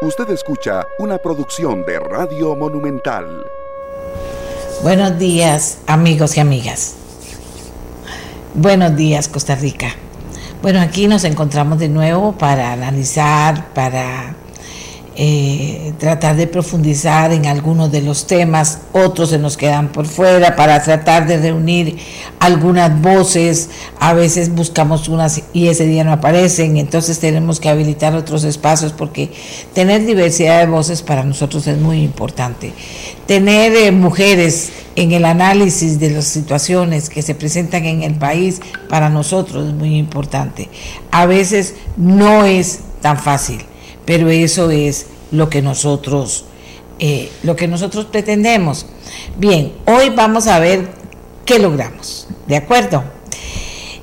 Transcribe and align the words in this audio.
Usted 0.00 0.30
escucha 0.30 0.86
una 1.00 1.18
producción 1.18 1.84
de 1.84 1.98
Radio 1.98 2.54
Monumental. 2.54 3.44
Buenos 4.84 5.18
días, 5.18 5.78
amigos 5.88 6.36
y 6.36 6.40
amigas. 6.40 6.94
Buenos 8.54 8.94
días, 8.94 9.26
Costa 9.26 9.56
Rica. 9.56 9.88
Bueno, 10.62 10.80
aquí 10.80 11.08
nos 11.08 11.24
encontramos 11.24 11.80
de 11.80 11.88
nuevo 11.88 12.30
para 12.38 12.72
analizar, 12.72 13.74
para 13.74 14.36
eh, 15.20 15.94
tratar 15.98 16.36
de 16.36 16.46
profundizar 16.46 17.32
en 17.32 17.46
algunos 17.46 17.90
de 17.90 18.02
los 18.02 18.28
temas, 18.28 18.82
otros 18.92 19.30
se 19.30 19.38
nos 19.40 19.56
quedan 19.56 19.88
por 19.88 20.06
fuera 20.06 20.54
para 20.54 20.80
tratar 20.80 21.26
de 21.26 21.38
reunir 21.38 21.98
algunas 22.38 23.02
voces, 23.02 23.68
a 23.98 24.14
veces 24.14 24.54
buscamos 24.54 25.08
unas 25.08 25.42
y 25.52 25.66
ese 25.66 25.86
día 25.86 26.04
no 26.04 26.12
aparecen, 26.12 26.76
entonces 26.76 27.18
tenemos 27.18 27.58
que 27.58 27.68
habilitar 27.68 28.14
otros 28.14 28.44
espacios 28.44 28.92
porque 28.92 29.32
tener 29.74 30.06
diversidad 30.06 30.60
de 30.60 30.66
voces 30.66 31.02
para 31.02 31.24
nosotros 31.24 31.66
es 31.66 31.78
muy 31.78 32.00
importante. 32.02 32.72
Tener 33.26 33.74
eh, 33.74 33.90
mujeres 33.90 34.70
en 34.94 35.10
el 35.10 35.24
análisis 35.24 35.98
de 35.98 36.10
las 36.10 36.26
situaciones 36.26 37.08
que 37.08 37.22
se 37.22 37.34
presentan 37.34 37.86
en 37.86 38.04
el 38.04 38.14
país 38.14 38.60
para 38.88 39.10
nosotros 39.10 39.66
es 39.66 39.74
muy 39.74 39.96
importante. 39.96 40.68
A 41.10 41.26
veces 41.26 41.74
no 41.96 42.44
es 42.44 42.78
tan 43.00 43.18
fácil 43.18 43.64
pero 44.08 44.28
eso 44.30 44.70
es 44.70 45.06
lo 45.32 45.50
que 45.50 45.60
nosotros, 45.60 46.46
eh, 46.98 47.30
lo 47.42 47.56
que 47.56 47.68
nosotros 47.68 48.06
pretendemos. 48.06 48.86
Bien, 49.36 49.74
hoy 49.84 50.08
vamos 50.08 50.46
a 50.46 50.58
ver 50.58 50.88
qué 51.44 51.58
logramos, 51.58 52.26
¿de 52.46 52.56
acuerdo? 52.56 53.04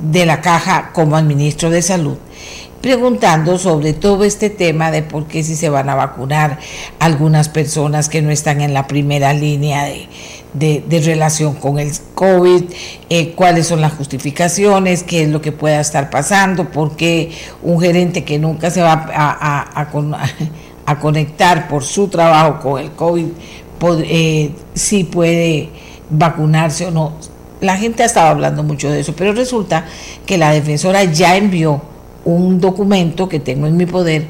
de 0.00 0.26
la 0.26 0.40
caja 0.40 0.90
como 0.92 1.16
al 1.16 1.24
ministro 1.24 1.70
de 1.70 1.82
salud 1.82 2.16
preguntando 2.82 3.58
sobre 3.58 3.94
todo 3.94 4.24
este 4.24 4.50
tema 4.50 4.90
de 4.90 5.02
por 5.02 5.26
qué 5.26 5.42
si 5.44 5.54
se 5.54 5.70
van 5.70 5.88
a 5.88 5.94
vacunar 5.94 6.58
algunas 6.98 7.48
personas 7.48 8.08
que 8.08 8.20
no 8.20 8.30
están 8.30 8.60
en 8.60 8.74
la 8.74 8.88
primera 8.88 9.32
línea 9.32 9.86
de, 10.52 11.00
relación 11.04 11.54
con 11.54 11.78
el 11.78 11.92
COVID, 12.14 12.64
eh, 13.08 13.32
cuáles 13.34 13.68
son 13.68 13.80
las 13.80 13.92
justificaciones, 13.92 15.04
qué 15.04 15.22
es 15.22 15.28
lo 15.28 15.40
que 15.40 15.52
pueda 15.52 15.80
estar 15.80 16.10
pasando, 16.10 16.70
por 16.70 16.96
qué 16.96 17.30
un 17.62 17.80
gerente 17.80 18.24
que 18.24 18.40
nunca 18.40 18.70
se 18.70 18.82
va 18.82 19.08
a, 19.14 19.80
a 20.84 20.98
conectar 21.00 21.68
por 21.68 21.84
su 21.84 22.08
trabajo 22.08 22.60
con 22.60 22.82
el 22.82 22.90
COVID 22.90 23.26
eh, 24.04 24.50
si 24.74 25.04
puede 25.04 25.70
vacunarse 26.10 26.86
o 26.86 26.90
no. 26.90 27.12
La 27.60 27.76
gente 27.76 28.02
ha 28.02 28.06
estado 28.06 28.28
hablando 28.28 28.62
mucho 28.62 28.90
de 28.90 29.00
eso, 29.00 29.14
pero 29.16 29.32
resulta 29.32 29.84
que 30.26 30.36
la 30.36 30.50
defensora 30.50 31.04
ya 31.04 31.36
envió 31.36 31.80
un 32.24 32.60
documento 32.60 33.28
que 33.28 33.40
tengo 33.40 33.66
en 33.66 33.76
mi 33.76 33.86
poder, 33.86 34.26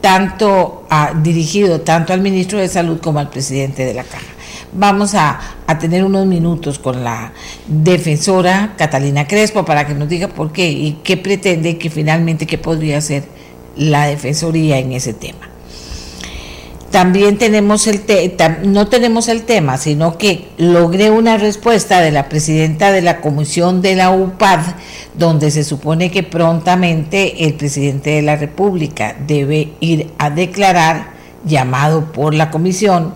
tanto 0.00 0.84
dirigido 1.22 1.80
tanto 1.80 2.12
al 2.12 2.20
ministro 2.20 2.58
de 2.58 2.68
Salud 2.68 3.00
como 3.00 3.20
al 3.20 3.30
presidente 3.30 3.84
de 3.84 3.94
la 3.94 4.04
Caja. 4.04 4.26
Vamos 4.72 5.14
a, 5.14 5.38
a, 5.66 5.78
tener 5.78 6.02
unos 6.02 6.26
minutos 6.26 6.78
con 6.78 7.04
la 7.04 7.32
defensora 7.66 8.74
Catalina 8.76 9.28
Crespo 9.28 9.64
para 9.64 9.86
que 9.86 9.94
nos 9.94 10.08
diga 10.08 10.28
por 10.28 10.50
qué 10.50 10.70
y 10.70 11.00
qué 11.04 11.18
pretende 11.18 11.76
que 11.76 11.90
finalmente 11.90 12.46
qué 12.46 12.58
podría 12.58 12.98
hacer 12.98 13.24
la 13.76 14.06
defensoría 14.06 14.78
en 14.78 14.92
ese 14.92 15.12
tema 15.12 15.51
también 16.92 17.38
tenemos 17.38 17.86
el 17.86 18.02
no 18.64 18.86
tenemos 18.86 19.28
el 19.28 19.42
tema, 19.42 19.78
sino 19.78 20.18
que 20.18 20.48
logré 20.58 21.10
una 21.10 21.38
respuesta 21.38 22.00
de 22.00 22.12
la 22.12 22.28
presidenta 22.28 22.92
de 22.92 23.00
la 23.00 23.22
comisión 23.22 23.80
de 23.80 23.96
la 23.96 24.10
UPAD, 24.10 24.60
donde 25.14 25.50
se 25.50 25.64
supone 25.64 26.10
que 26.10 26.22
prontamente 26.22 27.46
el 27.46 27.54
presidente 27.54 28.10
de 28.10 28.22
la 28.22 28.36
República 28.36 29.16
debe 29.26 29.72
ir 29.80 30.12
a 30.18 30.28
declarar, 30.28 31.12
llamado 31.44 32.12
por 32.12 32.34
la 32.34 32.50
comisión, 32.50 33.14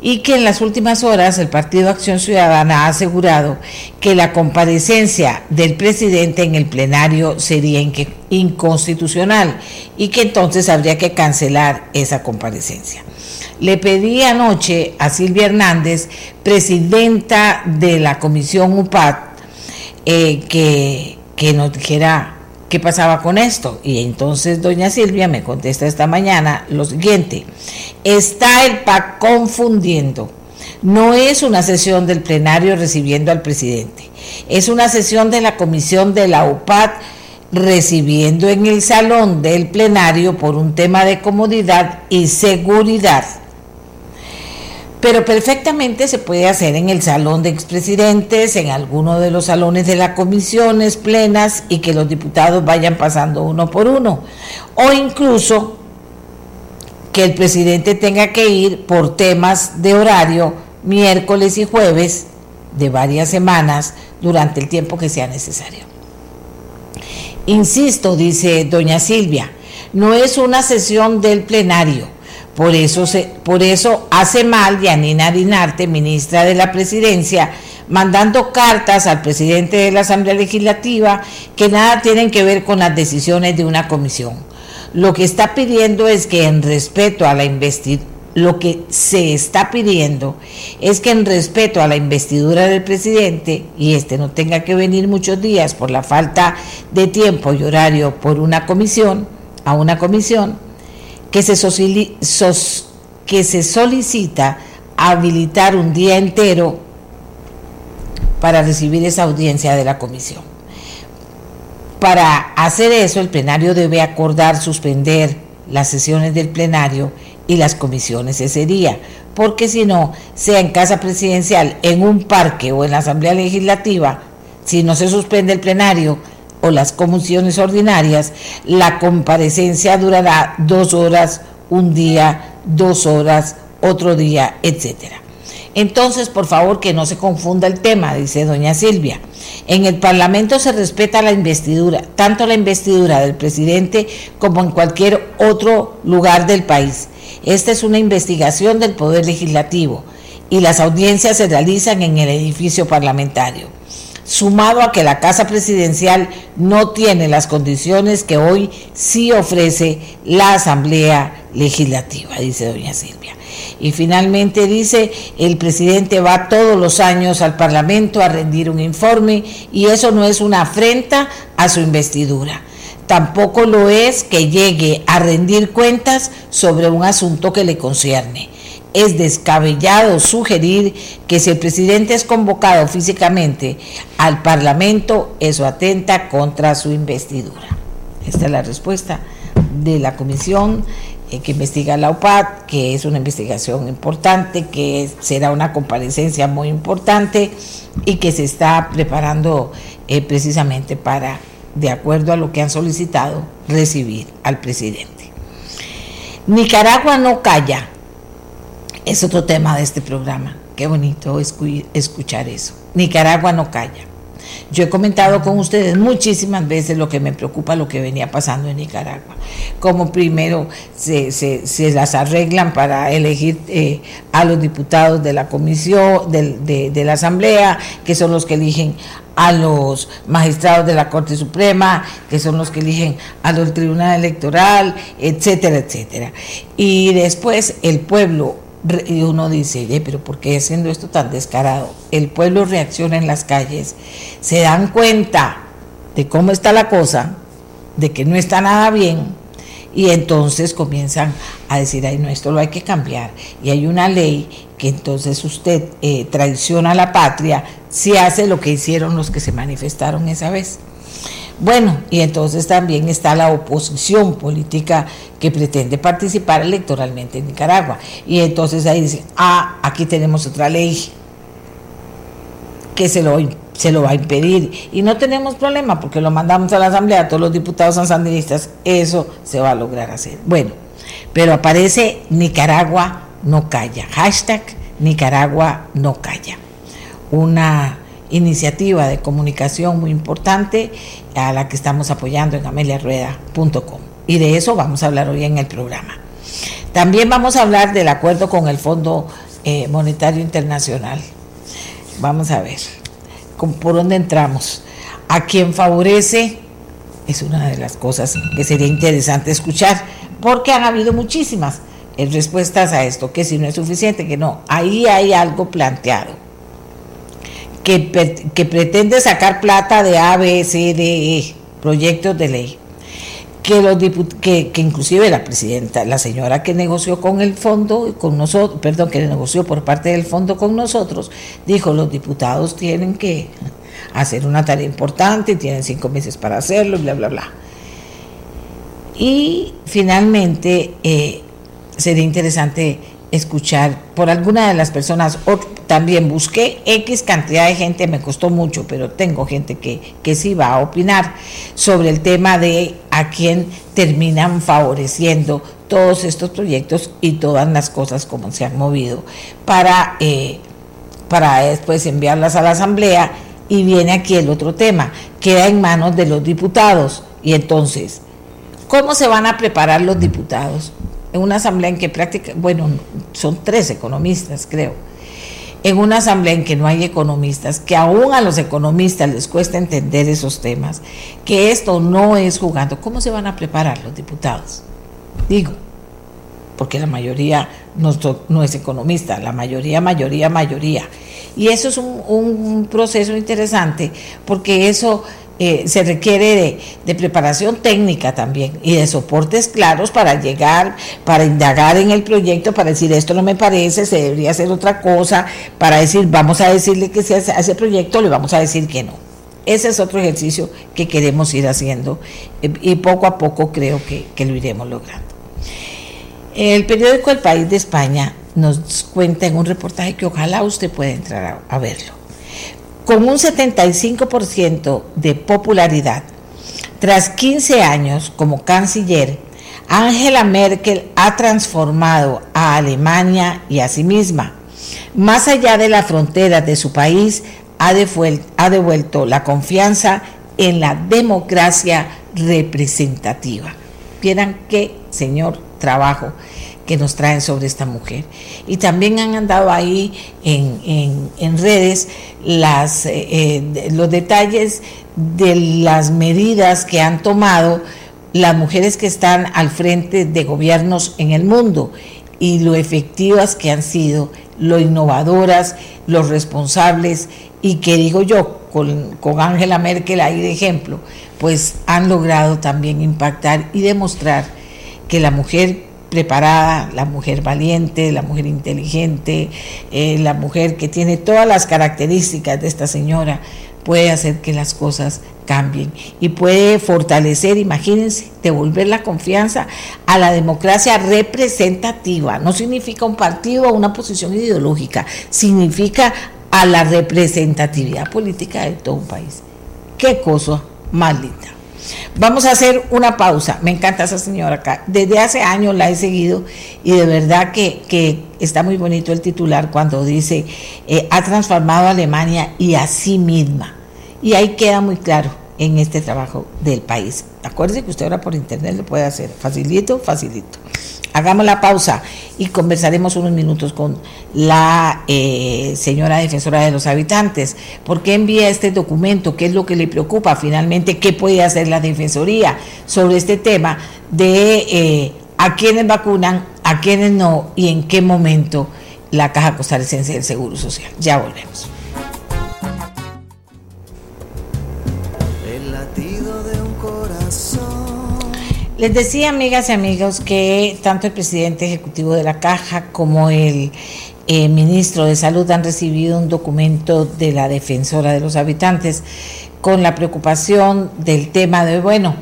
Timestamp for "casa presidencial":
120.70-121.76, 155.20-156.28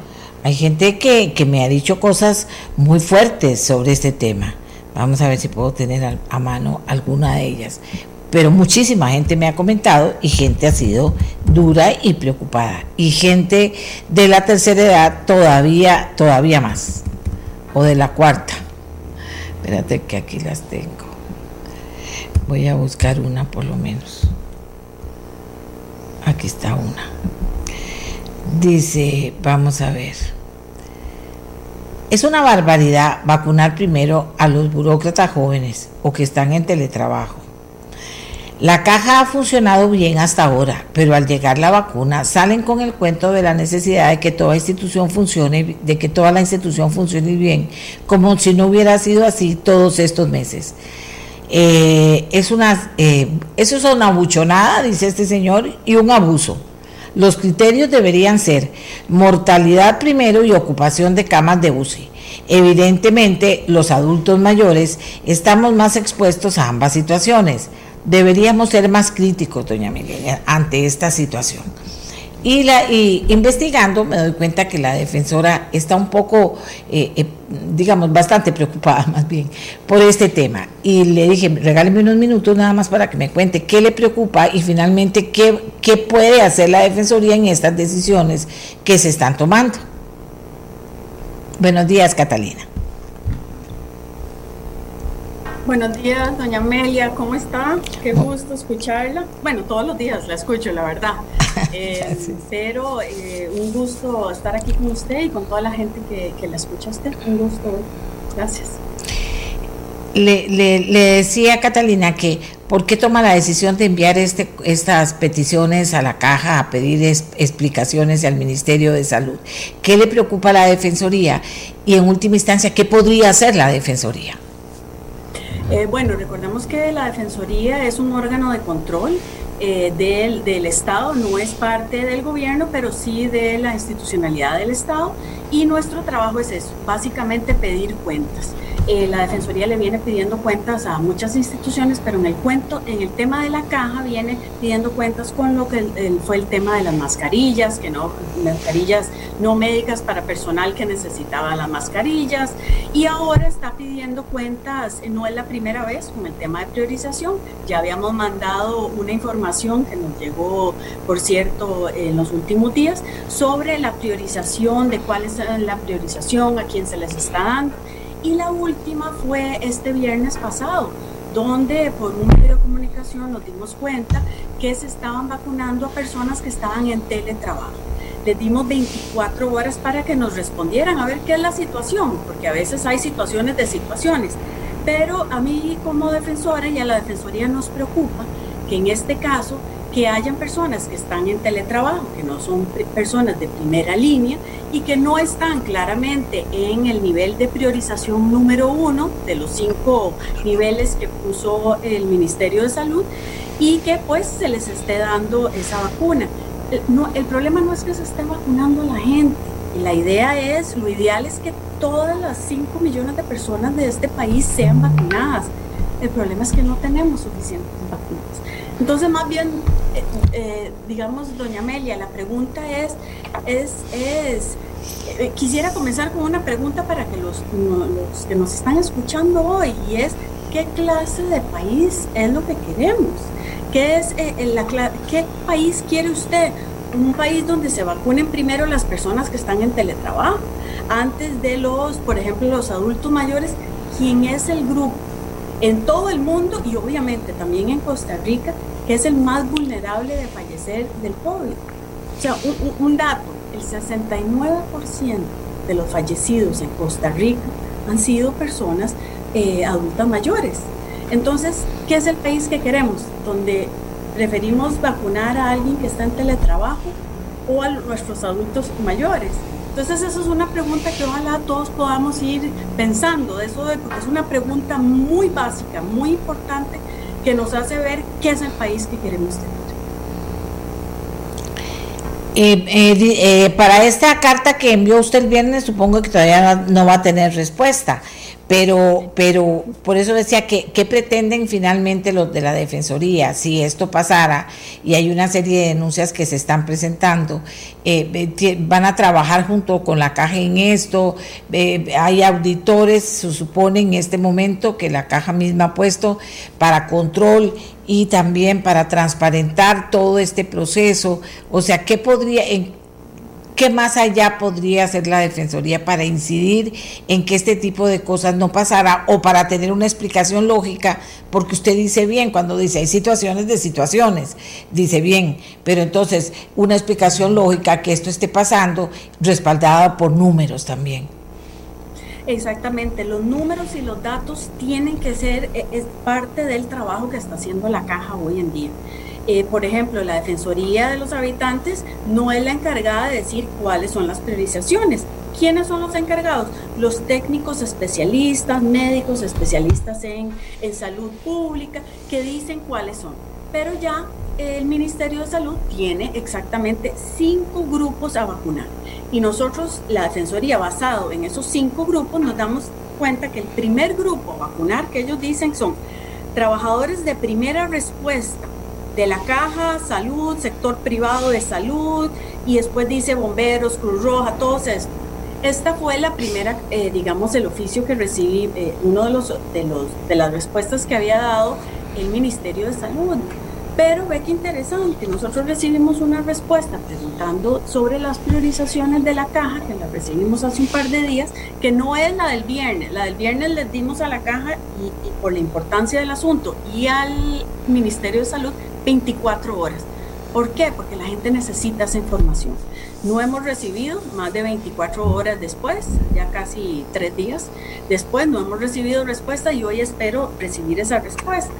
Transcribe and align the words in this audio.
hay 0.44 0.54
gente 0.54 0.98
que, 0.98 1.34
que 1.34 1.44
me 1.44 1.62
ha 1.62 1.68
dicho 1.68 2.00
cosas 2.00 2.48
muy 2.78 3.00
fuertes 3.00 3.60
sobre 3.60 3.92
este 3.92 4.12
tema. 4.12 4.54
Vamos 4.94 5.20
a 5.20 5.28
ver 5.28 5.38
si 5.38 5.48
puedo 5.48 5.74
tener 5.74 6.18
a 6.26 6.38
mano 6.38 6.80
alguna 6.86 7.34
de 7.34 7.44
ellas 7.44 7.80
pero 8.30 8.50
muchísima 8.50 9.10
gente 9.10 9.36
me 9.36 9.46
ha 9.46 9.54
comentado 9.54 10.14
y 10.20 10.28
gente 10.28 10.66
ha 10.66 10.72
sido 10.72 11.14
dura 11.44 11.92
y 12.02 12.14
preocupada. 12.14 12.84
Y 12.96 13.10
gente 13.10 13.72
de 14.08 14.28
la 14.28 14.44
tercera 14.44 14.82
edad 14.82 15.26
todavía 15.26 16.12
todavía 16.16 16.60
más. 16.60 17.04
O 17.72 17.82
de 17.82 17.94
la 17.94 18.12
cuarta. 18.12 18.54
Espérate 19.56 20.02
que 20.02 20.16
aquí 20.16 20.40
las 20.40 20.62
tengo. 20.62 21.06
Voy 22.48 22.68
a 22.68 22.74
buscar 22.74 23.20
una 23.20 23.44
por 23.50 23.64
lo 23.64 23.76
menos. 23.76 24.22
Aquí 26.24 26.46
está 26.48 26.74
una. 26.74 27.10
Dice 28.60 29.34
vamos 29.42 29.80
a 29.80 29.90
ver. 29.90 30.16
Es 32.10 32.24
una 32.24 32.40
barbaridad 32.40 33.20
vacunar 33.24 33.74
primero 33.74 34.34
a 34.38 34.46
los 34.48 34.72
burócratas 34.72 35.30
jóvenes 35.30 35.90
o 36.02 36.12
que 36.12 36.22
están 36.22 36.52
en 36.52 36.64
teletrabajo 36.64 37.45
la 38.58 38.82
caja 38.82 39.20
ha 39.20 39.26
funcionado 39.26 39.90
bien 39.90 40.18
hasta 40.18 40.44
ahora, 40.44 40.86
pero 40.94 41.14
al 41.14 41.26
llegar 41.26 41.58
la 41.58 41.70
vacuna 41.70 42.24
salen 42.24 42.62
con 42.62 42.80
el 42.80 42.94
cuento 42.94 43.30
de 43.32 43.42
la 43.42 43.52
necesidad 43.52 44.08
de 44.08 44.18
que 44.18 44.30
toda 44.30 44.54
institución 44.54 45.10
funcione, 45.10 45.76
de 45.82 45.98
que 45.98 46.08
toda 46.08 46.32
la 46.32 46.40
institución 46.40 46.90
funcione 46.90 47.36
bien, 47.36 47.68
como 48.06 48.38
si 48.38 48.54
no 48.54 48.68
hubiera 48.68 48.98
sido 48.98 49.26
así 49.26 49.56
todos 49.56 49.98
estos 49.98 50.30
meses. 50.30 50.74
Eh, 51.50 52.28
es 52.32 52.50
una, 52.50 52.92
eh, 52.96 53.28
eso 53.58 53.76
es 53.76 53.84
una 53.84 54.10
buchonada, 54.10 54.82
dice 54.82 55.06
este 55.06 55.26
señor, 55.26 55.76
y 55.84 55.96
un 55.96 56.10
abuso. 56.10 56.56
Los 57.14 57.36
criterios 57.36 57.90
deberían 57.90 58.38
ser 58.38 58.72
mortalidad 59.08 59.98
primero 59.98 60.44
y 60.44 60.52
ocupación 60.52 61.14
de 61.14 61.26
camas 61.26 61.60
de 61.60 61.70
UCI. 61.70 62.08
Evidentemente, 62.48 63.64
los 63.66 63.90
adultos 63.90 64.38
mayores 64.38 64.98
estamos 65.26 65.74
más 65.74 65.96
expuestos 65.96 66.56
a 66.58 66.68
ambas 66.68 66.94
situaciones 66.94 67.68
deberíamos 68.06 68.70
ser 68.70 68.88
más 68.88 69.10
críticos, 69.10 69.66
doña 69.66 69.90
Miguel, 69.90 70.24
ante 70.46 70.86
esta 70.86 71.10
situación. 71.10 71.64
Y, 72.42 72.62
la, 72.62 72.84
investigando 72.92 74.04
me 74.04 74.16
doy 74.18 74.32
cuenta 74.32 74.68
que 74.68 74.78
la 74.78 74.94
defensora 74.94 75.68
está 75.72 75.96
un 75.96 76.08
poco, 76.08 76.56
eh, 76.88 77.10
eh, 77.16 77.26
digamos, 77.74 78.12
bastante 78.12 78.52
preocupada 78.52 79.04
más 79.12 79.26
bien 79.26 79.50
por 79.84 80.00
este 80.00 80.28
tema. 80.28 80.68
Y 80.84 81.04
le 81.04 81.28
dije, 81.28 81.48
regáleme 81.48 82.00
unos 82.00 82.14
minutos 82.14 82.56
nada 82.56 82.72
más 82.72 82.88
para 82.88 83.10
que 83.10 83.16
me 83.16 83.30
cuente 83.30 83.64
qué 83.64 83.80
le 83.80 83.90
preocupa 83.90 84.48
y 84.52 84.62
finalmente 84.62 85.30
qué 85.30 85.96
puede 86.08 86.40
hacer 86.40 86.68
la 86.68 86.82
defensoría 86.82 87.34
en 87.34 87.46
estas 87.46 87.76
decisiones 87.76 88.46
que 88.84 88.96
se 88.96 89.08
están 89.08 89.36
tomando. 89.36 89.78
Buenos 91.58 91.88
días, 91.88 92.14
Catalina. 92.14 92.75
Buenos 95.66 96.00
días, 96.00 96.38
doña 96.38 96.58
Amelia, 96.58 97.10
¿cómo 97.10 97.34
está? 97.34 97.76
Qué 98.00 98.12
gusto 98.12 98.54
escucharla. 98.54 99.24
Bueno, 99.42 99.64
todos 99.64 99.84
los 99.84 99.98
días 99.98 100.28
la 100.28 100.34
escucho, 100.34 100.72
la 100.72 100.84
verdad. 100.84 101.14
Eh, 101.72 102.16
pero 102.50 103.00
eh, 103.00 103.50
un 103.50 103.72
gusto 103.72 104.30
estar 104.30 104.54
aquí 104.54 104.72
con 104.72 104.90
usted 104.90 105.20
y 105.24 105.28
con 105.30 105.46
toda 105.46 105.62
la 105.62 105.70
gente 105.72 106.00
que, 106.38 106.46
la 106.46 106.56
escucha 106.56 106.90
usted. 106.90 107.12
Un 107.26 107.38
gusto. 107.38 107.80
Gracias. 108.36 108.68
Le, 110.14 111.16
decía 111.16 111.54
a 111.54 111.60
Catalina 111.60 112.14
que 112.14 112.40
por 112.68 112.84
qué 112.84 112.98
toma 112.98 113.22
la 113.22 113.34
decisión 113.34 113.78
de 113.78 113.86
enviar 113.86 114.18
este, 114.18 114.50
estas 114.64 115.14
peticiones 115.14 115.94
a 115.94 116.02
la 116.02 116.18
caja 116.18 116.58
a 116.58 116.70
pedir 116.70 117.02
explicaciones 117.38 118.22
al 118.26 118.36
Ministerio 118.36 118.92
de 118.92 119.02
Salud. 119.02 119.38
¿Qué 119.80 119.96
le 119.96 120.06
preocupa 120.06 120.50
a 120.50 120.52
la 120.52 120.66
Defensoría? 120.66 121.40
Y 121.86 121.94
en 121.94 122.06
última 122.06 122.36
instancia, 122.36 122.74
¿qué 122.74 122.84
podría 122.84 123.30
hacer 123.30 123.56
la 123.56 123.68
Defensoría? 123.68 124.38
Eh, 125.68 125.86
bueno, 125.86 126.14
recordemos 126.14 126.66
que 126.66 126.92
la 126.92 127.06
Defensoría 127.06 127.84
es 127.86 127.98
un 127.98 128.12
órgano 128.12 128.52
de 128.52 128.60
control 128.60 129.18
eh, 129.58 129.92
del, 129.98 130.44
del, 130.44 130.64
Estado, 130.64 131.14
no 131.14 131.38
es 131.38 131.54
parte 131.54 132.04
del 132.04 132.22
gobierno, 132.22 132.68
pero 132.70 132.92
sí 132.92 133.26
de 133.26 133.58
la 133.58 133.74
institucionalidad 133.74 134.58
del 134.58 134.70
Estado 134.70 135.12
y 135.50 135.66
nuestro 135.66 136.02
trabajo 136.02 136.40
es 136.40 136.50
eso, 136.50 136.70
básicamente 136.86 137.54
pedir 137.54 137.94
cuentas. 137.96 138.52
eh, 138.86 139.08
la 139.08 139.22
Defensoría 139.22 139.66
le 139.66 139.76
viene 139.76 139.98
pidiendo 139.98 140.36
cuentas 140.38 140.86
a 140.86 140.98
muchas 140.98 141.34
instituciones, 141.34 142.00
pero 142.04 142.18
en 142.18 142.26
el 142.26 142.34
cuento, 142.34 142.80
en 142.86 143.02
el 143.02 143.10
tema 143.10 143.42
de 143.42 143.50
la 143.50 143.62
caja 143.62 144.02
viene 144.02 144.38
pidiendo 144.60 144.92
cuentas 144.92 145.32
con 145.32 145.56
lo 145.56 145.68
que 145.68 145.84
fue 146.24 146.36
el 146.36 146.46
tema 146.46 146.76
de 146.76 146.84
las 146.84 146.94
mascarillas, 146.94 147.80
que 147.80 147.90
no, 147.90 148.12
mascarillas 148.44 149.08
no 149.40 149.56
médicas 149.56 150.02
para 150.02 150.22
personal 150.22 150.74
que 150.74 150.86
necesitaba 150.86 151.56
las 151.56 151.68
mascarillas, 151.68 152.52
y 152.92 153.06
ahora 153.06 153.48
está 153.48 153.72
pidiendo 153.72 154.22
cuentas, 154.22 155.02
no 155.10 155.26
es 155.26 155.34
la 155.34 155.44
primera 155.44 155.84
vez 155.84 156.12
con 156.14 156.26
el 156.26 156.32
tema 156.34 156.60
de 156.60 156.66
priorización, 156.66 157.38
ya 157.66 157.78
habíamos 157.78 158.12
mandado 158.14 158.86
una 158.86 159.10
información 159.10 159.84
que 159.84 159.96
nos 159.96 160.16
llegó, 160.20 160.74
por 161.06 161.18
cierto, 161.18 161.88
en 161.88 162.16
los 162.16 162.30
últimos 162.30 162.72
días, 162.72 163.02
sobre 163.28 163.78
la 163.78 163.92
priorización, 163.92 164.90
de 164.90 165.00
cuál 165.00 165.24
la 165.44 165.76
priorización, 165.76 166.58
a 166.58 166.64
quién 166.64 166.86
se 166.86 166.96
les 166.96 167.14
está 167.14 167.42
dando 167.44 167.74
y 168.22 168.34
la 168.34 168.50
última 168.50 169.12
fue 169.24 169.58
este 169.62 169.92
viernes 169.92 170.36
pasado, 170.36 170.90
donde 171.32 171.92
por 171.92 172.12
un 172.14 172.26
medio 172.26 172.56
de 172.56 172.60
comunicación 172.60 173.32
nos 173.32 173.44
dimos 173.44 173.76
cuenta 173.78 174.20
que 174.60 174.74
se 174.74 174.86
estaban 174.86 175.28
vacunando 175.28 175.86
a 175.86 175.90
personas 175.90 176.40
que 176.40 176.48
estaban 176.48 176.88
en 176.88 177.02
teletrabajo. 177.02 177.70
Les 178.24 178.36
dimos 178.36 178.66
24 178.66 179.52
horas 179.52 179.78
para 179.78 180.04
que 180.04 180.16
nos 180.16 180.34
respondieran 180.34 180.98
a 180.98 181.06
ver 181.06 181.20
qué 181.20 181.34
es 181.34 181.40
la 181.40 181.52
situación, 181.52 182.18
porque 182.26 182.48
a 182.48 182.52
veces 182.52 182.84
hay 182.84 182.98
situaciones 182.98 183.56
de 183.56 183.66
situaciones. 183.68 184.34
Pero 184.84 185.28
a 185.30 185.40
mí 185.40 185.78
como 185.84 186.10
defensora 186.10 186.66
y 186.68 186.78
a 186.80 186.84
la 186.84 186.96
Defensoría 186.96 187.46
nos 187.46 187.68
preocupa 187.68 188.24
que 188.68 188.76
en 188.76 188.88
este 188.88 189.16
caso 189.16 189.58
que 189.92 190.08
hayan 190.08 190.36
personas 190.36 190.88
que 190.88 190.94
están 190.94 191.28
en 191.28 191.38
teletrabajo, 191.38 192.06
que 192.16 192.22
no 192.22 192.40
son 192.40 192.66
personas 192.94 193.38
de 193.40 193.48
primera 193.48 193.96
línea 193.96 194.38
y 194.72 194.80
que 194.80 194.96
no 194.96 195.18
están 195.18 195.60
claramente 195.60 196.44
en 196.52 196.86
el 196.86 197.02
nivel 197.02 197.38
de 197.38 197.48
priorización 197.48 198.30
número 198.30 198.68
uno 198.68 199.10
de 199.24 199.36
los 199.36 199.50
cinco 199.50 200.12
niveles 200.44 200.96
que 200.96 201.08
puso 201.08 201.76
el 201.82 202.04
Ministerio 202.04 202.62
de 202.62 202.68
Salud 202.68 203.04
y 203.58 203.78
que 203.78 203.98
pues 204.06 204.26
se 204.26 204.48
les 204.48 204.68
esté 204.68 204.98
dando 204.98 205.48
esa 205.48 205.80
vacuna. 205.82 206.26
No, 206.88 207.08
el 207.14 207.24
problema 207.24 207.60
no 207.60 207.72
es 207.72 207.84
que 207.84 207.94
se 207.94 208.02
esté 208.02 208.24
vacunando 208.24 208.82
la 208.82 208.98
gente. 208.98 209.36
La 209.82 209.94
idea 209.94 210.38
es, 210.58 210.76
lo 210.76 210.88
ideal 210.88 211.26
es 211.26 211.38
que 211.38 211.52
todas 211.80 212.18
las 212.18 212.38
5 212.48 212.80
millones 212.80 213.16
de 213.16 213.22
personas 213.22 213.76
de 213.76 213.86
este 213.86 214.08
país 214.08 214.44
sean 214.44 214.82
vacunadas. 214.82 215.46
El 216.00 216.10
problema 216.10 216.42
es 216.42 216.52
que 216.52 216.62
no 216.62 216.76
tenemos 216.76 217.20
suficientes 217.20 217.70
vacunas. 217.90 218.35
Entonces, 218.78 219.08
más 219.08 219.28
bien, 219.28 219.48
eh, 219.94 220.04
eh, 220.32 220.72
digamos, 220.86 221.36
doña 221.38 221.60
Amelia, 221.60 221.96
la 221.96 222.08
pregunta 222.08 222.60
es, 222.70 222.94
es, 223.46 223.72
es 223.92 224.56
eh, 225.18 225.32
quisiera 225.34 225.72
comenzar 225.72 226.12
con 226.12 226.24
una 226.24 226.44
pregunta 226.44 226.86
para 226.86 227.06
que 227.06 227.16
los, 227.16 227.42
los, 227.54 228.26
que 228.26 228.34
nos 228.34 228.52
están 228.52 228.76
escuchando 228.76 229.42
hoy, 229.42 229.72
y 229.90 229.96
es, 229.96 230.12
¿qué 230.52 230.66
clase 230.74 231.22
de 231.22 231.40
país 231.40 232.06
es 232.14 232.32
lo 232.32 232.46
que 232.46 232.54
queremos? 232.54 233.12
¿Qué, 233.72 233.96
es, 233.96 234.14
la, 234.54 234.66
¿Qué 235.10 235.24
país 235.46 235.82
quiere 235.88 236.10
usted? 236.10 236.52
Un 236.94 237.14
país 237.14 237.46
donde 237.46 237.70
se 237.70 237.82
vacunen 237.82 238.26
primero 238.26 238.66
las 238.66 238.84
personas 238.84 239.30
que 239.30 239.36
están 239.36 239.62
en 239.62 239.70
teletrabajo, 239.70 240.38
antes 240.90 241.40
de 241.40 241.56
los, 241.56 241.96
por 241.96 242.18
ejemplo, 242.18 242.48
los 242.48 242.70
adultos 242.70 243.10
mayores, 243.10 243.52
¿quién 243.98 244.24
es 244.24 244.48
el 244.50 244.66
grupo 244.66 245.05
en 245.60 245.86
todo 245.86 246.10
el 246.10 246.18
mundo 246.18 246.60
y 246.64 246.76
obviamente 246.76 247.32
también 247.32 247.70
en 247.70 247.80
Costa 247.80 248.16
Rica, 248.24 248.52
que 248.86 248.94
es 248.94 249.04
el 249.04 249.14
más 249.14 249.50
vulnerable 249.50 250.16
de 250.16 250.26
fallecer 250.26 250.86
del 251.02 251.12
COVID. 251.14 251.52
O 252.18 252.20
sea, 252.20 252.36
un, 252.78 252.96
dato, 252.96 253.24
el 253.54 253.62
69% 253.62 255.18
de 255.66 255.74
los 255.74 255.90
fallecidos 255.90 256.60
en 256.60 256.68
Costa 256.70 257.10
Rica 257.10 257.40
han 257.88 257.98
sido 257.98 258.32
personas 258.32 258.94
eh, 259.34 259.64
adultas 259.64 260.06
mayores. 260.06 260.58
Entonces, 261.10 261.64
¿qué 261.86 261.96
es 261.96 262.06
el 262.06 262.16
país 262.16 262.48
que 262.48 262.60
queremos? 262.60 263.02
Donde 263.24 263.68
preferimos 264.14 264.80
vacunar 264.80 265.36
a 265.36 265.50
alguien 265.50 265.76
que 265.76 265.86
está 265.86 266.04
en 266.04 266.10
teletrabajo 266.10 266.90
o 267.48 267.62
a 267.62 267.68
nuestros 267.68 268.24
adultos 268.24 268.70
mayores. 268.84 269.30
Entonces 269.76 270.08
esa 270.08 270.20
es 270.20 270.26
una 270.26 270.46
pregunta 270.46 270.90
que 270.90 271.04
ojalá 271.04 271.38
todos 271.46 271.68
podamos 271.68 272.22
ir 272.22 272.50
pensando, 272.78 273.42
eso 273.42 273.66
porque 273.82 273.98
es 274.00 274.06
una 274.06 274.24
pregunta 274.24 274.78
muy 274.78 275.28
básica, 275.28 275.82
muy 275.82 276.12
importante, 276.12 276.80
que 277.22 277.34
nos 277.34 277.52
hace 277.52 277.76
ver 277.76 278.02
qué 278.22 278.30
es 278.30 278.40
el 278.40 278.52
país 278.52 278.86
que 278.86 278.96
queremos 278.96 279.34
tener. 279.34 279.50
Eh, 282.36 282.64
eh, 282.68 283.44
eh, 283.44 283.50
para 283.50 283.84
esta 283.84 284.18
carta 284.18 284.56
que 284.56 284.72
envió 284.72 284.98
usted 284.98 285.24
el 285.24 285.28
viernes, 285.28 285.64
supongo 285.64 286.00
que 286.00 286.08
todavía 286.08 286.54
no 286.68 286.86
va 286.86 286.94
a 286.94 287.02
tener 287.02 287.34
respuesta. 287.34 288.00
Pero, 288.48 289.10
pero 289.16 289.64
por 289.82 289.96
eso 289.96 290.14
decía 290.14 290.46
que, 290.46 290.66
¿qué 290.72 290.84
pretenden 290.84 291.48
finalmente 291.48 292.12
los 292.12 292.32
de 292.32 292.40
la 292.40 292.52
Defensoría? 292.52 293.34
Si 293.34 293.60
esto 293.60 293.90
pasara 293.90 294.46
y 294.84 294.94
hay 294.94 295.10
una 295.10 295.26
serie 295.26 295.62
de 295.62 295.68
denuncias 295.68 296.12
que 296.12 296.26
se 296.26 296.36
están 296.36 296.64
presentando, 296.64 297.42
eh, 297.84 298.56
van 298.60 298.84
a 298.84 298.94
trabajar 298.94 299.48
junto 299.48 299.82
con 299.82 299.98
la 299.98 300.14
caja 300.14 300.36
en 300.36 300.58
esto, 300.58 301.16
hay 301.98 302.22
auditores, 302.22 303.02
se 303.02 303.32
supone 303.32 303.80
en 303.80 303.94
este 303.94 304.16
momento 304.16 304.76
que 304.76 304.90
la 304.90 305.08
caja 305.08 305.32
misma 305.32 305.64
ha 305.64 305.74
puesto 305.74 306.18
para 306.56 306.86
control 306.86 307.52
y 307.88 308.06
también 308.06 308.62
para 308.62 308.86
transparentar 308.86 309.90
todo 309.90 310.20
este 310.20 310.44
proceso. 310.44 311.20
O 311.50 311.62
sea, 311.62 311.84
¿qué 311.84 311.98
podría, 311.98 312.44
¿Qué 313.56 313.70
más 313.70 313.96
allá 313.96 314.36
podría 314.36 314.84
hacer 314.84 315.06
la 315.06 315.18
Defensoría 315.18 315.86
para 315.86 316.04
incidir 316.04 316.74
en 317.08 317.24
que 317.24 317.34
este 317.34 317.56
tipo 317.56 317.86
de 317.86 318.02
cosas 318.02 318.34
no 318.34 318.52
pasara 318.52 319.04
o 319.06 319.22
para 319.22 319.48
tener 319.48 319.72
una 319.72 319.86
explicación 319.86 320.46
lógica? 320.46 321.00
Porque 321.30 321.54
usted 321.54 321.74
dice 321.74 322.04
bien 322.04 322.30
cuando 322.30 322.58
dice 322.58 322.80
hay 322.80 322.86
situaciones 322.86 323.46
de 323.46 323.56
situaciones, 323.56 324.36
dice 324.72 325.00
bien, 325.00 325.38
pero 325.64 325.80
entonces 325.80 326.34
una 326.54 326.74
explicación 326.74 327.34
lógica 327.34 327.80
que 327.80 327.94
esto 327.94 328.10
esté 328.10 328.28
pasando 328.28 328.90
respaldada 329.22 329.96
por 329.96 330.12
números 330.12 330.66
también. 330.66 331.08
Exactamente, 332.26 333.04
los 333.04 333.24
números 333.24 333.74
y 333.74 333.80
los 333.80 334.02
datos 334.02 334.50
tienen 334.58 334.98
que 334.98 335.14
ser 335.14 335.48
e, 335.54 335.64
es 335.72 335.84
parte 336.04 336.44
del 336.44 336.66
trabajo 336.66 337.08
que 337.08 337.16
está 337.16 337.36
haciendo 337.36 337.70
la 337.70 337.86
caja 337.86 338.16
hoy 338.16 338.38
en 338.38 338.52
día. 338.52 338.70
Eh, 339.28 339.44
por 339.44 339.64
ejemplo, 339.64 340.04
la 340.04 340.14
Defensoría 340.14 340.88
de 340.88 340.98
los 340.98 341.12
Habitantes 341.12 341.84
no 342.06 342.30
es 342.30 342.44
la 342.44 342.52
encargada 342.52 343.08
de 343.08 343.16
decir 343.16 343.48
cuáles 343.60 343.90
son 343.90 344.06
las 344.06 344.20
priorizaciones. 344.20 345.04
¿Quiénes 345.36 345.66
son 345.66 345.80
los 345.80 345.94
encargados? 345.96 346.46
Los 346.78 347.00
técnicos 347.06 347.60
especialistas, 347.60 348.62
médicos 348.62 349.22
especialistas 349.22 350.04
en, 350.04 350.30
en 350.62 350.74
salud 350.74 351.10
pública, 351.24 351.82
que 352.08 352.22
dicen 352.22 352.60
cuáles 352.60 352.98
son. 352.98 353.14
Pero 353.52 353.72
ya 353.80 354.06
el 354.38 354.64
Ministerio 354.64 355.20
de 355.20 355.26
Salud 355.26 355.56
tiene 355.76 356.12
exactamente 356.14 356.94
cinco 357.16 357.64
grupos 357.64 358.16
a 358.16 358.26
vacunar. 358.26 358.66
Y 359.10 359.20
nosotros, 359.20 359.82
la 359.88 360.04
Defensoría, 360.04 360.56
basado 360.56 361.10
en 361.10 361.24
esos 361.24 361.46
cinco 361.46 361.84
grupos, 361.84 362.20
nos 362.20 362.36
damos 362.36 362.64
cuenta 362.98 363.30
que 363.30 363.40
el 363.40 363.46
primer 363.46 363.94
grupo 363.94 364.32
a 364.32 364.36
vacunar 364.36 364.86
que 364.86 365.00
ellos 365.00 365.20
dicen 365.20 365.54
son 365.54 365.74
trabajadores 366.34 367.04
de 367.04 367.14
primera 367.14 367.66
respuesta 367.66 368.46
de 368.96 369.06
la 369.06 369.20
caja, 369.20 369.78
salud, 369.78 370.38
sector 370.38 370.76
privado 370.78 371.28
de 371.28 371.40
salud 371.42 372.10
y 372.46 372.56
después 372.56 372.88
dice 372.88 373.14
bomberos, 373.14 373.76
Cruz 373.76 374.02
Roja, 374.02 374.32
todos 374.38 374.66
estos. 374.66 374.90
Esta 375.42 375.74
fue 375.74 375.98
la 375.98 376.14
primera, 376.14 376.56
eh, 376.70 376.90
digamos, 376.90 377.34
el 377.34 377.46
oficio 377.46 377.84
que 377.84 377.94
recibí, 377.94 378.50
eh, 378.56 378.74
uno 378.82 379.04
de, 379.04 379.10
los, 379.10 379.28
de, 379.52 379.64
los, 379.64 379.86
de 380.08 380.16
las 380.16 380.32
respuestas 380.32 380.86
que 380.86 380.96
había 380.96 381.18
dado 381.18 381.58
el 381.98 382.08
Ministerio 382.08 382.66
de 382.66 382.72
Salud. 382.72 383.16
Pero 383.76 384.06
ve 384.08 384.22
que 384.22 384.30
interesante, 384.30 385.06
nosotros 385.06 385.44
recibimos 385.44 386.00
una 386.00 386.22
respuesta 386.22 386.78
preguntando 386.78 387.60
sobre 387.66 387.98
las 387.98 388.16
priorizaciones 388.16 389.04
de 389.04 389.14
la 389.14 389.26
caja, 389.26 389.60
que 389.60 389.74
la 389.74 389.86
recibimos 389.88 390.42
hace 390.44 390.62
un 390.62 390.68
par 390.68 390.88
de 390.88 391.02
días, 391.02 391.30
que 391.60 391.72
no 391.72 391.94
es 391.94 392.16
la 392.16 392.28
del 392.28 392.44
viernes. 392.44 392.90
La 392.92 393.04
del 393.04 393.16
viernes 393.16 393.50
les 393.50 393.70
dimos 393.70 394.00
a 394.00 394.08
la 394.08 394.20
caja 394.20 394.54
y 394.54 395.10
por 395.20 395.34
la 395.34 395.40
importancia 395.40 396.00
del 396.00 396.10
asunto 396.10 396.54
y 396.74 396.86
al 396.86 397.44
Ministerio 397.68 398.20
de 398.20 398.26
Salud 398.26 398.52
24 398.86 399.58
horas. 399.58 399.84
¿Por 400.32 400.50
qué? 400.50 400.70
Porque 400.74 400.96
la 400.96 401.06
gente 401.06 401.30
necesita 401.30 401.84
esa 401.84 401.98
información. 401.98 402.54
No 403.02 403.20
hemos 403.20 403.44
recibido 403.44 404.00
más 404.14 404.32
de 404.32 404.42
24 404.42 405.12
horas 405.12 405.40
después, 405.40 405.86
ya 406.14 406.30
casi 406.30 406.84
tres 406.92 407.16
días 407.16 407.48
después, 407.88 408.28
no 408.28 408.40
hemos 408.40 408.60
recibido 408.60 409.04
respuesta 409.04 409.52
y 409.52 409.64
hoy 409.64 409.80
espero 409.80 410.30
recibir 410.38 410.78
esa 410.78 411.00
respuesta. 411.00 411.52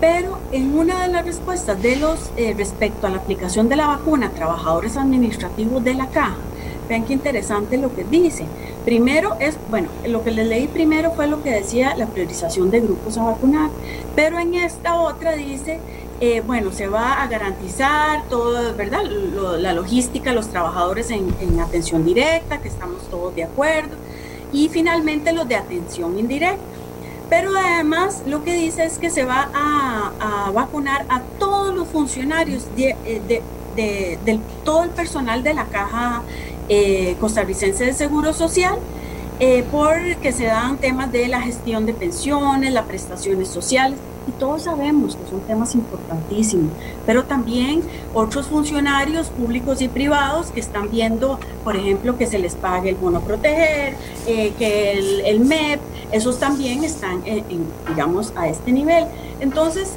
Pero 0.00 0.38
en 0.50 0.76
una 0.76 1.02
de 1.02 1.12
las 1.12 1.24
respuestas 1.26 1.80
de 1.82 1.96
los 1.96 2.30
eh, 2.36 2.54
respecto 2.56 3.06
a 3.06 3.10
la 3.10 3.18
aplicación 3.18 3.68
de 3.68 3.76
la 3.76 3.86
vacuna 3.86 4.30
trabajadores 4.30 4.96
administrativos 4.96 5.84
de 5.84 5.94
la 5.94 6.06
caja, 6.08 6.36
vean 6.88 7.04
qué 7.04 7.12
interesante 7.12 7.76
lo 7.76 7.94
que 7.94 8.04
dice. 8.04 8.46
Primero 8.84 9.36
es, 9.40 9.56
bueno, 9.70 9.88
lo 10.06 10.24
que 10.24 10.30
les 10.30 10.46
leí 10.46 10.66
primero 10.66 11.12
fue 11.12 11.26
lo 11.26 11.42
que 11.42 11.50
decía 11.50 11.94
la 11.96 12.06
priorización 12.06 12.70
de 12.70 12.80
grupos 12.80 13.16
a 13.18 13.24
vacunar, 13.24 13.70
pero 14.16 14.38
en 14.38 14.54
esta 14.54 15.00
otra 15.00 15.32
dice 15.32 15.78
eh, 16.24 16.40
bueno, 16.46 16.70
se 16.70 16.86
va 16.86 17.20
a 17.20 17.26
garantizar 17.26 18.22
todo, 18.28 18.76
¿verdad? 18.76 19.02
la 19.58 19.72
logística, 19.72 20.32
los 20.32 20.50
trabajadores 20.50 21.10
en, 21.10 21.58
atención 21.58 22.04
directa, 22.04 22.58
que 22.58 22.68
estamos 22.68 23.02
todos 23.10 23.34
de 23.34 23.42
acuerdo. 23.42 23.96
y 24.52 24.68
finalmente 24.68 25.32
los 25.32 25.48
de 25.48 25.56
atención 25.56 26.16
indirecta. 26.16 26.62
Pero 27.28 27.50
además 27.58 28.22
lo 28.24 28.44
que 28.44 28.54
dice 28.54 28.84
es 28.84 28.98
que 28.98 29.10
se 29.10 29.24
va 29.24 29.50
a, 29.52 30.52
vacunar 30.54 31.06
a 31.08 31.22
todos 31.40 31.74
los 31.74 31.88
funcionarios 31.88 32.66
de, 32.76 32.94
de, 33.74 34.40
todo 34.64 34.84
el 34.84 34.90
personal 34.90 35.42
de 35.42 35.54
la 35.54 35.64
Caja 35.64 36.22
eh, 36.68 37.16
Costarricense 37.18 37.84
de 37.84 37.94
Seguro 37.94 38.32
Social 38.32 38.76
eh, 39.40 39.64
porque 39.72 40.30
se 40.30 40.44
dan 40.44 40.76
temas 40.76 41.10
de 41.10 41.26
la 41.26 41.40
gestión 41.40 41.84
de 41.84 41.94
pensiones, 41.94 42.72
las 42.72 42.84
prestaciones 42.84 43.48
sociales, 43.48 43.98
y 44.26 44.32
todos 44.32 44.62
sabemos 44.62 45.16
que 45.16 45.28
son 45.28 45.40
temas 45.40 45.74
importantísimos, 45.74 46.72
pero 47.06 47.24
también 47.24 47.82
otros 48.14 48.46
funcionarios 48.46 49.28
públicos 49.28 49.82
y 49.82 49.88
privados 49.88 50.50
que 50.50 50.60
están 50.60 50.90
viendo, 50.90 51.38
por 51.64 51.76
ejemplo, 51.76 52.16
que 52.16 52.26
se 52.26 52.38
les 52.38 52.54
pague 52.54 52.90
el 52.90 52.96
bono 52.96 53.20
proteger, 53.20 53.96
eh, 54.26 54.52
que 54.58 54.92
el, 54.92 55.20
el, 55.20 55.40
MEP, 55.40 55.80
esos 56.12 56.38
también 56.38 56.84
están, 56.84 57.22
digamos, 57.88 58.32
a 58.36 58.48
este 58.48 58.72
nivel. 58.72 59.06
Entonces, 59.40 59.94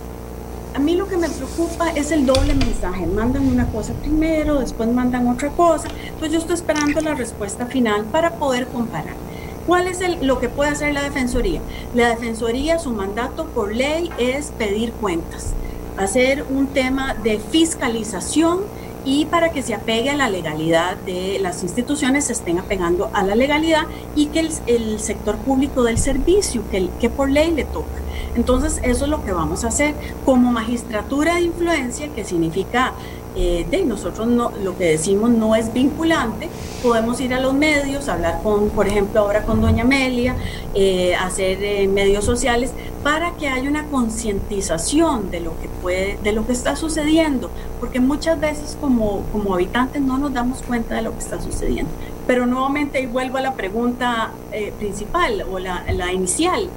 a 0.76 0.80
mí 0.80 0.96
lo 0.96 1.08
que 1.08 1.16
me 1.16 1.30
preocupa 1.30 1.92
es 1.92 2.12
el 2.12 2.26
doble 2.26 2.54
mensaje. 2.54 3.06
Mandan 3.08 3.48
una 3.48 3.66
cosa 3.68 3.94
primero, 3.94 4.60
después 4.60 4.90
mandan 4.90 5.28
otra 5.30 5.50
cosa. 5.50 5.88
Entonces 6.04 6.34
yo 6.34 6.40
estoy 6.40 6.56
esperando 6.56 7.00
la 7.00 7.16
respuesta 7.16 7.66
final 7.66 8.04
para 8.06 8.32
poder 8.32 8.68
comparar. 8.68 9.16
¿Cuál 9.66 9.88
es 9.88 10.00
lo 10.22 10.40
que 10.40 10.48
puede 10.48 10.70
hacer 10.70 10.94
la 10.94 11.02
Defensoría? 11.02 11.60
La 11.96 12.10
Defensoría, 12.10 12.78
su 12.78 12.92
mandato 12.92 13.46
por 13.48 13.76
ley 13.76 14.12
es 14.20 14.52
pedir 14.52 14.92
cuentas, 14.92 15.54
hacer 15.98 16.46
un 16.52 16.68
tema 16.68 17.16
de 17.16 17.40
fiscalización 17.40 18.60
y 19.06 19.26
para 19.26 19.52
que 19.52 19.62
se 19.62 19.76
apegue 19.76 20.10
a 20.10 20.16
la 20.16 20.30
legalidad 20.30 20.98
de 20.98 21.38
las 21.40 21.64
instituciones, 21.64 22.26
se 22.26 22.34
estén 22.34 22.58
apegando 22.58 23.10
a 23.14 23.24
la 23.24 23.36
legalidad 23.36 23.84
y 24.16 24.28
que 24.28 24.40
el, 24.66 25.00
sector 25.00 25.38
público 25.38 25.84
del 25.84 25.98
servicio, 25.98 26.64
que, 26.72 26.90
que 27.00 27.10
por 27.10 27.30
ley 27.30 27.52
le 27.52 27.66
toca. 27.66 28.02
Entonces, 28.36 28.80
eso 28.84 29.06
es 29.06 29.12
lo 29.12 29.24
que 29.24 29.32
vamos 29.32 29.64
a 29.64 29.68
hacer 29.68 29.94
como 30.26 30.52
magistratura 30.52 31.36
de 31.36 31.42
influencia, 31.42 32.10
que 32.10 32.26
significa 32.26 32.94
eh, 33.38 33.68
de 33.70 33.84
nosotros 33.84 34.28
no, 34.28 34.50
lo 34.64 34.78
que 34.78 34.86
decimos 34.86 35.30
no 35.30 35.56
es 35.56 35.74
vinculante, 35.74 36.48
podemos 36.82 37.20
ir 37.20 37.34
a 37.34 37.42
los 37.42 37.54
medios, 37.54 38.08
hablar 38.08 38.42
con, 38.42 38.70
por 38.70 38.88
ejemplo, 38.88 39.20
ahora 39.20 39.44
con 39.44 39.60
doña 39.60 39.84
Amelia, 39.84 40.38
eh, 40.74 41.16
hacer 41.16 41.62
eh, 41.62 41.86
medios 41.90 42.24
sociales 42.24 42.72
para 43.04 43.32
que 43.36 43.50
haya 43.50 43.70
una 43.70 43.88
concientización 43.88 45.32
de 45.32 45.42
lo 45.42 45.52
que 45.60 45.68
puede, 45.68 46.18
de 46.24 46.32
lo 46.32 46.48
que 46.48 46.54
está 46.54 46.78
sucediendo, 46.78 47.52
porque 47.86 48.00
muchas 48.00 48.40
veces 48.40 48.76
como, 48.82 49.22
como 49.32 49.54
habitantes 49.54 50.02
no 50.02 50.18
nos 50.18 50.34
damos 50.34 50.64
cuenta 50.64 50.96
de 50.96 51.04
lo 51.04 51.12
que 51.12 51.20
está 51.20 51.40
sucediendo. 51.40 51.92
Pero 52.26 52.48
nuevamente 52.48 53.00
y 53.00 53.06
vuelvo 53.06 53.38
a 53.38 53.42
la 53.42 53.54
pregunta 53.54 54.32
principal 54.80 55.46
o 55.52 55.60
la, 55.60 55.86
la 55.94 56.12
inicial, 56.12 56.68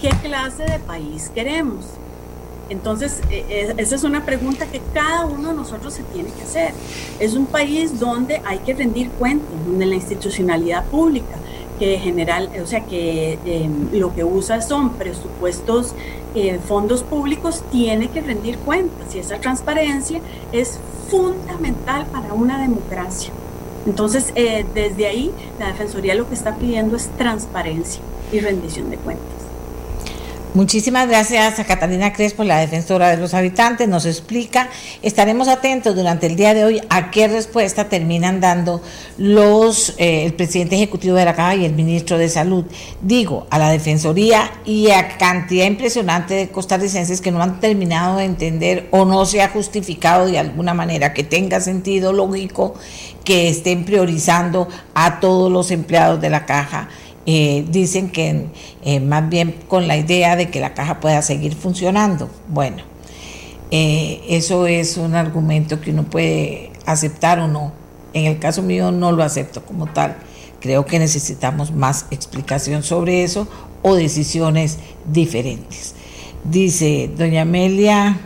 ¿qué 0.00 0.10
clase 0.22 0.62
de 0.62 0.78
país 0.78 1.32
queremos? 1.34 1.86
Entonces, 2.68 3.22
eh, 3.28 3.44
eh, 3.48 3.74
esa 3.76 3.96
es 3.96 4.04
una 4.04 4.24
pregunta 4.24 4.66
que 4.66 4.80
cada 4.94 5.26
uno 5.26 5.48
de 5.48 5.54
nosotros 5.54 5.94
se 5.94 6.04
tiene 6.04 6.30
que 6.30 6.42
hacer. 6.42 6.72
Es 7.18 7.34
un 7.34 7.46
país 7.46 7.98
donde 7.98 8.40
hay 8.44 8.58
que 8.58 8.72
rendir 8.72 9.10
cuentas, 9.10 9.48
donde 9.66 9.84
la 9.84 9.96
institucionalidad 9.96 10.84
pública, 10.84 11.34
que 11.78 11.98
general, 11.98 12.50
o 12.62 12.66
sea, 12.66 12.84
que 12.84 13.38
em, 13.44 13.88
lo 13.92 14.14
que 14.14 14.24
usa 14.24 14.60
son 14.62 14.94
presupuestos, 14.94 15.94
eh, 16.34 16.58
fondos 16.66 17.02
públicos, 17.02 17.62
tiene 17.70 18.08
que 18.08 18.20
rendir 18.20 18.58
cuentas 18.58 19.14
y 19.14 19.18
esa 19.18 19.38
transparencia 19.38 20.20
es 20.52 20.78
fundamental 21.10 22.06
para 22.06 22.34
una 22.34 22.60
democracia. 22.60 23.30
Entonces, 23.86 24.32
desde 24.34 25.06
ahí, 25.06 25.30
la 25.60 25.68
Defensoría 25.68 26.16
lo 26.16 26.28
que 26.28 26.34
está 26.34 26.56
pidiendo 26.56 26.96
es 26.96 27.08
transparencia 27.16 28.02
y 28.32 28.40
rendición 28.40 28.90
de 28.90 28.96
cuentas. 28.96 29.35
Muchísimas 30.56 31.06
gracias 31.06 31.58
a 31.58 31.64
Catalina 31.64 32.14
Crespo, 32.14 32.42
la 32.42 32.58
defensora 32.58 33.10
de 33.10 33.18
los 33.18 33.34
habitantes. 33.34 33.86
Nos 33.88 34.06
explica, 34.06 34.70
estaremos 35.02 35.48
atentos 35.48 35.94
durante 35.94 36.26
el 36.28 36.34
día 36.34 36.54
de 36.54 36.64
hoy 36.64 36.80
a 36.88 37.10
qué 37.10 37.28
respuesta 37.28 37.90
terminan 37.90 38.40
dando 38.40 38.80
los 39.18 39.90
eh, 39.98 40.24
el 40.24 40.32
presidente 40.32 40.76
ejecutivo 40.76 41.14
de 41.14 41.26
la 41.26 41.34
Caja 41.34 41.56
y 41.56 41.66
el 41.66 41.74
ministro 41.74 42.16
de 42.16 42.30
Salud. 42.30 42.64
Digo, 43.02 43.46
a 43.50 43.58
la 43.58 43.68
Defensoría 43.68 44.50
y 44.64 44.88
a 44.92 45.18
cantidad 45.18 45.66
impresionante 45.66 46.32
de 46.32 46.48
costarricenses 46.48 47.20
que 47.20 47.32
no 47.32 47.42
han 47.42 47.60
terminado 47.60 48.16
de 48.16 48.24
entender 48.24 48.88
o 48.92 49.04
no 49.04 49.26
se 49.26 49.42
ha 49.42 49.50
justificado 49.50 50.24
de 50.24 50.38
alguna 50.38 50.72
manera 50.72 51.12
que 51.12 51.22
tenga 51.22 51.60
sentido 51.60 52.14
lógico 52.14 52.72
que 53.24 53.50
estén 53.50 53.84
priorizando 53.84 54.68
a 54.94 55.20
todos 55.20 55.52
los 55.52 55.70
empleados 55.70 56.18
de 56.22 56.30
la 56.30 56.46
Caja 56.46 56.88
dicen 57.26 58.10
que 58.10 58.46
eh, 58.84 59.00
más 59.00 59.28
bien 59.28 59.56
con 59.66 59.88
la 59.88 59.96
idea 59.96 60.36
de 60.36 60.48
que 60.48 60.60
la 60.60 60.74
caja 60.74 61.00
pueda 61.00 61.22
seguir 61.22 61.54
funcionando. 61.54 62.30
Bueno, 62.48 62.84
eh, 63.70 64.22
eso 64.28 64.66
es 64.66 64.96
un 64.96 65.14
argumento 65.16 65.80
que 65.80 65.90
uno 65.90 66.04
puede 66.04 66.70
aceptar 66.86 67.40
o 67.40 67.48
no. 67.48 67.72
En 68.12 68.26
el 68.26 68.38
caso 68.38 68.62
mío 68.62 68.92
no 68.92 69.12
lo 69.12 69.24
acepto 69.24 69.64
como 69.64 69.86
tal. 69.86 70.16
Creo 70.60 70.86
que 70.86 70.98
necesitamos 70.98 71.72
más 71.72 72.06
explicación 72.10 72.82
sobre 72.82 73.24
eso 73.24 73.48
o 73.82 73.94
decisiones 73.94 74.78
diferentes. 75.04 75.94
Dice 76.44 77.10
doña 77.16 77.42
Amelia 77.42 78.20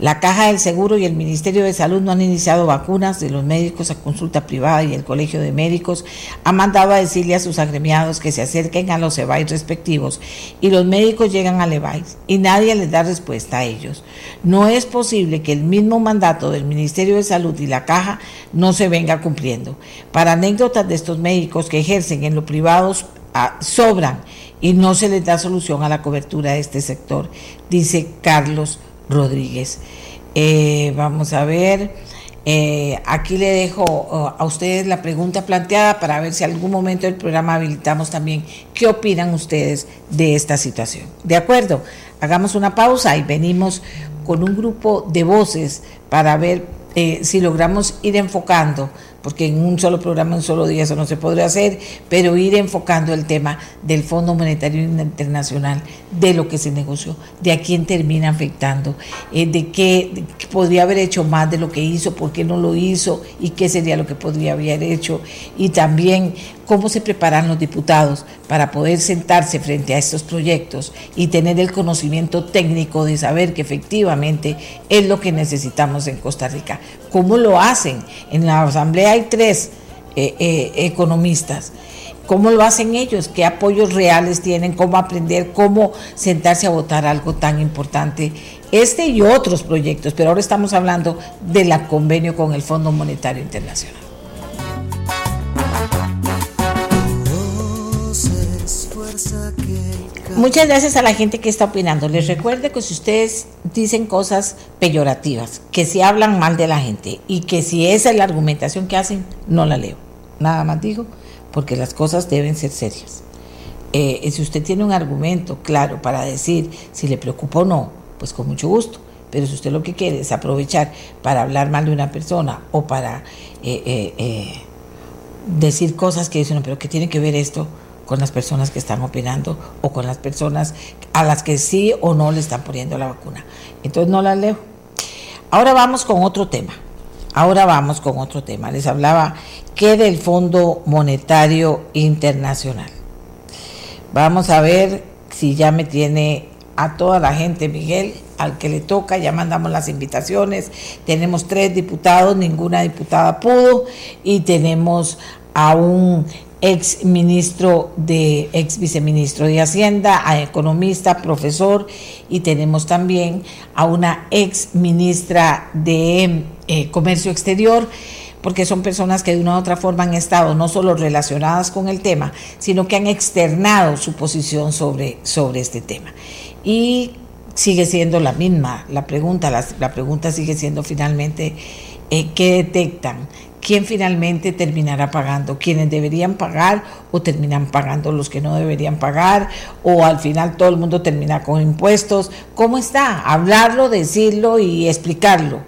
la 0.00 0.18
Caja 0.18 0.46
del 0.46 0.58
Seguro 0.58 0.96
y 0.96 1.04
el 1.04 1.12
Ministerio 1.12 1.62
de 1.62 1.74
Salud 1.74 2.00
no 2.00 2.12
han 2.12 2.22
iniciado 2.22 2.64
vacunas 2.64 3.20
de 3.20 3.28
los 3.28 3.44
médicos 3.44 3.90
a 3.90 3.96
consulta 3.96 4.46
privada 4.46 4.82
y 4.82 4.94
el 4.94 5.04
Colegio 5.04 5.42
de 5.42 5.52
Médicos 5.52 6.06
ha 6.42 6.52
mandado 6.52 6.92
a 6.92 6.96
decirle 6.96 7.34
a 7.34 7.38
sus 7.38 7.58
agremiados 7.58 8.18
que 8.18 8.32
se 8.32 8.40
acerquen 8.40 8.90
a 8.90 8.96
los 8.96 9.18
EBAI 9.18 9.44
respectivos 9.44 10.18
y 10.62 10.70
los 10.70 10.86
médicos 10.86 11.30
llegan 11.30 11.60
al 11.60 11.74
EBAI 11.74 12.02
y 12.26 12.38
nadie 12.38 12.74
les 12.76 12.90
da 12.90 13.02
respuesta 13.02 13.58
a 13.58 13.64
ellos. 13.64 14.02
No 14.42 14.68
es 14.68 14.86
posible 14.86 15.42
que 15.42 15.52
el 15.52 15.64
mismo 15.64 16.00
mandato 16.00 16.50
del 16.50 16.64
Ministerio 16.64 17.16
de 17.16 17.22
Salud 17.22 17.58
y 17.60 17.66
la 17.66 17.84
Caja 17.84 18.20
no 18.54 18.72
se 18.72 18.88
venga 18.88 19.20
cumpliendo. 19.20 19.76
Para 20.12 20.32
anécdotas 20.32 20.88
de 20.88 20.94
estos 20.94 21.18
médicos 21.18 21.68
que 21.68 21.80
ejercen 21.80 22.24
en 22.24 22.34
lo 22.34 22.46
privado 22.46 22.94
ah, 23.34 23.58
sobran 23.60 24.22
y 24.62 24.72
no 24.72 24.94
se 24.94 25.10
les 25.10 25.26
da 25.26 25.36
solución 25.36 25.82
a 25.82 25.90
la 25.90 26.00
cobertura 26.00 26.52
de 26.52 26.60
este 26.60 26.80
sector, 26.80 27.30
dice 27.68 28.08
Carlos 28.22 28.78
Rodríguez. 29.10 29.78
Eh, 30.34 30.94
vamos 30.96 31.32
a 31.32 31.44
ver, 31.44 31.90
eh, 32.46 32.98
aquí 33.04 33.36
le 33.36 33.50
dejo 33.50 33.84
uh, 33.84 34.32
a 34.38 34.44
ustedes 34.46 34.86
la 34.86 35.02
pregunta 35.02 35.44
planteada 35.44 36.00
para 36.00 36.20
ver 36.20 36.32
si 36.32 36.44
algún 36.44 36.70
momento 36.70 37.06
del 37.06 37.16
programa 37.16 37.56
habilitamos 37.56 38.08
también 38.08 38.44
qué 38.72 38.86
opinan 38.86 39.34
ustedes 39.34 39.86
de 40.08 40.34
esta 40.34 40.56
situación. 40.56 41.04
De 41.22 41.36
acuerdo, 41.36 41.82
hagamos 42.20 42.54
una 42.54 42.74
pausa 42.74 43.16
y 43.16 43.22
venimos 43.22 43.82
con 44.24 44.42
un 44.42 44.56
grupo 44.56 45.06
de 45.12 45.24
voces 45.24 45.82
para 46.08 46.36
ver 46.36 46.66
eh, 46.94 47.20
si 47.22 47.40
logramos 47.40 47.98
ir 48.02 48.16
enfocando 48.16 48.90
porque 49.22 49.46
en 49.46 49.64
un 49.64 49.78
solo 49.78 50.00
programa, 50.00 50.30
en 50.30 50.36
un 50.38 50.42
solo 50.42 50.66
día 50.66 50.84
eso 50.84 50.96
no 50.96 51.06
se 51.06 51.16
podría 51.16 51.46
hacer, 51.46 51.78
pero 52.08 52.36
ir 52.36 52.54
enfocando 52.54 53.12
el 53.12 53.26
tema 53.26 53.58
del 53.82 54.02
Fondo 54.02 54.34
Monetario 54.34 54.82
Internacional, 54.82 55.82
de 56.10 56.34
lo 56.34 56.48
que 56.48 56.58
se 56.58 56.70
negoció, 56.70 57.16
de 57.40 57.52
a 57.52 57.60
quién 57.60 57.86
termina 57.86 58.30
afectando, 58.30 58.94
eh, 59.32 59.46
de, 59.46 59.68
qué, 59.68 60.24
podría 60.50 60.82
haber 60.82 60.98
hecho 60.98 61.24
más 61.24 61.50
de 61.50 61.58
lo 61.58 61.70
que 61.70 61.82
hizo, 61.82 62.14
por 62.14 62.32
qué 62.32 62.44
no 62.44 62.56
lo 62.56 62.74
hizo 62.74 63.22
y 63.40 63.50
qué 63.50 63.68
sería 63.68 63.96
lo 63.96 64.06
que 64.06 64.14
podría 64.14 64.54
haber 64.54 64.82
hecho, 64.82 65.20
y 65.56 65.68
también 65.70 66.34
cómo 66.70 66.88
se 66.88 67.00
preparan 67.00 67.48
los 67.48 67.58
diputados 67.58 68.24
para 68.46 68.70
poder 68.70 69.00
sentarse 69.00 69.58
frente 69.58 69.92
a 69.92 69.98
estos 69.98 70.22
proyectos 70.22 70.92
y 71.16 71.26
tener 71.26 71.58
el 71.58 71.72
conocimiento 71.72 72.44
técnico 72.44 73.04
de 73.04 73.18
saber 73.18 73.54
que 73.54 73.62
efectivamente 73.62 74.56
es 74.88 75.06
lo 75.06 75.18
que 75.18 75.32
necesitamos 75.32 76.06
en 76.06 76.18
Costa 76.18 76.46
Rica. 76.46 76.78
¿Cómo 77.10 77.38
lo 77.38 77.58
hacen? 77.58 77.98
En 78.30 78.46
la 78.46 78.62
Asamblea 78.62 79.10
hay 79.10 79.26
tres 79.28 79.70
eh, 80.14 80.36
eh, 80.38 80.70
economistas. 80.76 81.72
¿Cómo 82.28 82.52
lo 82.52 82.62
hacen 82.62 82.94
ellos? 82.94 83.26
¿Qué 83.26 83.44
apoyos 83.44 83.92
reales 83.92 84.40
tienen? 84.40 84.74
¿Cómo 84.74 84.96
aprender? 84.96 85.50
¿Cómo 85.50 85.90
sentarse 86.14 86.68
a 86.68 86.70
votar 86.70 87.04
algo 87.04 87.34
tan 87.34 87.60
importante? 87.60 88.30
Este 88.70 89.08
y 89.08 89.22
otros 89.22 89.64
proyectos, 89.64 90.14
pero 90.14 90.28
ahora 90.28 90.40
estamos 90.40 90.72
hablando 90.72 91.18
del 91.40 91.72
convenio 91.88 92.36
con 92.36 92.54
el 92.54 92.62
Fondo 92.62 92.92
Monetario 92.92 93.42
Internacional. 93.42 94.09
Muchas 100.40 100.68
gracias 100.68 100.96
a 100.96 101.02
la 101.02 101.12
gente 101.12 101.38
que 101.38 101.50
está 101.50 101.66
opinando. 101.66 102.08
Les 102.08 102.26
recuerdo 102.26 102.72
que 102.72 102.80
si 102.80 102.94
ustedes 102.94 103.48
dicen 103.74 104.06
cosas 104.06 104.56
peyorativas, 104.78 105.60
que 105.70 105.84
si 105.84 106.00
hablan 106.00 106.38
mal 106.38 106.56
de 106.56 106.66
la 106.66 106.80
gente 106.80 107.20
y 107.28 107.40
que 107.40 107.60
si 107.60 107.86
esa 107.86 108.08
es 108.08 108.16
la 108.16 108.24
argumentación 108.24 108.88
que 108.88 108.96
hacen, 108.96 109.26
no 109.48 109.66
la 109.66 109.76
leo. 109.76 109.96
Nada 110.38 110.64
más 110.64 110.80
digo, 110.80 111.04
porque 111.52 111.76
las 111.76 111.92
cosas 111.92 112.30
deben 112.30 112.56
ser 112.56 112.70
serias. 112.70 113.22
Eh, 113.92 114.30
si 114.32 114.40
usted 114.40 114.62
tiene 114.62 114.82
un 114.82 114.92
argumento 114.92 115.58
claro 115.62 116.00
para 116.00 116.24
decir 116.24 116.70
si 116.90 117.06
le 117.06 117.18
preocupa 117.18 117.58
o 117.58 117.64
no, 117.66 117.90
pues 118.18 118.32
con 118.32 118.48
mucho 118.48 118.66
gusto. 118.66 118.98
Pero 119.30 119.46
si 119.46 119.52
usted 119.52 119.70
lo 119.70 119.82
que 119.82 119.92
quiere 119.92 120.20
es 120.20 120.32
aprovechar 120.32 120.90
para 121.22 121.42
hablar 121.42 121.68
mal 121.68 121.84
de 121.84 121.92
una 121.92 122.10
persona 122.10 122.62
o 122.72 122.86
para 122.86 123.24
eh, 123.62 124.14
eh, 124.16 124.54
decir 125.58 125.96
cosas 125.96 126.30
que 126.30 126.38
dicen, 126.38 126.62
pero 126.62 126.78
¿qué 126.78 126.88
tiene 126.88 127.10
que 127.10 127.20
ver 127.20 127.34
esto 127.34 127.66
con 128.10 128.18
las 128.18 128.32
personas 128.32 128.72
que 128.72 128.80
están 128.80 129.02
opinando 129.02 129.56
o 129.82 129.92
con 129.92 130.04
las 130.04 130.18
personas 130.18 130.74
a 131.12 131.22
las 131.22 131.44
que 131.44 131.58
sí 131.58 131.94
o 132.00 132.12
no 132.12 132.32
le 132.32 132.40
están 132.40 132.62
poniendo 132.62 132.98
la 132.98 133.06
vacuna? 133.06 133.44
Entonces 133.84 134.10
no 134.10 134.20
las 134.20 134.36
leo. 134.36 134.56
Ahora 135.52 135.74
vamos 135.74 136.04
con 136.04 136.24
otro 136.24 136.48
tema. 136.48 136.72
Ahora 137.34 137.66
vamos 137.66 138.00
con 138.00 138.18
otro 138.18 138.42
tema. 138.42 138.72
Les 138.72 138.88
hablaba 138.88 139.36
que 139.76 139.96
del 139.96 140.18
Fondo 140.18 140.82
Monetario 140.86 141.82
Internacional. 141.92 142.90
Vamos 144.12 144.50
a 144.50 144.60
ver 144.60 145.04
si 145.30 145.54
ya 145.54 145.70
me 145.70 145.84
tiene 145.84 146.48
a 146.74 146.96
toda 146.96 147.20
la 147.20 147.32
gente, 147.32 147.68
Miguel, 147.68 148.14
al 148.38 148.58
que 148.58 148.68
le 148.68 148.80
toca, 148.80 149.18
ya 149.18 149.30
mandamos 149.30 149.70
las 149.70 149.88
invitaciones. 149.88 150.72
Tenemos 151.06 151.46
tres 151.46 151.76
diputados, 151.76 152.36
ninguna 152.36 152.80
diputada 152.80 153.38
pudo, 153.38 153.84
y 154.24 154.40
tenemos 154.40 155.18
a 155.54 155.76
un 155.76 156.26
ex 156.60 157.04
ministro 157.04 157.92
de 157.96 158.50
ex 158.52 158.78
viceministro 158.78 159.46
de 159.46 159.60
Hacienda, 159.60 160.22
a 160.24 160.40
economista, 160.40 161.22
profesor 161.22 161.86
y 162.28 162.40
tenemos 162.40 162.86
también 162.86 163.42
a 163.74 163.84
una 163.84 164.26
ex 164.30 164.74
ministra 164.74 165.70
de 165.72 166.44
eh, 166.68 166.90
Comercio 166.90 167.30
Exterior 167.30 167.88
porque 168.42 168.64
son 168.64 168.82
personas 168.82 169.22
que 169.22 169.34
de 169.34 169.40
una 169.40 169.56
u 169.56 169.58
otra 169.58 169.76
forma 169.76 170.04
han 170.04 170.14
estado 170.14 170.54
no 170.54 170.68
solo 170.68 170.94
relacionadas 170.94 171.70
con 171.70 171.88
el 171.88 172.00
tema, 172.00 172.32
sino 172.58 172.88
que 172.88 172.96
han 172.96 173.06
externado 173.06 173.96
su 173.96 174.14
posición 174.14 174.72
sobre, 174.72 175.18
sobre 175.22 175.60
este 175.60 175.80
tema. 175.80 176.14
Y 176.64 177.12
sigue 177.54 177.84
siendo 177.84 178.20
la 178.20 178.32
misma 178.32 178.86
la 178.88 179.06
pregunta, 179.06 179.50
la, 179.50 179.92
pregunta 179.92 180.32
sigue 180.32 180.54
siendo 180.54 180.82
finalmente 180.82 181.54
eh, 182.10 182.28
qué 182.34 182.54
detectan, 182.54 183.28
quién 183.70 183.84
finalmente 183.84 184.50
terminará 184.50 185.12
pagando, 185.12 185.60
quienes 185.60 185.88
deberían 185.88 186.34
pagar 186.34 186.82
o 187.12 187.22
terminan 187.22 187.66
pagando 187.66 188.10
los 188.10 188.28
que 188.28 188.40
no 188.40 188.56
deberían 188.56 188.96
pagar 188.96 189.48
o 189.84 190.04
al 190.04 190.18
final 190.18 190.56
todo 190.56 190.70
el 190.70 190.76
mundo 190.76 191.02
termina 191.02 191.44
con 191.44 191.62
impuestos. 191.62 192.32
¿Cómo 192.56 192.78
está? 192.78 193.20
Hablarlo, 193.20 193.88
decirlo 193.88 194.58
y 194.58 194.88
explicarlo, 194.88 195.60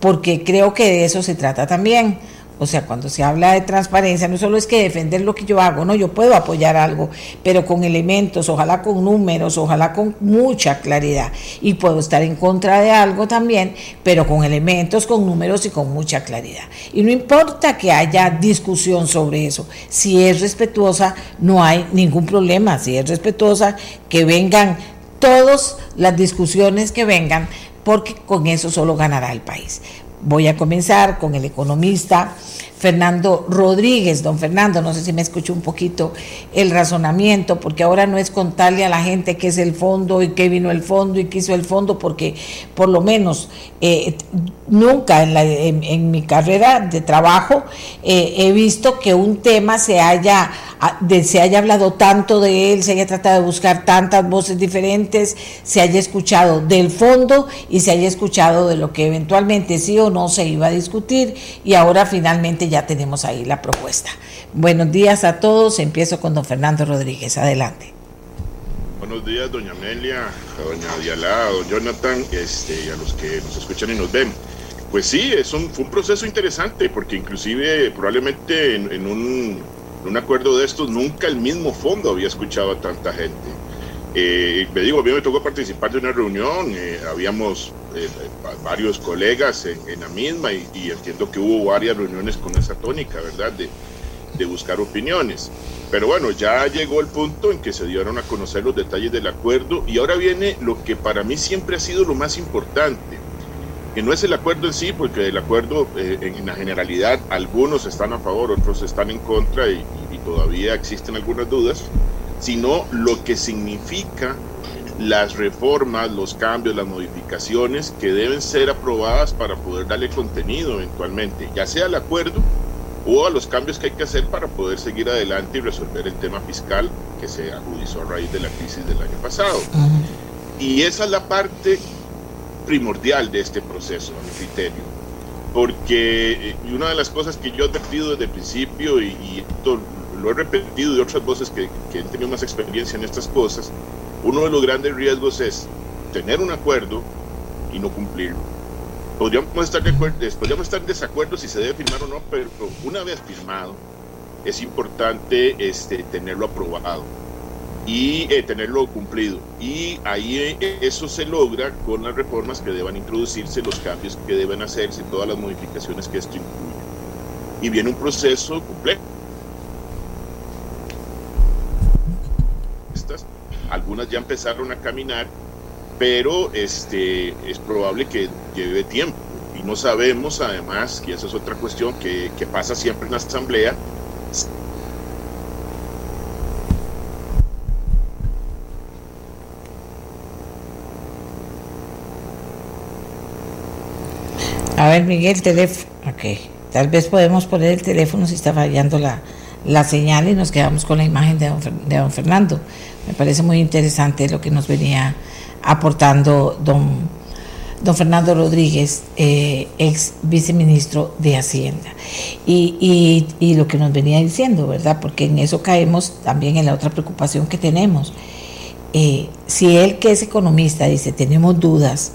porque 0.00 0.42
creo 0.42 0.72
que 0.72 0.84
de 0.84 1.04
eso 1.04 1.22
se 1.22 1.34
trata 1.34 1.66
también 1.66 2.18
o 2.58 2.66
sea, 2.66 2.86
cuando 2.86 3.08
se 3.08 3.22
habla 3.22 3.52
de 3.52 3.62
transparencia, 3.62 4.28
no 4.28 4.38
solo 4.38 4.56
es 4.56 4.66
que 4.66 4.82
defender 4.82 5.22
lo 5.22 5.34
que 5.34 5.44
yo 5.44 5.60
hago, 5.60 5.84
no, 5.84 5.94
yo 5.94 6.12
puedo 6.12 6.36
apoyar 6.36 6.76
algo, 6.76 7.10
pero 7.42 7.66
con 7.66 7.82
elementos, 7.82 8.48
ojalá 8.48 8.80
con 8.80 9.04
números, 9.04 9.58
ojalá 9.58 9.92
con 9.92 10.14
mucha 10.20 10.80
claridad. 10.80 11.32
Y 11.60 11.74
puedo 11.74 11.98
estar 11.98 12.22
en 12.22 12.36
contra 12.36 12.80
de 12.80 12.92
algo 12.92 13.26
también, 13.26 13.74
pero 14.02 14.26
con 14.26 14.44
elementos, 14.44 15.06
con 15.06 15.26
números 15.26 15.66
y 15.66 15.70
con 15.70 15.92
mucha 15.92 16.24
claridad. 16.24 16.64
Y 16.92 17.02
no 17.02 17.10
importa 17.10 17.76
que 17.76 17.90
haya 17.90 18.30
discusión 18.30 19.08
sobre 19.08 19.46
eso, 19.46 19.66
si 19.88 20.24
es 20.24 20.40
respetuosa, 20.40 21.14
no 21.40 21.62
hay 21.62 21.86
ningún 21.92 22.24
problema. 22.24 22.78
Si 22.78 22.96
es 22.96 23.08
respetuosa, 23.08 23.76
que 24.08 24.24
vengan 24.24 24.78
todas 25.18 25.78
las 25.96 26.16
discusiones 26.16 26.92
que 26.92 27.04
vengan, 27.04 27.48
porque 27.82 28.14
con 28.14 28.46
eso 28.46 28.70
solo 28.70 28.96
ganará 28.96 29.32
el 29.32 29.40
país. 29.40 29.80
Voy 30.26 30.48
a 30.48 30.56
comenzar 30.56 31.18
con 31.18 31.34
el 31.34 31.44
economista 31.44 32.32
Fernando 32.84 33.46
Rodríguez. 33.48 34.22
Don 34.22 34.38
Fernando, 34.38 34.82
no 34.82 34.92
sé 34.92 35.02
si 35.02 35.14
me 35.14 35.22
escuchó 35.22 35.54
un 35.54 35.62
poquito 35.62 36.12
el 36.52 36.70
razonamiento, 36.70 37.58
porque 37.58 37.82
ahora 37.82 38.06
no 38.06 38.18
es 38.18 38.30
contarle 38.30 38.84
a 38.84 38.90
la 38.90 39.02
gente 39.02 39.38
qué 39.38 39.46
es 39.46 39.56
el 39.56 39.74
fondo 39.74 40.20
y 40.20 40.32
qué 40.32 40.50
vino 40.50 40.70
el 40.70 40.82
fondo 40.82 41.18
y 41.18 41.24
qué 41.24 41.38
hizo 41.38 41.54
el 41.54 41.64
fondo, 41.64 41.98
porque 41.98 42.34
por 42.74 42.90
lo 42.90 43.00
menos 43.00 43.48
eh, 43.80 44.16
nunca 44.68 45.22
en, 45.22 46.10
mi 46.10 46.22
carrera 46.22 46.80
de 46.80 47.00
trabajo 47.00 47.64
eh, 48.02 48.34
he 48.36 48.52
visto 48.52 48.98
que 48.98 49.14
un 49.14 49.38
tema 49.38 49.78
se 49.78 50.00
haya, 50.00 50.50
ah, 50.80 50.98
se 51.22 51.40
haya 51.40 51.58
hablado 51.58 51.94
tanto 51.94 52.40
de 52.40 52.72
él, 52.72 52.82
se 52.82 52.92
haya 52.92 53.06
tratado 53.06 53.40
de 53.40 53.46
buscar 53.46 53.84
tantas 53.84 54.28
voces 54.28 54.58
diferentes, 54.58 55.36
se 55.62 55.80
haya 55.80 55.98
escuchado 55.98 56.60
del 56.60 56.90
fondo 56.90 57.46
y 57.70 57.80
se 57.80 57.92
haya 57.92 58.08
escuchado 58.08 58.68
de 58.68 58.76
lo 58.76 58.92
que 58.92 59.06
eventualmente 59.06 59.78
sí 59.78 59.98
o 59.98 60.10
no 60.10 60.28
se 60.28 60.46
iba 60.46 60.66
a 60.66 60.70
discutir 60.70 61.34
y 61.64 61.74
ahora 61.74 62.06
finalmente 62.06 62.68
ya 62.68 62.73
tenemos 62.82 63.24
ahí 63.24 63.44
la 63.44 63.62
propuesta. 63.62 64.10
Buenos 64.52 64.92
días 64.92 65.24
a 65.24 65.40
todos, 65.40 65.78
empiezo 65.78 66.20
con 66.20 66.34
don 66.34 66.44
Fernando 66.44 66.84
Rodríguez, 66.84 67.38
adelante. 67.38 67.92
Buenos 68.98 69.24
días, 69.24 69.50
doña 69.50 69.72
Amelia, 69.72 70.28
a 70.58 70.62
doña 70.62 70.96
Diala, 71.02 71.46
a 71.46 71.50
don 71.50 71.68
Jonathan, 71.68 72.24
este, 72.32 72.90
a 72.92 72.96
los 72.96 73.12
que 73.14 73.40
nos 73.42 73.56
escuchan 73.56 73.90
y 73.90 73.94
nos 73.94 74.10
ven. 74.10 74.32
Pues 74.90 75.06
sí, 75.06 75.32
es 75.32 75.52
un, 75.52 75.68
fue 75.70 75.84
un 75.84 75.90
proceso 75.90 76.24
interesante, 76.24 76.88
porque 76.88 77.16
inclusive 77.16 77.90
probablemente 77.90 78.76
en, 78.76 79.06
un, 79.06 80.16
acuerdo 80.16 80.56
de 80.58 80.64
estos 80.64 80.88
nunca 80.88 81.26
el 81.26 81.36
mismo 81.36 81.72
fondo 81.72 82.10
había 82.10 82.28
escuchado 82.28 82.72
a 82.72 82.80
tanta 82.80 83.12
gente. 83.12 83.34
Eh, 84.14 84.68
me 84.72 84.80
digo, 84.82 85.00
a 85.00 85.02
mí 85.02 85.10
me 85.10 85.20
tocó 85.20 85.42
participar 85.42 85.90
de 85.90 85.98
una 85.98 86.12
reunión, 86.12 86.72
eh, 86.72 87.00
habíamos 87.10 87.72
eh, 87.94 88.08
varios 88.62 88.98
colegas 88.98 89.66
en, 89.66 90.00
la 90.00 90.08
misma 90.08 90.52
y, 90.52 90.90
entiendo 90.90 91.30
que 91.30 91.38
hubo 91.38 91.64
varias 91.70 91.96
reuniones 91.96 92.36
con 92.36 92.56
esa 92.56 92.74
tónica, 92.74 93.20
¿verdad? 93.20 93.52
De, 93.52 93.68
de 94.36 94.44
buscar 94.44 94.80
opiniones. 94.80 95.50
Pero 95.90 96.06
bueno, 96.06 96.30
ya 96.30 96.66
llegó 96.66 97.00
el 97.00 97.06
punto 97.06 97.52
en 97.52 97.60
que 97.60 97.72
se 97.72 97.86
dieron 97.86 98.18
a 98.18 98.22
conocer 98.22 98.64
los 98.64 98.74
detalles 98.74 99.12
del 99.12 99.26
acuerdo 99.26 99.84
y 99.86 99.98
ahora 99.98 100.16
viene 100.16 100.56
lo 100.60 100.82
que 100.82 100.96
para 100.96 101.22
mí 101.22 101.36
siempre 101.36 101.76
ha 101.76 101.80
sido 101.80 102.04
lo 102.04 102.14
más 102.14 102.36
importante 102.36 103.18
que 103.94 104.02
no 104.02 104.12
es 104.12 104.24
el 104.24 104.32
acuerdo 104.32 104.66
en 104.66 104.74
sí, 104.74 104.92
porque 104.92 105.28
el 105.28 105.38
acuerdo 105.38 105.86
eh, 105.96 106.18
en 106.20 106.44
la 106.46 106.54
generalidad 106.54 107.20
algunos 107.30 107.86
están 107.86 108.12
a 108.12 108.18
favor, 108.18 108.50
otros 108.50 108.82
están 108.82 109.08
en 109.10 109.20
contra 109.20 109.68
y, 109.68 109.84
todavía 110.24 110.72
existen 110.72 111.16
algunas 111.16 111.50
dudas, 111.50 111.84
sino 112.40 112.86
lo 112.92 113.22
que 113.24 113.36
significa 113.36 114.36
las 114.98 115.36
reformas, 115.36 116.10
los 116.10 116.34
cambios, 116.34 116.76
las 116.76 116.86
modificaciones 116.86 117.92
que 117.98 118.12
deben 118.12 118.40
ser 118.40 118.70
aprobadas 118.70 119.32
para 119.32 119.56
poder 119.56 119.86
darle 119.86 120.08
contenido 120.08 120.74
eventualmente, 120.74 121.50
ya 121.54 121.66
sea 121.66 121.86
al 121.86 121.94
acuerdo 121.94 122.40
o 123.06 123.26
a 123.26 123.30
los 123.30 123.46
cambios 123.46 123.78
que 123.78 123.86
hay 123.86 123.92
que 123.92 124.04
hacer 124.04 124.26
para 124.28 124.46
poder 124.46 124.78
seguir 124.78 125.08
adelante 125.08 125.58
y 125.58 125.60
resolver 125.60 126.06
el 126.06 126.14
tema 126.14 126.40
fiscal 126.40 126.90
que 127.20 127.28
se 127.28 127.52
agudizó 127.52 128.02
a 128.02 128.04
raíz 128.04 128.32
de 128.32 128.40
la 128.40 128.48
crisis 128.48 128.86
del 128.86 129.00
año 129.02 129.18
pasado. 129.20 129.60
Y 130.58 130.82
esa 130.82 131.04
es 131.04 131.10
la 131.10 131.28
parte 131.28 131.78
primordial 132.64 133.30
de 133.30 133.40
este 133.40 133.60
proceso, 133.60 134.12
a 134.18 134.22
mi 134.22 134.30
criterio. 134.30 134.82
Porque 135.52 136.50
eh, 136.50 136.56
una 136.72 136.88
de 136.88 136.94
las 136.94 137.10
cosas 137.10 137.36
que 137.36 137.50
yo 137.50 137.64
he 137.64 137.68
advertido 137.68 138.10
desde 138.10 138.24
el 138.24 138.30
principio, 138.30 139.00
y, 139.00 139.44
esto 139.46 139.80
lo 140.20 140.30
he 140.30 140.34
repetido 140.34 140.94
de 140.94 141.02
otras 141.02 141.24
voces 141.24 141.50
que, 141.50 141.68
que 141.92 142.00
han 142.00 142.08
tenido 142.08 142.28
más 142.30 142.42
experiencia 142.42 142.96
en 142.96 143.04
estas 143.04 143.28
cosas, 143.28 143.70
uno 144.24 144.40
de 144.40 144.50
los 144.50 144.62
grandes 144.62 144.94
riesgos 144.94 145.40
es 145.40 145.68
tener 146.12 146.40
un 146.40 146.50
acuerdo 146.50 147.02
y 147.72 147.78
no 147.78 147.90
cumplirlo. 147.90 148.38
Podríamos 149.18 149.64
estar, 149.64 149.82
de 149.82 149.90
acuerdo, 149.90 150.16
podríamos 150.38 150.66
estar 150.66 150.80
en 150.80 150.86
desacuerdo 150.86 151.36
si 151.36 151.46
se 151.46 151.60
debe 151.60 151.74
firmar 151.74 152.02
o 152.02 152.06
no, 152.08 152.20
pero 152.30 152.48
una 152.84 153.04
vez 153.04 153.20
firmado, 153.20 153.74
es 154.44 154.60
importante 154.60 155.54
este, 155.58 156.02
tenerlo 156.04 156.46
aprobado 156.46 157.04
y 157.86 158.26
eh, 158.32 158.42
tenerlo 158.42 158.86
cumplido. 158.86 159.38
Y 159.60 160.00
ahí 160.04 160.56
eh, 160.60 160.78
eso 160.80 161.06
se 161.06 161.26
logra 161.26 161.70
con 161.86 162.02
las 162.02 162.14
reformas 162.14 162.60
que 162.60 162.70
deban 162.70 162.96
introducirse, 162.96 163.62
los 163.62 163.78
cambios 163.80 164.18
que 164.26 164.34
deben 164.34 164.62
hacerse, 164.62 165.02
todas 165.04 165.28
las 165.28 165.38
modificaciones 165.38 166.08
que 166.08 166.18
esto 166.18 166.36
incluye. 166.36 166.84
Y 167.60 167.68
viene 167.68 167.90
un 167.90 167.96
proceso 167.96 168.60
complejo. 168.62 169.02
Estas, 172.94 173.26
algunas 173.74 174.08
ya 174.08 174.18
empezaron 174.18 174.72
a 174.72 174.76
caminar, 174.76 175.26
pero 175.98 176.52
este, 176.52 177.34
es 177.48 177.58
probable 177.58 178.06
que 178.06 178.28
lleve 178.54 178.84
tiempo. 178.84 179.16
Y 179.58 179.62
no 179.62 179.76
sabemos 179.76 180.40
además, 180.40 181.02
y 181.06 181.12
esa 181.12 181.26
es 181.26 181.34
otra 181.34 181.54
cuestión 181.54 181.94
que, 181.98 182.30
que 182.38 182.46
pasa 182.46 182.74
siempre 182.74 183.06
en 183.06 183.12
la 183.12 183.18
asamblea, 183.18 183.74
A 194.76 194.88
ver, 194.88 195.04
Miguel, 195.04 195.40
teléfono. 195.40 195.88
Ok. 196.08 196.38
Tal 196.72 196.88
vez 196.88 197.06
podemos 197.06 197.46
poner 197.46 197.72
el 197.72 197.82
teléfono 197.82 198.26
si 198.26 198.34
está 198.34 198.52
fallando 198.52 198.98
la, 198.98 199.20
la 199.64 199.84
señal 199.84 200.28
y 200.28 200.34
nos 200.34 200.50
quedamos 200.50 200.84
con 200.84 200.98
la 200.98 201.04
imagen 201.04 201.38
de 201.38 201.48
don, 201.48 201.60
de 201.88 201.96
don, 201.96 202.10
Fernando. 202.10 202.60
Me 203.06 203.14
parece 203.14 203.42
muy 203.42 203.58
interesante 203.58 204.28
lo 204.28 204.40
que 204.40 204.50
nos 204.50 204.66
venía 204.66 205.14
aportando 205.62 206.58
don, 206.62 207.08
don 207.82 207.94
Fernando 207.94 208.34
Rodríguez, 208.34 209.04
eh, 209.16 209.68
ex 209.78 210.14
viceministro 210.22 211.14
de 211.18 211.36
Hacienda. 211.36 211.90
Y, 212.46 212.76
y, 212.80 213.26
y, 213.40 213.54
lo 213.54 213.66
que 213.66 213.78
nos 213.78 213.92
venía 213.92 214.20
diciendo, 214.20 214.66
¿verdad? 214.66 214.98
Porque 215.00 215.24
en 215.24 215.38
eso 215.38 215.62
caemos 215.62 216.20
también 216.22 216.56
en 216.56 216.66
la 216.66 216.74
otra 216.74 216.90
preocupación 216.90 217.46
que 217.46 217.58
tenemos. 217.58 218.12
Eh, 218.92 219.28
si 219.46 219.76
él 219.76 219.98
que 219.98 220.12
es 220.12 220.22
economista 220.22 220.86
dice, 220.86 221.12
tenemos 221.12 221.58
dudas, 221.58 222.12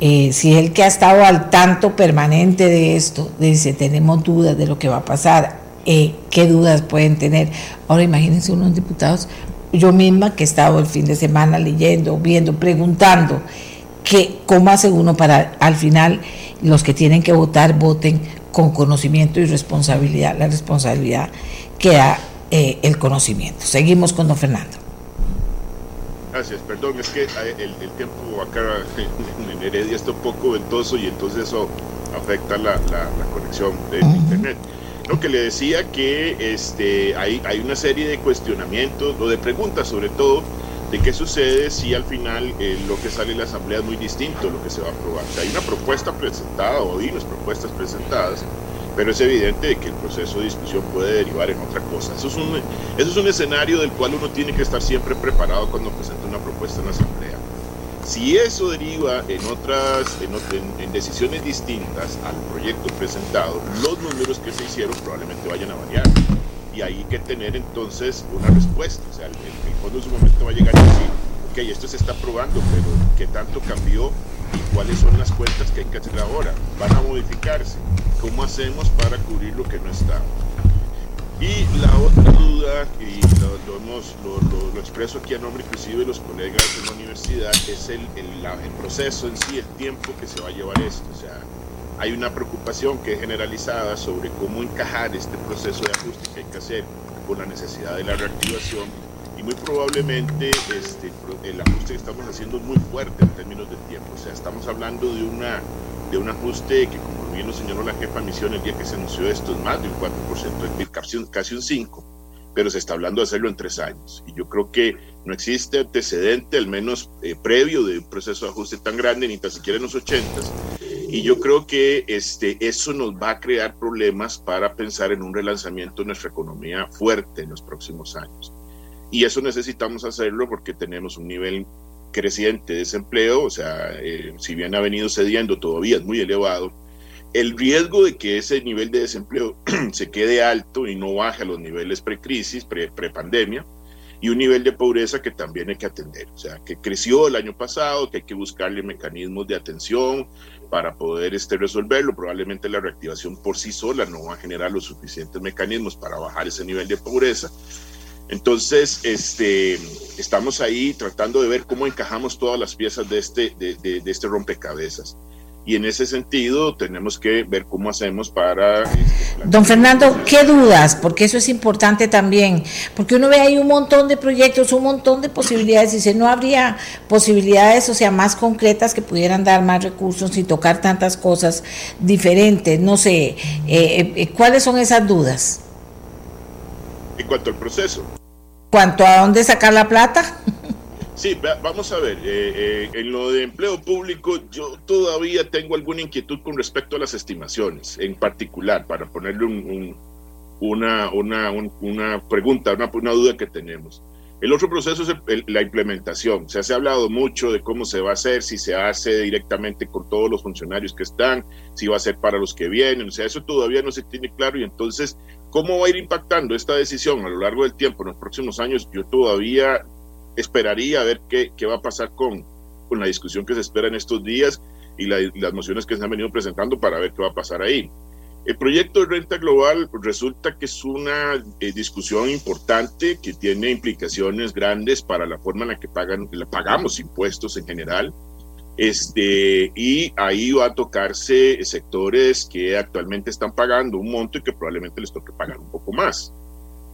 eh, 0.00 0.32
si 0.32 0.54
el 0.54 0.72
que 0.72 0.82
ha 0.82 0.86
estado 0.86 1.24
al 1.24 1.50
tanto 1.50 1.94
permanente 1.94 2.66
de 2.66 2.96
esto, 2.96 3.30
dice, 3.38 3.74
tenemos 3.74 4.24
dudas 4.24 4.56
de 4.56 4.66
lo 4.66 4.78
que 4.78 4.88
va 4.88 4.98
a 4.98 5.04
pasar, 5.04 5.60
qué 5.84 6.46
dudas 6.46 6.82
pueden 6.82 7.18
tener. 7.18 7.50
Ahora 7.88 8.04
imagínense 8.04 8.52
unos 8.52 8.74
diputados, 8.74 9.28
yo 9.72 9.92
misma 9.92 10.34
que 10.34 10.44
he 10.44 10.46
estado 10.46 10.78
el 10.78 10.86
fin 10.86 11.04
de 11.04 11.16
semana 11.16 11.58
leyendo, 11.58 12.16
viendo, 12.16 12.54
preguntando, 12.54 13.40
que, 14.04 14.40
¿cómo 14.46 14.70
hace 14.70 14.90
uno 14.90 15.16
para 15.16 15.52
al 15.60 15.76
final 15.76 16.20
los 16.62 16.82
que 16.82 16.94
tienen 16.94 17.22
que 17.22 17.32
votar 17.32 17.78
voten 17.78 18.20
con 18.52 18.72
conocimiento 18.72 19.40
y 19.40 19.44
responsabilidad? 19.44 20.36
La 20.38 20.46
responsabilidad 20.46 21.30
que 21.78 21.92
da 21.92 22.18
eh, 22.50 22.78
el 22.82 22.98
conocimiento. 22.98 23.64
Seguimos 23.64 24.12
con 24.12 24.26
don 24.26 24.36
Fernando. 24.36 24.76
Gracias, 26.32 26.60
perdón, 26.66 26.98
es 26.98 27.08
que 27.08 27.24
eh, 27.24 27.28
el, 27.58 27.90
tiempo 27.90 28.40
acá 28.42 28.60
en 29.52 29.62
Heredia 29.62 29.96
está 29.96 30.12
un 30.12 30.18
poco 30.18 30.52
ventoso 30.52 30.96
y 30.96 31.06
entonces 31.06 31.48
eso 31.48 31.68
afecta 32.16 32.56
la, 32.56 32.78
conexión 33.32 33.72
de 33.90 34.00
internet. 34.00 34.56
Lo 35.06 35.18
que 35.20 35.28
le 35.28 35.38
decía 35.40 35.90
que 35.90 36.36
este, 36.38 37.16
hay, 37.16 37.40
hay 37.44 37.60
una 37.60 37.76
serie 37.76 38.08
de 38.08 38.20
cuestionamientos 38.20 39.16
o 39.18 39.28
de 39.28 39.38
preguntas 39.38 39.88
sobre 39.88 40.10
todo 40.10 40.50
de 40.88 41.00
qué 41.02 41.12
sucede 41.12 41.70
si 41.70 41.94
al 41.94 42.04
final 42.04 42.56
eh, 42.58 42.76
lo 42.78 43.00
que 43.00 43.10
sale 43.10 43.32
en 43.32 43.38
la 43.38 43.44
asamblea 43.44 43.78
es 43.78 43.84
muy 43.84 43.96
distinto 43.96 44.48
a 44.48 44.50
lo 44.50 44.60
que 44.60 44.70
se 44.70 44.80
va 44.82 44.88
a 44.88 44.92
aprobar. 44.92 45.26
O 45.26 45.40
hay 45.40 45.50
una 45.50 45.64
propuesta 45.64 46.16
presentada 46.16 46.80
o 46.82 46.98
hay 46.98 47.08
unas 47.10 47.24
propuestas 47.26 47.72
presentadas 47.72 48.48
pero 48.94 49.12
es 49.12 49.20
evidente 49.20 49.78
que 49.78 49.88
el 49.88 49.96
proceso 49.96 50.38
de 50.38 50.44
discusión 50.46 50.88
puede 50.88 51.14
derivar 51.14 51.50
en 51.50 51.60
otra 51.60 51.84
cosa. 51.84 52.14
Eso 52.14 52.28
es, 52.28 52.36
un, 52.36 52.56
eso 52.56 53.10
es 53.10 53.16
un 53.16 53.28
escenario 53.28 53.80
del 53.80 53.94
cual 53.94 54.14
uno 54.14 54.30
tiene 54.32 54.54
que 54.54 54.62
estar 54.62 54.82
siempre 54.82 55.16
preparado 55.16 55.70
cuando 55.70 55.94
presenta 55.94 56.26
una 56.26 56.42
propuesta 56.42 56.80
en 56.80 56.86
la 56.86 56.90
Asamblea. 56.90 57.39
Si 58.10 58.36
eso 58.36 58.70
deriva 58.70 59.22
en 59.28 59.38
otras, 59.46 60.18
en, 60.20 60.92
decisiones 60.92 61.44
distintas 61.44 62.18
al 62.24 62.34
proyecto 62.50 62.92
presentado, 62.94 63.62
los 63.84 64.00
números 64.00 64.40
que 64.40 64.50
se 64.50 64.64
hicieron 64.64 64.96
probablemente 65.04 65.48
vayan 65.48 65.70
a 65.70 65.76
variar. 65.76 66.10
Y 66.74 66.82
hay 66.82 67.06
que 67.08 67.20
tener 67.20 67.54
entonces 67.54 68.24
una 68.36 68.48
respuesta. 68.48 69.04
O 69.12 69.16
sea, 69.16 69.26
el, 69.26 69.32
el 69.32 69.74
fondo 69.80 69.98
en 69.98 70.02
su 70.02 70.10
momento 70.10 70.44
va 70.44 70.50
a 70.50 70.54
llegar 70.54 70.74
y 70.74 70.88
decir, 70.88 71.06
ok, 71.52 71.58
esto 71.70 71.86
se 71.86 71.98
está 71.98 72.10
aprobando, 72.10 72.60
pero 72.72 72.88
¿qué 73.16 73.28
tanto 73.28 73.60
cambió 73.60 74.10
y 74.54 74.74
cuáles 74.74 74.98
son 74.98 75.16
las 75.16 75.30
cuentas 75.30 75.70
que 75.70 75.82
hay 75.82 75.86
que 75.86 75.98
hacer 75.98 76.18
ahora. 76.18 76.52
Van 76.80 76.90
a 76.96 77.02
modificarse. 77.02 77.76
¿Cómo 78.20 78.42
hacemos 78.42 78.88
para 78.90 79.18
cubrir 79.18 79.54
lo 79.54 79.62
que 79.62 79.78
no 79.78 79.88
está? 79.88 80.20
Y 81.40 81.64
la 81.80 81.96
otra 81.98 82.32
duda, 82.32 82.86
y 83.00 83.20
lo, 83.40 83.76
hemos, 83.76 84.14
lo, 84.74 84.78
expreso 84.78 85.18
aquí 85.18 85.34
a 85.34 85.38
nombre 85.38 85.64
inclusive 85.64 86.00
de 86.00 86.06
los 86.06 86.20
colegas 86.20 86.62
de 86.78 86.86
la 86.86 86.92
universidad, 86.92 87.50
es 87.68 87.88
el, 87.88 88.00
el, 88.16 88.44
el, 88.44 88.70
proceso 88.78 89.26
en 89.26 89.36
sí, 89.36 89.58
el 89.58 89.64
tiempo 89.78 90.12
que 90.20 90.26
se 90.26 90.40
va 90.40 90.48
a 90.48 90.52
llevar 90.52 90.78
esto. 90.82 91.04
O 91.14 91.18
sea, 91.18 91.40
hay 91.98 92.12
una 92.12 92.30
preocupación 92.30 92.98
que 92.98 93.14
es 93.14 93.20
generalizada 93.20 93.96
sobre 93.96 94.28
cómo 94.30 94.62
encajar 94.62 95.16
este 95.16 95.36
proceso 95.38 95.82
de 95.82 95.92
ajuste 95.92 96.30
que 96.34 96.40
hay 96.40 96.46
que 96.46 96.58
hacer 96.58 96.84
con 97.26 97.38
la 97.38 97.46
necesidad 97.46 97.96
de 97.96 98.04
la 98.04 98.16
reactivación 98.16 98.88
y 99.38 99.42
muy 99.42 99.54
probablemente 99.54 100.50
este, 100.50 101.10
el 101.44 101.60
ajuste 101.60 101.92
que 101.92 101.94
estamos 101.94 102.26
haciendo 102.28 102.58
es 102.58 102.62
muy 102.62 102.76
fuerte 102.90 103.24
en 103.24 103.30
términos 103.30 103.70
de 103.70 103.76
tiempo. 103.88 104.12
O 104.14 104.18
sea, 104.18 104.32
estamos 104.32 104.66
hablando 104.66 105.14
de, 105.14 105.22
una, 105.22 105.60
de 106.10 106.18
un 106.18 106.28
ajuste 106.28 106.88
que, 106.88 106.98
como 106.98 107.32
bien 107.32 107.46
lo 107.46 107.52
señaló 107.52 107.82
la 107.82 107.94
jefa 107.94 108.20
de 108.20 108.26
misión 108.26 108.54
el 108.54 108.62
día 108.62 108.76
que 108.76 108.84
se 108.84 108.94
anunció 108.94 109.28
esto, 109.28 109.52
es 109.52 109.58
más 109.58 109.80
de 109.82 109.88
un 109.88 109.94
4%, 109.94 110.80
es 110.80 110.88
casi, 110.90 111.24
casi 111.26 111.54
un 111.54 111.62
5%, 111.62 112.04
pero 112.54 112.70
se 112.70 112.78
está 112.78 112.94
hablando 112.94 113.20
de 113.20 113.24
hacerlo 113.24 113.48
en 113.48 113.56
tres 113.56 113.78
años. 113.78 114.24
Y 114.26 114.32
yo 114.34 114.48
creo 114.48 114.72
que 114.72 114.96
no 115.24 115.32
existe 115.32 115.78
antecedente, 115.78 116.58
al 116.58 116.66
menos 116.66 117.10
eh, 117.22 117.36
previo, 117.40 117.84
de 117.84 117.98
un 117.98 118.10
proceso 118.10 118.46
de 118.46 118.52
ajuste 118.52 118.78
tan 118.78 118.96
grande, 118.96 119.28
ni 119.28 119.38
tan 119.38 119.50
siquiera 119.50 119.76
en 119.76 119.84
los 119.84 119.94
80 119.94 120.40
y 121.12 121.22
yo 121.22 121.40
creo 121.40 121.66
que 121.66 122.04
este, 122.06 122.56
eso 122.60 122.92
nos 122.92 123.14
va 123.14 123.30
a 123.30 123.40
crear 123.40 123.76
problemas 123.76 124.38
para 124.38 124.76
pensar 124.76 125.10
en 125.10 125.22
un 125.22 125.34
relanzamiento 125.34 126.02
de 126.02 126.06
nuestra 126.06 126.30
economía 126.30 126.86
fuerte 126.86 127.42
en 127.42 127.50
los 127.50 127.62
próximos 127.62 128.14
años. 128.14 128.52
Y 129.10 129.24
eso 129.24 129.40
necesitamos 129.40 130.04
hacerlo 130.04 130.48
porque 130.48 130.72
tenemos 130.72 131.16
un 131.18 131.26
nivel 131.26 131.66
creciente 132.10 132.74
de 132.74 132.78
desempleo, 132.80 133.44
o 133.44 133.50
sea, 133.50 133.92
eh, 134.00 134.34
si 134.38 134.54
bien 134.54 134.74
ha 134.74 134.80
venido 134.80 135.08
cediendo, 135.08 135.58
todavía 135.58 135.96
es 135.96 136.04
muy 136.04 136.20
elevado. 136.20 136.72
El 137.32 137.56
riesgo 137.56 138.04
de 138.04 138.16
que 138.16 138.38
ese 138.38 138.60
nivel 138.62 138.90
de 138.90 139.00
desempleo 139.00 139.56
se 139.92 140.10
quede 140.10 140.42
alto 140.42 140.86
y 140.86 140.96
no 140.96 141.14
baje 141.14 141.42
a 141.42 141.46
los 141.46 141.60
niveles 141.60 142.00
precrisis, 142.00 142.64
pre-pandemia, 142.64 143.64
y 144.20 144.28
un 144.28 144.38
nivel 144.38 144.62
de 144.64 144.72
pobreza 144.72 145.22
que 145.22 145.30
también 145.30 145.70
hay 145.70 145.76
que 145.76 145.86
atender. 145.86 146.26
O 146.34 146.38
sea, 146.38 146.58
que 146.64 146.76
creció 146.76 147.28
el 147.28 147.36
año 147.36 147.56
pasado, 147.56 148.10
que 148.10 148.18
hay 148.18 148.22
que 148.24 148.34
buscarle 148.34 148.82
mecanismos 148.82 149.46
de 149.46 149.56
atención 149.56 150.28
para 150.70 150.94
poder 150.94 151.34
este, 151.34 151.56
resolverlo. 151.56 152.14
Probablemente 152.14 152.68
la 152.68 152.80
reactivación 152.80 153.40
por 153.42 153.56
sí 153.56 153.72
sola 153.72 154.04
no 154.04 154.24
va 154.24 154.34
a 154.34 154.36
generar 154.36 154.72
los 154.72 154.84
suficientes 154.84 155.40
mecanismos 155.40 155.96
para 155.96 156.18
bajar 156.18 156.46
ese 156.46 156.64
nivel 156.64 156.86
de 156.86 156.98
pobreza. 156.98 157.50
Entonces, 158.30 159.00
este, 159.02 159.76
estamos 160.16 160.60
ahí 160.60 160.94
tratando 160.94 161.42
de 161.42 161.48
ver 161.48 161.64
cómo 161.64 161.86
encajamos 161.86 162.38
todas 162.38 162.60
las 162.60 162.76
piezas 162.76 163.08
de 163.10 163.18
este, 163.18 163.54
de, 163.58 164.02
este 164.06 164.28
rompecabezas. 164.28 165.16
Y 165.66 165.74
en 165.74 165.84
ese 165.84 166.06
sentido 166.06 166.76
tenemos 166.76 167.18
que 167.18 167.42
ver 167.42 167.66
cómo 167.66 167.90
hacemos 167.90 168.30
para... 168.30 168.84
Este, 168.84 169.44
Don 169.44 169.64
Fernando, 169.64 170.20
¿qué 170.24 170.44
dudas? 170.44 170.94
Porque 170.94 171.24
eso 171.24 171.38
es 171.38 171.48
importante 171.48 172.06
también, 172.06 172.62
porque 172.94 173.16
uno 173.16 173.28
ve 173.28 173.40
ahí 173.40 173.58
un 173.58 173.66
montón 173.66 174.06
de 174.06 174.16
proyectos, 174.16 174.72
un 174.72 174.84
montón 174.84 175.20
de 175.20 175.28
posibilidades, 175.28 175.92
y 175.94 176.00
si 176.00 176.14
no 176.14 176.28
habría 176.28 176.78
posibilidades, 177.08 177.88
o 177.88 177.94
sea, 177.94 178.12
más 178.12 178.36
concretas 178.36 178.94
que 178.94 179.02
pudieran 179.02 179.42
dar 179.42 179.62
más 179.62 179.82
recursos 179.82 180.36
y 180.36 180.44
tocar 180.44 180.80
tantas 180.80 181.16
cosas 181.16 181.64
diferentes, 181.98 182.78
no 182.78 182.96
sé, 182.96 183.36
eh, 183.66 184.12
eh, 184.16 184.30
¿cuáles 184.36 184.62
son 184.62 184.78
esas 184.78 185.06
dudas? 185.06 185.60
En 187.18 187.26
cuanto 187.26 187.50
al 187.50 187.56
proceso. 187.56 188.19
¿Cuánto 188.70 189.04
a 189.04 189.22
dónde 189.22 189.42
sacar 189.42 189.72
la 189.72 189.88
plata? 189.88 190.36
Sí, 191.16 191.36
vamos 191.62 191.92
a 191.92 191.98
ver, 191.98 192.16
eh, 192.18 192.22
eh, 192.24 192.90
en 192.94 193.12
lo 193.12 193.30
de 193.30 193.42
empleo 193.42 193.82
público 193.82 194.38
yo 194.50 194.78
todavía 194.86 195.50
tengo 195.50 195.74
alguna 195.74 196.00
inquietud 196.00 196.38
con 196.42 196.56
respecto 196.56 196.96
a 196.96 196.98
las 196.98 197.12
estimaciones, 197.12 197.98
en 197.98 198.14
particular, 198.14 198.86
para 198.86 199.04
ponerle 199.04 199.44
una, 200.60 201.10
una, 201.10 201.50
una, 201.50 202.22
pregunta, 202.26 202.72
una, 202.72 202.90
una, 202.90 203.10
duda 203.10 203.36
que 203.36 203.46
tenemos. 203.46 204.02
El 204.40 204.54
otro 204.54 204.70
proceso 204.70 205.02
es 205.02 205.44
la 205.46 205.60
implementación. 205.60 206.46
O 206.46 206.48
sea, 206.48 206.62
se 206.62 206.72
ha 206.72 206.76
hablado 206.76 207.10
mucho 207.10 207.52
de 207.52 207.60
cómo 207.60 207.84
se 207.84 208.00
va 208.00 208.10
a 208.10 208.14
hacer, 208.14 208.42
si 208.42 208.56
se 208.56 208.74
hace 208.74 209.20
directamente 209.20 209.86
con 209.86 210.08
todos 210.08 210.30
los 210.30 210.42
funcionarios 210.42 210.94
que 210.94 211.02
están, 211.02 211.44
si 211.74 211.86
va 211.86 211.96
a 211.96 212.00
ser 212.00 212.16
para 212.16 212.38
los 212.38 212.54
que 212.54 212.68
vienen. 212.68 213.08
O 213.08 213.10
sea, 213.10 213.26
eso 213.26 213.42
todavía 213.42 213.82
no 213.82 213.92
se 213.92 214.02
tiene 214.04 214.32
claro 214.34 214.58
y 214.58 214.64
entonces 214.64 215.18
¿Cómo 215.50 215.78
va 215.78 215.86
a 215.86 215.90
ir 215.90 215.96
impactando 215.96 216.54
esta 216.54 216.74
decisión 216.74 217.24
a 217.24 217.28
lo 217.28 217.40
largo 217.40 217.64
del 217.64 217.74
tiempo, 217.74 218.02
en 218.02 218.08
los 218.08 218.16
próximos 218.16 218.60
años? 218.60 218.88
Yo 218.92 219.04
todavía 219.04 219.84
esperaría 220.36 221.00
a 221.00 221.04
ver 221.04 221.20
qué, 221.28 221.52
qué 221.56 221.66
va 221.66 221.76
a 221.76 221.82
pasar 221.82 222.10
con, 222.14 222.44
con 222.88 223.00
la 223.00 223.06
discusión 223.06 223.44
que 223.44 223.54
se 223.54 223.60
espera 223.60 223.88
en 223.88 223.96
estos 223.96 224.22
días 224.22 224.62
y, 224.96 225.06
las 225.06 225.52
mociones 225.52 225.86
que 225.86 225.96
se 225.96 226.04
han 226.04 226.10
venido 226.10 226.30
presentando 226.30 226.78
para 226.78 227.00
ver 227.00 227.12
qué 227.12 227.22
va 227.22 227.28
a 227.28 227.34
pasar 227.34 227.62
ahí. 227.62 227.90
El 228.46 228.56
proyecto 228.56 229.00
de 229.00 229.06
renta 229.06 229.38
global 229.38 229.90
resulta 230.02 230.56
que 230.56 230.64
es 230.64 230.84
una 230.84 231.34
eh, 231.60 231.72
discusión 231.72 232.30
importante 232.30 233.18
que 233.22 233.34
tiene 233.34 233.70
implicaciones 233.70 234.54
grandes 234.54 235.02
para 235.02 235.26
la 235.26 235.38
forma 235.38 235.62
en 235.62 235.68
la 235.68 235.80
que 235.80 235.88
pagan, 235.88 236.28
la 236.32 236.46
pagamos 236.46 237.00
impuestos 237.00 237.56
en 237.56 237.66
general 237.66 238.14
este, 238.80 239.70
y 239.76 240.10
ahí 240.16 240.52
va 240.52 240.64
a 240.64 240.74
tocarse 240.74 241.62
sectores 241.66 242.48
que 242.50 242.78
actualmente 242.78 243.28
están 243.28 243.54
pagando 243.54 243.98
un 243.98 244.10
monto 244.10 244.38
y 244.38 244.42
que 244.42 244.54
probablemente 244.54 245.02
les 245.02 245.12
toque 245.12 245.34
pagar 245.34 245.58
un 245.58 245.70
poco 245.70 245.92
más. 245.92 246.32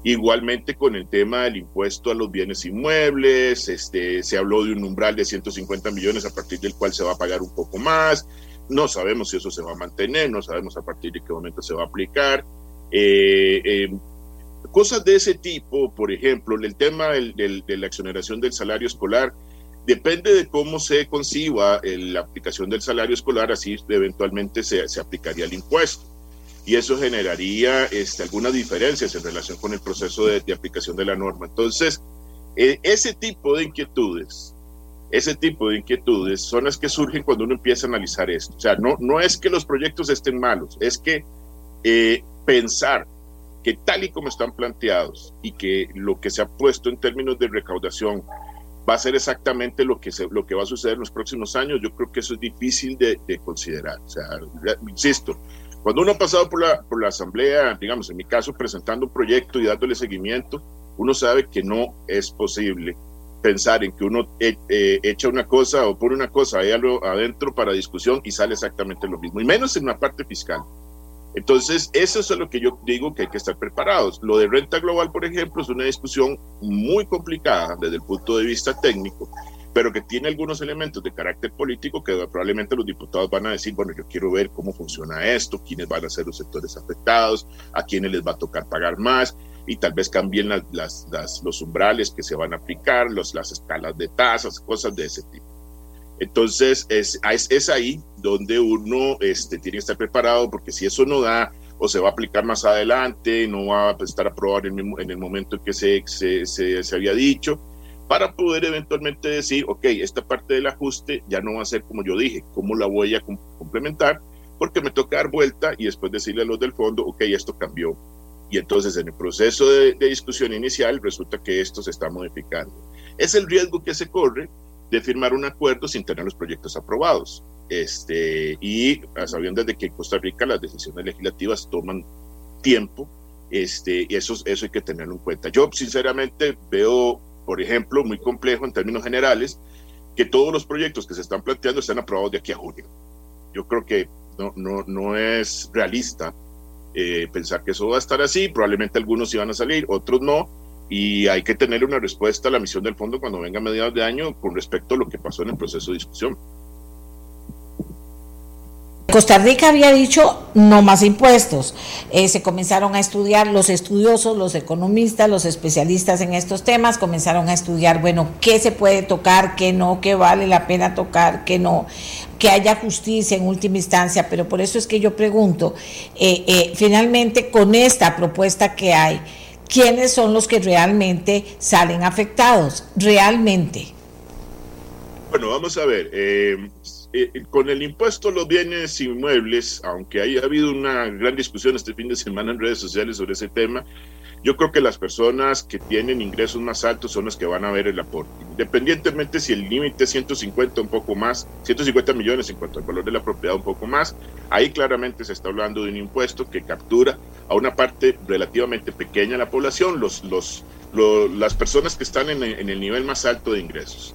Igualmente 0.03 0.75
con 0.75 0.97
el 0.97 1.07
tema 1.07 1.45
del 1.45 1.59
impuesto 1.59 2.11
a 2.11 2.15
los 2.17 2.29
bienes 2.33 2.65
inmuebles, 2.65 3.69
este, 3.69 4.25
se 4.25 4.37
habló 4.37 4.65
de 4.65 4.73
un 4.73 4.83
umbral 4.83 5.15
de 5.15 5.25
150 5.25 5.93
millones 5.93 6.27
a 6.27 6.35
partir 6.35 6.59
del 6.59 6.75
cual 6.75 6.93
se 6.93 7.05
va 7.05 7.13
a 7.13 7.17
pagar 7.19 7.41
un 7.41 7.55
poco 7.55 7.79
más. 7.79 8.27
No 8.69 8.89
sabemos 8.89 9.31
si 9.31 9.37
eso 9.37 9.53
se 9.53 9.63
va 9.63 9.71
a 9.71 9.77
mantener, 9.77 10.29
no 10.29 10.43
sabemos 10.43 10.77
a 10.77 10.83
partir 10.83 11.13
de 11.13 11.21
qué 11.21 11.33
momento 11.33 11.63
se 11.63 11.73
va 11.73 11.85
a 11.85 11.87
aplicar. 11.87 12.45
Eh, 12.91 13.63
eh, 13.65 13.97
cosas 14.73 15.05
de 15.05 15.15
ese 15.15 15.35
tipo, 15.35 15.95
por 15.95 16.11
ejemplo, 16.11 16.57
el 16.57 16.75
tema 16.75 17.11
de 17.11 17.63
la 17.69 17.87
exoneración 17.87 18.41
del 18.41 18.53
salario 18.53 18.89
escolar, 18.89 19.33
Depende 19.87 20.35
de 20.35 20.49
cómo 20.49 20.81
se 20.81 21.07
conciba 21.07 21.81
la 21.85 22.21
aplicación 22.21 22.69
del 22.69 22.83
salario 22.83 23.15
escolar, 23.15 23.53
así 23.53 23.77
eventualmente 23.89 24.65
se, 24.65 24.89
se 24.89 25.01
aplicaría 25.01 25.45
el 25.45 25.55
impuesto. 25.55 26.05
Y 26.67 26.75
eso 26.75 26.99
generaría 26.99 27.85
este, 27.87 28.25
algunas 28.25 28.53
diferencias 28.53 29.15
en 29.15 29.23
relación 29.23 29.57
con 29.59 29.73
el 29.73 29.79
proceso 29.79 30.27
de, 30.27 30.53
aplicación 30.53 30.97
de 30.97 31.05
la 31.05 31.15
norma. 31.15 31.47
Entonces, 31.47 32.03
e, 32.57 32.81
ese 32.83 33.15
tipo 33.15 33.57
de 33.57 33.63
inquietudes, 33.63 34.53
ese 35.13 35.37
tipo 35.37 35.69
de 35.69 35.79
inquietudes 35.79 36.43
son 36.43 36.65
las 36.65 36.77
que 36.77 36.89
surgen 36.89 37.23
cuando 37.23 37.45
uno 37.45 37.55
empieza 37.55 37.87
a 37.87 37.91
analizar 37.91 38.29
esto. 38.29 38.57
O 38.57 38.61
sea, 38.61 38.75
no, 38.75 38.97
no 38.99 39.21
es 39.21 39.39
que 39.39 39.49
los 39.49 39.65
proyectos 39.65 40.11
estén 40.11 40.41
malos, 40.41 40.77
es 40.81 40.99
que 40.99 41.25
eh, 41.85 42.25
pensar 42.45 43.07
que 43.63 43.79
tal 43.85 44.03
y 44.03 44.09
como 44.09 44.29
están 44.29 44.53
planteados 44.53 45.33
y 45.43 45.53
que 45.53 45.89
lo 45.95 46.21
que 46.21 46.31
se 46.31 46.43
ha 46.43 46.49
puesto 46.49 46.89
en 46.89 46.97
términos 46.97 47.39
de 47.39 47.47
recaudación 47.47 48.25
va 48.89 48.95
a 48.95 48.99
ser 48.99 49.15
exactamente 49.15 49.85
lo 49.85 50.01
que, 50.01 50.13
se, 50.13 50.29
lo 50.31 50.47
que 50.47 50.55
va 50.55 50.63
a 50.63 50.67
suceder 50.67 50.95
en 50.95 51.01
los 51.01 51.11
próximos 51.11 51.57
años, 51.57 51.81
yo 51.83 51.91
creo 51.91 52.13
que 52.13 52.21
eso 52.21 52.35
es 52.35 52.41
difícil 52.41 52.97
de, 52.97 53.19
considerar. 53.45 53.99
O 54.01 54.09
sea, 54.09 54.25
insisto, 54.89 55.39
Cuando 55.83 56.03
uno 56.03 56.13
ha 56.13 56.19
pasado 56.19 56.49
por 56.49 56.61
la, 56.61 56.83
por 56.83 57.01
la 57.01 57.09
asamblea, 57.09 57.77
digamos, 57.81 58.11
en 58.11 58.17
mi 58.17 58.25
caso, 58.25 58.53
presentando 58.53 59.07
un 59.07 59.13
proyecto 59.13 59.61
y 59.61 59.67
dándole 59.67 59.95
seguimiento, 59.95 60.63
uno 60.99 61.15
sabe 61.15 61.49
que 61.49 61.63
no 61.63 61.95
es 62.09 62.31
posible 62.31 62.97
pensar 63.43 63.85
en 63.85 63.93
que 63.93 64.05
uno 64.05 64.29
eh, 64.41 64.57
eh, 64.69 64.99
echa 65.03 65.29
una 65.29 65.47
cosa 65.47 65.87
o 65.87 65.97
pone 65.97 66.15
una 66.15 66.29
cosa 66.29 66.61
ahí 66.61 66.71
adentro 66.73 67.55
para 67.55 67.73
discusión 67.73 68.21
y 68.25 68.33
sale 68.33 68.55
exactamente 68.55 69.07
lo 69.07 69.19
mismo, 69.19 69.41
y 69.41 69.45
menos 69.45 69.77
en 69.77 69.85
una 69.85 69.99
parte 69.99 70.25
fiscal. 70.25 70.61
Entonces, 71.37 71.91
eso 71.93 72.21
es 72.21 72.31
lo 72.31 72.49
que 72.49 72.61
yo 72.61 72.81
digo 72.87 73.15
que 73.15 73.23
hay 73.23 73.29
que 73.29 73.37
estar 73.37 73.59
preparados. 73.59 74.19
Lo 74.23 74.39
de 74.39 74.49
renta 74.49 74.81
global, 74.81 75.13
por 75.13 75.25
ejemplo, 75.25 75.63
es 75.63 75.69
una 75.69 75.85
discusión 75.85 76.39
muy 76.63 77.05
complicada 77.05 77.77
desde 77.79 77.97
el 77.97 78.03
punto 78.03 78.39
de 78.39 78.47
vista 78.47 78.81
técnico, 78.81 79.31
pero 79.75 79.93
que 79.93 80.01
tiene 80.01 80.29
algunos 80.29 80.63
elementos 80.63 81.03
de 81.03 81.13
carácter 81.13 81.53
político 81.53 82.03
que 82.03 82.27
probablemente 82.33 82.75
los 82.75 82.87
diputados 82.87 83.29
van 83.29 83.47
a 83.47 83.51
decir, 83.51 83.75
bueno, 83.75 83.93
yo 83.95 84.07
quiero 84.09 84.31
ver 84.33 84.49
cómo 84.49 84.73
funciona 84.73 85.27
esto, 85.27 85.63
quiénes 85.63 85.87
van 85.87 86.07
a 86.07 86.09
ser 86.09 86.25
los 86.25 86.39
sectores 86.39 86.75
afectados, 86.79 87.47
a 87.75 87.83
quiénes 87.83 88.13
les 88.13 88.23
va 88.23 88.33
a 88.33 88.39
tocar 88.39 88.67
pagar 88.71 88.97
más, 88.97 89.37
y 89.67 89.77
tal 89.77 89.93
vez 89.93 90.09
cambien 90.09 90.49
las, 90.49 91.07
los 91.45 91.61
umbrales 91.61 92.13
que 92.17 92.23
se 92.23 92.35
van 92.35 92.55
a 92.55 92.57
aplicar, 92.57 93.11
los, 93.11 93.35
las 93.35 93.53
escalas 93.53 93.99
de 93.99 94.09
tasas, 94.09 94.59
cosas 94.59 94.97
de 94.97 95.05
ese 95.05 95.23
tipo. 95.25 95.56
Entonces, 96.19 96.87
es, 96.89 97.21
es, 97.23 97.69
ahí 97.69 98.01
donde 98.19 98.59
uno 98.59 99.19
este, 99.21 99.59
tiene 99.59 99.77
que 99.77 99.81
estar 99.81 99.97
preparado, 99.97 100.51
porque 100.51 100.73
si 100.73 100.87
eso 100.87 101.05
no 101.05 101.21
da 101.21 101.53
o 101.79 101.89
se 101.89 102.01
va 102.01 102.09
a 102.09 102.13
aplicar 102.13 102.45
más 102.45 102.65
adelante, 102.65 103.47
no 103.47 103.67
va 103.67 103.91
a 103.91 103.97
estar 104.01 104.27
aprobado 104.27 104.67
en 104.67 104.79
el, 104.79 104.95
en 104.99 105.11
el 105.11 105.19
momento 105.19 105.57
en 105.57 105.65
que 105.65 105.75
se, 105.75 106.03
se, 106.07 106.47
se, 106.47 106.97
había 106.97 107.13
dicho, 107.13 107.61
para 108.09 108.33
poder 108.33 108.65
eventualmente 108.65 109.29
decir, 109.29 109.67
ok, 109.69 109.85
esta 109.85 110.27
parte 110.27 110.55
del 110.55 110.67
ajuste 110.69 111.23
ya 111.29 111.41
no 111.41 111.55
va 111.55 111.63
a 111.63 111.67
ser 111.67 111.83
como 111.83 112.03
yo 112.03 112.17
dije, 112.17 112.43
¿cómo 112.55 112.75
la 112.75 112.87
voy 112.87 113.15
a 113.15 113.21
complementar? 113.59 114.21
Porque 114.59 114.81
me 114.81 114.91
toca 114.91 115.19
dar 115.19 115.31
vuelta 115.31 115.75
y 115.77 115.85
después 115.85 116.11
decirle 116.13 116.43
a 116.43 116.47
los 116.47 116.59
del 116.59 116.73
fondo, 116.73 117.05
ok, 117.05 117.21
esto 117.23 117.59
cambió. 117.59 117.95
Y 118.51 118.57
entonces 118.57 118.97
en 118.97 119.09
el 119.09 119.15
proceso 119.15 119.69
de, 119.69 119.93
de 119.95 120.07
discusión 120.07 120.55
inicial 120.55 121.01
resulta 121.03 121.43
que 121.43 121.61
esto 121.61 121.83
se 121.83 121.91
está 121.91 122.09
modificando. 122.09 122.73
Es 123.19 123.35
el 123.35 123.47
riesgo 123.47 123.83
que 123.83 123.93
se 123.93 124.09
corre 124.09 124.49
de 124.91 125.01
firmar 125.01 125.35
un 125.35 125.45
acuerdo 125.45 125.89
sin 125.89 126.05
tener 126.05 126.25
los 126.25 126.35
proyectos 126.35 126.77
aprobados. 126.77 127.43
Este, 127.69 128.57
y 128.61 129.01
sabiendo 129.27 129.65
de 129.65 129.77
que 129.77 129.87
en 129.87 129.93
Costa 129.93 130.19
Rica 130.19 130.47
las 130.47 130.61
decisiones 130.61 131.05
legislativas 131.05 131.69
toman 131.71 132.05
tiempo, 132.63 133.09
este, 133.51 134.07
y 134.09 134.15
eso, 134.15 134.35
eso 134.45 134.65
hay 134.65 134.71
que 134.71 134.81
tenerlo 134.81 135.15
en 135.15 135.21
cuenta. 135.21 135.49
Yo 135.49 135.69
sinceramente 135.73 136.57
veo, 136.71 137.21
por 137.45 137.61
ejemplo, 137.61 138.05
muy 138.05 138.19
complejo 138.19 138.65
en 138.65 138.73
términos 138.73 139.03
generales, 139.03 139.59
que 140.17 140.25
todos 140.25 140.53
los 140.53 140.65
proyectos 140.65 141.07
que 141.07 141.15
se 141.15 141.21
están 141.21 141.43
planteando 141.43 141.81
están 141.81 141.99
aprobados 141.99 142.33
de 142.33 142.39
aquí 142.39 142.53
a 142.53 142.57
junio. 142.57 142.87
Yo 143.53 143.67
creo 143.67 143.85
que 143.85 144.09
no, 144.39 144.53
no, 144.57 144.85
no 144.87 145.17
es 145.17 145.71
realista 145.73 146.35
eh, 146.95 147.29
pensar 147.33 147.63
que 147.63 147.73
eso 147.73 147.89
va 147.89 147.97
a 147.97 147.99
estar 147.99 148.21
así, 148.23 148.49
probablemente 148.49 148.99
algunos 148.99 149.33
iban 149.35 149.51
a 149.51 149.55
salir, 149.55 149.85
otros 149.89 150.21
no, 150.23 150.49
y 150.89 151.27
hay 151.29 151.43
que 151.43 151.55
tener 151.55 151.85
una 151.85 151.99
respuesta 151.99 152.49
a 152.49 152.53
la 152.53 152.59
misión 152.59 152.85
del 152.85 152.95
fondo 152.95 153.21
cuando 153.21 153.41
venga 153.41 153.59
a 153.59 153.63
mediados 153.63 153.95
de 153.95 154.05
año 154.05 154.39
con 154.41 154.55
respecto 154.55 154.95
a 154.95 154.99
lo 154.99 155.09
que 155.09 155.19
pasó 155.19 155.43
en 155.43 155.51
el 155.51 155.57
proceso 155.57 155.91
de 155.91 155.99
discusión. 155.99 156.37
Costa 159.17 159.39
Rica 159.39 159.69
había 159.69 159.93
dicho 159.93 160.43
no 160.55 160.83
más 160.83 161.03
impuestos. 161.03 161.75
Eh, 162.11 162.29
se 162.29 162.43
comenzaron 162.43 162.95
a 162.95 163.01
estudiar 163.01 163.47
los 163.47 163.71
estudiosos, 163.71 164.37
los 164.37 164.55
economistas, 164.55 165.31
los 165.31 165.45
especialistas 165.45 166.21
en 166.21 166.35
estos 166.35 166.65
temas, 166.65 166.99
comenzaron 166.99 167.49
a 167.49 167.55
estudiar, 167.55 168.01
bueno, 168.01 168.29
qué 168.41 168.59
se 168.59 168.73
puede 168.73 169.03
tocar, 169.03 169.57
qué 169.57 169.73
no, 169.73 170.01
qué 170.03 170.17
vale 170.17 170.47
la 170.47 170.67
pena 170.67 170.95
tocar, 170.95 171.45
qué 171.45 171.59
no, 171.59 171.87
que 172.39 172.51
haya 172.51 172.77
justicia 172.77 173.37
en 173.37 173.47
última 173.47 173.79
instancia. 173.79 174.29
Pero 174.29 174.49
por 174.49 174.61
eso 174.61 174.77
es 174.77 174.87
que 174.87 175.01
yo 175.01 175.17
pregunto, 175.17 175.75
eh, 176.17 176.45
eh, 176.47 176.73
finalmente 176.75 177.51
con 177.51 177.75
esta 177.75 178.17
propuesta 178.17 178.75
que 178.75 178.93
hay, 178.93 179.21
quiénes 179.69 180.13
son 180.13 180.33
los 180.33 180.49
que 180.49 180.59
realmente 180.59 181.45
salen 181.59 182.03
afectados, 182.03 182.85
realmente. 182.97 183.95
Bueno, 185.31 185.51
vamos 185.51 185.77
a 185.77 185.85
ver, 185.85 186.11
eh, 186.13 186.57
eh, 187.13 187.43
con 187.51 187.69
el 187.69 187.83
impuesto 187.83 188.29
a 188.29 188.33
los 188.33 188.47
bienes 188.47 189.01
inmuebles, 189.01 189.81
aunque 189.85 190.21
haya 190.21 190.43
habido 190.43 190.71
una 190.71 191.07
gran 191.07 191.37
discusión 191.37 191.77
este 191.77 191.95
fin 191.95 192.09
de 192.09 192.17
semana 192.17 192.53
en 192.53 192.61
redes 192.61 192.79
sociales 192.79 193.17
sobre 193.17 193.33
ese 193.33 193.49
tema, 193.49 193.85
yo 194.47 194.57
creo 194.57 194.71
que 194.71 194.81
las 194.81 194.97
personas 194.97 195.65
que 195.65 195.81
tienen 195.81 196.23
ingresos 196.23 196.63
más 196.63 196.85
altos 196.85 197.11
son 197.11 197.25
las 197.25 197.37
que 197.37 197.47
van 197.47 197.65
a 197.65 197.73
ver 197.73 197.89
el 197.89 197.99
aporte. 197.99 198.31
Independientemente 198.49 199.41
si 199.41 199.53
el 199.53 199.69
límite 199.69 200.05
es 200.05 200.11
150 200.11 200.83
un 200.83 200.89
poco 200.89 201.17
más, 201.17 201.49
150 201.65 202.13
millones 202.13 202.49
en 202.49 202.55
cuanto 202.55 202.79
al 202.79 202.85
valor 202.85 203.05
de 203.05 203.11
la 203.11 203.25
propiedad 203.25 203.57
un 203.57 203.65
poco 203.65 203.89
más, 203.89 204.15
ahí 204.49 204.71
claramente 204.71 205.25
se 205.25 205.33
está 205.33 205.49
hablando 205.49 205.83
de 205.83 205.91
un 205.91 205.97
impuesto 205.97 206.49
que 206.49 206.63
captura 206.63 207.19
a 207.49 207.57
una 207.57 207.75
parte 207.75 208.21
relativamente 208.25 208.93
pequeña 208.93 209.33
de 209.33 209.39
la 209.39 209.51
población, 209.51 209.99
los, 209.99 210.23
los, 210.23 210.65
las 210.93 211.55
personas 211.55 211.97
que 211.97 212.05
están 212.05 212.31
en 212.31 212.69
el 212.71 212.79
nivel 212.79 213.03
más 213.03 213.25
alto 213.25 213.51
de 213.51 213.59
ingresos. 213.59 214.15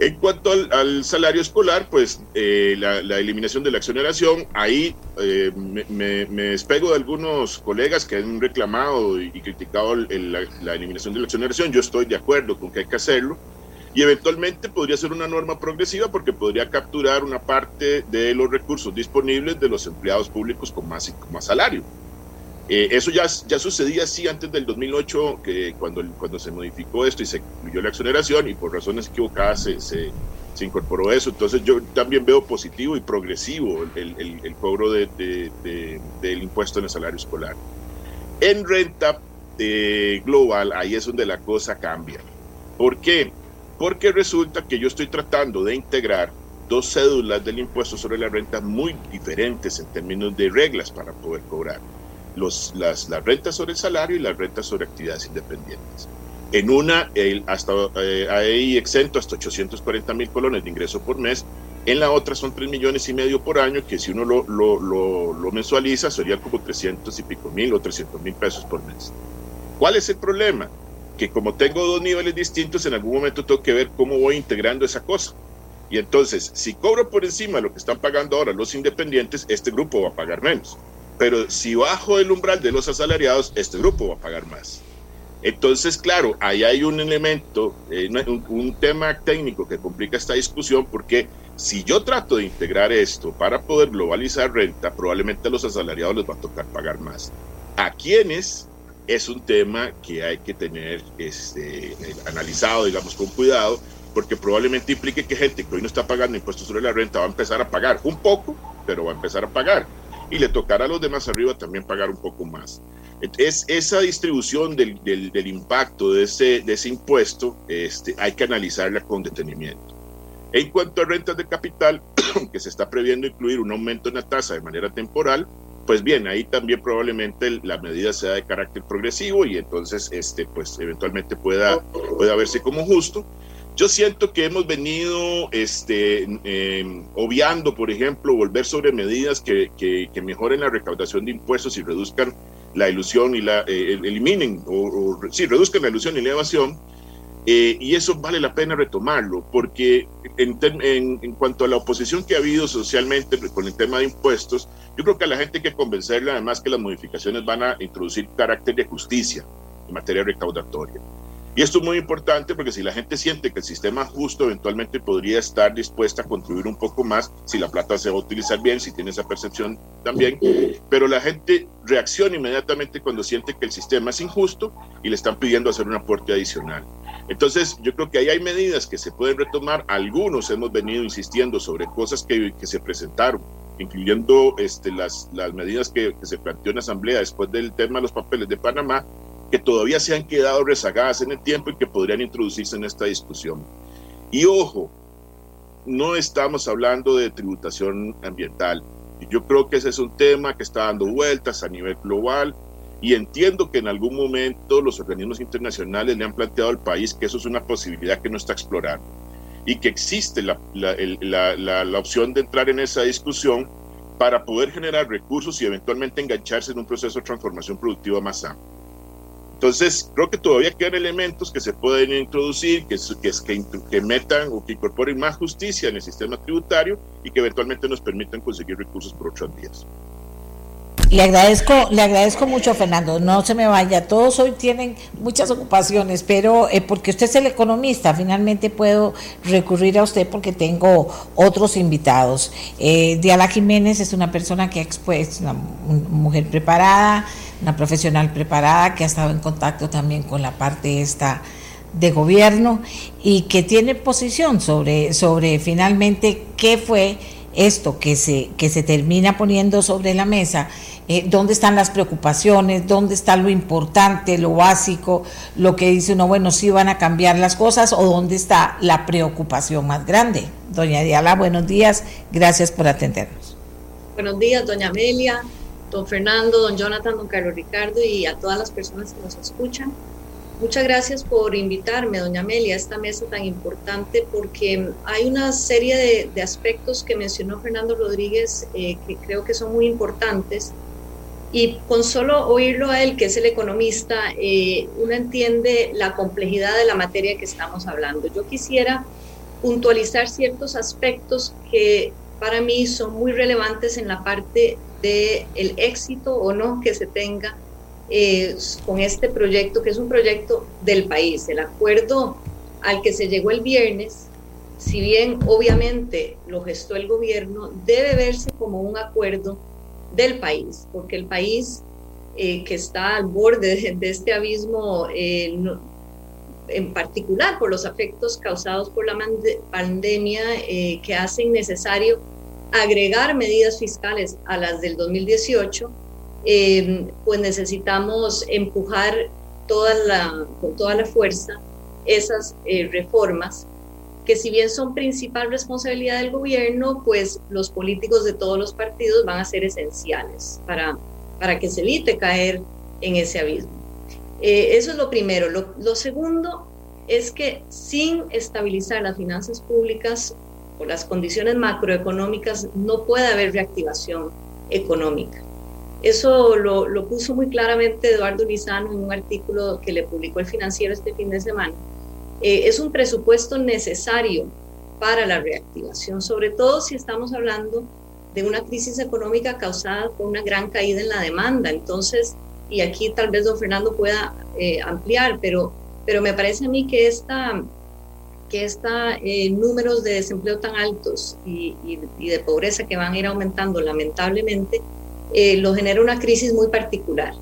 En 0.00 0.16
cuanto 0.16 0.50
al, 0.50 1.04
salario 1.04 1.40
escolar, 1.40 1.88
pues 1.88 2.20
eh, 2.34 2.74
la, 2.78 2.98
eliminación 3.18 3.62
de 3.62 3.70
la 3.70 3.78
exoneración, 3.78 4.46
ahí 4.52 4.94
eh, 5.18 5.52
me, 5.88 6.26
despego 6.26 6.90
de 6.90 6.96
algunos 6.96 7.58
colegas 7.58 8.04
que 8.04 8.16
han 8.16 8.40
reclamado 8.40 9.20
y, 9.22 9.30
criticado 9.40 9.94
la, 9.94 10.74
eliminación 10.74 11.14
de 11.14 11.20
la 11.20 11.26
exoneración. 11.26 11.72
Yo 11.72 11.78
estoy 11.78 12.06
de 12.06 12.16
acuerdo 12.16 12.58
con 12.58 12.72
que 12.72 12.80
hay 12.80 12.86
que 12.86 12.96
hacerlo 12.96 13.38
y 13.94 14.02
eventualmente 14.02 14.68
podría 14.68 14.96
ser 14.96 15.12
una 15.12 15.28
norma 15.28 15.60
progresiva 15.60 16.10
porque 16.10 16.32
podría 16.32 16.68
capturar 16.68 17.22
una 17.22 17.40
parte 17.40 18.02
de 18.10 18.34
los 18.34 18.50
recursos 18.50 18.92
disponibles 18.92 19.60
de 19.60 19.68
los 19.68 19.86
empleados 19.86 20.28
públicos 20.28 20.72
con 20.72 20.88
más, 20.88 21.08
con 21.10 21.32
más 21.32 21.44
salario. 21.44 21.84
Eh, 22.66 22.88
eso 22.92 23.10
ya, 23.10 23.24
ya 23.46 23.58
sucedía 23.58 24.04
así 24.04 24.26
antes 24.26 24.50
del 24.50 24.64
2008, 24.64 25.40
que 25.42 25.74
cuando, 25.78 26.02
cuando 26.16 26.38
se 26.38 26.50
modificó 26.50 27.04
esto 27.04 27.22
y 27.22 27.26
se 27.26 27.38
incluyó 27.38 27.82
la 27.82 27.90
exoneración 27.90 28.48
y 28.48 28.54
por 28.54 28.72
razones 28.72 29.08
equivocadas 29.08 29.64
se, 29.64 29.80
se, 29.80 30.64
incorporó 30.64 31.12
eso. 31.12 31.30
Entonces 31.30 31.62
yo 31.62 31.82
también 31.92 32.24
veo 32.24 32.46
positivo 32.46 32.96
y 32.96 33.00
progresivo 33.00 33.82
el, 33.94 34.40
el, 34.42 34.54
cobro 34.56 34.90
de, 34.90 35.06
de, 35.18 36.00
del 36.22 36.42
impuesto 36.42 36.78
en 36.78 36.84
el 36.84 36.90
salario 36.90 37.16
escolar. 37.16 37.54
En 38.40 38.66
renta 38.66 39.20
eh, 39.58 40.22
global, 40.24 40.72
ahí 40.72 40.94
es 40.94 41.04
donde 41.04 41.26
la 41.26 41.38
cosa 41.38 41.78
cambia. 41.78 42.20
¿Por 42.78 42.98
qué? 42.98 43.30
Porque 43.78 44.10
resulta 44.10 44.66
que 44.66 44.78
yo 44.78 44.88
estoy 44.88 45.08
tratando 45.08 45.64
de 45.64 45.74
integrar 45.74 46.32
dos 46.68 46.90
cédulas 46.94 47.44
del 47.44 47.58
impuesto 47.58 47.98
sobre 47.98 48.16
la 48.16 48.30
renta 48.30 48.62
muy 48.62 48.96
diferentes 49.10 49.78
en 49.80 49.92
términos 49.92 50.34
de 50.34 50.48
reglas 50.48 50.90
para 50.90 51.12
poder 51.12 51.42
cobrar 51.42 51.78
las, 52.36 53.08
rentas 53.24 53.56
sobre 53.56 53.72
el 53.72 53.78
salario 53.78 54.16
y 54.16 54.20
las 54.20 54.36
rentas 54.36 54.66
sobre 54.66 54.86
actividades 54.86 55.26
independientes. 55.26 56.08
En 56.52 56.70
una, 56.70 57.10
hasta 57.46 57.72
eh, 57.96 58.28
hay 58.30 58.76
exento 58.76 59.18
hasta 59.18 59.36
840 59.36 60.14
mil 60.14 60.30
colones 60.30 60.62
de 60.62 60.70
ingreso 60.70 61.00
por 61.00 61.18
mes. 61.18 61.44
En 61.86 62.00
la 62.00 62.10
otra 62.10 62.34
son 62.34 62.54
3 62.54 62.70
millones 62.70 63.08
y 63.08 63.12
medio 63.12 63.42
por 63.42 63.58
año, 63.58 63.84
que 63.86 63.98
si 63.98 64.12
uno 64.12 64.24
lo, 64.24 64.44
lo, 64.48 64.80
lo, 65.32 65.52
mensualiza 65.52 66.10
sería 66.10 66.40
como 66.40 66.60
300 66.60 67.18
y 67.18 67.22
pico 67.24 67.50
mil 67.50 67.74
o 67.74 67.80
300 67.80 68.20
mil 68.22 68.34
pesos 68.34 68.64
por 68.64 68.82
mes. 68.84 69.12
¿Cuál 69.78 69.96
es 69.96 70.08
el 70.08 70.16
problema? 70.16 70.70
Que 71.18 71.30
como 71.30 71.54
tengo 71.54 71.84
dos 71.86 72.00
niveles 72.00 72.34
distintos, 72.34 72.86
en 72.86 72.94
algún 72.94 73.14
momento 73.16 73.44
tengo 73.44 73.62
que 73.62 73.72
ver 73.72 73.90
cómo 73.96 74.18
voy 74.18 74.36
integrando 74.36 74.84
esa 74.84 75.02
cosa. 75.02 75.34
Y 75.90 75.98
entonces, 75.98 76.50
si 76.54 76.74
cobro 76.74 77.10
por 77.10 77.24
encima 77.24 77.60
lo 77.60 77.70
que 77.72 77.78
están 77.78 77.98
pagando 77.98 78.36
ahora 78.36 78.52
los 78.52 78.74
independientes, 78.74 79.44
este 79.48 79.70
grupo 79.70 80.02
va 80.02 80.08
a 80.08 80.14
pagar 80.14 80.42
menos. 80.42 80.78
Pero 81.18 81.48
si 81.50 81.74
bajo 81.74 82.18
el 82.18 82.30
umbral 82.30 82.60
de 82.60 82.72
los 82.72 82.88
asalariados, 82.88 83.52
este 83.54 83.78
grupo 83.78 84.08
va 84.08 84.14
a 84.14 84.20
pagar 84.20 84.46
más. 84.46 84.82
Entonces, 85.44 85.98
claro, 85.98 86.38
ahí 86.40 86.64
hay 86.64 86.84
un 86.84 87.00
elemento, 87.00 87.76
eh, 87.90 88.08
un, 88.48 88.74
tema 88.80 89.20
técnico 89.20 89.68
que 89.68 89.78
complica 89.78 90.16
esta 90.16 90.32
discusión 90.32 90.86
porque 90.90 91.28
si 91.54 91.84
yo 91.84 92.02
trato 92.02 92.36
de 92.36 92.44
integrar 92.44 92.92
esto 92.92 93.30
para 93.36 93.60
poder 93.60 93.90
globalizar 93.90 94.50
renta, 94.54 94.94
probablemente 94.94 95.48
a 95.48 95.50
los 95.50 95.62
asalariados 95.62 96.16
les 96.16 96.24
va 96.24 96.32
a 96.32 96.40
tocar 96.40 96.64
pagar 96.72 96.98
más. 96.98 97.30
¿A 97.76 97.92
quiénes? 97.92 98.70
Es 99.06 99.28
un 99.28 99.44
tema 99.44 99.92
que 100.02 100.24
hay 100.24 100.38
que 100.38 100.54
tener 100.54 101.04
este, 101.18 101.94
analizado, 102.24 102.86
digamos, 102.86 103.14
con 103.14 103.26
cuidado, 103.26 103.78
porque 104.14 104.36
probablemente 104.36 104.92
implique 104.92 105.26
que 105.26 105.36
gente 105.36 105.62
que 105.62 105.74
hoy 105.74 105.82
no 105.82 105.88
está 105.88 106.06
pagando 106.06 106.38
impuestos 106.38 106.66
sobre 106.66 106.80
la 106.80 106.92
renta 106.92 107.18
va 107.18 107.26
a 107.26 107.28
empezar 107.28 107.60
a 107.60 107.68
pagar 107.68 108.00
un 108.04 108.18
poco, 108.18 108.56
pero 108.86 109.04
va 109.04 109.12
a 109.12 109.14
empezar 109.14 109.44
a 109.44 109.52
pagar 109.52 109.86
y 110.34 110.38
le 110.40 110.48
tocará 110.48 110.86
a 110.86 110.88
los 110.88 111.00
demás 111.00 111.28
arriba 111.28 111.56
también 111.56 111.84
pagar 111.84 112.10
un 112.10 112.16
poco 112.16 112.44
más. 112.44 112.82
Es 113.38 113.64
esa 113.68 114.00
distribución 114.00 114.74
del, 114.74 115.00
del, 115.04 115.46
impacto 115.46 116.12
de 116.12 116.24
ese, 116.24 116.60
de 116.60 116.72
ese 116.72 116.88
impuesto 116.88 117.56
este, 117.68 118.16
hay 118.18 118.32
que 118.32 118.42
analizarla 118.42 119.00
con 119.00 119.22
detenimiento. 119.22 119.94
En 120.52 120.70
cuanto 120.70 121.02
a 121.02 121.04
rentas 121.04 121.36
de 121.36 121.46
capital, 121.46 122.02
que 122.52 122.58
se 122.58 122.68
está 122.68 122.90
previendo 122.90 123.28
incluir 123.28 123.60
un 123.60 123.70
aumento 123.70 124.08
en 124.08 124.16
la 124.16 124.22
tasa 124.22 124.54
de 124.54 124.60
manera 124.60 124.92
temporal, 124.92 125.46
pues 125.86 126.02
bien, 126.02 126.26
ahí 126.26 126.42
también 126.42 126.82
probablemente 126.82 127.60
la 127.62 127.78
medida 127.78 128.12
sea 128.12 128.32
de 128.32 128.42
carácter 128.42 128.82
progresivo 128.82 129.46
y 129.46 129.56
entonces 129.56 130.08
este, 130.10 130.46
pues 130.46 130.76
eventualmente 130.80 131.36
pueda, 131.36 131.80
pueda 132.18 132.34
verse 132.34 132.60
como 132.60 132.84
justo. 132.84 133.24
Yo 133.76 133.88
siento 133.88 134.32
que 134.32 134.44
hemos 134.44 134.68
venido 134.68 135.48
este, 135.50 136.22
em, 136.44 137.08
obviando, 137.16 137.74
por 137.74 137.90
ejemplo, 137.90 138.36
volver 138.36 138.64
sobre 138.64 138.92
medidas 138.92 139.40
que, 139.40 140.10
mejoren 140.22 140.60
la 140.60 140.70
recaudación 140.70 141.24
de 141.24 141.32
impuestos 141.32 141.76
y 141.76 141.82
reduzcan 141.82 142.34
la 142.74 142.88
ilusión 142.88 143.34
y 143.34 143.40
la 143.40 143.64
eh, 143.66 143.98
eliminen 144.02 144.62
o, 144.66 145.18
sí, 145.30 145.46
reduzcan 145.46 145.82
la 145.82 145.88
ilusión 145.88 146.16
y 146.16 146.20
la 146.20 146.30
evasión. 146.30 146.78
Eh, 147.46 147.76
y 147.80 147.96
eso 147.96 148.14
vale 148.14 148.38
la 148.40 148.54
pena 148.54 148.76
retomarlo, 148.76 149.44
porque 149.52 150.08
en, 150.38 150.56
en, 150.62 151.32
cuanto 151.34 151.64
a 151.64 151.68
la 151.68 151.76
oposición 151.76 152.24
que 152.24 152.36
ha 152.36 152.38
habido 152.38 152.68
socialmente 152.68 153.38
con 153.50 153.66
el 153.66 153.76
tema 153.76 153.98
de 153.98 154.04
impuestos, 154.04 154.68
yo 154.96 155.02
creo 155.02 155.18
que 155.18 155.24
a 155.24 155.28
la 155.28 155.36
gente 155.36 155.58
hay 155.58 155.62
que 155.62 155.72
convencerle 155.72 156.30
además 156.30 156.60
que 156.60 156.70
las 156.70 156.80
modificaciones 156.80 157.44
van 157.44 157.62
a 157.64 157.76
introducir 157.80 158.28
carácter 158.36 158.76
de 158.76 158.84
justicia 158.84 159.44
en 159.88 159.94
materia 159.94 160.22
recaudatoria. 160.22 161.00
Y 161.56 161.62
esto 161.62 161.78
es 161.78 161.84
muy 161.84 161.98
importante 161.98 162.54
porque 162.56 162.72
si 162.72 162.82
la 162.82 162.92
gente 162.92 163.16
siente 163.16 163.52
que 163.52 163.60
el 163.60 163.64
sistema 163.64 164.04
justo 164.04 164.44
eventualmente 164.44 164.98
podría 164.98 165.38
estar 165.38 165.72
dispuesta 165.72 166.22
a 166.22 166.24
contribuir 166.24 166.66
un 166.66 166.76
poco 166.76 167.04
más 167.04 167.32
si 167.44 167.58
la 167.58 167.68
plata 167.68 167.96
se 167.96 168.10
va 168.10 168.16
a 168.16 168.18
utilizar 168.18 168.60
bien, 168.60 168.80
si 168.80 168.90
tiene 168.92 169.10
esa 169.10 169.26
percepción 169.26 169.78
también, 170.02 170.40
pero 170.90 171.06
la 171.06 171.20
gente 171.20 171.68
reacciona 171.84 172.36
inmediatamente 172.36 173.00
cuando 173.00 173.22
siente 173.22 173.54
que 173.54 173.66
el 173.66 173.72
sistema 173.72 174.10
es 174.10 174.20
injusto 174.20 174.74
y 175.04 175.10
le 175.10 175.14
están 175.14 175.38
pidiendo 175.38 175.70
hacer 175.70 175.86
un 175.86 175.94
aporte 175.94 176.32
adicional. 176.32 176.84
Entonces, 177.28 177.78
yo 177.82 177.94
creo 177.94 178.10
que 178.10 178.18
ahí 178.18 178.28
hay 178.28 178.40
medidas 178.40 178.86
que 178.86 178.98
se 178.98 179.12
pueden 179.12 179.38
retomar. 179.38 179.84
Algunos 179.88 180.50
hemos 180.50 180.72
venido 180.72 181.04
insistiendo 181.04 181.60
sobre 181.60 181.86
cosas 181.86 182.24
que, 182.24 182.52
que 182.58 182.66
se 182.66 182.80
presentaron, 182.80 183.40
incluyendo 183.78 184.56
este, 184.58 184.90
las, 184.92 185.30
las 185.32 185.54
medidas 185.54 185.88
que, 185.88 186.14
que 186.18 186.26
se 186.26 186.36
planteó 186.36 186.70
en 186.70 186.76
la 186.76 186.80
Asamblea 186.80 187.20
después 187.20 187.50
del 187.50 187.72
tema 187.72 187.98
de 187.98 188.02
los 188.02 188.12
papeles 188.12 188.48
de 188.48 188.56
Panamá, 188.56 189.06
que 189.54 189.60
todavía 189.60 190.00
se 190.00 190.16
han 190.16 190.26
quedado 190.26 190.64
rezagadas 190.64 191.20
en 191.20 191.30
el 191.30 191.38
tiempo 191.38 191.70
y 191.70 191.76
que 191.76 191.86
podrían 191.86 192.20
introducirse 192.20 192.74
en 192.74 192.82
esta 192.82 193.04
discusión. 193.04 193.62
Y 194.32 194.46
ojo, 194.46 194.90
no 195.86 196.16
estamos 196.16 196.66
hablando 196.66 197.14
de 197.14 197.30
tributación 197.30 198.16
ambiental. 198.24 198.82
Yo 199.30 199.44
creo 199.44 199.70
que 199.70 199.76
ese 199.76 199.90
es 199.90 200.00
un 200.00 200.10
tema 200.16 200.56
que 200.56 200.64
está 200.64 200.86
dando 200.86 201.06
vueltas 201.06 201.62
a 201.62 201.68
nivel 201.68 201.96
global 202.02 202.52
y 203.00 203.14
entiendo 203.14 203.70
que 203.70 203.78
en 203.78 203.86
algún 203.86 204.16
momento 204.16 204.80
los 204.80 204.98
organismos 204.98 205.38
internacionales 205.38 206.16
le 206.16 206.24
han 206.24 206.34
planteado 206.34 206.70
al 206.70 206.80
país 206.80 207.14
que 207.14 207.26
eso 207.26 207.36
es 207.36 207.46
una 207.46 207.62
posibilidad 207.62 208.20
que 208.20 208.30
no 208.30 208.38
está 208.38 208.54
explorando 208.54 209.06
y 209.66 209.76
que 209.76 209.86
existe 209.86 210.42
la, 210.42 210.58
la, 210.74 211.96
opción 212.00 212.34
de 212.34 212.40
entrar 212.40 212.68
en 212.70 212.80
esa 212.80 213.02
discusión 213.02 213.68
para 214.18 214.44
poder 214.44 214.72
generar 214.72 215.08
recursos 215.08 215.62
y 215.62 215.66
eventualmente 215.66 216.20
engancharse 216.20 216.72
en 216.72 216.80
un 216.80 216.86
proceso 216.86 217.20
de 217.20 217.24
transformación 217.24 217.78
productiva 217.78 218.20
más 218.20 218.44
amplio. 218.44 218.73
Entonces, 219.54 220.10
creo 220.14 220.28
que 220.28 220.36
todavía 220.36 220.72
quedan 220.72 220.96
elementos 220.96 221.50
que 221.50 221.60
se 221.60 221.72
pueden 221.72 222.12
introducir, 222.12 222.86
que, 222.86 222.96
que, 223.22 223.64
que, 223.90 224.00
metan 224.00 224.48
o 224.52 224.64
que 224.64 224.74
incorporen 224.74 225.18
más 225.18 225.36
justicia 225.36 225.88
en 225.88 225.96
el 225.96 226.02
sistema 226.02 226.36
tributario 226.36 226.98
y 227.22 227.30
que 227.30 227.40
eventualmente 227.40 227.88
nos 227.88 228.00
permitan 228.00 228.40
conseguir 228.40 228.76
recursos 228.76 229.14
por 229.14 229.28
otros 229.28 229.54
días. 229.56 229.86
Le 231.14 231.22
agradezco, 231.22 231.72
le 231.92 232.02
agradezco 232.02 232.44
mucho, 232.44 232.74
Fernando. 232.74 233.20
No 233.20 233.44
se 233.44 233.54
me 233.54 233.68
vaya. 233.68 234.08
Todos 234.08 234.40
hoy 234.40 234.50
tienen 234.50 234.96
muchas 235.20 235.48
ocupaciones, 235.48 236.24
pero 236.24 236.68
eh, 236.68 236.80
porque 236.80 237.12
usted 237.12 237.26
es 237.26 237.36
el 237.36 237.46
economista, 237.46 238.12
finalmente 238.14 238.68
puedo 238.68 239.14
recurrir 239.44 239.96
a 240.00 240.02
usted 240.02 240.26
porque 240.28 240.52
tengo 240.52 241.08
otros 241.36 241.76
invitados. 241.76 242.50
Eh, 242.80 243.20
Diala 243.22 243.46
Jiménez 243.46 244.00
es 244.00 244.12
una 244.12 244.32
persona 244.32 244.68
que 244.68 244.80
ha 244.80 244.82
expuesto, 244.82 245.44
una 245.44 245.52
mujer 245.52 246.48
preparada, 246.48 247.26
una 247.62 247.76
profesional 247.76 248.32
preparada 248.32 248.96
que 248.96 249.04
ha 249.04 249.06
estado 249.06 249.30
en 249.30 249.38
contacto 249.38 249.88
también 249.88 250.24
con 250.24 250.42
la 250.42 250.50
parte 250.50 251.00
esta 251.00 251.42
de 251.92 252.10
gobierno 252.10 252.82
y 253.22 253.42
que 253.42 253.62
tiene 253.62 253.94
posición 253.94 254.60
sobre, 254.60 255.14
sobre 255.14 255.60
finalmente 255.60 256.42
qué 256.56 256.76
fue 256.76 257.18
esto 257.56 257.98
que 257.98 258.16
se, 258.16 258.50
que 258.56 258.68
se 258.68 258.82
termina 258.82 259.36
poniendo 259.36 259.82
sobre 259.82 260.14
la 260.14 260.24
mesa, 260.24 260.68
eh, 261.08 261.24
dónde 261.26 261.52
están 261.52 261.74
las 261.74 261.90
preocupaciones, 261.90 262.86
dónde 262.86 263.14
está 263.14 263.36
lo 263.36 263.50
importante, 263.50 264.38
lo 264.38 264.54
básico, 264.54 265.22
lo 265.56 265.76
que 265.76 265.90
dice 265.90 266.14
uno, 266.14 266.26
bueno, 266.26 266.50
sí 266.50 266.70
van 266.70 266.88
a 266.88 266.98
cambiar 266.98 267.38
las 267.38 267.56
cosas 267.56 267.92
o 267.92 268.04
dónde 268.04 268.36
está 268.36 268.76
la 268.80 269.06
preocupación 269.06 269.86
más 269.86 270.06
grande. 270.06 270.46
Doña 270.70 271.02
Diala, 271.02 271.34
buenos 271.34 271.66
días, 271.66 272.04
gracias 272.32 272.72
por 272.72 272.88
atendernos. 272.88 273.56
Buenos 274.14 274.38
días, 274.38 274.66
doña 274.66 274.88
Amelia, 274.88 275.42
don 275.90 276.06
Fernando, 276.06 276.58
don 276.60 276.76
Jonathan, 276.76 277.16
don 277.16 277.28
Carlos 277.28 277.54
Ricardo 277.54 278.02
y 278.02 278.26
a 278.26 278.36
todas 278.36 278.58
las 278.58 278.70
personas 278.70 279.12
que 279.12 279.20
nos 279.20 279.36
escuchan. 279.36 279.92
Muchas 280.56 280.84
gracias 280.84 281.24
por 281.24 281.56
invitarme, 281.56 282.20
doña 282.20 282.42
Amelia, 282.42 282.74
a 282.74 282.76
esta 282.76 282.96
mesa 282.98 283.26
tan 283.28 283.44
importante 283.44 284.28
porque 284.30 284.94
hay 285.02 285.26
una 285.26 285.50
serie 285.52 286.30
de, 286.32 286.42
aspectos 286.42 287.02
que 287.02 287.16
mencionó 287.16 287.60
Fernando 287.60 287.96
Rodríguez 287.96 288.68
eh, 288.72 288.98
que 289.04 289.18
creo 289.18 289.42
que 289.42 289.52
son 289.52 289.72
muy 289.72 289.86
importantes 289.86 290.72
y 291.50 291.80
con 291.86 292.04
solo 292.04 292.46
oírlo 292.48 292.90
a 292.90 293.02
él, 293.02 293.16
que 293.16 293.26
es 293.26 293.36
el 293.36 293.46
economista, 293.46 294.16
eh, 294.38 294.88
uno 294.96 295.12
entiende 295.14 295.90
la 295.94 296.14
complejidad 296.14 296.76
de 296.76 296.84
la 296.84 296.94
materia 296.94 297.36
que 297.36 297.44
estamos 297.44 297.86
hablando. 297.88 298.28
Yo 298.28 298.46
quisiera 298.46 299.06
puntualizar 299.60 300.28
ciertos 300.28 300.76
aspectos 300.76 301.54
que 301.70 302.12
para 302.38 302.60
mí 302.60 302.86
son 302.86 303.14
muy 303.14 303.32
relevantes 303.32 303.98
en 303.98 304.08
la 304.08 304.22
parte 304.22 304.78
el 305.02 305.74
éxito 305.76 306.34
o 306.36 306.52
no 306.54 306.80
que 306.82 306.94
se 306.94 307.06
tenga 307.06 307.63
eh, 308.10 308.56
con 308.84 309.00
este 309.00 309.28
proyecto, 309.28 309.82
que 309.82 309.90
es 309.90 309.98
un 309.98 310.08
proyecto 310.08 310.66
del 310.82 311.04
país. 311.04 311.48
El 311.48 311.58
acuerdo 311.58 312.36
al 312.82 313.00
que 313.00 313.12
se 313.12 313.28
llegó 313.28 313.50
el 313.50 313.60
viernes, 313.60 314.26
si 314.78 315.00
bien 315.00 315.38
obviamente 315.46 316.36
lo 316.46 316.62
gestó 316.62 316.96
el 316.96 317.08
gobierno, 317.08 317.70
debe 317.86 318.14
verse 318.14 318.50
como 318.58 318.82
un 318.82 318.98
acuerdo 318.98 319.56
del 320.14 320.38
país, 320.38 320.86
porque 320.92 321.16
el 321.16 321.24
país 321.24 321.82
eh, 322.36 322.62
que 322.64 322.74
está 322.74 323.16
al 323.16 323.26
borde 323.26 323.94
de, 323.98 324.10
este 324.10 324.34
abismo, 324.34 325.08
eh, 325.14 325.56
en 326.68 326.92
particular 326.92 327.58
por 327.58 327.70
los 327.70 327.84
efectos 327.84 328.36
causados 328.36 328.90
por 328.90 329.06
la 329.06 329.16
pandemia, 329.70 330.42
que 331.02 331.14
hacen 331.14 331.52
necesario 331.52 332.20
agregar 332.72 333.34
medidas 333.34 333.78
fiscales 333.78 334.36
a 334.46 334.56
las 334.56 334.80
del 334.80 334.96
2018, 334.96 335.90
eh, 336.44 337.06
pues 337.24 337.40
necesitamos 337.40 338.44
empujar 338.48 339.14
toda 339.66 339.94
la, 340.06 340.46
con 340.60 340.76
toda 340.76 340.94
la 340.94 341.06
fuerza 341.06 341.60
esas 342.06 342.54
eh, 342.66 342.88
reformas 342.92 343.66
que 344.24 344.36
si 344.36 344.50
bien 344.50 344.70
son 344.70 344.94
principal 344.94 345.50
responsabilidad 345.50 346.20
del 346.20 346.30
gobierno, 346.30 347.02
pues 347.04 347.40
los 347.50 347.68
políticos 347.70 348.24
de 348.24 348.32
todos 348.32 348.58
los 348.58 348.72
partidos 348.72 349.24
van 349.24 349.38
a 349.38 349.44
ser 349.44 349.64
esenciales 349.64 350.60
para, 350.66 350.96
para 351.38 351.58
que 351.58 351.68
se 351.68 351.82
evite 351.82 352.16
caer 352.16 352.62
en 353.02 353.16
ese 353.16 353.40
abismo. 353.40 353.70
Eh, 354.40 354.76
eso 354.76 354.92
es 354.92 354.96
lo 354.96 355.10
primero. 355.10 355.50
Lo, 355.50 355.74
lo 355.78 355.94
segundo 355.94 356.66
es 357.06 357.30
que 357.30 357.62
sin 357.68 358.24
estabilizar 358.30 359.02
las 359.02 359.16
finanzas 359.16 359.60
públicas 359.60 360.34
por 360.78 360.86
las 360.86 361.04
condiciones 361.04 361.56
macroeconómicas 361.56 362.68
no 362.74 363.04
puede 363.04 363.26
haber 363.26 363.52
reactivación 363.52 364.30
económica. 364.70 365.42
Eso 366.04 366.56
lo, 366.56 367.08
puso 367.08 367.34
muy 367.34 367.48
claramente 367.48 368.12
Eduardo 368.12 368.44
Lizano 368.44 368.92
en 368.92 368.98
un 368.98 369.12
artículo 369.12 369.80
que 369.80 369.90
le 369.90 370.02
publicó 370.02 370.38
el 370.40 370.46
financiero 370.46 370.92
este 370.92 371.14
fin 371.14 371.30
de 371.30 371.40
semana. 371.40 371.72
Eh, 372.42 372.68
es 372.68 372.78
un 372.78 372.92
presupuesto 372.92 373.56
necesario 373.56 374.46
para 375.00 375.24
la 375.24 375.40
reactivación, 375.40 376.20
sobre 376.20 376.50
todo 376.50 376.82
si 376.82 376.94
estamos 376.94 377.32
hablando 377.32 377.84
de 378.34 378.42
una 378.42 378.62
crisis 378.64 378.98
económica 378.98 379.56
causada 379.56 380.10
por 380.10 380.26
una 380.26 380.42
gran 380.42 380.68
caída 380.68 381.00
en 381.00 381.08
la 381.08 381.22
demanda. 381.22 381.70
Entonces, 381.70 382.34
y 382.68 382.82
aquí 382.82 383.10
tal 383.16 383.30
vez 383.30 383.46
don 383.46 383.58
Fernando 383.58 383.96
pueda 383.96 384.34
eh, 384.58 384.82
ampliar, 384.82 385.38
pero, 385.40 385.72
pero 386.04 386.20
me 386.20 386.34
parece 386.34 386.66
a 386.66 386.68
mí 386.68 386.86
que 386.86 387.06
esta 387.06 387.64
que 388.50 388.64
estos 388.64 388.90
eh, 389.22 389.50
números 389.50 390.04
de 390.04 390.14
desempleo 390.14 390.58
tan 390.58 390.76
altos 390.76 391.36
y, 391.46 391.74
de 392.18 392.38
pobreza 392.40 392.86
que 392.86 392.96
van 392.96 393.14
a 393.14 393.18
ir 393.18 393.26
aumentando 393.26 393.80
lamentablemente, 393.80 394.82
eh, 395.34 395.58
lo 395.58 395.74
genera 395.74 396.00
una 396.00 396.18
crisis 396.18 396.52
muy 396.52 396.68
particular. 396.68 397.34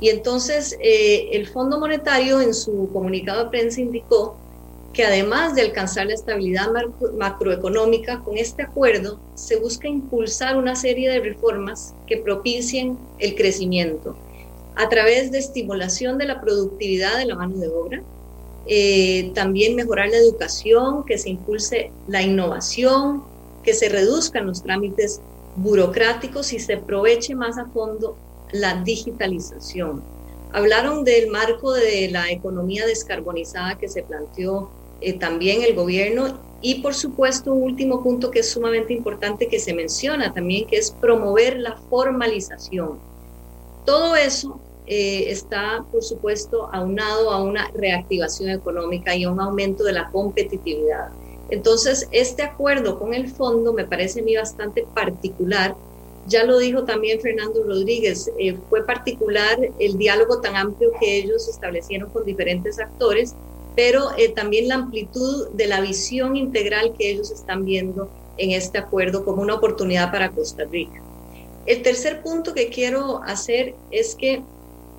Y 0.00 0.08
entonces 0.08 0.76
eh, 0.80 1.28
el 1.32 1.46
Fondo 1.46 1.78
Monetario 1.78 2.40
en 2.40 2.54
su 2.54 2.90
comunicado 2.92 3.44
de 3.44 3.50
prensa 3.50 3.80
indicó 3.80 4.36
que 4.92 5.04
además 5.04 5.54
de 5.54 5.62
alcanzar 5.62 6.06
la 6.06 6.14
estabilidad 6.14 6.68
macroeconómica, 7.16 8.20
con 8.20 8.38
este 8.38 8.62
acuerdo 8.62 9.18
se 9.34 9.56
busca 9.56 9.88
impulsar 9.88 10.56
una 10.56 10.76
serie 10.76 11.10
de 11.10 11.20
reformas 11.20 11.94
que 12.06 12.16
propicien 12.16 12.96
el 13.18 13.34
crecimiento 13.34 14.16
a 14.76 14.88
través 14.88 15.30
de 15.30 15.38
estimulación 15.38 16.18
de 16.18 16.26
la 16.26 16.40
productividad 16.40 17.18
de 17.18 17.26
la 17.26 17.36
mano 17.36 17.56
de 17.56 17.68
obra, 17.68 18.02
eh, 18.66 19.30
también 19.34 19.76
mejorar 19.76 20.08
la 20.08 20.16
educación, 20.16 21.04
que 21.04 21.18
se 21.18 21.30
impulse 21.30 21.92
la 22.08 22.22
innovación, 22.22 23.22
que 23.62 23.74
se 23.74 23.88
reduzcan 23.88 24.46
los 24.46 24.62
trámites 24.62 25.20
burocráticos 25.56 26.52
y 26.52 26.58
se 26.58 26.74
aproveche 26.74 27.34
más 27.34 27.58
a 27.58 27.66
fondo 27.66 28.16
la 28.52 28.82
digitalización. 28.82 30.02
Hablaron 30.52 31.04
del 31.04 31.28
marco 31.30 31.72
de 31.72 32.08
la 32.10 32.30
economía 32.30 32.86
descarbonizada 32.86 33.76
que 33.76 33.88
se 33.88 34.02
planteó 34.02 34.70
eh, 35.00 35.18
también 35.18 35.62
el 35.62 35.74
gobierno 35.74 36.38
y 36.60 36.76
por 36.80 36.94
supuesto 36.94 37.52
un 37.52 37.62
último 37.62 38.02
punto 38.02 38.30
que 38.30 38.38
es 38.38 38.50
sumamente 38.50 38.94
importante 38.94 39.48
que 39.48 39.58
se 39.58 39.74
menciona 39.74 40.32
también, 40.32 40.66
que 40.66 40.76
es 40.76 40.92
promover 40.92 41.58
la 41.58 41.76
formalización. 41.90 42.98
Todo 43.84 44.16
eso 44.16 44.60
eh, 44.86 45.30
está, 45.30 45.84
por 45.90 46.02
supuesto, 46.02 46.68
aunado 46.72 47.30
a 47.30 47.42
una 47.42 47.70
reactivación 47.74 48.50
económica 48.50 49.14
y 49.14 49.24
a 49.24 49.30
un 49.30 49.40
aumento 49.40 49.84
de 49.84 49.92
la 49.92 50.10
competitividad. 50.10 51.08
Entonces, 51.50 52.08
este 52.10 52.42
acuerdo 52.42 52.98
con 52.98 53.14
el 53.14 53.28
fondo 53.28 53.72
me 53.72 53.84
parece 53.84 54.20
a 54.20 54.22
mí 54.22 54.36
bastante 54.36 54.86
particular. 54.94 55.76
Ya 56.26 56.44
lo 56.44 56.58
dijo 56.58 56.84
también 56.84 57.20
Fernando 57.20 57.62
Rodríguez, 57.64 58.30
eh, 58.38 58.56
fue 58.70 58.84
particular 58.86 59.58
el 59.78 59.98
diálogo 59.98 60.40
tan 60.40 60.56
amplio 60.56 60.90
que 60.98 61.18
ellos 61.18 61.48
establecieron 61.48 62.10
con 62.10 62.24
diferentes 62.24 62.78
actores, 62.78 63.34
pero 63.76 64.08
eh, 64.16 64.30
también 64.30 64.68
la 64.68 64.76
amplitud 64.76 65.48
de 65.50 65.66
la 65.66 65.80
visión 65.80 66.36
integral 66.36 66.94
que 66.96 67.10
ellos 67.10 67.30
están 67.30 67.64
viendo 67.64 68.08
en 68.38 68.52
este 68.52 68.78
acuerdo 68.78 69.24
como 69.24 69.42
una 69.42 69.54
oportunidad 69.54 70.10
para 70.10 70.30
Costa 70.30 70.64
Rica. 70.64 71.02
El 71.66 71.82
tercer 71.82 72.22
punto 72.22 72.54
que 72.54 72.68
quiero 72.68 73.22
hacer 73.22 73.74
es 73.90 74.14
que 74.14 74.42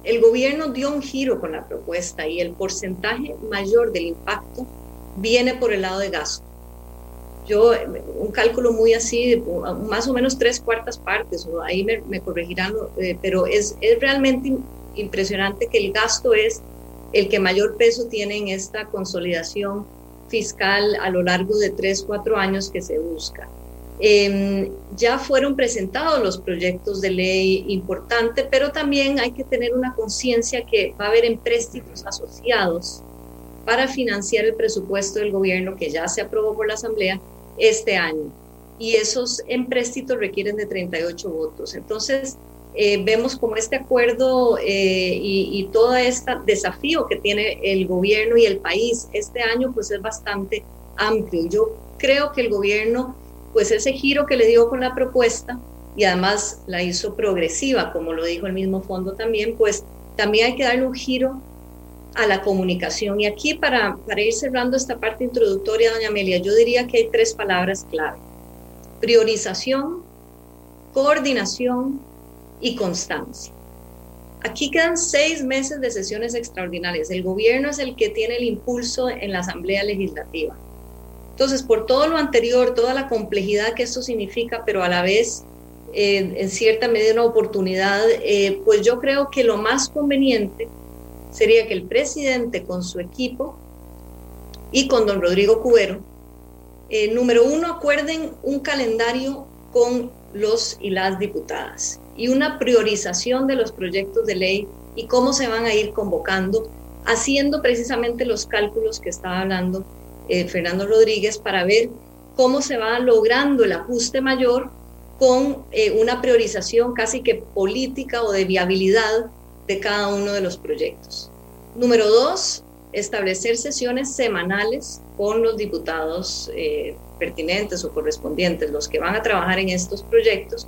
el 0.04 0.22
gobierno 0.22 0.70
dio 0.70 0.94
un 0.94 1.02
giro 1.02 1.40
con 1.40 1.52
la 1.52 1.68
propuesta 1.68 2.28
y 2.28 2.40
el 2.40 2.52
porcentaje 2.52 3.36
mayor 3.50 3.92
del 3.92 4.08
impacto 4.08 4.68
viene 5.16 5.56
por 5.56 5.74
el 5.74 5.82
lado 5.82 6.00
de 6.00 6.10
gasto. 6.10 6.46
Yo, 7.48 7.74
un 8.18 8.32
cálculo 8.32 8.74
muy 8.74 8.94
así, 8.94 9.44
más 9.88 10.08
o 10.08 10.14
menos 10.14 10.38
tres 10.40 10.60
cuartas 10.60 10.98
partes, 10.98 11.46
o 11.46 11.62
ahí 11.62 11.84
me, 11.84 12.20
corregirán, 12.22 12.74
eh, 12.98 13.18
pero 13.22 13.46
es, 13.46 13.78
es 13.82 14.00
realmente 14.00 14.58
impresionante 14.96 15.68
que 15.68 15.78
el 15.78 15.92
gasto 15.92 16.34
es 16.34 16.62
el 17.14 17.30
que 17.30 17.40
mayor 17.40 17.78
peso 17.78 18.08
tiene 18.08 18.38
en 18.38 18.48
esta 18.48 18.86
consolidación 18.86 19.86
fiscal 20.28 20.96
a 21.02 21.10
lo 21.12 21.22
largo 21.22 21.58
de 21.58 21.70
tres, 21.70 22.04
cuatro 22.06 22.36
años 22.36 22.70
que 22.70 22.82
se 22.82 22.98
busca. 22.98 23.48
Em, 24.00 24.70
ya 24.98 25.18
fueron 25.18 25.56
presentados 25.56 26.22
los 26.22 26.38
proyectos 26.38 27.00
de 27.00 27.12
ley 27.12 27.66
importantes, 27.70 28.46
pero 28.52 28.72
también 28.72 29.20
hay 29.20 29.32
que 29.32 29.46
tener 29.46 29.74
una 29.74 29.94
conciencia 29.94 30.66
que 30.66 30.94
va 31.00 31.06
a 31.06 31.08
haber 31.10 31.24
empréstitos 31.24 32.06
asociados 32.06 33.02
para 33.66 33.88
financiar 33.88 34.46
el 34.46 34.56
presupuesto 34.56 35.20
del 35.20 35.32
gobierno 35.32 35.76
que 35.76 35.90
ya 35.90 36.08
se 36.08 36.22
aprobó 36.22 36.56
por 36.56 36.68
la 36.68 36.76
Asamblea 36.76 37.20
este 37.58 37.96
año. 37.96 38.32
Y 38.78 38.96
esos 38.96 39.42
empréstitos 39.48 40.18
requieren 40.18 40.58
de 40.58 40.66
38 40.66 41.30
votos. 41.30 41.76
Entonces, 41.76 42.38
eh, 42.76 43.02
vemos 43.04 43.38
como 43.38 43.56
este 43.56 43.78
acuerdo 43.78 44.58
eh, 44.58 45.18
y, 45.22 45.50
y, 45.54 45.68
todo 45.72 45.96
este 45.96 46.34
desafío 46.46 47.08
que 47.08 47.16
tiene 47.16 47.60
el 47.64 47.88
gobierno 47.88 48.36
y 48.36 48.46
el 48.46 48.58
país 48.58 49.08
este 49.14 49.42
año, 49.42 49.72
pues 49.74 49.92
es 49.92 50.02
bastante 50.02 50.64
amplio. 50.98 51.48
Yo 51.50 51.78
creo 51.98 52.34
que 52.34 52.42
el 52.42 52.50
gobierno 52.50 53.16
pues 53.56 53.72
ese 53.72 53.94
giro 53.94 54.26
que 54.26 54.36
le 54.36 54.48
dio 54.48 54.68
con 54.68 54.82
la 54.82 54.94
propuesta 54.94 55.58
y 55.96 56.04
además 56.04 56.62
la 56.68 56.84
hizo 56.84 57.16
progresiva, 57.16 57.94
como 57.94 58.12
lo 58.12 58.26
dijo 58.26 58.48
el 58.48 58.52
mismo 58.52 58.82
fondo 58.82 59.14
también, 59.14 59.56
pues 59.56 59.86
también 60.18 60.48
hay 60.48 60.56
que 60.58 60.66
darle 60.66 60.86
un 60.86 60.94
giro 60.94 61.40
a 62.16 62.26
la 62.28 62.42
comunicación. 62.42 63.20
Y 63.20 63.26
aquí 63.26 63.54
para, 63.54 63.98
para 64.08 64.22
ir 64.22 64.34
cerrando 64.34 64.78
esta 64.78 64.98
parte 64.98 65.24
introductoria, 65.24 65.94
doña 65.94 66.08
Amelia, 66.08 66.38
yo 66.38 66.54
diría 66.56 66.88
que 66.88 66.98
hay 66.98 67.10
tres 67.12 67.34
palabras 67.34 67.86
clave. 67.90 68.18
Priorización, 69.02 70.04
coordinación 70.94 72.00
y 72.62 72.76
constancia. 72.76 73.54
Aquí 74.42 74.72
quedan 74.72 74.98
seis 74.98 75.44
meses 75.44 75.82
de 75.82 75.92
sesiones 75.92 76.36
extraordinarias. 76.36 77.10
El 77.10 77.24
gobierno 77.24 77.70
es 77.70 77.80
el 77.80 77.96
que 77.96 78.10
tiene 78.10 78.38
el 78.38 78.44
impulso 78.44 79.10
en 79.10 79.32
la 79.32 79.40
Asamblea 79.40 79.84
Legislativa. 79.84 80.56
Entonces, 81.32 81.64
por 81.64 81.86
todo 81.86 82.08
lo 82.08 82.18
anterior, 82.18 82.74
toda 82.76 82.94
la 82.94 83.10
complejidad 83.10 83.74
que 83.74 83.84
esto 83.84 84.02
significa, 84.02 84.64
pero 84.66 84.84
a 84.84 84.88
la 84.88 85.02
vez 85.02 85.44
eh, 85.94 86.34
en 86.38 86.50
cierta 86.50 86.88
medida 86.88 87.14
una 87.14 87.26
oportunidad, 87.26 88.02
eh, 88.24 88.62
pues 88.64 88.82
yo 88.84 89.00
creo 89.00 89.30
que 89.30 89.44
lo 89.44 89.58
más 89.58 89.90
conveniente 89.90 90.70
sería 91.36 91.68
que 91.68 91.74
el 91.74 91.84
presidente 91.84 92.64
con 92.64 92.82
su 92.82 93.00
equipo 93.00 93.58
y 94.72 94.88
con 94.88 95.06
don 95.06 95.22
Rodrigo 95.22 95.62
Cubero, 95.62 96.00
eh, 96.90 97.14
número 97.14 97.44
uno, 97.44 97.68
acuerden 97.68 98.32
un 98.42 98.60
calendario 98.62 99.46
con 99.74 100.12
los 100.34 100.78
y 100.80 100.92
las 100.92 101.20
diputadas 101.20 102.00
y 102.16 102.30
una 102.30 102.58
priorización 102.58 103.48
de 103.48 103.56
los 103.56 103.74
proyectos 103.74 104.26
de 104.26 104.36
ley 104.36 104.68
y 104.96 105.08
cómo 105.08 105.34
se 105.34 105.48
van 105.50 105.66
a 105.66 105.74
ir 105.74 105.92
convocando, 105.92 106.70
haciendo 107.06 107.62
precisamente 107.62 108.24
los 108.26 108.46
cálculos 108.46 109.02
que 109.02 109.10
estaba 109.10 109.42
hablando 109.42 109.84
eh, 110.30 110.48
Fernando 110.48 110.88
Rodríguez 110.88 111.38
para 111.38 111.66
ver 111.66 111.90
cómo 112.38 112.62
se 112.62 112.78
va 112.78 113.00
logrando 113.00 113.66
el 113.66 113.74
ajuste 113.74 114.22
mayor 114.22 114.70
con 115.20 115.66
eh, 115.72 115.92
una 116.00 116.22
priorización 116.22 116.94
casi 116.94 117.22
que 117.22 117.44
política 117.54 118.24
o 118.24 118.32
de 118.32 118.46
viabilidad 118.46 119.26
de 119.68 119.80
cada 119.80 120.14
uno 120.14 120.32
de 120.32 120.42
los 120.42 120.58
proyectos. 120.58 121.30
Número 121.76 122.08
dos, 122.10 122.64
establecer 122.94 123.58
sesiones 123.58 124.14
semanales 124.16 125.02
con 125.18 125.42
los 125.44 125.58
diputados 125.58 126.50
eh, 126.56 126.96
pertinentes 127.20 127.84
o 127.84 127.92
correspondientes, 127.92 128.72
los 128.72 128.88
que 128.88 129.00
van 129.00 129.16
a 129.16 129.22
trabajar 129.22 129.60
en 129.60 129.70
estos 129.70 130.04
proyectos. 130.04 130.68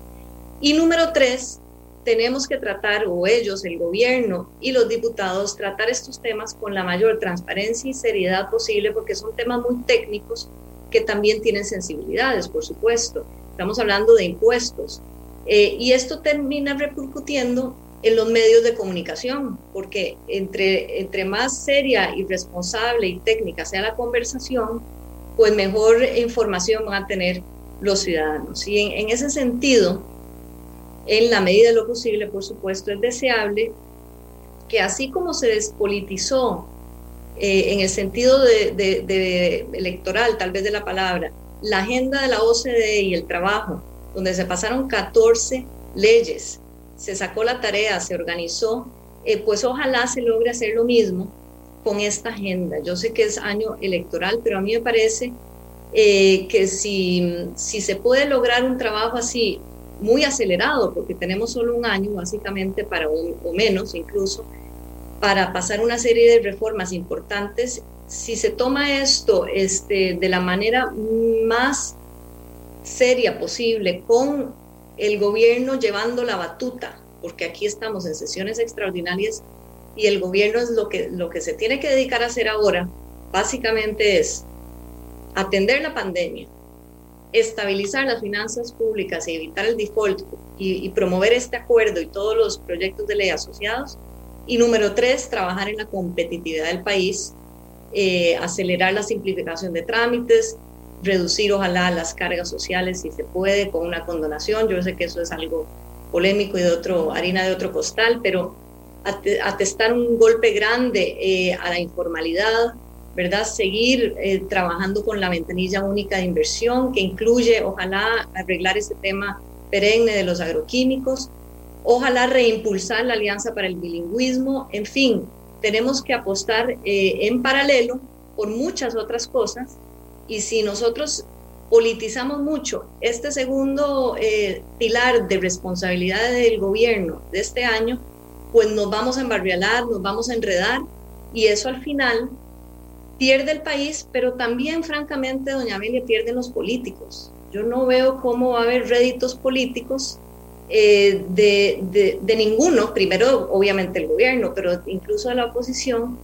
Y 0.60 0.74
número 0.74 1.14
tres, 1.14 1.60
tenemos 2.04 2.48
que 2.48 2.58
tratar, 2.58 3.06
o 3.08 3.28
ellos, 3.28 3.66
el 3.66 3.78
gobierno 3.78 4.50
y 4.62 4.72
los 4.72 4.88
diputados, 4.88 5.56
tratar 5.56 5.90
estos 5.90 6.22
temas 6.22 6.54
con 6.54 6.74
la 6.74 6.84
mayor 6.84 7.20
transparencia 7.20 7.90
y 7.90 7.94
seriedad 7.94 8.50
posible, 8.50 8.92
porque 8.92 9.14
son 9.14 9.36
temas 9.36 9.62
muy 9.62 9.84
técnicos 9.84 10.50
que 10.90 11.02
también 11.02 11.42
tienen 11.42 11.66
sensibilidades, 11.66 12.48
por 12.48 12.64
supuesto. 12.64 13.26
Estamos 13.52 13.78
hablando 13.80 14.16
de 14.16 14.24
impuestos. 14.24 15.02
Eh, 15.46 15.76
y 15.80 15.94
esto 15.94 16.20
termina 16.20 16.74
repercutiendo 16.74 17.76
en 18.08 18.16
los 18.16 18.30
medios 18.30 18.64
de 18.64 18.74
comunicación, 18.74 19.58
porque 19.74 20.18
entre, 20.28 21.00
entre 21.00 21.26
más 21.26 21.64
seria 21.64 22.16
y 22.16 22.26
responsable 22.26 23.08
y 23.08 23.20
técnica 23.20 23.66
sea 23.66 23.82
la 23.82 23.96
conversación, 23.96 24.82
pues 25.36 25.56
mejor 25.56 26.04
información 26.04 26.86
van 26.86 27.04
a 27.04 27.08
tener 27.08 27.42
los 27.82 28.00
ciudadanos. 28.00 28.68
Y 28.68 28.80
en, 28.80 28.92
en 28.94 29.10
ese 29.10 29.30
sentido, 29.30 30.02
en 31.06 31.30
la 31.30 31.42
medida 31.42 31.70
de 31.70 31.76
lo 31.76 31.88
posible, 31.88 32.28
por 32.28 32.44
supuesto, 32.44 32.92
es 32.92 33.00
deseable 33.00 33.72
que 34.68 34.82
así 34.82 35.10
como 35.10 35.34
se 35.34 35.48
despolitizó 35.48 36.68
eh, 37.40 37.74
en 37.74 37.82
el 37.82 37.90
sentido 37.90 38.40
de, 38.44 39.68
electoral, 39.74 40.38
tal 40.38 40.52
vez 40.52 40.64
de 40.64 40.72
la 40.72 40.84
palabra, 40.84 41.32
la 41.62 41.80
agenda 41.80 42.22
de 42.22 42.30
la 42.30 42.42
OCDE 42.42 43.02
y 43.02 43.14
el 43.14 43.28
trabajo, 43.28 43.82
donde 44.16 44.34
se 44.34 44.46
pasaron 44.46 44.88
14 44.88 45.66
leyes, 45.96 46.60
se 46.98 47.16
sacó 47.16 47.44
la 47.44 47.62
tarea, 47.62 48.00
se 48.00 48.16
organizó, 48.16 48.88
eh, 49.24 49.38
pues 49.38 49.64
ojalá 49.64 50.08
se 50.08 50.22
logre 50.22 50.50
hacer 50.50 50.76
lo 50.76 50.84
mismo 50.84 51.32
con 51.84 52.00
esta 52.00 52.30
agenda. 52.30 52.80
Yo 52.80 52.96
sé 52.96 53.14
que 53.14 53.24
es 53.24 53.38
año 53.38 53.78
electoral, 53.82 54.40
pero 54.44 54.58
a 54.58 54.62
mí 54.62 54.74
me 54.74 54.82
parece 54.82 55.32
eh, 55.94 56.48
que 56.48 56.68
si, 56.68 57.50
si 57.56 57.82
se 57.82 57.96
puede 57.96 58.26
lograr 58.26 58.64
un 58.64 58.78
trabajo 58.78 59.18
así 59.18 59.60
muy 60.02 60.24
acelerado, 60.24 60.94
porque 60.94 61.16
tenemos 61.16 61.52
solo 61.52 61.76
un 61.76 61.86
año 61.86 62.12
básicamente 62.12 62.84
para 62.84 63.10
o 63.10 63.54
menos 63.54 63.96
incluso, 63.96 64.44
para 65.20 65.54
pasar 65.54 65.82
una 65.82 65.98
serie 65.98 66.30
de 66.32 66.40
reformas 66.52 66.92
importantes. 66.92 67.82
Si 68.08 68.36
se 68.36 68.50
toma 68.50 69.00
esto 69.00 69.46
este, 69.48 70.18
de 70.20 70.30
la 70.30 70.40
manera 70.40 70.92
más 71.46 71.96
seria 72.84 73.40
posible, 73.40 74.04
con 74.08 74.54
el 74.98 75.20
gobierno 75.20 75.80
llevando 75.80 76.24
la 76.24 76.36
batuta, 76.36 77.00
porque 77.22 77.46
aquí 77.46 77.66
estamos 77.66 78.06
en 78.06 78.16
sesiones 78.16 78.60
extraordinarias 78.60 79.44
y 79.96 80.08
el 80.08 80.20
gobierno 80.20 80.60
es 80.60 80.72
lo 80.72 80.90
que, 80.90 81.10
lo 81.10 81.30
que 81.30 81.42
se 81.42 81.54
tiene 81.54 81.80
que 81.80 81.90
dedicar 81.90 82.24
a 82.24 82.28
hacer 82.28 82.48
ahora, 82.48 82.88
básicamente 83.32 84.20
es 84.20 84.46
atender 85.36 85.82
la 85.82 85.94
pandemia, 85.94 86.48
estabilizar 87.34 88.06
las 88.06 88.22
finanzas 88.22 88.72
públicas 88.72 89.28
y 89.28 89.36
evitar 89.36 89.66
el 89.66 89.78
default 89.78 90.22
y, 90.58 90.90
promover 90.90 91.34
este 91.34 91.58
acuerdo 91.58 92.02
y 92.02 92.08
todos 92.08 92.36
los 92.36 92.58
proyectos 92.58 93.08
de 93.08 93.16
ley 93.16 93.30
asociados. 93.30 93.98
Y 94.48 94.58
número 94.58 94.96
tres, 94.96 95.30
trabajar 95.30 95.70
en 95.70 95.78
la 95.78 95.86
competitividad 95.86 96.68
del 96.68 96.82
país, 96.82 97.34
eh, 97.94 98.36
acelerar 98.38 98.94
la 98.94 99.04
simplificación 99.04 99.74
de 99.74 99.82
trámites, 99.82 100.58
reducir 101.04 101.54
ojalá 101.54 101.92
las 101.92 102.14
cargas 102.14 102.50
sociales 102.50 103.02
si 103.02 103.12
se 103.12 103.24
puede 103.24 103.70
con 103.70 103.86
una 103.86 104.06
condonación. 104.06 104.68
Yo 104.68 104.82
sé 104.82 104.96
que 104.96 105.06
eso 105.06 105.22
es 105.22 105.32
algo 105.32 105.68
polémico 106.12 106.58
y 106.58 106.62
de 106.62 106.72
otro, 106.72 107.12
harina 107.12 107.44
de 107.44 107.54
otro 107.54 107.72
costal, 107.72 108.20
pero 108.24 108.56
atestar 109.44 109.94
un 109.94 110.18
golpe 110.18 110.52
grande 110.52 111.18
eh, 111.20 111.54
a 111.54 111.70
la 111.70 111.80
informalidad, 111.80 112.74
¿verdad? 113.16 113.46
Seguir 113.46 114.16
eh, 114.18 114.40
trabajando 114.50 115.04
con 115.06 115.20
la 115.22 115.30
ventanilla 115.30 115.84
única 115.84 116.18
de 116.18 116.24
inversión 116.24 116.92
que 116.92 117.02
incluye, 117.02 117.64
ojalá, 117.64 118.30
arreglar 118.36 118.78
ese 118.78 118.96
tema 118.96 119.42
perenne 119.72 120.14
de 120.14 120.24
los 120.24 120.42
agroquímicos, 120.42 121.30
ojalá 121.84 122.28
reimpulsar 122.28 123.06
la 123.06 123.14
Alianza 123.14 123.54
para 123.54 123.68
el 123.68 123.76
Bilingüismo, 123.76 124.68
en 124.72 124.86
fin, 124.86 125.24
tenemos 125.62 126.02
que 126.02 126.14
apostar 126.14 126.72
eh, 126.84 127.28
en 127.28 127.42
paralelo 127.42 128.00
por 128.36 128.50
muchas 128.50 128.96
otras 128.96 129.28
cosas 129.28 129.78
y 130.28 130.42
si 130.42 130.64
nosotros 130.64 131.26
politizamos 131.70 132.40
mucho 132.40 132.86
este 133.02 133.32
segundo 133.32 134.16
eh, 134.20 134.62
pilar 134.78 135.28
de 135.28 135.38
responsabilidad 135.38 136.32
del 136.32 136.60
gobierno 136.60 137.22
de 137.32 137.40
este 137.40 137.66
año, 137.66 138.00
pues 138.54 138.72
nos 138.72 138.90
vamos 138.90 139.18
a 139.18 139.22
embarrialar, 139.22 139.86
nos 139.86 140.02
vamos 140.02 140.30
a 140.30 140.34
enredar 140.34 140.82
y 141.34 141.46
eso 141.46 141.70
al 141.70 141.82
final 141.82 142.30
pierde 143.18 143.52
el 143.52 143.62
país, 143.62 144.08
pero 144.12 144.34
también 144.34 144.84
francamente, 144.84 145.52
doña 145.52 145.76
Amelia, 145.76 146.06
pierden 146.06 146.36
los 146.36 146.50
políticos. 146.50 147.32
Yo 147.52 147.64
no 147.64 147.86
veo 147.86 148.22
cómo 148.22 148.52
va 148.52 148.60
a 148.60 148.64
haber 148.64 148.88
réditos 148.88 149.36
políticos 149.36 150.20
eh, 150.70 151.24
de, 151.30 152.20
de, 152.22 152.36
ninguno, 152.36 152.94
primero 152.94 153.50
obviamente 153.52 154.00
el 154.00 154.08
gobierno, 154.08 154.54
pero 154.54 154.82
incluso 154.86 155.30
de 155.30 155.36
la 155.36 155.46
oposición, 155.46 156.18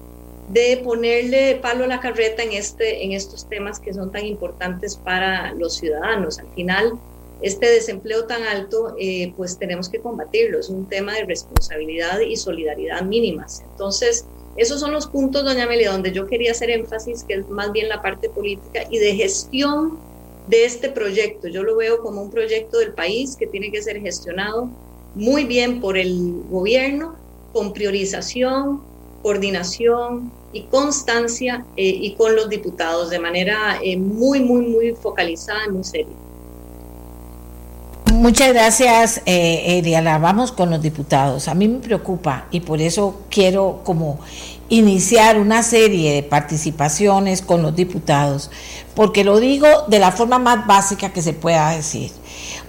de 0.50 0.82
ponerle 0.84 1.56
palo 1.56 1.86
a 1.86 1.88
la 1.88 2.00
carreta 2.00 2.44
en, 2.44 2.54
este, 2.54 3.04
en 3.04 3.14
estos 3.14 3.48
temas 3.48 3.80
que 3.80 3.94
son 3.94 4.12
tan 4.12 4.26
importantes 4.26 4.96
para 4.96 5.54
los 5.54 5.76
ciudadanos. 5.76 6.40
Al 6.40 6.48
final, 6.54 6.94
este 7.42 7.68
desempleo 7.68 8.26
tan 8.26 8.44
alto, 8.44 8.96
eh, 9.00 9.34
pues 9.36 9.58
tenemos 9.58 9.90
que 9.90 10.00
combatirlo. 10.00 10.60
Es 10.60 10.70
un 10.70 10.88
tema 10.88 11.14
de 11.14 11.26
responsabilidad 11.26 12.20
y 12.20 12.36
solidaridad 12.36 13.02
mínimas. 13.04 13.64
Entonces, 13.72 14.26
esos 14.56 14.80
son 14.80 14.92
los 14.92 15.08
puntos, 15.08 15.44
doña 15.44 15.64
Amelia, 15.64 15.92
donde 15.92 16.12
yo 16.12 16.28
quería 16.28 16.52
hacer 16.52 16.70
énfasis, 16.70 17.24
que 17.24 17.36
es 17.36 17.50
más 17.50 17.72
bien 17.72 17.90
la 17.90 18.02
parte 18.02 18.30
política 18.30 18.84
y 18.90 19.00
de 19.00 19.16
gestión 19.16 19.98
de 20.48 20.66
este 20.66 20.90
proyecto. 20.90 21.48
Yo 21.48 21.64
lo 21.64 21.76
veo 21.76 22.00
como 22.02 22.22
un 22.22 22.30
proyecto 22.30 22.78
del 22.78 22.94
país 22.94 23.36
que 23.36 23.48
tiene 23.48 23.72
que 23.72 23.82
ser 23.82 24.00
gestionado 24.00 24.70
muy 25.16 25.46
bien 25.46 25.80
por 25.80 25.98
el 25.98 26.44
gobierno, 26.50 27.16
con 27.52 27.74
priorización, 27.74 28.82
coordinación 29.24 30.32
y 30.52 30.64
constancia 30.64 31.66
eh, 31.76 31.88
y 31.88 32.14
con 32.14 32.36
los 32.36 32.50
diputados 32.50 33.10
de 33.10 33.18
manera 33.18 33.80
eh, 33.82 33.98
muy, 33.98 34.42
muy, 34.42 34.68
muy 34.68 34.92
focalizada 34.92 35.62
y 35.68 35.72
muy 35.72 35.84
seria. 35.84 36.14
Muchas 38.14 38.54
gracias, 38.54 39.22
eh. 39.26 39.82
Vamos 40.22 40.52
con 40.52 40.70
los 40.70 40.82
diputados. 40.82 41.48
A 41.48 41.56
mí 41.56 41.68
me 41.68 41.80
preocupa 41.80 42.46
y 42.52 42.60
por 42.60 42.80
eso 42.80 43.22
quiero 43.30 43.82
como 43.84 44.20
iniciar 44.70 45.40
una 45.40 45.64
serie 45.64 46.14
de 46.14 46.24
participaciones 46.24 47.42
con 47.42 47.62
los 47.62 47.76
diputados, 47.76 48.52
porque 48.96 49.24
lo 49.24 49.40
digo 49.40 49.68
de 49.88 50.00
la 50.00 50.12
forma 50.12 50.38
más 50.38 50.68
básica 50.68 51.12
que 51.12 51.22
se 51.22 51.34
pueda 51.34 51.72
decir. 51.72 52.12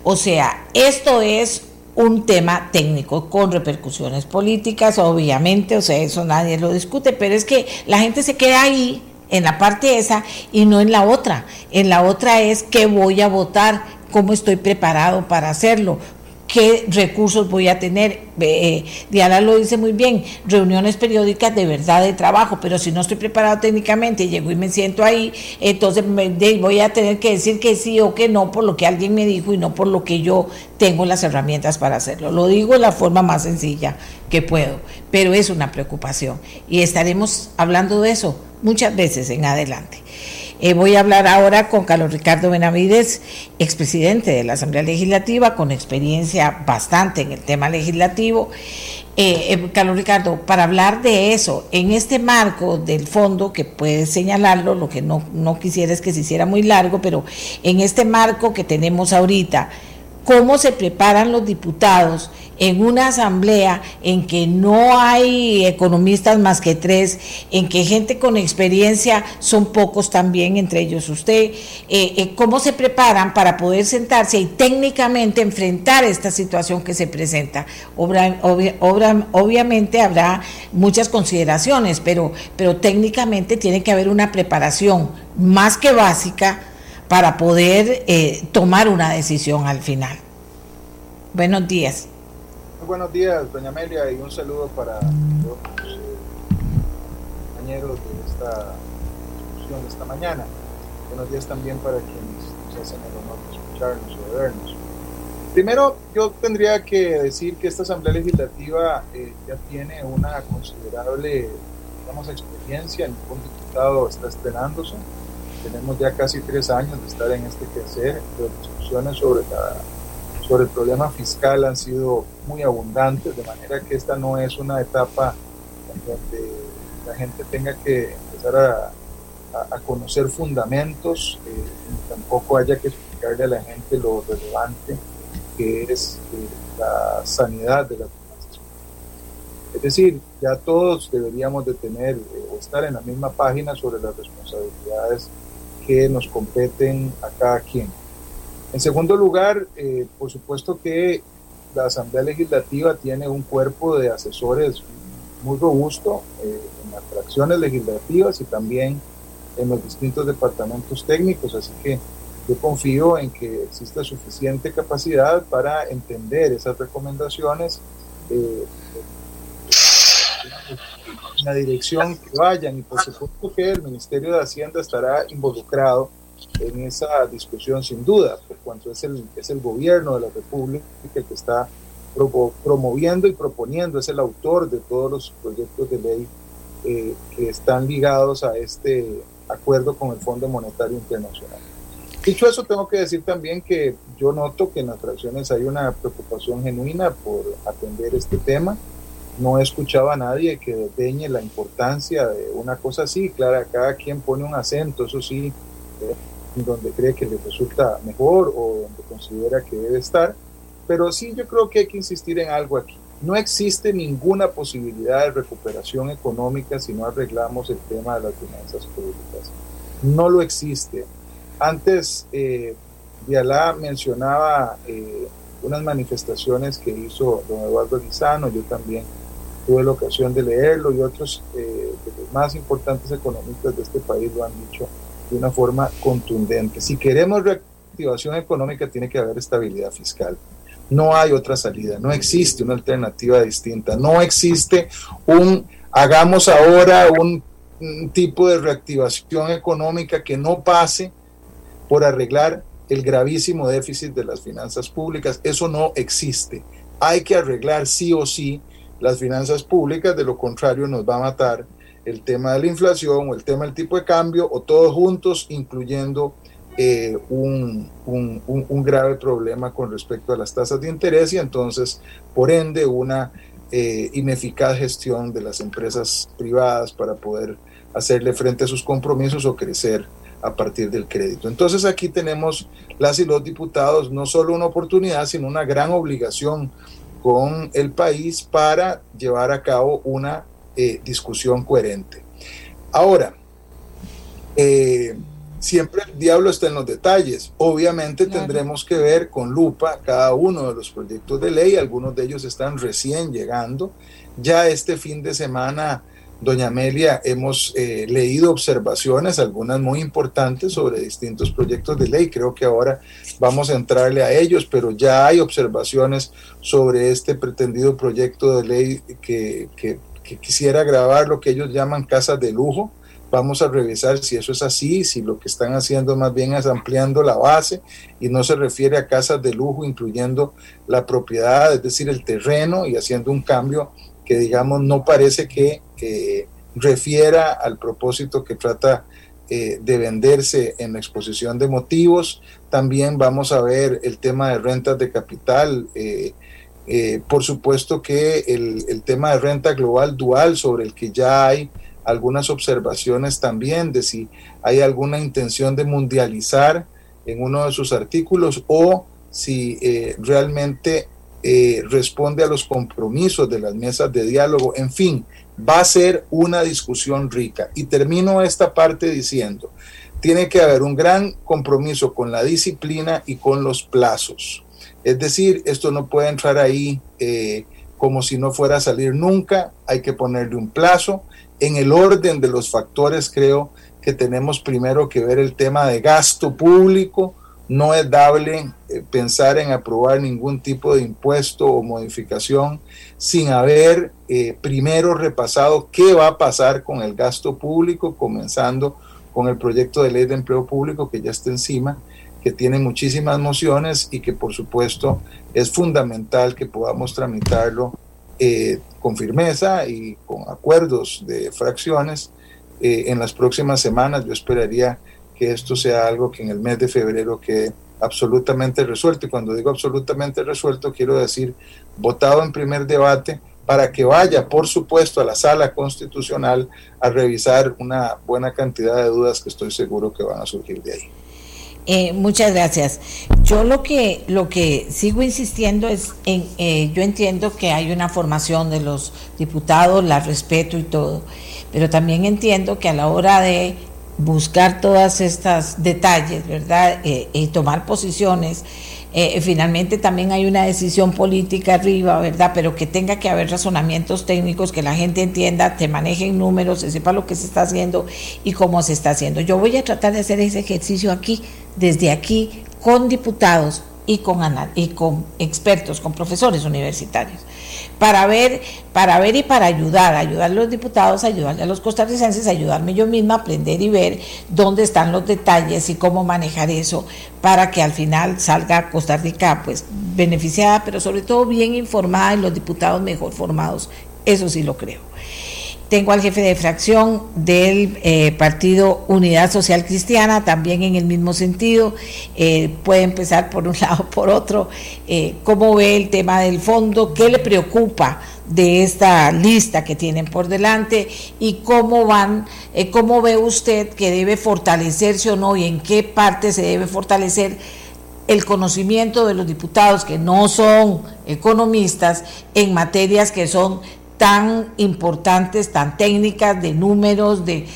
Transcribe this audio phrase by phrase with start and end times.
[0.02, 1.62] O sea, esto es
[1.96, 7.44] un tema técnico con repercusiones políticas, obviamente, o sea, eso nadie lo discute, pero es
[7.44, 11.46] que la gente se queda ahí en la parte esa y no en la otra.
[11.70, 15.98] En la otra es que voy a votar, cómo estoy preparado para hacerlo,
[16.46, 18.20] qué recursos voy a tener.
[18.40, 23.00] Eh, Diana lo dice muy bien, reuniones periódicas de verdad de trabajo, pero si no
[23.00, 26.04] estoy preparado técnicamente, llego y me siento ahí, entonces
[26.60, 29.26] voy a tener que decir que sí o que no por lo que alguien me
[29.26, 32.32] dijo y no por lo que yo tengo las herramientas para hacerlo.
[32.32, 33.96] Lo digo de la forma más sencilla
[34.30, 34.80] que puedo,
[35.10, 39.98] pero es una preocupación y estaremos hablando de eso muchas veces en adelante.
[40.60, 43.22] Eh, voy a hablar ahora con Carlos Ricardo Benavides,
[43.58, 48.50] expresidente de la Asamblea Legislativa, con experiencia bastante en el tema legislativo.
[49.16, 54.06] Eh, eh, Carlos Ricardo, para hablar de eso, en este marco del fondo, que puede
[54.06, 57.24] señalarlo, lo que no, no quisiera es que se hiciera muy largo, pero
[57.64, 59.70] en este marco que tenemos ahorita,
[60.24, 62.30] ¿cómo se preparan los diputados?
[62.58, 67.18] en una asamblea en que no hay economistas más que tres,
[67.50, 71.54] en que gente con experiencia son pocos también, entre ellos usted, eh,
[71.88, 77.66] eh, ¿cómo se preparan para poder sentarse y técnicamente enfrentar esta situación que se presenta?
[77.96, 86.60] obviamente habrá muchas consideraciones, pero, pero técnicamente tiene que haber una preparación más que básica
[87.08, 90.18] para poder eh, tomar una decisión al final.
[91.32, 92.08] Buenos días
[92.86, 95.58] buenos días, doña Amelia, y un saludo para los
[97.56, 98.74] compañeros de esta
[99.54, 100.44] discusión de esta mañana.
[101.08, 104.76] Buenos días también para quienes nos hacen el honor de escucharnos o de vernos.
[105.54, 111.48] Primero, yo tendría que decir que esta Asamblea Legislativa eh, ya tiene una considerable,
[112.00, 113.06] digamos, experiencia.
[113.06, 114.94] Ningún diputado está estrenándose.
[115.64, 119.76] Tenemos ya casi tres años de estar en este quehacer de discusiones sobre la
[120.46, 124.80] sobre el problema fiscal han sido muy abundantes, de manera que esta no es una
[124.80, 125.34] etapa
[125.92, 126.52] en donde
[127.06, 128.92] la gente tenga que empezar a,
[129.86, 131.64] conocer fundamentos, eh,
[132.08, 134.96] tampoco haya que explicarle a la gente lo relevante
[135.56, 136.48] que es eh,
[136.78, 138.60] la sanidad de las finanzas.
[139.74, 144.02] Es decir, ya todos deberíamos de tener eh, o estar en la misma página sobre
[144.02, 145.28] las responsabilidades
[145.86, 147.88] que nos competen a cada quien.
[148.72, 151.22] En segundo lugar, eh, por supuesto que
[151.74, 154.82] la Asamblea Legislativa tiene un cuerpo de asesores
[155.42, 159.00] muy robusto eh, en las fracciones legislativas y también
[159.56, 161.98] en los distintos departamentos técnicos, así que
[162.48, 167.80] yo confío en que exista suficiente capacidad para entender esas recomendaciones
[168.30, 168.64] eh,
[171.44, 176.10] la dirección que vayan y por supuesto que el Ministerio de Hacienda estará involucrado
[176.60, 180.84] en esa discusión sin duda, por cuanto es el, es el gobierno de la República
[181.14, 181.68] el que está
[182.62, 186.28] promoviendo y proponiendo, es el autor de todos los proyectos de ley
[186.84, 191.58] eh, que están ligados a este acuerdo con el Fondo Monetario Internacional.
[192.24, 195.92] Dicho eso, tengo que decir también que yo noto que en las fracciones hay una
[195.92, 198.78] preocupación genuina por atender este tema.
[199.38, 203.30] No he escuchado a nadie que desdeñe la importancia de una cosa así.
[203.30, 205.52] Claro, cada quien pone un acento, eso sí,
[206.54, 210.34] donde cree que le resulta mejor o donde considera que debe estar.
[210.86, 212.96] Pero sí, yo creo que hay que insistir en algo aquí.
[213.22, 218.86] no existe ninguna posibilidad de recuperación económica si no arreglamos el tema de las finanzas
[218.86, 219.50] públicas.
[220.02, 221.06] No lo existe.
[221.58, 222.76] Antes, eh,
[223.78, 225.28] mencionaba eh,
[225.62, 229.04] unas manifestaciones que hizo don Eduardo Lizano, yo también
[229.66, 234.00] tuve la ocasión de leerlo y otros eh, de los más importantes economistas de este
[234.00, 234.88] país lo han dicho
[235.30, 236.80] de una forma contundente.
[236.80, 240.36] Si queremos reactivación económica tiene que haber estabilidad fiscal.
[240.90, 244.88] No hay otra salida, no existe una alternativa distinta, no existe
[245.26, 247.42] un, hagamos ahora un,
[248.12, 251.12] tipo de reactivación económica que no pase
[251.86, 255.40] por arreglar el gravísimo déficit de las finanzas públicas.
[255.42, 256.64] Eso no existe.
[256.98, 258.62] Hay que arreglar sí o sí
[259.00, 261.66] las finanzas públicas, de lo contrario nos va a matar
[262.04, 265.46] el tema de la inflación o el tema del tipo de cambio o todos juntos,
[265.48, 266.34] incluyendo
[266.76, 267.90] eh, un,
[268.84, 272.00] grave problema con respecto a las tasas de interés y entonces,
[272.34, 273.32] por ende, una
[273.70, 277.56] eh, ineficaz gestión de las empresas privadas para poder
[277.94, 280.06] hacerle frente a sus compromisos o crecer
[280.42, 281.48] a partir del crédito.
[281.48, 282.68] Entonces aquí tenemos
[282.98, 286.70] las y los diputados no solo una oportunidad, sino una gran obligación
[287.24, 290.44] con el país para llevar a cabo una
[290.76, 292.22] eh, discusión coherente.
[292.92, 293.34] Ahora,
[294.54, 295.16] eh,
[295.58, 297.50] siempre el diablo está en los detalles.
[297.56, 302.24] Obviamente tendremos que ver con lupa cada uno de los proyectos de ley, algunos de
[302.24, 303.90] ellos están recién llegando.
[304.36, 306.02] Ya este fin de semana,
[306.44, 312.30] doña Amelia, hemos eh, leído observaciones, algunas muy importantes sobre distintos proyectos de ley.
[312.30, 313.00] Creo que ahora
[313.40, 319.00] vamos a entrarle a ellos, pero ya hay observaciones sobre este pretendido proyecto de ley
[319.20, 322.92] que, que, que quisiera grabar lo que ellos llaman casas de lujo
[323.34, 326.66] Vamos a revisar si eso es así, si lo que están haciendo más bien es
[326.66, 327.80] ampliando la base
[328.20, 330.54] y no se refiere a casas de lujo, incluyendo
[330.86, 333.90] la propiedad, es decir, el terreno y haciendo un cambio
[334.24, 335.80] que digamos no parece que
[336.74, 339.04] refiera al propósito que trata
[339.50, 342.40] eh, de venderse en la exposición de motivos.
[342.70, 345.86] También vamos a ver el tema de rentas de capital.
[345.94, 346.32] Eh,
[346.86, 351.46] eh, por supuesto que el, el, tema de renta global dual sobre el que ya
[351.46, 351.70] hay
[352.04, 354.28] algunas observaciones también de si
[354.62, 356.86] hay alguna intención de mundializar
[357.24, 361.08] en uno de sus artículos o si eh, realmente
[361.46, 364.72] eh, responde a los compromisos de las mesas de diálogo.
[364.76, 365.26] En fin,
[365.56, 367.70] va a ser una discusión rica.
[367.74, 369.70] Y termino esta parte diciendo,
[370.20, 374.64] tiene que haber un gran compromiso con la disciplina y con los plazos.
[375.04, 377.66] Es decir, esto no puede entrar ahí eh,
[377.98, 381.24] como si no fuera a salir nunca, hay que ponerle un plazo
[381.60, 383.70] en el orden de los factores, creo
[384.02, 387.34] que tenemos primero que ver el tema de gasto público.
[387.68, 392.80] No es dable eh, pensar en aprobar ningún tipo de impuesto o modificación
[393.16, 398.96] sin haber eh, primero repasado qué va a pasar con el gasto público, comenzando
[399.32, 401.98] con el proyecto de ley de empleo público que ya está encima,
[402.42, 405.22] que tiene muchísimas mociones y que por supuesto
[405.54, 407.94] es fundamental que podamos tramitarlo
[408.38, 412.30] eh, con firmeza y con acuerdos de fracciones
[412.80, 414.26] en las próximas semanas.
[414.26, 414.98] Yo esperaría
[415.40, 419.26] esto sea algo que en el mes de febrero quede absolutamente resuelto.
[419.26, 421.54] Y cuando digo absolutamente resuelto, quiero decir
[421.96, 426.68] votado en primer debate para que vaya, por supuesto, a la sala constitucional
[427.00, 430.92] a revisar una buena cantidad de dudas que estoy seguro que van a surgir de
[430.92, 431.10] ahí.
[431.86, 433.00] Eh, muchas gracias.
[433.42, 438.08] Yo lo que lo que sigo insistiendo es en, eh, yo entiendo que hay una
[438.08, 441.22] formación de los diputados, la respeto y todo,
[441.72, 443.76] pero también entiendo que a la hora de
[444.18, 447.00] buscar todas estas detalles, ¿verdad?
[447.04, 448.64] Eh, y tomar posiciones,
[449.12, 452.50] eh, finalmente también hay una decisión política arriba, ¿verdad?
[452.54, 456.90] Pero que tenga que haber razonamientos técnicos, que la gente entienda, te manejen números, se
[456.90, 458.06] sepa lo que se está haciendo
[458.42, 459.40] y cómo se está haciendo.
[459.40, 461.42] Yo voy a tratar de hacer ese ejercicio aquí,
[461.76, 464.40] desde aquí, con diputados y con,
[464.74, 467.43] y con expertos, con profesores universitarios
[467.98, 468.62] para ver,
[468.92, 473.06] para ver y para ayudar, ayudar a los diputados, ayudarle a los costarricenses, ayudarme yo
[473.06, 477.06] misma a aprender y ver dónde están los detalles y cómo manejar eso
[477.40, 479.84] para que al final salga Costa Rica pues
[480.16, 483.90] beneficiada, pero sobre todo bien informada y los diputados mejor formados.
[484.24, 485.00] Eso sí lo creo.
[485.94, 491.32] Tengo al jefe de fracción del eh, Partido Unidad Social Cristiana, también en el mismo
[491.32, 491.94] sentido.
[492.34, 494.68] Eh, puede empezar por un lado, por otro.
[495.06, 497.14] Eh, ¿Cómo ve el tema del fondo?
[497.14, 501.06] ¿Qué le preocupa de esta lista que tienen por delante?
[501.38, 502.46] ¿Y cómo van,
[502.90, 507.56] cómo ve usted que debe fortalecerse o no y en qué parte se debe fortalecer?
[508.26, 512.24] el conocimiento de los diputados que no son economistas
[512.54, 513.82] en materias que son
[514.18, 517.66] tan importantes, tan técnicas, de números, de,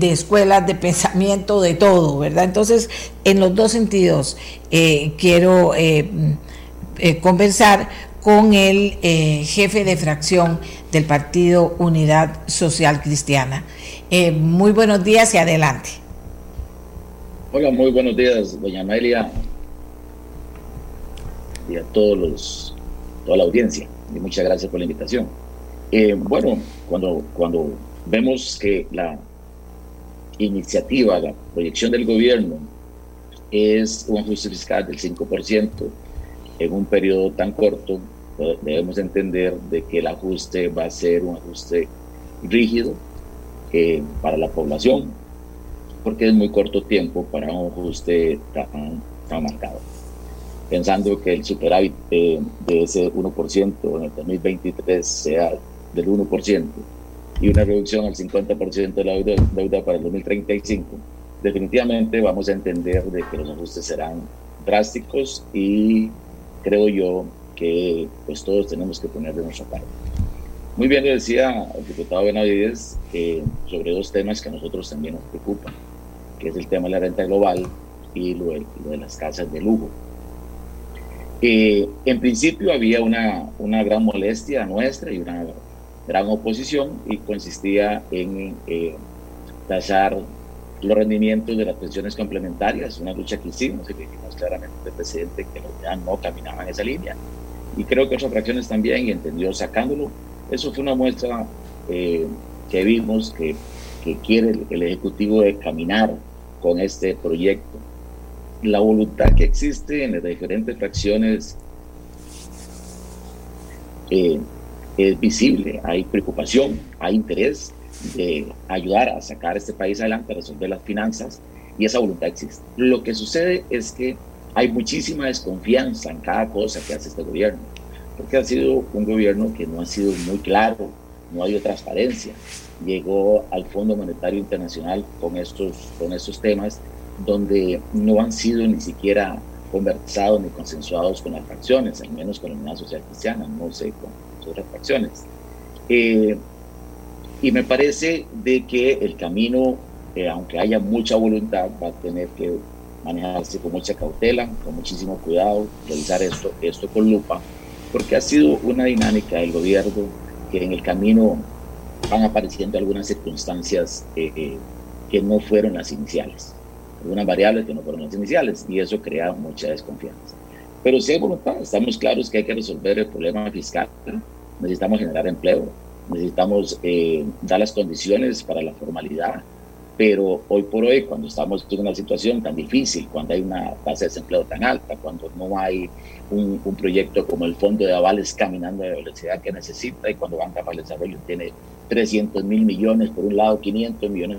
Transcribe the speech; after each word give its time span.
escuelas 0.00 0.66
de 0.66 0.74
pensamiento, 0.74 1.60
de 1.60 1.74
todo, 1.74 2.18
¿verdad? 2.18 2.44
Entonces, 2.44 2.88
en 3.24 3.40
los 3.40 3.54
dos 3.54 3.72
sentidos, 3.72 4.36
eh, 4.70 5.12
quiero 5.18 5.74
eh, 5.74 6.08
eh, 6.98 7.18
conversar 7.18 7.88
con 8.22 8.54
el 8.54 8.92
jefe 9.44 9.84
de 9.84 9.98
fracción 9.98 10.58
del 10.90 11.04
Partido 11.04 11.76
Unidad 11.78 12.38
Social 12.46 13.02
Cristiana. 13.02 13.64
muy 14.40 14.72
buenos 14.72 15.04
días 15.04 15.34
y 15.34 15.38
adelante. 15.38 15.90
Hola, 17.52 17.70
muy 17.70 17.90
buenos 17.92 18.16
días, 18.16 18.58
doña 18.60 18.80
Amelia, 18.80 19.30
y 21.68 21.76
a 21.76 21.82
todos 21.82 22.18
los, 22.18 22.74
toda 23.26 23.36
la 23.36 23.44
audiencia, 23.44 23.86
y 24.14 24.18
muchas 24.18 24.44
gracias 24.46 24.70
por 24.70 24.80
la 24.80 24.86
invitación. 24.86 25.43
Eh, 25.96 26.12
bueno, 26.14 26.58
cuando, 26.88 27.22
cuando 27.34 27.68
vemos 28.04 28.58
que 28.60 28.84
la 28.90 29.16
iniciativa, 30.38 31.20
la 31.20 31.32
proyección 31.54 31.92
del 31.92 32.04
gobierno 32.04 32.56
es 33.52 34.04
un 34.08 34.18
ajuste 34.18 34.50
fiscal 34.50 34.84
del 34.88 34.98
5% 34.98 35.68
en 36.58 36.72
un 36.72 36.84
periodo 36.84 37.30
tan 37.30 37.52
corto, 37.52 38.00
pues, 38.36 38.58
debemos 38.62 38.98
entender 38.98 39.54
de 39.70 39.84
que 39.84 40.00
el 40.00 40.08
ajuste 40.08 40.66
va 40.66 40.86
a 40.86 40.90
ser 40.90 41.22
un 41.22 41.36
ajuste 41.36 41.86
rígido 42.42 42.94
eh, 43.72 44.02
para 44.20 44.36
la 44.36 44.48
población, 44.48 45.12
porque 46.02 46.26
es 46.26 46.34
muy 46.34 46.48
corto 46.48 46.82
tiempo 46.82 47.24
para 47.30 47.52
un 47.52 47.70
ajuste 47.70 48.40
tan, 48.52 49.00
tan 49.28 49.44
marcado. 49.44 49.78
Pensando 50.68 51.22
que 51.22 51.34
el 51.34 51.44
superávit 51.44 51.92
de 52.10 52.42
ese 52.66 53.12
1% 53.12 53.74
en 53.96 54.02
el 54.02 54.12
2023 54.16 55.06
sea 55.06 55.52
del 55.94 56.06
1% 56.06 56.64
y 57.40 57.48
una 57.48 57.64
reducción 57.64 58.04
al 58.04 58.14
50% 58.14 58.94
de 58.94 59.04
la 59.04 59.12
deuda, 59.14 59.84
para 59.84 59.98
el 59.98 60.04
2035, 60.04 60.86
definitivamente 61.42 62.20
vamos 62.20 62.48
a 62.48 62.52
entender 62.52 63.04
de 63.04 63.24
que 63.30 63.36
los 63.36 63.50
ajustes 63.50 63.84
serán 63.84 64.22
drásticos 64.64 65.44
y 65.52 66.10
creo 66.62 66.88
yo 66.88 67.24
que 67.56 68.08
pues 68.26 68.44
todos 68.44 68.68
tenemos 68.68 69.00
que 69.00 69.08
poner 69.08 69.34
de 69.34 69.42
nuestra 69.42 69.66
parte. 69.66 69.86
Muy 70.76 70.88
bien, 70.88 71.04
le 71.04 71.12
decía 71.12 71.68
el 71.76 71.86
diputado 71.86 72.24
Benavides 72.24 72.96
sobre 73.66 73.92
dos 73.92 74.10
temas 74.10 74.40
que 74.40 74.48
a 74.48 74.52
nosotros 74.52 74.90
también 74.90 75.14
nos 75.14 75.24
preocupan, 75.24 75.74
que 76.38 76.48
es 76.48 76.56
el 76.56 76.66
tema 76.66 76.84
de 76.84 76.90
la 76.90 77.00
renta 77.00 77.24
global 77.24 77.66
y 78.14 78.34
lo 78.34 78.46
de 78.90 78.96
las 78.96 79.16
casas 79.16 79.52
de 79.52 79.60
lujo 79.60 79.90
en 81.46 82.20
principio 82.20 82.72
había 82.72 83.02
una, 83.02 83.50
una 83.58 83.82
gran 83.82 84.04
molestia 84.04 84.64
nuestra 84.64 85.12
y 85.12 85.18
una 85.18 85.44
gran 86.06 86.26
oposición 86.28 87.00
y 87.06 87.18
consistía 87.18 88.02
en 88.10 88.54
eh, 88.66 88.96
tasar 89.68 90.16
los 90.82 90.96
rendimientos 90.96 91.56
de 91.56 91.64
las 91.64 91.76
pensiones 91.76 92.14
complementarias, 92.14 92.98
una 92.98 93.12
lucha 93.12 93.38
que 93.38 93.48
hicimos 93.48 93.88
y 93.88 93.94
que 93.94 94.02
dijimos 94.02 94.34
claramente 94.36 94.90
al 94.90 94.92
presidente 94.92 95.46
que 95.52 95.62
ya 95.82 95.96
no 95.96 96.16
caminaba 96.20 96.62
en 96.62 96.68
esa 96.68 96.84
línea. 96.84 97.16
Y 97.76 97.84
creo 97.84 98.08
que 98.08 98.16
otras 98.16 98.30
fracciones 98.30 98.68
también 98.68 99.06
y 99.06 99.10
entendió 99.10 99.52
sacándolo. 99.52 100.10
Eso 100.50 100.72
fue 100.72 100.82
una 100.82 100.94
muestra 100.94 101.46
eh, 101.88 102.26
que 102.70 102.84
vimos 102.84 103.32
que, 103.32 103.56
que 104.02 104.18
quiere 104.18 104.50
el, 104.50 104.66
el 104.70 104.82
Ejecutivo 104.82 105.40
de 105.40 105.56
caminar 105.56 106.14
con 106.60 106.78
este 106.78 107.14
proyecto 107.14 107.78
la 108.64 108.80
voluntad 108.80 109.34
que 109.34 109.44
existe 109.44 110.04
en 110.04 110.12
las 110.12 110.22
diferentes 110.22 110.76
fracciones 110.78 111.56
eh, 114.10 114.40
es 114.96 115.18
visible, 115.18 115.80
hay 115.84 116.04
preocupación, 116.04 116.78
hay 116.98 117.16
interés 117.16 117.72
de 118.14 118.46
ayudar 118.68 119.08
a 119.08 119.20
sacar 119.20 119.56
este 119.56 119.72
país 119.72 120.00
adelante, 120.00 120.32
a 120.32 120.36
resolver 120.36 120.68
las 120.68 120.82
finanzas, 120.82 121.40
y 121.78 121.84
esa 121.84 121.98
voluntad 121.98 122.28
existe. 122.28 122.62
Lo 122.76 123.02
que 123.02 123.14
sucede 123.14 123.64
es 123.70 123.92
que 123.92 124.16
hay 124.54 124.70
muchísima 124.70 125.26
desconfianza 125.26 126.10
en 126.10 126.18
cada 126.18 126.48
cosa 126.48 126.80
que 126.86 126.94
hace 126.94 127.08
este 127.08 127.22
gobierno, 127.22 127.60
porque 128.16 128.36
ha 128.36 128.44
sido 128.44 128.84
un 128.92 129.04
gobierno 129.04 129.52
que 129.54 129.66
no 129.66 129.80
ha 129.80 129.86
sido 129.86 130.12
muy 130.26 130.38
claro, 130.38 130.90
no 131.32 131.42
ha 131.42 131.44
habido 131.46 131.60
transparencia. 131.60 132.32
Llegó 132.84 133.44
al 133.50 133.64
Fondo 133.66 133.96
Monetario 133.96 134.38
Internacional 134.38 135.04
con 135.20 135.36
estos, 135.36 135.88
con 135.98 136.12
estos 136.12 136.40
temas 136.40 136.80
donde 137.26 137.80
no 137.92 138.20
han 138.20 138.32
sido 138.32 138.66
ni 138.66 138.80
siquiera 138.80 139.40
conversados 139.72 140.40
ni 140.40 140.48
consensuados 140.50 141.22
con 141.22 141.32
las 141.32 141.44
fracciones, 141.46 142.00
al 142.00 142.10
menos 142.10 142.38
con 142.38 142.50
la 142.50 142.56
Unidad 142.56 142.76
Social 142.76 143.02
Cristiana, 143.08 143.48
no 143.48 143.72
sé 143.72 143.90
con 143.90 144.10
otras 144.46 144.66
fracciones. 144.70 145.24
Eh, 145.88 146.36
y 147.42 147.52
me 147.52 147.64
parece 147.64 148.26
de 148.32 148.64
que 148.66 148.92
el 148.92 149.16
camino, 149.16 149.76
eh, 150.14 150.28
aunque 150.28 150.58
haya 150.58 150.78
mucha 150.78 151.16
voluntad, 151.16 151.68
va 151.82 151.88
a 151.88 151.92
tener 151.92 152.28
que 152.28 152.52
manejarse 153.04 153.58
con 153.58 153.72
mucha 153.72 153.94
cautela, 153.94 154.48
con 154.64 154.74
muchísimo 154.76 155.18
cuidado, 155.18 155.66
realizar 155.86 156.22
esto, 156.22 156.52
esto 156.62 156.88
con 156.88 157.10
lupa, 157.10 157.42
porque 157.92 158.16
ha 158.16 158.20
sido 158.20 158.58
una 158.62 158.84
dinámica 158.84 159.36
del 159.36 159.52
gobierno 159.52 159.92
que 160.50 160.64
en 160.64 160.72
el 160.72 160.82
camino 160.82 161.36
van 162.10 162.22
apareciendo 162.22 162.78
algunas 162.78 163.06
circunstancias 163.06 164.06
eh, 164.16 164.56
que 165.10 165.20
no 165.20 165.40
fueron 165.40 165.74
las 165.74 165.92
iniciales 165.92 166.54
algunas 167.04 167.26
variables 167.26 167.66
que 167.66 167.74
no 167.74 167.82
fueron 167.82 168.02
las 168.02 168.14
iniciales 168.14 168.64
y 168.68 168.80
eso 168.80 169.00
crea 169.00 169.32
mucha 169.32 169.68
desconfianza. 169.68 170.36
Pero 170.84 171.00
si 171.00 171.12
hay 171.12 171.18
voluntad, 171.18 171.56
estamos 171.62 171.96
claros 171.96 172.28
que 172.28 172.38
hay 172.38 172.44
que 172.44 172.54
resolver 172.54 172.98
el 172.98 173.08
problema 173.08 173.50
fiscal, 173.50 173.88
necesitamos 174.60 174.98
generar 174.98 175.26
empleo, 175.26 175.72
necesitamos 176.10 176.78
eh, 176.82 177.24
dar 177.40 177.60
las 177.60 177.72
condiciones 177.72 178.44
para 178.44 178.60
la 178.60 178.74
formalidad, 178.74 179.42
pero 179.96 180.44
hoy 180.46 180.64
por 180.64 180.84
hoy, 180.84 181.06
cuando 181.06 181.28
estamos 181.28 181.66
en 181.70 181.80
una 181.80 181.94
situación 181.94 182.42
tan 182.42 182.54
difícil, 182.54 183.08
cuando 183.08 183.32
hay 183.32 183.40
una 183.40 183.74
tasa 183.82 184.04
de 184.04 184.08
desempleo 184.10 184.44
tan 184.44 184.62
alta, 184.62 184.94
cuando 185.00 185.30
no 185.34 185.58
hay 185.58 185.88
un, 186.28 186.60
un 186.62 186.76
proyecto 186.76 187.26
como 187.26 187.46
el 187.46 187.56
Fondo 187.56 187.86
de 187.86 187.94
Avales 187.94 188.34
caminando 188.34 188.82
a 188.82 188.88
la 188.88 188.96
velocidad 188.96 189.40
que 189.40 189.52
necesita 189.52 190.10
y 190.10 190.16
cuando 190.16 190.36
Banca 190.36 190.62
para 190.62 190.76
el 190.76 190.82
Desarrollo 190.82 191.18
tiene 191.24 191.54
300 191.88 192.44
mil 192.44 192.66
millones 192.66 193.10
por 193.10 193.24
un 193.24 193.36
lado, 193.36 193.58
500 193.58 194.10
millones 194.10 194.38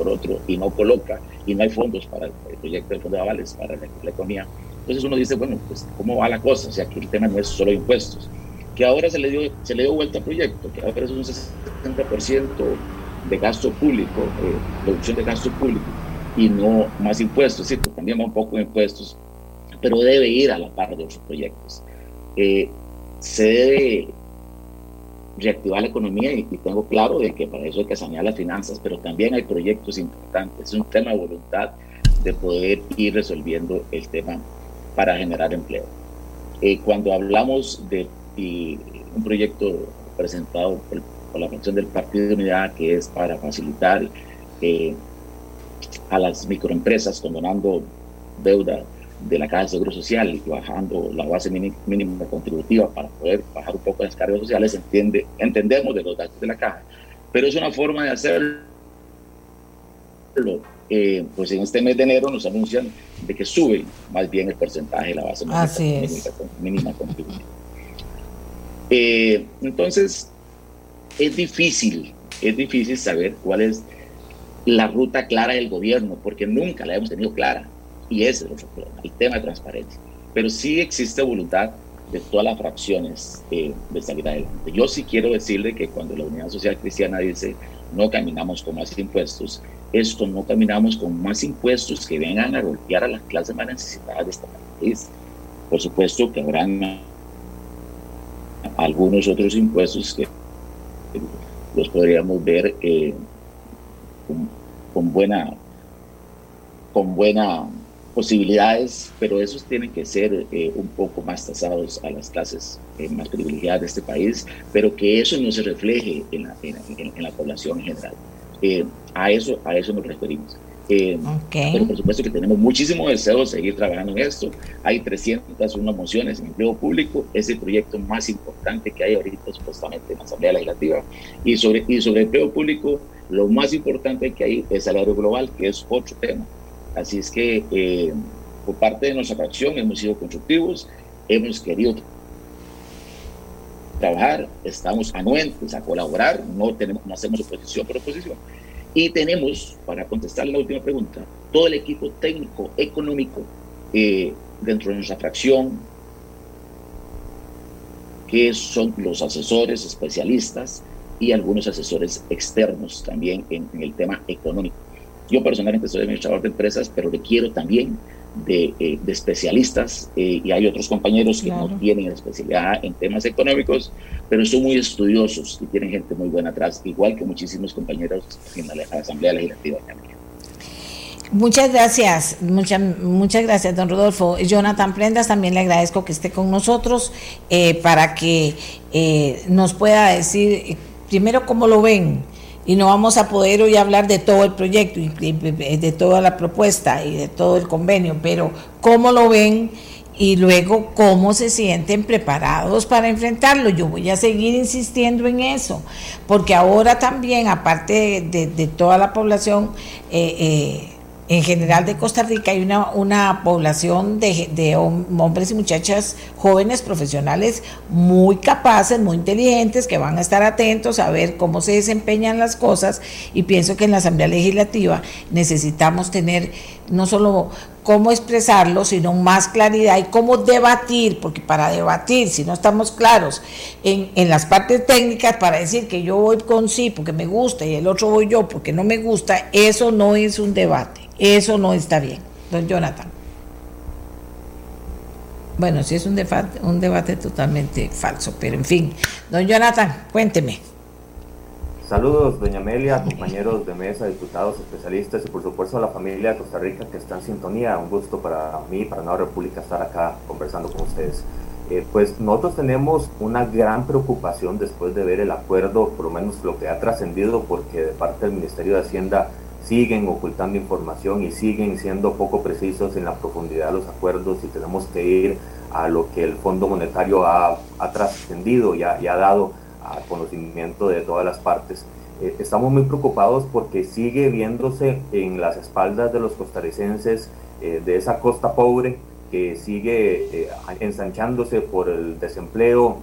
por 0.00 0.08
otro 0.08 0.40
y 0.46 0.56
no 0.56 0.70
coloca 0.70 1.20
y 1.44 1.54
no 1.54 1.62
hay 1.62 1.68
fondos 1.68 2.06
para 2.06 2.26
el 2.26 2.32
proyecto 2.58 2.88
del 2.88 3.02
Fondo 3.02 3.16
de 3.18 3.22
Avales, 3.22 3.54
para 3.54 3.76
la, 3.76 4.10
economía. 4.10 4.46
Entonces 4.80 5.04
uno 5.04 5.16
dice, 5.16 5.34
bueno, 5.34 5.58
pues 5.68 5.86
¿cómo 5.98 6.16
va 6.16 6.28
la 6.28 6.40
cosa? 6.40 6.68
O 6.68 6.72
sea, 6.72 6.86
el 6.94 7.08
tema 7.08 7.28
no 7.28 7.38
es 7.38 7.48
solo 7.48 7.70
impuestos. 7.70 8.30
Que 8.74 8.86
ahora 8.86 9.10
se 9.10 9.18
le 9.18 9.30
dio, 9.30 9.52
se 9.62 9.74
le 9.74 9.82
dio 9.82 9.92
vuelta 9.92 10.18
al 10.18 10.24
proyecto, 10.24 10.72
que 10.72 10.80
ahora 10.80 11.04
es 11.04 11.10
un 11.10 11.22
60% 11.22 12.78
de 13.28 13.36
gasto 13.36 13.70
público, 13.72 14.22
eh, 14.42 14.58
reducción 14.86 15.16
de 15.16 15.24
gasto 15.24 15.50
público 15.52 15.84
y 16.34 16.48
no 16.48 16.86
más 16.98 17.20
impuestos. 17.20 17.66
Sí, 17.66 17.76
también 17.76 18.18
va 18.18 18.24
un 18.24 18.32
poco 18.32 18.56
de 18.56 18.62
impuestos, 18.62 19.18
pero 19.82 19.98
debe 19.98 20.28
ir 20.28 20.50
a 20.50 20.58
la 20.58 20.70
par 20.70 20.96
de 20.96 21.04
otros 21.04 21.20
proyectos. 21.26 21.82
Eh, 22.36 22.70
se 23.18 23.44
debe 23.44 24.08
reactivar 25.40 25.82
la 25.82 25.88
economía 25.88 26.32
y, 26.32 26.42
tengo 26.42 26.84
claro 26.86 27.18
de 27.18 27.32
que 27.32 27.46
para 27.46 27.66
eso 27.66 27.80
hay 27.80 27.86
que 27.86 27.96
sanear 27.96 28.24
las 28.24 28.36
finanzas, 28.36 28.80
pero 28.82 28.98
también 28.98 29.34
hay 29.34 29.42
proyectos 29.42 29.98
importantes. 29.98 30.68
Es 30.68 30.74
un 30.74 30.84
tema 30.84 31.12
de 31.12 31.18
voluntad 31.18 31.70
de 32.22 32.34
poder 32.34 32.82
ir 32.96 33.14
resolviendo 33.14 33.84
el 33.90 34.08
tema 34.08 34.38
para 34.94 35.16
generar 35.16 35.52
empleo. 35.54 35.84
Eh, 36.60 36.78
cuando 36.84 37.12
hablamos 37.12 37.82
de 37.88 38.06
un 38.36 39.24
proyecto 39.24 39.88
presentado 40.16 40.80
por, 40.88 41.40
la 41.40 41.48
mención 41.48 41.74
del 41.74 41.86
Partido 41.86 42.28
de 42.28 42.34
Unidad 42.34 42.72
que 42.74 42.94
es 42.96 43.08
para 43.08 43.36
facilitar 43.38 44.08
eh, 44.60 44.94
a 46.10 46.18
las 46.18 46.46
microempresas 46.46 47.20
condonando 47.20 47.82
deuda 48.42 48.82
de 49.28 49.38
la 49.38 49.48
Caja 49.48 49.64
de 49.64 49.68
Seguro 49.68 49.92
Social 49.92 50.34
y 50.34 50.42
bajando 50.48 51.10
la 51.14 51.26
base 51.26 51.50
mínima 51.50 52.24
contributiva 52.26 52.88
para 52.92 53.08
poder 53.08 53.42
bajar 53.54 53.74
un 53.74 53.82
poco 53.82 54.04
las 54.04 54.16
cargas 54.16 54.40
sociales, 54.40 54.74
entiende, 54.74 55.26
entendemos 55.38 55.94
de 55.94 56.02
los 56.02 56.16
datos 56.16 56.40
de 56.40 56.46
la 56.46 56.56
Caja, 56.56 56.82
pero 57.32 57.46
es 57.46 57.54
una 57.54 57.70
forma 57.70 58.04
de 58.04 58.10
hacerlo. 58.10 58.60
Eh, 60.92 61.24
pues 61.36 61.52
en 61.52 61.62
este 61.62 61.80
mes 61.80 61.96
de 61.96 62.02
enero 62.02 62.30
nos 62.30 62.46
anuncian 62.46 62.88
de 63.26 63.34
que 63.34 63.44
sube 63.44 63.84
más 64.12 64.28
bien 64.28 64.48
el 64.48 64.56
porcentaje 64.56 65.08
de 65.08 65.14
la 65.14 65.24
base 65.24 65.46
mínima, 66.60 66.92
contributiva. 66.92 67.44
Eh, 68.88 69.46
entonces, 69.62 70.28
es 71.18 71.36
difícil, 71.36 72.12
es 72.42 72.56
difícil 72.56 72.98
saber 72.98 73.34
cuál 73.44 73.60
es 73.60 73.82
la 74.64 74.88
ruta 74.88 75.26
clara 75.26 75.54
del 75.54 75.68
gobierno, 75.68 76.16
porque 76.22 76.46
nunca 76.46 76.84
la 76.86 76.96
hemos 76.96 77.10
tenido 77.10 77.32
clara. 77.32 77.68
Y 78.10 78.24
ese 78.24 78.44
es 78.44 78.50
el 78.50 78.68
problema, 78.68 79.00
el 79.02 79.12
tema 79.12 79.36
de 79.36 79.42
transparencia. 79.42 80.00
Pero 80.34 80.50
sí 80.50 80.80
existe 80.80 81.22
voluntad 81.22 81.70
de 82.12 82.20
todas 82.20 82.44
las 82.44 82.58
fracciones 82.58 83.42
eh, 83.50 83.72
de 83.90 84.02
salir 84.02 84.28
adelante. 84.28 84.72
Yo 84.72 84.86
sí 84.88 85.04
quiero 85.04 85.30
decirle 85.30 85.74
que 85.74 85.88
cuando 85.88 86.16
la 86.16 86.24
Unidad 86.24 86.48
Social 86.50 86.76
Cristiana 86.76 87.18
dice 87.18 87.56
no 87.94 88.10
caminamos 88.10 88.62
con 88.62 88.76
más 88.76 88.96
impuestos, 88.98 89.62
esto 89.92 90.26
no 90.26 90.44
caminamos 90.44 90.96
con 90.96 91.20
más 91.20 91.42
impuestos 91.42 92.06
que 92.06 92.18
vengan 92.18 92.54
a 92.54 92.62
golpear 92.62 93.04
a 93.04 93.08
las 93.08 93.22
clases 93.22 93.54
más 93.54 93.66
necesitadas 93.66 94.24
de 94.24 94.30
este 94.30 94.46
país. 94.78 95.08
Por 95.68 95.80
supuesto 95.80 96.32
que 96.32 96.40
habrán 96.40 97.00
algunos 98.76 99.26
otros 99.28 99.54
impuestos 99.54 100.14
que 100.14 100.28
los 101.74 101.88
podríamos 101.88 102.42
ver 102.44 102.74
eh, 102.80 103.14
con, 104.92 105.12
buena 105.12 105.52
con 106.92 107.14
buena 107.14 107.66
posibilidades, 108.14 109.12
pero 109.18 109.40
esos 109.40 109.64
tienen 109.64 109.90
que 109.90 110.04
ser 110.04 110.46
eh, 110.50 110.72
un 110.74 110.88
poco 110.88 111.22
más 111.22 111.46
tasados 111.46 112.02
a 112.02 112.10
las 112.10 112.30
clases 112.30 112.80
eh, 112.98 113.08
más 113.08 113.28
privilegiadas 113.28 113.80
de 113.80 113.86
este 113.86 114.02
país, 114.02 114.46
pero 114.72 114.94
que 114.94 115.20
eso 115.20 115.40
no 115.40 115.50
se 115.52 115.62
refleje 115.62 116.24
en 116.32 116.44
la, 116.44 116.56
en, 116.62 117.22
la 117.22 117.30
población 117.30 117.78
en 117.80 117.86
general. 117.86 118.14
a, 119.14 119.30
eso, 119.30 119.58
a 119.64 119.76
eso 119.76 119.92
nos 119.92 120.06
referimos. 120.06 120.56
Eh, 120.92 121.16
pero 121.50 121.86
por 121.86 121.96
supuesto 121.96 122.20
que 122.24 122.30
tenemos 122.30 122.58
muchísimo 122.58 123.08
deseo 123.08 123.38
de 123.38 123.46
seguir 123.46 123.76
trabajando 123.76 124.10
en 124.10 124.18
esto. 124.18 124.50
Hay 124.82 124.98
301 124.98 125.92
mociones 125.92 126.40
en 126.40 126.46
empleo 126.46 126.74
público, 126.74 127.24
es 127.32 127.48
el 127.48 127.58
proyecto 127.60 127.96
más 128.00 128.28
importante 128.28 128.90
que 128.90 129.04
hay 129.04 129.14
ahorita 129.14 129.52
supuestamente 129.52 130.12
en 130.12 130.18
la 130.18 130.24
Asamblea 130.24 130.52
Legislativa. 130.52 131.04
Y 131.44 131.56
sobre, 131.56 131.84
y 131.86 132.00
sobre 132.00 132.22
empleo 132.22 132.50
público, 132.50 133.00
lo 133.28 133.46
más 133.46 133.72
importante 133.72 134.32
que 134.32 134.44
hay 134.44 134.64
es 134.68 134.84
salario 134.84 135.14
global, 135.14 135.48
que 135.56 135.68
es 135.68 135.86
otro 135.88 136.16
tema. 136.20 136.44
Así 136.94 137.18
es 137.18 137.30
que 137.30 137.66
eh, 137.70 138.14
por 138.64 138.78
parte 138.78 139.06
de 139.06 139.14
nuestra 139.14 139.36
fracción 139.36 139.78
hemos 139.78 139.98
sido 139.98 140.18
constructivos, 140.18 140.88
hemos 141.28 141.60
querido 141.60 141.94
trabajar, 143.98 144.48
estamos 144.64 145.14
anuentes 145.14 145.74
a 145.74 145.82
colaborar, 145.82 146.44
no, 146.46 146.74
tenemos, 146.76 147.04
no 147.04 147.14
hacemos 147.14 147.40
oposición 147.40 147.86
por 147.86 147.98
oposición 147.98 148.36
y 148.94 149.10
tenemos, 149.10 149.78
para 149.84 150.08
contestar 150.08 150.48
la 150.48 150.58
última 150.58 150.82
pregunta, 150.82 151.24
todo 151.52 151.66
el 151.66 151.74
equipo 151.74 152.10
técnico, 152.12 152.74
económico 152.76 153.52
eh, 153.92 154.34
dentro 154.60 154.90
de 154.90 154.96
nuestra 154.96 155.16
fracción, 155.16 155.88
que 158.26 158.52
son 158.54 158.94
los 158.96 159.22
asesores 159.22 159.84
especialistas 159.84 160.82
y 161.18 161.32
algunos 161.32 161.66
asesores 161.66 162.24
externos 162.30 163.02
también 163.02 163.46
en 163.50 163.68
el 163.82 163.94
tema 163.94 164.24
económico. 164.26 164.89
Yo 165.30 165.42
personalmente 165.42 165.88
soy 165.88 166.02
administrador 166.02 166.42
de 166.42 166.48
empresas, 166.48 166.90
pero 166.94 167.10
requiero 167.10 167.50
también 167.50 167.98
de, 168.34 168.74
eh, 168.78 168.98
de 169.02 169.12
especialistas 169.12 170.10
eh, 170.16 170.40
y 170.44 170.52
hay 170.52 170.66
otros 170.66 170.88
compañeros 170.88 171.42
que 171.42 171.50
no 171.50 171.68
tienen 171.78 172.12
especialidad 172.12 172.84
en 172.84 172.94
temas 172.94 173.24
económicos, 173.24 173.92
pero 174.28 174.44
son 174.44 174.62
muy 174.62 174.76
estudiosos 174.76 175.58
y 175.60 175.66
tienen 175.66 175.90
gente 175.90 176.14
muy 176.14 176.28
buena 176.28 176.50
atrás, 176.50 176.80
igual 176.84 177.16
que 177.16 177.24
muchísimos 177.24 177.74
compañeros 177.74 178.24
en 178.56 178.66
la, 178.66 178.84
Asamblea 178.98 179.32
Legislativa 179.32 179.78
Muchas 181.32 181.72
gracias, 181.72 182.38
muchas, 182.40 182.80
muchas 182.98 183.44
gracias, 183.44 183.76
don 183.76 183.88
Rodolfo. 183.88 184.36
Jonathan 184.38 184.94
Prendas, 184.94 185.28
también 185.28 185.54
le 185.54 185.60
agradezco 185.60 186.04
que 186.04 186.10
esté 186.10 186.30
con 186.30 186.50
nosotros 186.50 187.12
eh, 187.50 187.74
para 187.74 188.16
que 188.16 188.56
nos 189.48 189.74
pueda 189.74 190.08
decir 190.08 190.76
primero 191.08 191.46
cómo 191.46 191.68
lo 191.68 191.82
ven 191.82 192.24
y 192.70 192.76
no 192.76 192.86
vamos 192.86 193.16
a 193.16 193.28
poder 193.28 193.62
hoy 193.62 193.74
hablar 193.74 194.06
de 194.06 194.20
todo 194.20 194.44
el 194.44 194.52
proyecto, 194.52 195.00
de 195.00 195.92
toda 195.98 196.20
la 196.20 196.36
propuesta 196.36 197.04
y 197.04 197.16
de 197.16 197.26
todo 197.26 197.56
el 197.56 197.66
convenio, 197.66 198.18
pero 198.22 198.52
cómo 198.80 199.10
lo 199.10 199.28
ven 199.28 199.72
y 200.16 200.36
luego 200.36 200.92
cómo 200.94 201.34
se 201.34 201.50
sienten 201.50 202.04
preparados 202.04 202.86
para 202.86 203.08
enfrentarlo. 203.08 203.70
Yo 203.70 203.88
voy 203.88 204.08
a 204.08 204.16
seguir 204.16 204.54
insistiendo 204.54 205.26
en 205.26 205.40
eso, 205.40 205.82
porque 206.28 206.54
ahora 206.54 207.00
también, 207.00 207.48
aparte 207.48 208.24
de, 208.30 208.66
toda 208.68 208.98
la 208.98 209.12
población, 209.12 209.72
eh, 210.12 210.36
eh, 210.38 210.88
en 211.30 211.44
general 211.44 211.86
de 211.86 211.96
Costa 211.96 212.24
Rica 212.24 212.50
hay 212.50 212.60
una, 212.60 212.90
una 212.90 213.42
población 213.44 214.18
de, 214.18 214.74
hombres 214.76 215.52
y 215.52 215.54
muchachas 215.54 216.16
jóvenes 216.36 216.82
profesionales 216.82 217.62
muy 217.88 218.38
capaces, 218.38 218.98
muy 218.98 219.16
inteligentes, 219.16 219.86
que 219.86 219.96
van 219.96 220.18
a 220.18 220.22
estar 220.22 220.42
atentos 220.42 220.98
a 220.98 221.08
ver 221.12 221.36
cómo 221.36 221.60
se 221.60 221.70
desempeñan 221.70 222.40
las 222.40 222.56
cosas. 222.56 223.00
Y 223.32 223.44
pienso 223.44 223.76
que 223.76 223.84
en 223.84 223.92
la 223.92 223.98
Asamblea 223.98 224.26
Legislativa 224.26 225.02
necesitamos 225.30 226.10
tener 226.10 226.50
no 226.90 227.06
solo 227.06 227.50
cómo 227.90 228.12
expresarlo, 228.12 228.84
sino 228.84 229.12
más 229.14 229.48
claridad 229.48 229.98
y 229.98 230.04
cómo 230.04 230.36
debatir, 230.36 231.18
porque 231.18 231.40
para 231.40 231.70
debatir, 231.70 232.28
si 232.28 232.44
no 232.44 232.52
estamos 232.52 232.92
claros 232.92 233.42
en, 233.82 234.12
en, 234.14 234.28
las 234.28 234.46
partes 234.46 234.86
técnicas, 234.86 235.38
para 235.38 235.58
decir 235.58 235.88
que 235.88 236.00
yo 236.00 236.14
voy 236.14 236.38
con 236.38 236.68
sí 236.68 236.90
porque 236.90 237.12
me 237.12 237.26
gusta 237.26 237.66
y 237.66 237.74
el 237.74 237.88
otro 237.88 238.10
voy 238.10 238.28
yo 238.28 238.46
porque 238.46 238.72
no 238.72 238.84
me 238.84 238.98
gusta, 238.98 239.48
eso 239.52 239.90
no 239.90 240.14
es 240.14 240.38
un 240.38 240.54
debate. 240.54 241.00
Eso 241.18 241.58
no 241.58 241.74
está 241.74 241.98
bien, 241.98 242.20
don 242.52 242.68
Jonathan. 242.68 243.10
Bueno, 245.58 245.82
sí 245.82 245.96
es 245.96 246.06
un 246.06 246.14
debate, 246.14 246.60
un 246.62 246.78
debate 246.78 247.16
totalmente 247.16 247.90
falso, 247.92 248.36
pero 248.38 248.54
en 248.54 248.64
fin. 248.64 248.94
Don 249.32 249.44
Jonathan, 249.48 250.06
cuénteme. 250.12 250.69
Saludos, 251.90 252.38
doña 252.38 252.60
Amelia, 252.60 253.02
compañeros 253.02 253.66
de 253.66 253.74
mesa, 253.74 254.06
diputados, 254.06 254.60
especialistas 254.60 255.24
y 255.26 255.28
por 255.28 255.42
supuesto 255.42 255.76
a 255.76 255.80
la 255.80 255.88
familia 255.88 256.34
de 256.34 256.38
Costa 256.38 256.60
Rica 256.60 256.86
que 256.86 256.98
está 256.98 257.16
en 257.16 257.22
sintonía. 257.22 257.76
Un 257.78 257.90
gusto 257.90 258.18
para 258.18 258.60
mí, 258.70 258.84
para 258.84 259.02
Nueva 259.02 259.18
República, 259.18 259.60
estar 259.60 259.82
acá 259.82 260.14
conversando 260.28 260.70
con 260.70 260.82
ustedes. 260.82 261.24
Eh, 261.68 261.84
pues 261.90 262.20
nosotros 262.20 262.54
tenemos 262.54 263.10
una 263.18 263.44
gran 263.44 263.88
preocupación 263.88 264.56
después 264.56 264.94
de 264.94 265.02
ver 265.02 265.18
el 265.18 265.32
acuerdo, 265.32 265.88
por 265.88 266.04
lo 266.04 266.12
menos 266.12 266.36
lo 266.44 266.60
que 266.60 266.68
ha 266.68 266.78
trascendido, 266.78 267.42
porque 267.42 267.80
de 267.80 267.92
parte 267.92 268.26
del 268.26 268.36
Ministerio 268.36 268.74
de 268.74 268.82
Hacienda 268.82 269.30
siguen 269.64 270.06
ocultando 270.06 270.58
información 270.58 271.24
y 271.24 271.32
siguen 271.32 271.76
siendo 271.76 272.12
poco 272.12 272.44
precisos 272.44 272.94
en 272.94 273.04
la 273.04 273.14
profundidad 273.14 273.72
de 273.72 273.78
los 273.80 273.88
acuerdos 273.88 274.38
y 274.44 274.46
tenemos 274.46 274.86
que 274.92 275.04
ir 275.04 275.38
a 275.72 275.88
lo 275.88 276.08
que 276.12 276.22
el 276.22 276.34
Fondo 276.34 276.68
Monetario 276.68 277.26
ha, 277.26 277.58
trascendido 277.92 278.76
y, 278.76 278.84
ha, 278.84 279.16
dado 279.16 279.52
conocimiento 280.08 280.88
de 280.88 281.00
todas 281.00 281.24
las 281.24 281.38
partes. 281.38 281.84
Eh, 282.20 282.36
estamos 282.38 282.70
muy 282.70 282.82
preocupados 282.82 283.46
porque 283.50 283.84
sigue 283.84 284.28
viéndose 284.28 285.00
en 285.12 285.40
las 285.40 285.56
espaldas 285.56 286.12
de 286.12 286.20
los 286.20 286.32
costarricenses 286.32 287.30
eh, 287.60 287.82
de 287.84 287.96
esa 287.96 288.20
costa 288.20 288.54
pobre 288.54 288.98
que 289.30 289.56
sigue 289.56 290.42
eh, 290.42 290.50
ensanchándose 290.80 291.60
por 291.60 291.88
el 291.88 292.18
desempleo, 292.18 292.98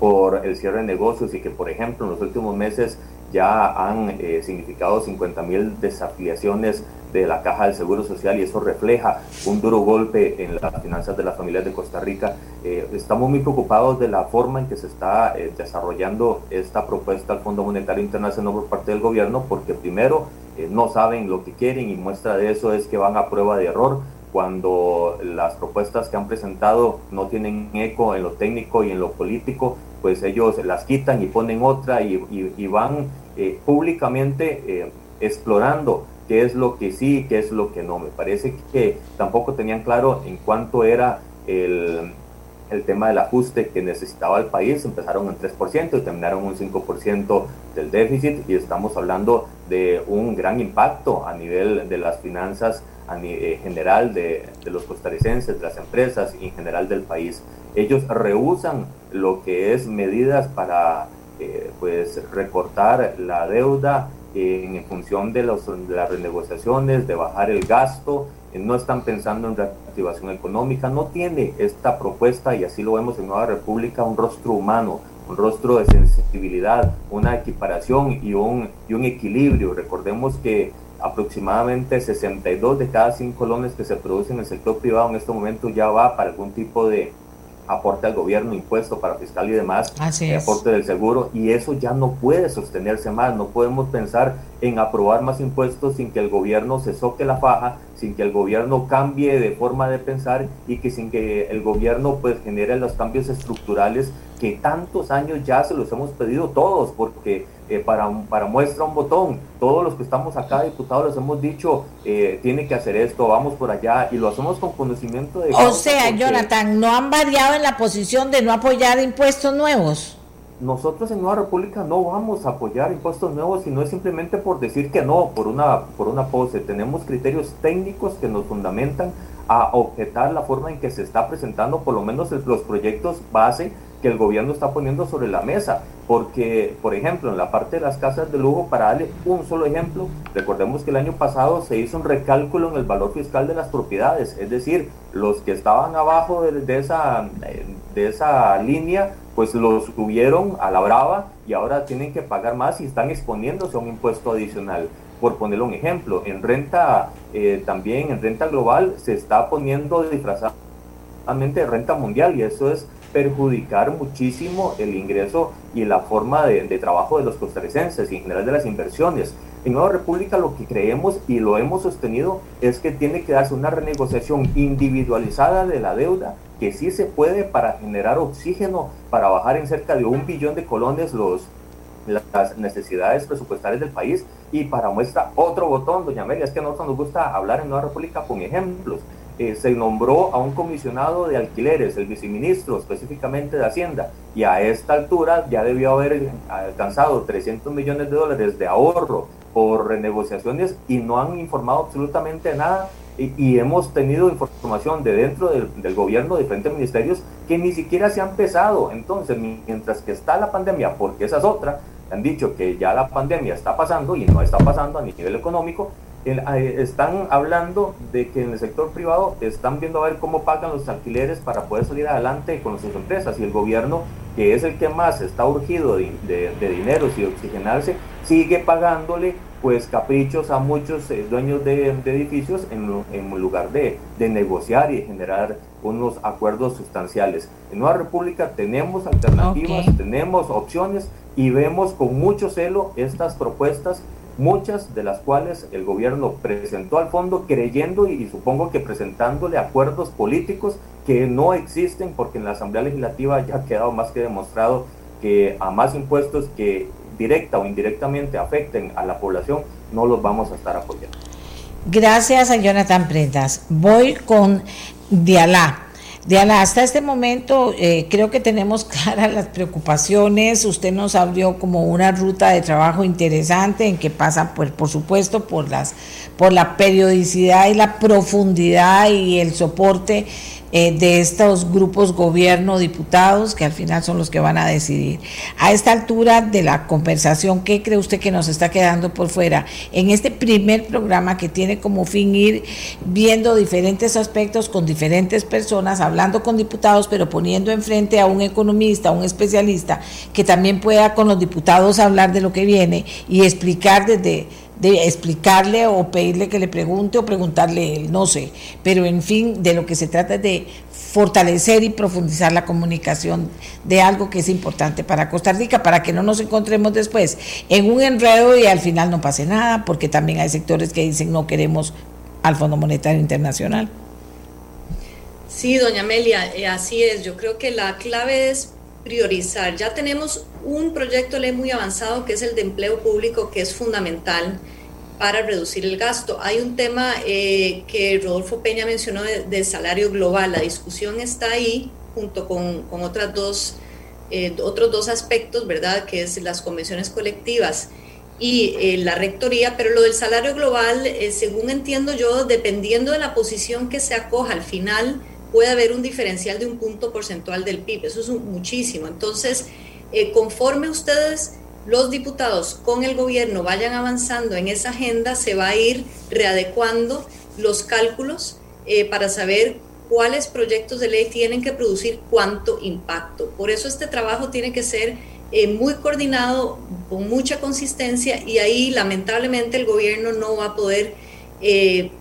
por 0.00 0.46
el 0.46 0.56
cierre 0.56 0.78
de 0.78 0.84
negocios 0.84 1.34
y 1.34 1.40
que, 1.40 1.50
por 1.50 1.68
ejemplo, 1.70 2.06
en 2.06 2.12
los 2.12 2.20
últimos 2.20 2.56
meses 2.56 2.98
ya 3.32 3.88
han 3.88 4.16
eh, 4.18 4.40
significado 4.44 5.00
50 5.00 5.42
mil 5.42 5.80
desafiliaciones 5.80 6.84
de 7.12 7.26
la 7.26 7.42
Caja 7.42 7.66
del 7.66 7.74
Seguro 7.74 8.04
Social 8.04 8.38
y 8.38 8.42
eso 8.42 8.60
refleja 8.60 9.20
un 9.46 9.60
duro 9.60 9.78
golpe 9.78 10.42
en 10.42 10.56
las 10.56 10.82
finanzas 10.82 11.16
de 11.16 11.24
las 11.24 11.36
familias 11.36 11.64
de 11.64 11.72
Costa 11.72 12.00
Rica. 12.00 12.36
Eh, 12.64 12.86
estamos 12.92 13.30
muy 13.30 13.40
preocupados 13.40 13.98
de 13.98 14.08
la 14.08 14.24
forma 14.24 14.60
en 14.60 14.66
que 14.66 14.76
se 14.76 14.86
está 14.86 15.36
eh, 15.38 15.52
desarrollando 15.56 16.42
esta 16.50 16.86
propuesta 16.86 17.32
al 17.32 17.40
Fondo 17.40 17.62
Monetario 17.64 18.04
Internacional 18.04 18.52
por 18.52 18.66
parte 18.66 18.90
del 18.90 19.00
gobierno 19.00 19.44
porque 19.48 19.74
primero 19.74 20.26
no 20.70 20.88
saben 20.88 21.28
lo 21.28 21.44
que 21.44 21.52
quieren 21.52 21.90
y 21.90 21.96
muestra 21.96 22.38
de 22.38 22.50
eso 22.50 22.72
es 22.72 22.86
que 22.86 22.96
van 22.96 23.18
a 23.18 23.28
prueba 23.28 23.58
de 23.58 23.66
error 23.66 24.00
cuando 24.36 25.18
las 25.24 25.54
propuestas 25.54 26.10
que 26.10 26.16
han 26.18 26.28
presentado 26.28 27.00
no 27.10 27.28
tienen 27.28 27.70
eco 27.72 28.14
en 28.14 28.22
lo 28.22 28.32
técnico 28.32 28.84
y 28.84 28.90
en 28.90 29.00
lo 29.00 29.12
político, 29.12 29.78
pues 30.02 30.22
ellos 30.22 30.62
las 30.62 30.84
quitan 30.84 31.22
y 31.22 31.26
ponen 31.26 31.62
otra 31.62 32.02
y, 32.02 32.66
van 32.66 33.06
eh, 33.38 33.58
públicamente 33.64 34.62
eh, 34.66 34.92
explorando 35.20 36.04
qué 36.28 36.42
es 36.42 36.54
lo 36.54 36.76
que 36.76 36.92
sí, 36.92 37.24
qué 37.30 37.38
es 37.38 37.50
lo 37.50 37.72
que 37.72 37.82
no. 37.82 37.98
Me 37.98 38.10
parece 38.10 38.52
que 38.74 38.98
tampoco 39.16 39.54
tenían 39.54 39.82
claro 39.84 40.20
en 40.26 40.36
cuánto 40.36 40.84
era 40.84 41.20
el, 41.46 42.12
el 42.70 42.82
tema 42.84 43.08
del 43.08 43.18
ajuste 43.18 43.68
que 43.68 43.82
necesitaba 43.82 44.38
el 44.38 44.46
país. 44.46 44.84
Empezaron 44.84 45.28
en 45.28 45.38
3% 45.38 45.98
y 45.98 46.00
terminaron 46.00 46.44
un 46.44 46.56
5% 46.56 47.44
del 47.74 47.90
déficit 47.90 48.48
y 48.48 48.54
estamos 48.54 48.96
hablando 48.96 49.48
de 49.68 50.02
un 50.06 50.34
gran 50.34 50.60
impacto 50.60 51.26
a 51.26 51.34
nivel 51.34 51.88
de 51.88 51.98
las 51.98 52.20
finanzas 52.20 52.82
a 53.08 53.18
eh, 53.22 53.60
general 53.62 54.14
de, 54.14 54.48
los 54.64 54.82
costarricenses, 54.82 55.60
de 55.60 55.66
las 55.66 55.76
empresas 55.76 56.34
y 56.40 56.46
en 56.46 56.52
general 56.52 56.88
del 56.88 57.02
país. 57.02 57.42
Ellos 57.74 58.06
rehusan 58.08 58.86
lo 59.12 59.42
que 59.44 59.74
es 59.74 59.86
medidas 59.86 60.48
para 60.48 61.06
eh, 61.38 61.70
pues 61.78 62.20
recortar 62.32 63.14
la 63.18 63.46
deuda 63.46 64.08
en 64.38 64.84
función 64.84 65.32
de, 65.32 65.42
los, 65.42 65.66
de 65.66 65.94
las 65.94 66.10
renegociaciones, 66.10 67.06
de 67.06 67.14
bajar 67.14 67.50
el 67.50 67.64
gasto, 67.64 68.28
no 68.58 68.74
están 68.74 69.02
pensando 69.02 69.48
en 69.48 69.56
reactivación 69.56 70.30
económica, 70.30 70.88
no 70.88 71.06
tiene 71.06 71.54
esta 71.58 71.98
propuesta, 71.98 72.54
y 72.54 72.64
así 72.64 72.82
lo 72.82 72.92
vemos 72.92 73.18
en 73.18 73.26
Nueva 73.26 73.46
República, 73.46 74.04
un 74.04 74.16
rostro 74.16 74.52
humano, 74.52 75.00
un 75.28 75.36
rostro 75.36 75.76
de 75.76 75.86
sensibilidad, 75.86 76.94
una 77.10 77.34
equiparación 77.34 78.20
y 78.22 78.34
un, 78.34 78.68
y 78.88 78.94
un 78.94 79.04
equilibrio. 79.04 79.74
Recordemos 79.74 80.36
que 80.36 80.72
aproximadamente 81.00 82.00
62 82.00 82.78
de 82.78 82.88
cada 82.88 83.12
5 83.12 83.38
colones 83.38 83.72
que 83.72 83.84
se 83.84 83.96
producen 83.96 84.36
en 84.36 84.40
el 84.40 84.46
sector 84.46 84.78
privado 84.78 85.10
en 85.10 85.16
este 85.16 85.32
momento 85.32 85.68
ya 85.68 85.88
va 85.88 86.16
para 86.16 86.30
algún 86.30 86.52
tipo 86.52 86.88
de 86.88 87.12
aporte 87.68 88.06
al 88.06 88.14
gobierno, 88.14 88.54
impuesto 88.54 89.00
para 89.00 89.14
fiscal 89.16 89.48
y 89.48 89.52
demás, 89.52 89.92
aporte 90.36 90.70
del 90.70 90.84
seguro, 90.84 91.30
y 91.34 91.50
eso 91.50 91.72
ya 91.74 91.92
no 91.92 92.12
puede 92.12 92.48
sostenerse 92.48 93.10
más, 93.10 93.34
no 93.36 93.48
podemos 93.48 93.88
pensar 93.88 94.36
en 94.60 94.78
aprobar 94.78 95.22
más 95.22 95.40
impuestos 95.40 95.96
sin 95.96 96.10
que 96.10 96.20
el 96.20 96.28
gobierno 96.28 96.80
se 96.80 96.94
soque 96.94 97.24
la 97.24 97.36
faja, 97.36 97.76
sin 97.96 98.14
que 98.14 98.22
el 98.22 98.32
gobierno 98.32 98.86
cambie 98.88 99.38
de 99.38 99.52
forma 99.52 99.88
de 99.88 99.98
pensar 99.98 100.46
y 100.66 100.78
que 100.78 100.90
sin 100.90 101.10
que 101.10 101.48
el 101.50 101.62
gobierno 101.62 102.16
pues 102.20 102.36
genere 102.44 102.76
los 102.76 102.92
cambios 102.92 103.28
estructurales 103.28 104.10
que 104.38 104.52
tantos 104.52 105.10
años 105.10 105.40
ya 105.44 105.64
se 105.64 105.74
los 105.74 105.90
hemos 105.92 106.10
pedido 106.10 106.48
todos, 106.48 106.90
porque 106.96 107.46
eh, 107.68 107.78
para, 107.80 108.08
para 108.28 108.46
muestra 108.46 108.84
un 108.84 108.94
botón, 108.94 109.40
todos 109.58 109.82
los 109.82 109.94
que 109.94 110.02
estamos 110.02 110.36
acá, 110.36 110.62
diputados, 110.62 111.06
les 111.06 111.16
hemos 111.16 111.40
dicho, 111.40 111.84
eh, 112.04 112.38
tiene 112.42 112.68
que 112.68 112.74
hacer 112.74 112.96
esto, 112.96 113.28
vamos 113.28 113.54
por 113.54 113.70
allá, 113.70 114.08
y 114.12 114.16
lo 114.16 114.28
hacemos 114.28 114.58
con 114.58 114.72
conocimiento 114.72 115.40
de... 115.40 115.52
O 115.52 115.72
sea, 115.72 116.10
Jonathan, 116.10 116.78
¿no 116.78 116.94
han 116.94 117.10
variado 117.10 117.54
en 117.54 117.62
la 117.62 117.76
posición 117.76 118.30
de 118.30 118.42
no 118.42 118.52
apoyar 118.52 119.00
impuestos 119.00 119.54
nuevos? 119.54 120.16
nosotros 120.60 121.10
en 121.10 121.20
Nueva 121.20 121.42
República 121.42 121.84
no 121.84 122.02
vamos 122.04 122.46
a 122.46 122.50
apoyar 122.50 122.90
impuestos 122.90 123.34
nuevos 123.34 123.66
y 123.66 123.70
no 123.70 123.82
es 123.82 123.90
simplemente 123.90 124.38
por 124.38 124.58
decir 124.58 124.90
que 124.90 125.02
no, 125.02 125.32
por 125.34 125.48
una, 125.48 125.80
por 125.98 126.08
una 126.08 126.28
pose. 126.28 126.60
Tenemos 126.60 127.02
criterios 127.04 127.52
técnicos 127.60 128.14
que 128.14 128.28
nos 128.28 128.46
fundamentan 128.46 129.12
a 129.48 129.70
objetar 129.74 130.32
la 130.32 130.42
forma 130.42 130.70
en 130.70 130.80
que 130.80 130.90
se 130.90 131.02
está 131.02 131.28
presentando 131.28 131.80
por 131.80 131.94
lo 131.94 132.02
menos 132.02 132.30
los 132.30 132.60
proyectos 132.62 133.18
base 133.32 133.72
que 134.02 134.08
el 134.08 134.18
gobierno 134.18 134.52
está 134.52 134.72
poniendo 134.72 135.06
sobre 135.06 135.28
la 135.28 135.42
mesa. 135.42 135.82
Porque, 136.06 136.76
por 136.82 136.94
ejemplo, 136.94 137.30
en 137.30 137.36
la 137.36 137.50
parte 137.50 137.76
de 137.76 137.82
las 137.82 137.96
casas 137.96 138.30
de 138.30 138.38
lujo, 138.38 138.68
para 138.70 138.86
darle 138.86 139.10
un 139.24 139.44
solo 139.44 139.66
ejemplo, 139.66 140.08
recordemos 140.34 140.84
que 140.84 140.90
el 140.90 140.96
año 140.96 141.12
pasado 141.14 141.62
se 141.62 141.78
hizo 141.78 141.96
un 141.96 142.04
recálculo 142.04 142.70
en 142.70 142.76
el 142.76 142.84
valor 142.84 143.12
fiscal 143.12 143.48
de 143.48 143.54
las 143.54 143.68
propiedades, 143.68 144.36
es 144.38 144.48
decir, 144.48 144.90
los 145.12 145.38
que 145.38 145.50
estaban 145.50 145.96
abajo 145.96 146.42
de, 146.42 146.78
esa, 146.78 147.28
de 147.94 148.06
esa 148.06 148.62
línea, 148.62 149.14
pues 149.34 149.54
los 149.54 149.86
subieron 149.86 150.56
a 150.60 150.70
la 150.70 150.80
brava 150.80 151.26
y 151.46 151.54
ahora 151.54 151.86
tienen 151.86 152.12
que 152.12 152.22
pagar 152.22 152.54
más 152.54 152.80
y 152.80 152.84
están 152.84 153.10
exponiéndose 153.10 153.76
a 153.76 153.80
un 153.80 153.88
impuesto 153.88 154.30
adicional. 154.30 154.88
Por 155.20 155.36
ponerle 155.36 155.64
un 155.64 155.74
ejemplo, 155.74 156.22
en 156.24 156.42
renta, 156.42 157.10
eh, 157.32 157.62
también 157.64 158.10
en 158.10 158.22
renta 158.22 158.46
global 158.46 158.94
se 158.98 159.14
está 159.14 159.48
poniendo 159.48 160.02
disfrazadamente 160.02 161.66
renta 161.66 161.94
mundial 161.94 162.36
y 162.36 162.42
eso 162.42 162.70
es 162.70 162.86
perjudicar 163.16 163.92
muchísimo 163.92 164.74
el 164.78 164.94
ingreso 164.94 165.52
y 165.74 165.86
la 165.86 166.00
forma 166.00 166.44
de, 166.44 166.78
trabajo 166.78 167.16
de 167.16 167.24
los 167.24 167.36
costarricenses 167.36 168.12
y 168.12 168.16
en 168.16 168.22
general 168.24 168.44
de 168.44 168.52
las 168.52 168.66
inversiones. 168.66 169.34
En 169.64 169.72
Nueva 169.72 169.88
República 169.88 170.36
lo 170.36 170.54
que 170.54 170.66
creemos 170.66 171.18
y 171.26 171.38
lo 171.38 171.56
hemos 171.56 171.82
sostenido 171.82 172.42
es 172.60 172.78
que 172.78 172.90
tiene 172.90 173.24
que 173.24 173.32
darse 173.32 173.54
una 173.54 173.70
renegociación 173.70 174.52
individualizada 174.54 175.64
de 175.64 175.80
la 175.80 175.96
deuda, 175.96 176.34
que 176.60 176.74
sí 176.74 176.90
se 176.90 177.06
puede 177.06 177.44
para 177.44 177.78
generar 177.78 178.18
oxígeno, 178.18 178.90
para 179.08 179.30
bajar 179.30 179.56
en 179.56 179.66
cerca 179.66 179.96
de 179.96 180.04
un 180.04 180.26
billón 180.26 180.54
de 180.54 180.66
colones 180.66 181.14
los, 181.14 181.46
las 182.06 182.58
necesidades 182.58 183.26
presupuestarias 183.26 183.80
del 183.80 183.92
país 183.92 184.26
y 184.52 184.64
para 184.64 184.90
muestra 184.90 185.30
otro 185.36 185.68
botón, 185.68 186.04
doña 186.04 186.24
Amelia, 186.24 186.44
es 186.44 186.50
que 186.50 186.58
a 186.58 186.62
nosotros 186.62 186.88
nos 186.88 186.96
gusta 186.98 187.34
hablar 187.34 187.60
en 187.60 187.70
Nueva 187.70 187.84
República 187.84 188.24
con 188.24 188.42
ejemplos. 188.42 189.00
Eh, 189.38 189.54
se 189.54 189.70
nombró 189.72 190.34
a 190.34 190.38
un 190.38 190.52
comisionado 190.52 191.28
de 191.28 191.36
alquileres, 191.36 191.96
el 191.98 192.06
viceministro 192.06 192.78
específicamente 192.78 193.58
de 193.58 193.66
Hacienda, 193.66 194.10
y 194.34 194.44
a 194.44 194.62
esta 194.62 194.94
altura 194.94 195.46
ya 195.50 195.62
debió 195.62 195.92
haber 195.92 196.30
alcanzado 196.48 197.20
300 197.22 197.70
millones 197.72 198.10
de 198.10 198.16
dólares 198.16 198.58
de 198.58 198.66
ahorro 198.66 199.28
por 199.52 199.88
renegociaciones 199.88 200.76
y 200.88 200.98
no 200.98 201.20
han 201.20 201.38
informado 201.38 201.86
absolutamente 201.86 202.54
nada. 202.54 202.88
Y, 203.18 203.58
hemos 203.58 203.94
tenido 203.94 204.28
información 204.28 205.02
de 205.02 205.14
dentro 205.14 205.48
del, 205.48 205.70
del, 205.80 205.94
gobierno 205.94 206.36
de 206.36 206.42
diferentes 206.42 206.70
ministerios 206.70 207.22
que 207.48 207.56
ni 207.56 207.72
siquiera 207.72 208.10
se 208.10 208.20
ha 208.20 208.28
empezado. 208.28 208.92
Entonces, 208.92 209.38
mientras 209.38 210.02
que 210.02 210.12
está 210.12 210.36
la 210.36 210.52
pandemia, 210.52 210.96
porque 210.96 211.24
esa 211.24 211.38
es 211.38 211.44
otra, 211.44 211.80
han 212.10 212.22
dicho 212.22 212.54
que 212.56 212.76
ya 212.76 212.92
la 212.92 213.08
pandemia 213.08 213.54
está 213.54 213.74
pasando 213.74 214.16
y 214.16 214.26
no 214.26 214.42
está 214.42 214.58
pasando 214.58 214.98
a 214.98 215.02
nivel 215.02 215.34
económico, 215.34 215.92
están 216.26 217.28
hablando 217.30 217.94
de 218.12 218.28
que 218.30 218.42
en 218.42 218.52
el 218.52 218.58
sector 218.58 218.90
privado 218.90 219.36
están 219.40 219.78
viendo 219.78 220.02
a 220.02 220.08
ver 220.08 220.18
cómo 220.18 220.42
pagan 220.42 220.72
los 220.72 220.88
alquileres 220.88 221.38
para 221.38 221.64
poder 221.64 221.84
salir 221.84 222.08
adelante 222.08 222.60
con 222.62 222.80
sus 222.80 222.94
empresas 222.96 223.38
y 223.38 223.44
el 223.44 223.52
gobierno, 223.52 224.02
que 224.34 224.54
es 224.54 224.64
el 224.64 224.76
que 224.76 224.88
más 224.88 225.20
está 225.20 225.46
urgido 225.46 225.96
de, 225.96 226.10
de, 226.26 226.68
dinero 226.68 227.08
y 227.16 227.24
oxigenarse, 227.24 227.96
sigue 228.24 228.58
pagándole 228.58 229.36
pues 229.62 229.86
caprichos 229.86 230.50
a 230.50 230.58
muchos 230.58 231.10
eh, 231.10 231.24
dueños 231.30 231.64
de, 231.64 231.90
edificios 231.90 232.66
en, 232.70 233.04
en, 233.12 233.30
lugar 233.38 233.70
de, 233.70 233.98
de 234.18 234.28
negociar 234.28 234.92
y 234.92 235.02
generar 235.02 235.56
unos 235.82 236.18
acuerdos 236.22 236.76
sustanciales. 236.76 237.48
En 237.72 237.78
Nueva 237.78 237.96
República 237.96 238.50
tenemos 238.50 239.06
alternativas, 239.06 239.86
tenemos 239.96 240.50
opciones 240.50 241.08
y 241.36 241.50
vemos 241.50 241.92
con 241.92 242.18
mucho 242.18 242.50
celo 242.50 242.92
estas 242.96 243.34
propuestas 243.34 244.02
muchas 244.38 244.94
de 244.94 245.02
las 245.02 245.18
cuales 245.20 245.66
el 245.72 245.84
gobierno 245.84 246.32
presentó 246.42 246.98
al 246.98 247.08
fondo 247.08 247.44
creyendo 247.46 248.06
y, 248.06 248.28
supongo 248.28 248.70
que 248.70 248.80
presentándole 248.80 249.58
acuerdos 249.58 250.10
políticos 250.10 250.76
que 251.06 251.26
no 251.26 251.54
existen 251.54 252.12
porque 252.14 252.38
en 252.38 252.44
la 252.44 252.52
Asamblea 252.52 252.82
Legislativa 252.82 253.44
ya 253.46 253.56
ha 253.56 253.64
quedado 253.64 253.92
más 253.92 254.10
que 254.10 254.20
demostrado 254.20 254.86
que 255.22 255.56
a 255.60 255.70
más 255.70 255.94
impuestos 255.94 256.46
que 256.56 256.88
directa 257.18 257.58
o 257.58 257.64
indirectamente 257.64 258.36
afecten 258.36 258.92
a 258.96 259.06
la 259.06 259.18
población 259.18 259.62
no 259.92 260.04
los 260.04 260.20
vamos 260.20 260.52
a 260.52 260.56
estar 260.56 260.76
apoyando. 260.76 261.16
Gracias 261.86 262.50
a 262.50 262.56
Jonathan 262.56 263.08
Prendas. 263.08 263.66
Voy 263.68 264.14
con 264.14 264.62
Dialá. 265.08 265.85
Diana, 266.26 266.60
hasta 266.60 266.82
este 266.82 267.00
momento 267.00 267.72
eh, 267.78 268.08
creo 268.10 268.32
que 268.32 268.40
tenemos 268.40 268.84
claras 269.04 269.32
las 269.32 269.46
preocupaciones. 269.46 270.64
Usted 270.64 270.92
nos 270.92 271.14
abrió 271.14 271.56
como 271.60 271.84
una 271.84 272.10
ruta 272.10 272.50
de 272.50 272.62
trabajo 272.62 273.04
interesante 273.04 273.86
en 273.86 273.96
que 273.96 274.10
pasa, 274.10 274.52
pues, 274.54 274.72
por 274.72 274.88
supuesto, 274.88 275.46
por 275.46 275.70
las, 275.70 275.94
por 276.36 276.52
la 276.52 276.76
periodicidad 276.76 277.68
y 277.68 277.74
la 277.74 278.00
profundidad 278.00 279.08
y 279.08 279.38
el 279.38 279.54
soporte 279.54 280.26
eh, 280.78 280.92
de 280.92 281.20
estos 281.20 281.72
grupos 281.72 282.12
gobierno, 282.12 282.78
diputados, 282.78 283.54
que 283.54 283.64
al 283.64 283.72
final 283.72 284.02
son 284.02 284.18
los 284.18 284.28
que 284.28 284.40
van 284.40 284.58
a 284.58 284.66
decidir. 284.66 285.20
A 285.58 285.72
esta 285.72 285.90
altura 285.90 286.42
de 286.42 286.62
la 286.62 286.86
conversación, 286.86 287.64
¿qué 287.64 287.82
cree 287.82 287.96
usted 287.96 288.20
que 288.20 288.30
nos 288.30 288.46
está 288.46 288.70
quedando 288.70 289.14
por 289.14 289.30
fuera? 289.30 289.64
En 289.90 290.10
este 290.10 290.30
primer 290.30 290.86
programa 290.86 291.38
que 291.38 291.48
tiene 291.48 291.80
como 291.80 292.04
fin 292.04 292.34
ir 292.34 292.62
viendo 293.06 293.54
diferentes 293.54 294.18
aspectos 294.18 294.68
con 294.68 294.84
diferentes 294.84 295.46
personas, 295.46 296.02
hablando 296.02 296.42
con 296.42 296.58
diputados, 296.58 297.08
pero 297.08 297.30
poniendo 297.30 297.70
enfrente 297.70 298.20
a 298.20 298.26
un 298.26 298.42
economista, 298.42 299.08
a 299.08 299.12
un 299.12 299.24
especialista, 299.24 300.02
que 300.34 300.44
también 300.44 300.80
pueda 300.80 301.14
con 301.14 301.26
los 301.26 301.38
diputados 301.38 301.98
hablar 301.98 302.34
de 302.34 302.42
lo 302.42 302.52
que 302.52 302.66
viene 302.66 303.06
y 303.30 303.44
explicar 303.44 304.04
desde 304.04 304.46
de 304.80 305.04
explicarle 305.04 305.86
o 305.86 306.10
pedirle 306.10 306.48
que 306.48 306.58
le 306.58 306.68
pregunte 306.68 307.18
o 307.18 307.24
preguntarle 307.24 307.96
él, 307.96 308.12
no 308.12 308.26
sé, 308.26 308.50
pero 308.82 309.04
en 309.04 309.22
fin, 309.22 309.62
de 309.62 309.72
lo 309.72 309.86
que 309.86 309.94
se 309.94 310.06
trata 310.06 310.34
es 310.34 310.42
de 310.42 310.66
fortalecer 310.92 311.82
y 311.82 311.90
profundizar 311.90 312.52
la 312.52 312.66
comunicación 312.66 313.48
de 313.84 314.02
algo 314.02 314.28
que 314.28 314.40
es 314.40 314.48
importante 314.48 315.02
para 315.02 315.30
Costa 315.30 315.52
Rica, 315.52 315.82
para 315.82 316.02
que 316.02 316.12
no 316.12 316.22
nos 316.22 316.40
encontremos 316.40 316.92
después 316.92 317.38
en 317.68 317.90
un 317.90 318.02
enredo 318.02 318.56
y 318.56 318.66
al 318.66 318.80
final 318.80 319.10
no 319.10 319.20
pase 319.20 319.46
nada, 319.46 319.84
porque 319.86 320.08
también 320.08 320.40
hay 320.40 320.50
sectores 320.50 320.92
que 320.92 321.02
dicen 321.02 321.32
no 321.32 321.46
queremos 321.46 321.94
al 322.42 322.56
Fondo 322.56 322.76
Monetario 322.76 323.18
Internacional. 323.18 323.88
Sí, 325.48 325.78
doña 325.78 326.02
Amelia, 326.02 326.54
eh, 326.54 326.66
así 326.66 327.02
es. 327.02 327.24
Yo 327.24 327.36
creo 327.36 327.56
que 327.56 327.70
la 327.70 327.96
clave 327.96 328.50
es 328.50 328.74
priorizar. 329.06 329.76
Ya 329.76 329.94
tenemos 329.94 330.44
un 330.64 330.92
proyecto 330.92 331.36
de 331.36 331.42
ley 331.42 331.52
muy 331.52 331.70
avanzado 331.70 332.24
que 332.24 332.32
es 332.32 332.42
el 332.42 332.56
de 332.56 332.62
empleo 332.62 332.98
público, 332.98 333.52
que 333.52 333.60
es 333.60 333.72
fundamental 333.72 334.58
para 335.16 335.42
reducir 335.42 335.84
el 335.86 335.96
gasto. 335.96 336.38
Hay 336.42 336.58
un 336.58 336.74
tema 336.74 337.14
eh, 337.24 337.84
que 337.86 338.20
Rodolfo 338.22 338.62
Peña 338.62 338.84
mencionó 338.84 339.22
de, 339.22 339.64
salario 339.64 340.10
global. 340.10 340.52
La 340.52 340.60
discusión 340.60 341.20
está 341.20 341.52
ahí 341.52 341.90
junto 342.16 342.48
con, 342.48 342.84
otras 342.90 343.32
dos, 343.32 343.76
eh, 344.32 344.56
otros 344.60 344.90
dos 344.90 345.08
aspectos, 345.08 345.68
¿verdad? 345.68 346.04
Que 346.04 346.22
es 346.22 346.42
las 346.42 346.60
convenciones 346.60 347.08
colectivas 347.08 347.90
y 348.40 348.74
eh, 348.80 348.98
la 348.98 349.14
rectoría, 349.14 349.76
pero 349.76 349.90
lo 349.90 350.02
del 350.02 350.14
salario 350.14 350.52
global, 350.52 351.08
según 351.30 351.70
entiendo 351.70 352.12
yo, 352.12 352.44
dependiendo 352.44 353.12
de 353.12 353.20
la 353.20 353.34
posición 353.34 353.88
que 353.88 354.00
se 354.00 354.14
acoja 354.14 354.52
al 354.52 354.62
final, 354.62 355.22
puede 355.52 355.68
haber 355.68 355.92
un 355.92 356.02
diferencial 356.02 356.58
de 356.58 356.66
un 356.66 356.78
punto 356.78 357.12
porcentual 357.12 357.64
del 357.64 357.78
PIB. 357.78 358.06
Eso 358.06 358.20
es 358.20 358.28
muchísimo. 358.28 359.06
Entonces, 359.06 359.66
eh, 360.12 360.32
conforme 360.32 360.88
ustedes, 360.88 361.54
los 361.86 362.10
diputados, 362.10 362.80
con 362.84 363.04
el 363.04 363.14
gobierno 363.14 363.62
vayan 363.62 363.94
avanzando 363.94 364.56
en 364.56 364.68
esa 364.68 364.90
agenda, 364.90 365.34
se 365.34 365.54
va 365.54 365.68
a 365.68 365.76
ir 365.76 366.04
readecuando 366.30 367.26
los 367.58 367.82
cálculos 367.84 368.58
eh, 368.86 369.04
para 369.04 369.28
saber 369.28 369.76
cuáles 370.08 370.46
proyectos 370.46 371.00
de 371.00 371.08
ley 371.08 371.26
tienen 371.26 371.62
que 371.62 371.72
producir 371.72 372.20
cuánto 372.30 372.78
impacto. 372.80 373.50
Por 373.56 373.70
eso 373.70 373.88
este 373.88 374.06
trabajo 374.06 374.50
tiene 374.50 374.72
que 374.72 374.82
ser 374.82 375.16
eh, 375.52 375.68
muy 375.68 375.94
coordinado, 375.94 376.78
con 377.08 377.28
mucha 377.28 377.60
consistencia 377.60 378.42
y 378.44 378.58
ahí 378.58 378.90
lamentablemente 378.90 379.76
el 379.76 379.86
gobierno 379.86 380.32
no 380.32 380.56
va 380.56 380.66
a 380.66 380.76
poder 380.76 381.14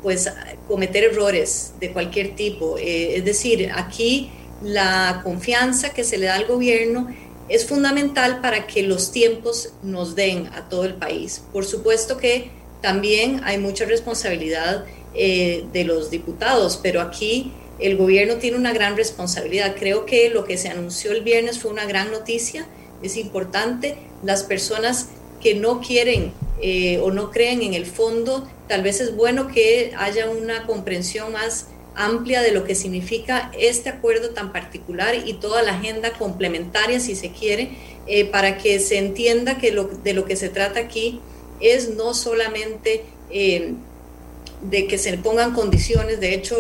pues 0.02 0.32
cometer 0.68 1.04
errores 1.04 1.74
de 1.80 1.92
cualquier 1.92 2.36
tipo. 2.36 2.78
es 2.78 3.24
decir, 3.26 3.70
aquí 3.74 4.32
la 4.62 5.22
confianza 5.24 5.90
que 5.90 6.04
se 6.04 6.18
le 6.18 6.28
da 6.28 6.36
al 6.36 6.46
gobierno 6.46 7.08
es 7.50 7.66
fundamental 7.66 8.42
para 8.42 8.66
que 8.66 8.82
los 8.84 9.12
tiempos 9.12 9.74
nos 9.84 10.16
den 10.16 10.48
a 10.48 10.68
todo 10.70 10.86
el 10.86 10.96
país. 10.96 11.44
Por 11.54 11.66
supuesto 11.66 12.18
que 12.18 12.50
también 12.82 13.42
hay 13.44 13.58
mucha 13.58 13.86
responsabilidad 13.86 14.86
eh, 15.14 15.66
de 15.72 15.84
los 15.84 16.10
diputados, 16.10 16.80
pero 16.82 17.02
aquí 17.02 17.52
el 17.80 17.98
gobierno 17.98 18.36
tiene 18.36 18.58
una 18.58 18.74
gran 18.74 18.98
responsabilidad. 18.98 19.76
Creo 19.78 20.06
que 20.06 20.30
lo 20.30 20.46
que 20.46 20.58
se 20.58 20.70
anunció 20.70 21.12
el 21.12 21.22
viernes 21.22 21.60
fue 21.60 21.72
una 21.72 21.86
gran 21.86 22.12
noticia, 22.12 22.68
es 23.04 23.18
importante. 23.18 23.98
Las 24.24 24.44
personas 24.44 25.08
que 25.42 25.54
no 25.54 25.82
quieren 25.82 26.34
eh, 26.62 27.00
o 27.04 27.12
no 27.12 27.30
creen 27.30 27.62
en 27.62 27.74
el 27.76 27.86
fondo, 27.86 28.48
tal 28.68 28.84
vez 28.84 29.02
es 29.02 29.16
bueno 29.16 29.48
que 29.48 29.94
haya 29.98 30.30
una 30.30 30.66
comprensión 30.66 31.32
más 31.32 31.68
amplia 31.96 32.42
de 32.42 32.52
lo 32.52 32.66
que 32.66 32.76
significa 32.76 33.52
este 33.58 33.90
acuerdo 33.90 34.32
tan 34.32 34.52
particular 34.52 35.16
y 35.26 35.34
toda 35.34 35.64
la 35.64 35.74
agenda 35.74 36.12
complementaria, 36.12 37.00
si 37.00 37.16
se 37.16 37.32
quiere, 37.32 37.72
eh, 38.08 38.26
para 38.26 38.58
que 38.58 38.80
se 38.80 38.98
entienda 38.98 39.58
que 39.58 39.72
de 40.04 40.14
lo 40.14 40.26
que 40.26 40.36
se 40.36 40.50
trata 40.50 40.80
aquí 40.80 41.22
es 41.60 41.96
no 41.96 42.14
solamente 42.14 43.04
eh, 43.32 43.74
de 44.62 44.88
que 44.88 44.98
se 44.98 45.18
pongan 45.18 45.54
condiciones, 45.54 46.20
de 46.20 46.34
hecho 46.34 46.58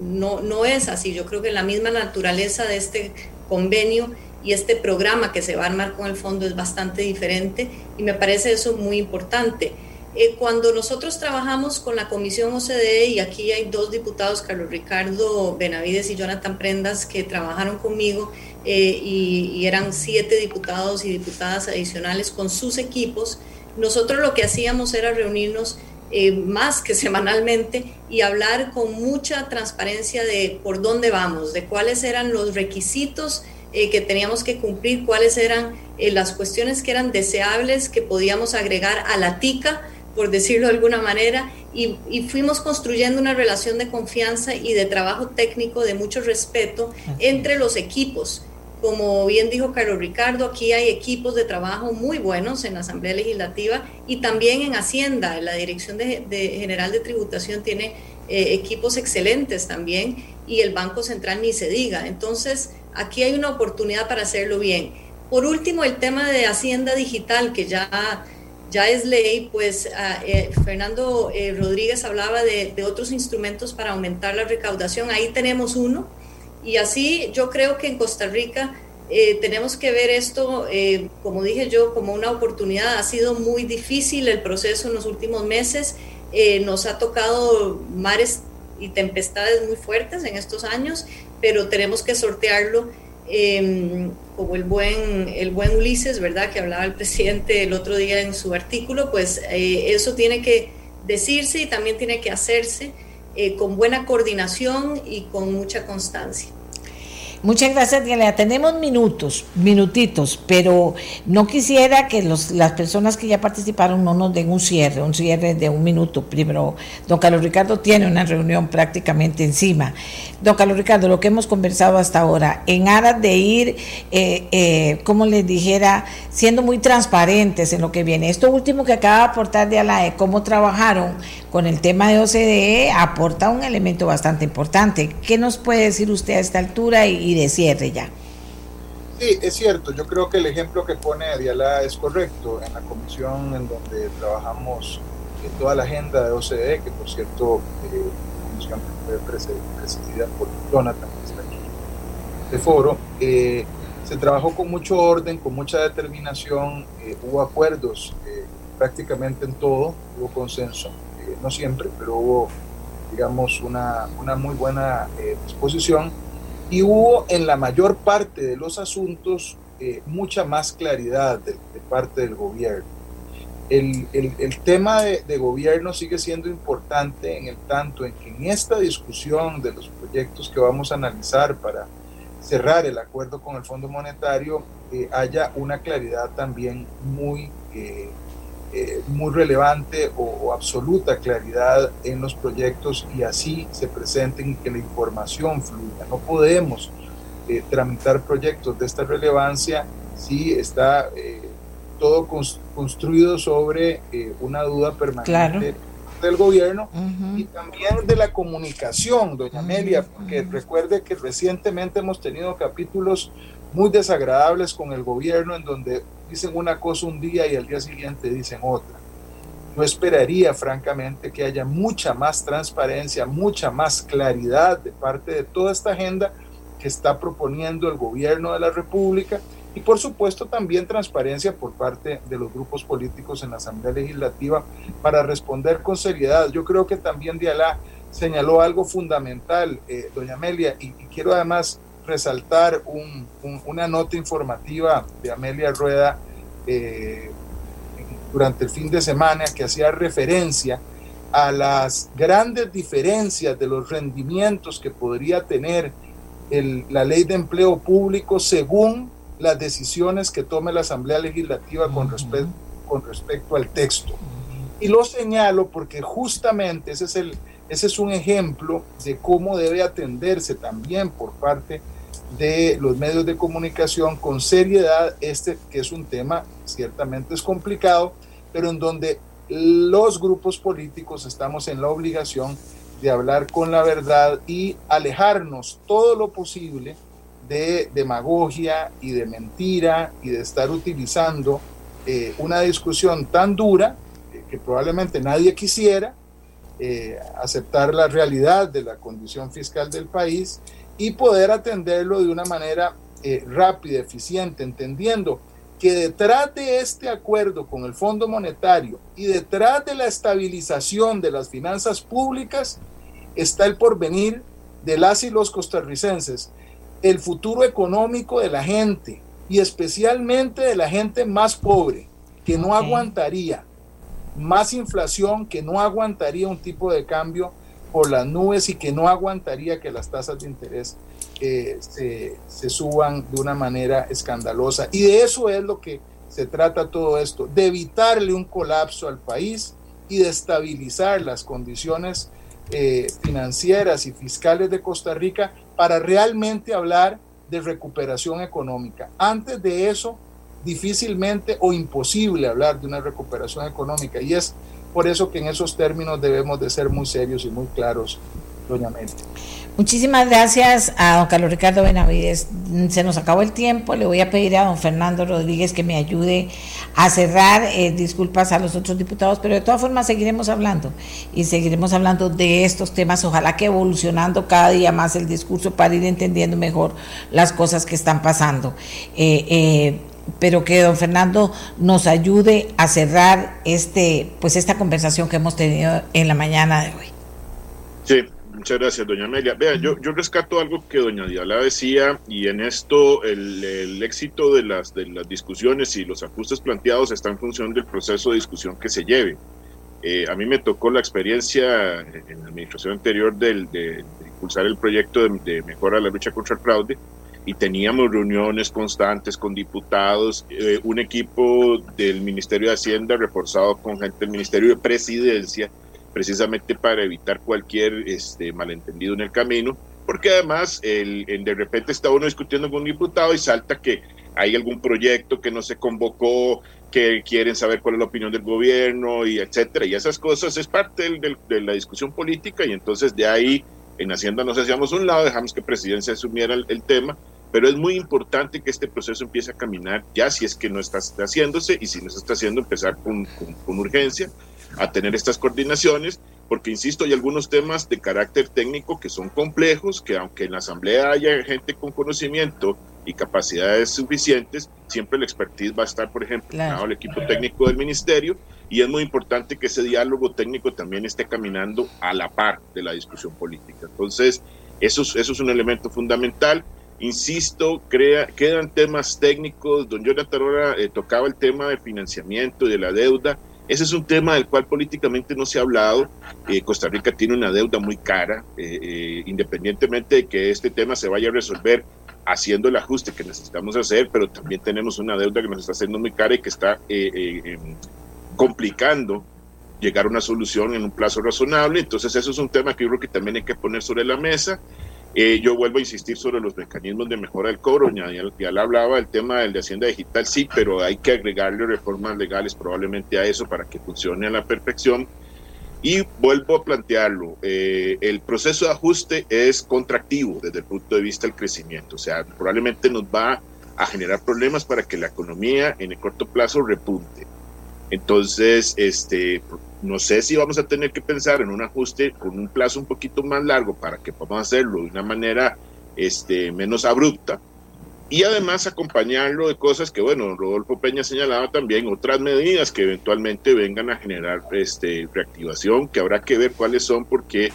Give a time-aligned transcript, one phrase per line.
[0.00, 3.12] no, no es así, yo creo que la misma naturaleza de este
[3.48, 4.10] convenio
[4.42, 7.68] y este programa que se va a armar con el fondo es bastante diferente
[7.98, 9.72] y me parece eso muy importante.
[10.16, 15.56] Eh, cuando nosotros trabajamos con la Comisión OCDE, y aquí hay dos diputados, Carlos Ricardo
[15.56, 18.32] Benavides y Jonathan Prendas, que trabajaron conmigo,
[18.64, 23.38] eh, y, eran siete diputados y diputadas adicionales con sus equipos,
[23.76, 25.78] nosotros lo que hacíamos era reunirnos
[26.10, 32.02] eh, más que semanalmente y hablar con mucha transparencia de por dónde vamos, de cuáles
[32.02, 38.02] eran los requisitos que teníamos que cumplir, cuáles eran las cuestiones que eran deseables que
[38.02, 39.80] podíamos agregar a la TICA
[40.20, 41.96] por decirlo de alguna manera, y,
[42.28, 47.74] fuimos construyendo una relación de confianza y de trabajo técnico de mucho respeto entre los
[47.76, 48.42] equipos.
[48.82, 53.14] Como bien dijo Carlos Ricardo, aquí hay equipos de trabajo muy buenos en la Asamblea
[53.14, 55.40] Legislativa y también en Hacienda.
[55.40, 56.26] La Dirección de,
[56.60, 57.94] General de Tributación tiene
[58.28, 62.06] eh, equipos excelentes también y el Banco Central ni se diga.
[62.06, 64.92] Entonces, aquí hay una oportunidad para hacerlo bien.
[65.30, 68.26] Por último, el tema de Hacienda Digital, que ya
[68.70, 74.34] ya es ley, pues ah, eh, Fernando eh, Rodríguez hablaba de, otros instrumentos para aumentar
[74.34, 75.10] la recaudación.
[75.10, 76.08] Ahí tenemos uno.
[76.64, 78.74] Y así yo creo que en Costa Rica
[79.08, 80.66] eh, tenemos que ver esto,
[81.22, 82.98] como dije yo, como una oportunidad.
[82.98, 85.96] Ha sido muy difícil el proceso en los últimos meses.
[86.62, 88.40] nos ha tocado mares
[88.78, 91.06] y tempestades muy fuertes en estos años,
[91.40, 92.88] pero tenemos que sortearlo
[93.28, 96.50] Em, como el buen, el buen Ulises, ¿verdad?
[96.50, 100.70] Que hablaba el presidente el otro día en su artículo, pues eh, eso tiene que
[101.06, 102.92] decirse y también tiene que hacerse
[103.36, 106.48] eh, con buena coordinación y con mucha constancia.
[107.42, 108.36] Muchas gracias, Diana.
[108.36, 110.94] Tenemos minutos, minutitos, pero
[111.24, 115.14] no quisiera que los, las personas que ya participaron no nos den un cierre, un
[115.14, 116.22] cierre de un minuto.
[116.22, 116.76] Primero,
[117.08, 119.94] don Carlos Ricardo tiene una reunión prácticamente encima.
[120.42, 123.76] Don Carlos Ricardo, lo que hemos conversado hasta ahora, en aras de ir,
[124.10, 128.28] eh, eh, como les dijera, siendo muy transparentes en lo que viene.
[128.28, 131.16] Esto último que acaba de aportar de ALAE, cómo trabajaron
[131.50, 135.10] con el tema de OCDE, aporta un elemento bastante importante.
[135.26, 138.08] ¿Qué nos puede decir usted a esta altura y, de cierre ya?
[139.18, 139.92] Sí, es cierto.
[139.92, 142.60] Yo creo que el ejemplo que pone Diala es correcto.
[142.64, 145.00] En la comisión en donde trabajamos
[145.44, 147.60] en toda la agenda de OCDE, que por cierto,
[147.92, 148.02] eh,
[148.50, 151.58] comisión fue presidida por Jonathan, que está aquí,
[152.50, 153.64] de foro, eh,
[154.10, 158.44] se trabajó con mucho orden, con mucha determinación, eh, hubo acuerdos eh,
[158.76, 160.88] prácticamente en todo, hubo consenso,
[161.20, 162.48] eh, no siempre, pero hubo,
[163.12, 165.06] digamos, una, una muy buena
[165.46, 166.10] disposición
[166.70, 169.56] y hubo en la mayor parte de los asuntos
[170.04, 171.56] mucha más claridad de,
[171.88, 172.84] parte del gobierno.
[173.70, 178.44] El, el, tema de, de, gobierno sigue siendo importante en el tanto en que en
[178.44, 181.86] esta discusión de los proyectos que vamos a analizar para
[182.40, 188.10] cerrar el acuerdo con el Fondo Monetario eh, haya una claridad también muy, eh,
[188.72, 194.70] eh, muy relevante o, absoluta claridad en los proyectos y así se presenten y que
[194.70, 196.06] la información fluya.
[196.08, 196.90] No podemos
[197.68, 199.84] tramitar proyectos de esta relevancia
[200.16, 201.10] si está
[201.98, 202.28] todo
[202.76, 204.00] construido sobre
[204.40, 205.74] una duda permanente
[206.20, 206.88] del gobierno
[207.36, 213.32] y también de la comunicación, doña Amelia, porque recuerde que recientemente hemos tenido capítulos
[213.72, 217.80] muy desagradables con el gobierno en donde dicen una cosa un día y al día
[217.80, 218.96] siguiente dicen otra.
[219.76, 225.72] Yo esperaría, francamente, que haya mucha más transparencia, mucha más claridad de parte de toda
[225.72, 226.32] esta agenda
[226.78, 229.40] que está proponiendo el gobierno de la República
[229.74, 234.64] y por supuesto también transparencia por parte de los grupos políticos en la Asamblea Legislativa
[235.02, 236.50] para responder con seriedad.
[236.50, 237.78] Yo creo que también Dialá
[238.10, 242.82] señaló algo fundamental, eh, doña Amelia, y, quiero además resaltar
[243.64, 246.18] una nota informativa de Amelia Rueda
[246.66, 247.30] eh,
[248.32, 250.80] durante el fin de semana que hacía referencia
[251.32, 255.92] a las grandes diferencias de los rendimientos que podría tener
[256.50, 262.10] la ley de empleo público según las decisiones que tome la Asamblea Legislativa con,
[262.88, 264.14] con respecto al texto.
[264.80, 267.36] Y lo señalo porque justamente ese es, el,
[267.70, 271.80] ese es un ejemplo de cómo debe atenderse también por parte
[272.36, 278.12] de los medios de comunicación con seriedad este que es un tema ciertamente es complicado,
[278.52, 282.58] pero en donde los grupos políticos estamos en la obligación
[283.00, 286.96] de hablar con la verdad y alejarnos todo lo posible
[287.48, 291.60] de demagogia y de mentira y de estar utilizando
[292.04, 293.96] eh, una discusión tan dura
[294.32, 296.14] eh, que probablemente nadie quisiera
[296.80, 300.60] eh, aceptar la realidad de la condición fiscal del país
[300.98, 302.94] y poder atenderlo de una manera
[303.46, 305.40] rápida, eficiente, entendiendo
[305.80, 311.30] que detrás de este acuerdo con el Fondo Monetario y detrás de la estabilización de
[311.30, 312.78] las finanzas públicas
[313.34, 314.42] está el porvenir
[314.84, 316.50] de las y los costarricenses,
[317.02, 322.08] el futuro económico de la gente y especialmente de la gente más pobre,
[322.44, 323.64] que no aguantaría
[324.36, 327.52] más inflación, que no aguantaría un tipo de cambio
[327.92, 330.96] por las nubes y que no aguantaría que las tasas de interés
[331.40, 334.88] se, suban de una manera escandalosa.
[334.92, 339.18] Y de eso es lo que se trata todo esto, de evitarle un colapso al
[339.18, 339.74] país
[340.08, 342.30] y de estabilizar las condiciones
[342.70, 347.18] eh, financieras y fiscales de Costa Rica para realmente hablar
[347.50, 349.08] de recuperación económica.
[349.18, 350.16] Antes de eso,
[350.64, 354.20] difícilmente o imposible hablar de una recuperación económica.
[354.20, 354.54] Y es
[354.92, 358.18] por eso que en esos términos debemos de ser muy serios y muy claros,
[358.68, 359.22] doña Mente.
[359.76, 362.48] Muchísimas gracias a don Carlos Ricardo Benavides.
[362.90, 363.94] Se nos acabó el tiempo.
[363.94, 366.48] Le voy a pedir a don Fernando Rodríguez que me ayude
[366.96, 367.62] a cerrar.
[367.62, 370.92] Eh, disculpas a los otros diputados, pero de todas formas seguiremos hablando
[371.32, 373.24] y seguiremos hablando de estos temas.
[373.24, 376.94] Ojalá que evolucionando cada día más el discurso para ir entendiendo mejor
[377.30, 378.74] las cosas que están pasando.
[379.16, 380.00] Eh, eh,
[380.38, 386.02] pero que don Fernando nos ayude a cerrar este, pues esta conversación que hemos tenido
[386.12, 387.06] en la mañana de hoy.
[388.04, 388.24] Sí,
[388.60, 389.54] Muchas gracias, doña Amelia.
[389.54, 394.62] Vea, yo, yo rescato algo que doña Diala decía y en esto el, éxito de
[394.62, 398.76] las, de las discusiones y los ajustes planteados está en función del proceso de discusión
[398.76, 399.38] que se lleve.
[400.02, 404.76] Eh, a mí me tocó la experiencia en la administración anterior del, de, impulsar el
[404.76, 406.98] proyecto de, de, mejora de la lucha contra el fraude
[407.50, 413.98] y teníamos reuniones constantes con diputados, eh, un equipo del Ministerio de Hacienda reforzado con
[413.98, 415.68] gente del Ministerio de Presidencia
[416.12, 422.10] precisamente para evitar cualquier este, malentendido en el camino, porque además el, de repente está
[422.10, 424.00] uno discutiendo con un diputado y salta que
[424.36, 426.62] hay algún proyecto que no se convocó,
[426.92, 430.68] que quieren saber cuál es la opinión del gobierno y etcétera, y esas cosas es
[430.68, 431.18] parte
[431.48, 433.64] de la discusión política y entonces de ahí
[434.00, 437.18] en Hacienda nos hacíamos un lado, dejamos que Presidencia asumiera el, tema,
[437.52, 440.80] pero es muy importante que este proceso empiece a caminar ya si es que no
[440.80, 443.26] está, haciéndose y si no se está haciendo empezar con,
[443.64, 444.30] con urgencia
[444.78, 450.02] a tener estas coordinaciones, porque insisto, hay algunos temas de carácter técnico que son complejos,
[450.02, 455.72] que aunque en la Asamblea haya gente con conocimiento y capacidades suficientes, siempre el expertise
[455.72, 458.36] va a estar, por ejemplo, el equipo técnico del ministerio,
[458.68, 462.82] y es muy importante que ese diálogo técnico también esté caminando a la par de
[462.82, 463.86] la discusión política.
[463.88, 464.42] Entonces,
[464.80, 466.64] eso, eso es un elemento fundamental.
[467.00, 469.88] Insisto, crea, quedan temas técnicos.
[469.88, 473.38] Don Jonathan ahora eh, tocaba el tema del financiamiento y de la deuda
[473.70, 476.10] ese es un tema del cual políticamente no se ha hablado.
[476.48, 480.96] Eh, Costa Rica tiene una deuda muy cara, eh, eh, independientemente de que este tema
[480.96, 481.84] se vaya a resolver
[482.26, 486.00] haciendo el ajuste que necesitamos hacer, pero también tenemos una deuda que nos está haciendo
[486.00, 487.76] muy cara y que está em,
[488.34, 489.24] complicando
[489.78, 491.78] llegar a una solución en un plazo razonable.
[491.78, 494.16] Entonces eso es un tema que yo creo que también hay que poner sobre la
[494.16, 494.60] mesa.
[495.12, 497.90] Eh, yo vuelvo a insistir sobre los mecanismos de mejora del cobro.
[497.94, 501.66] Ya, ya, le hablaba del tema del de Hacienda Digital, sí, pero hay que agregarle
[501.66, 505.08] reformas legales probablemente a eso para que funcione a la perfección.
[505.82, 511.00] Y vuelvo a plantearlo, eh, el proceso de ajuste es contractivo desde el punto de
[511.00, 513.40] vista del crecimiento, o sea, probablemente nos va
[513.76, 517.26] a generar problemas para que la economía en el corto plazo repunte.
[517.88, 519.42] Entonces, este,
[519.82, 522.86] no sé si vamos a tener que pensar en un ajuste con un plazo un
[522.86, 525.56] poquito más largo para que podamos hacerlo de una manera
[525.96, 527.40] este, menos abrupta.
[528.12, 533.54] Y además acompañarlo de cosas que, bueno, Rodolfo Peña señalaba también, otras medidas que eventualmente
[533.54, 537.52] vengan a generar este, reactivación, que habrá que ver cuáles son, porque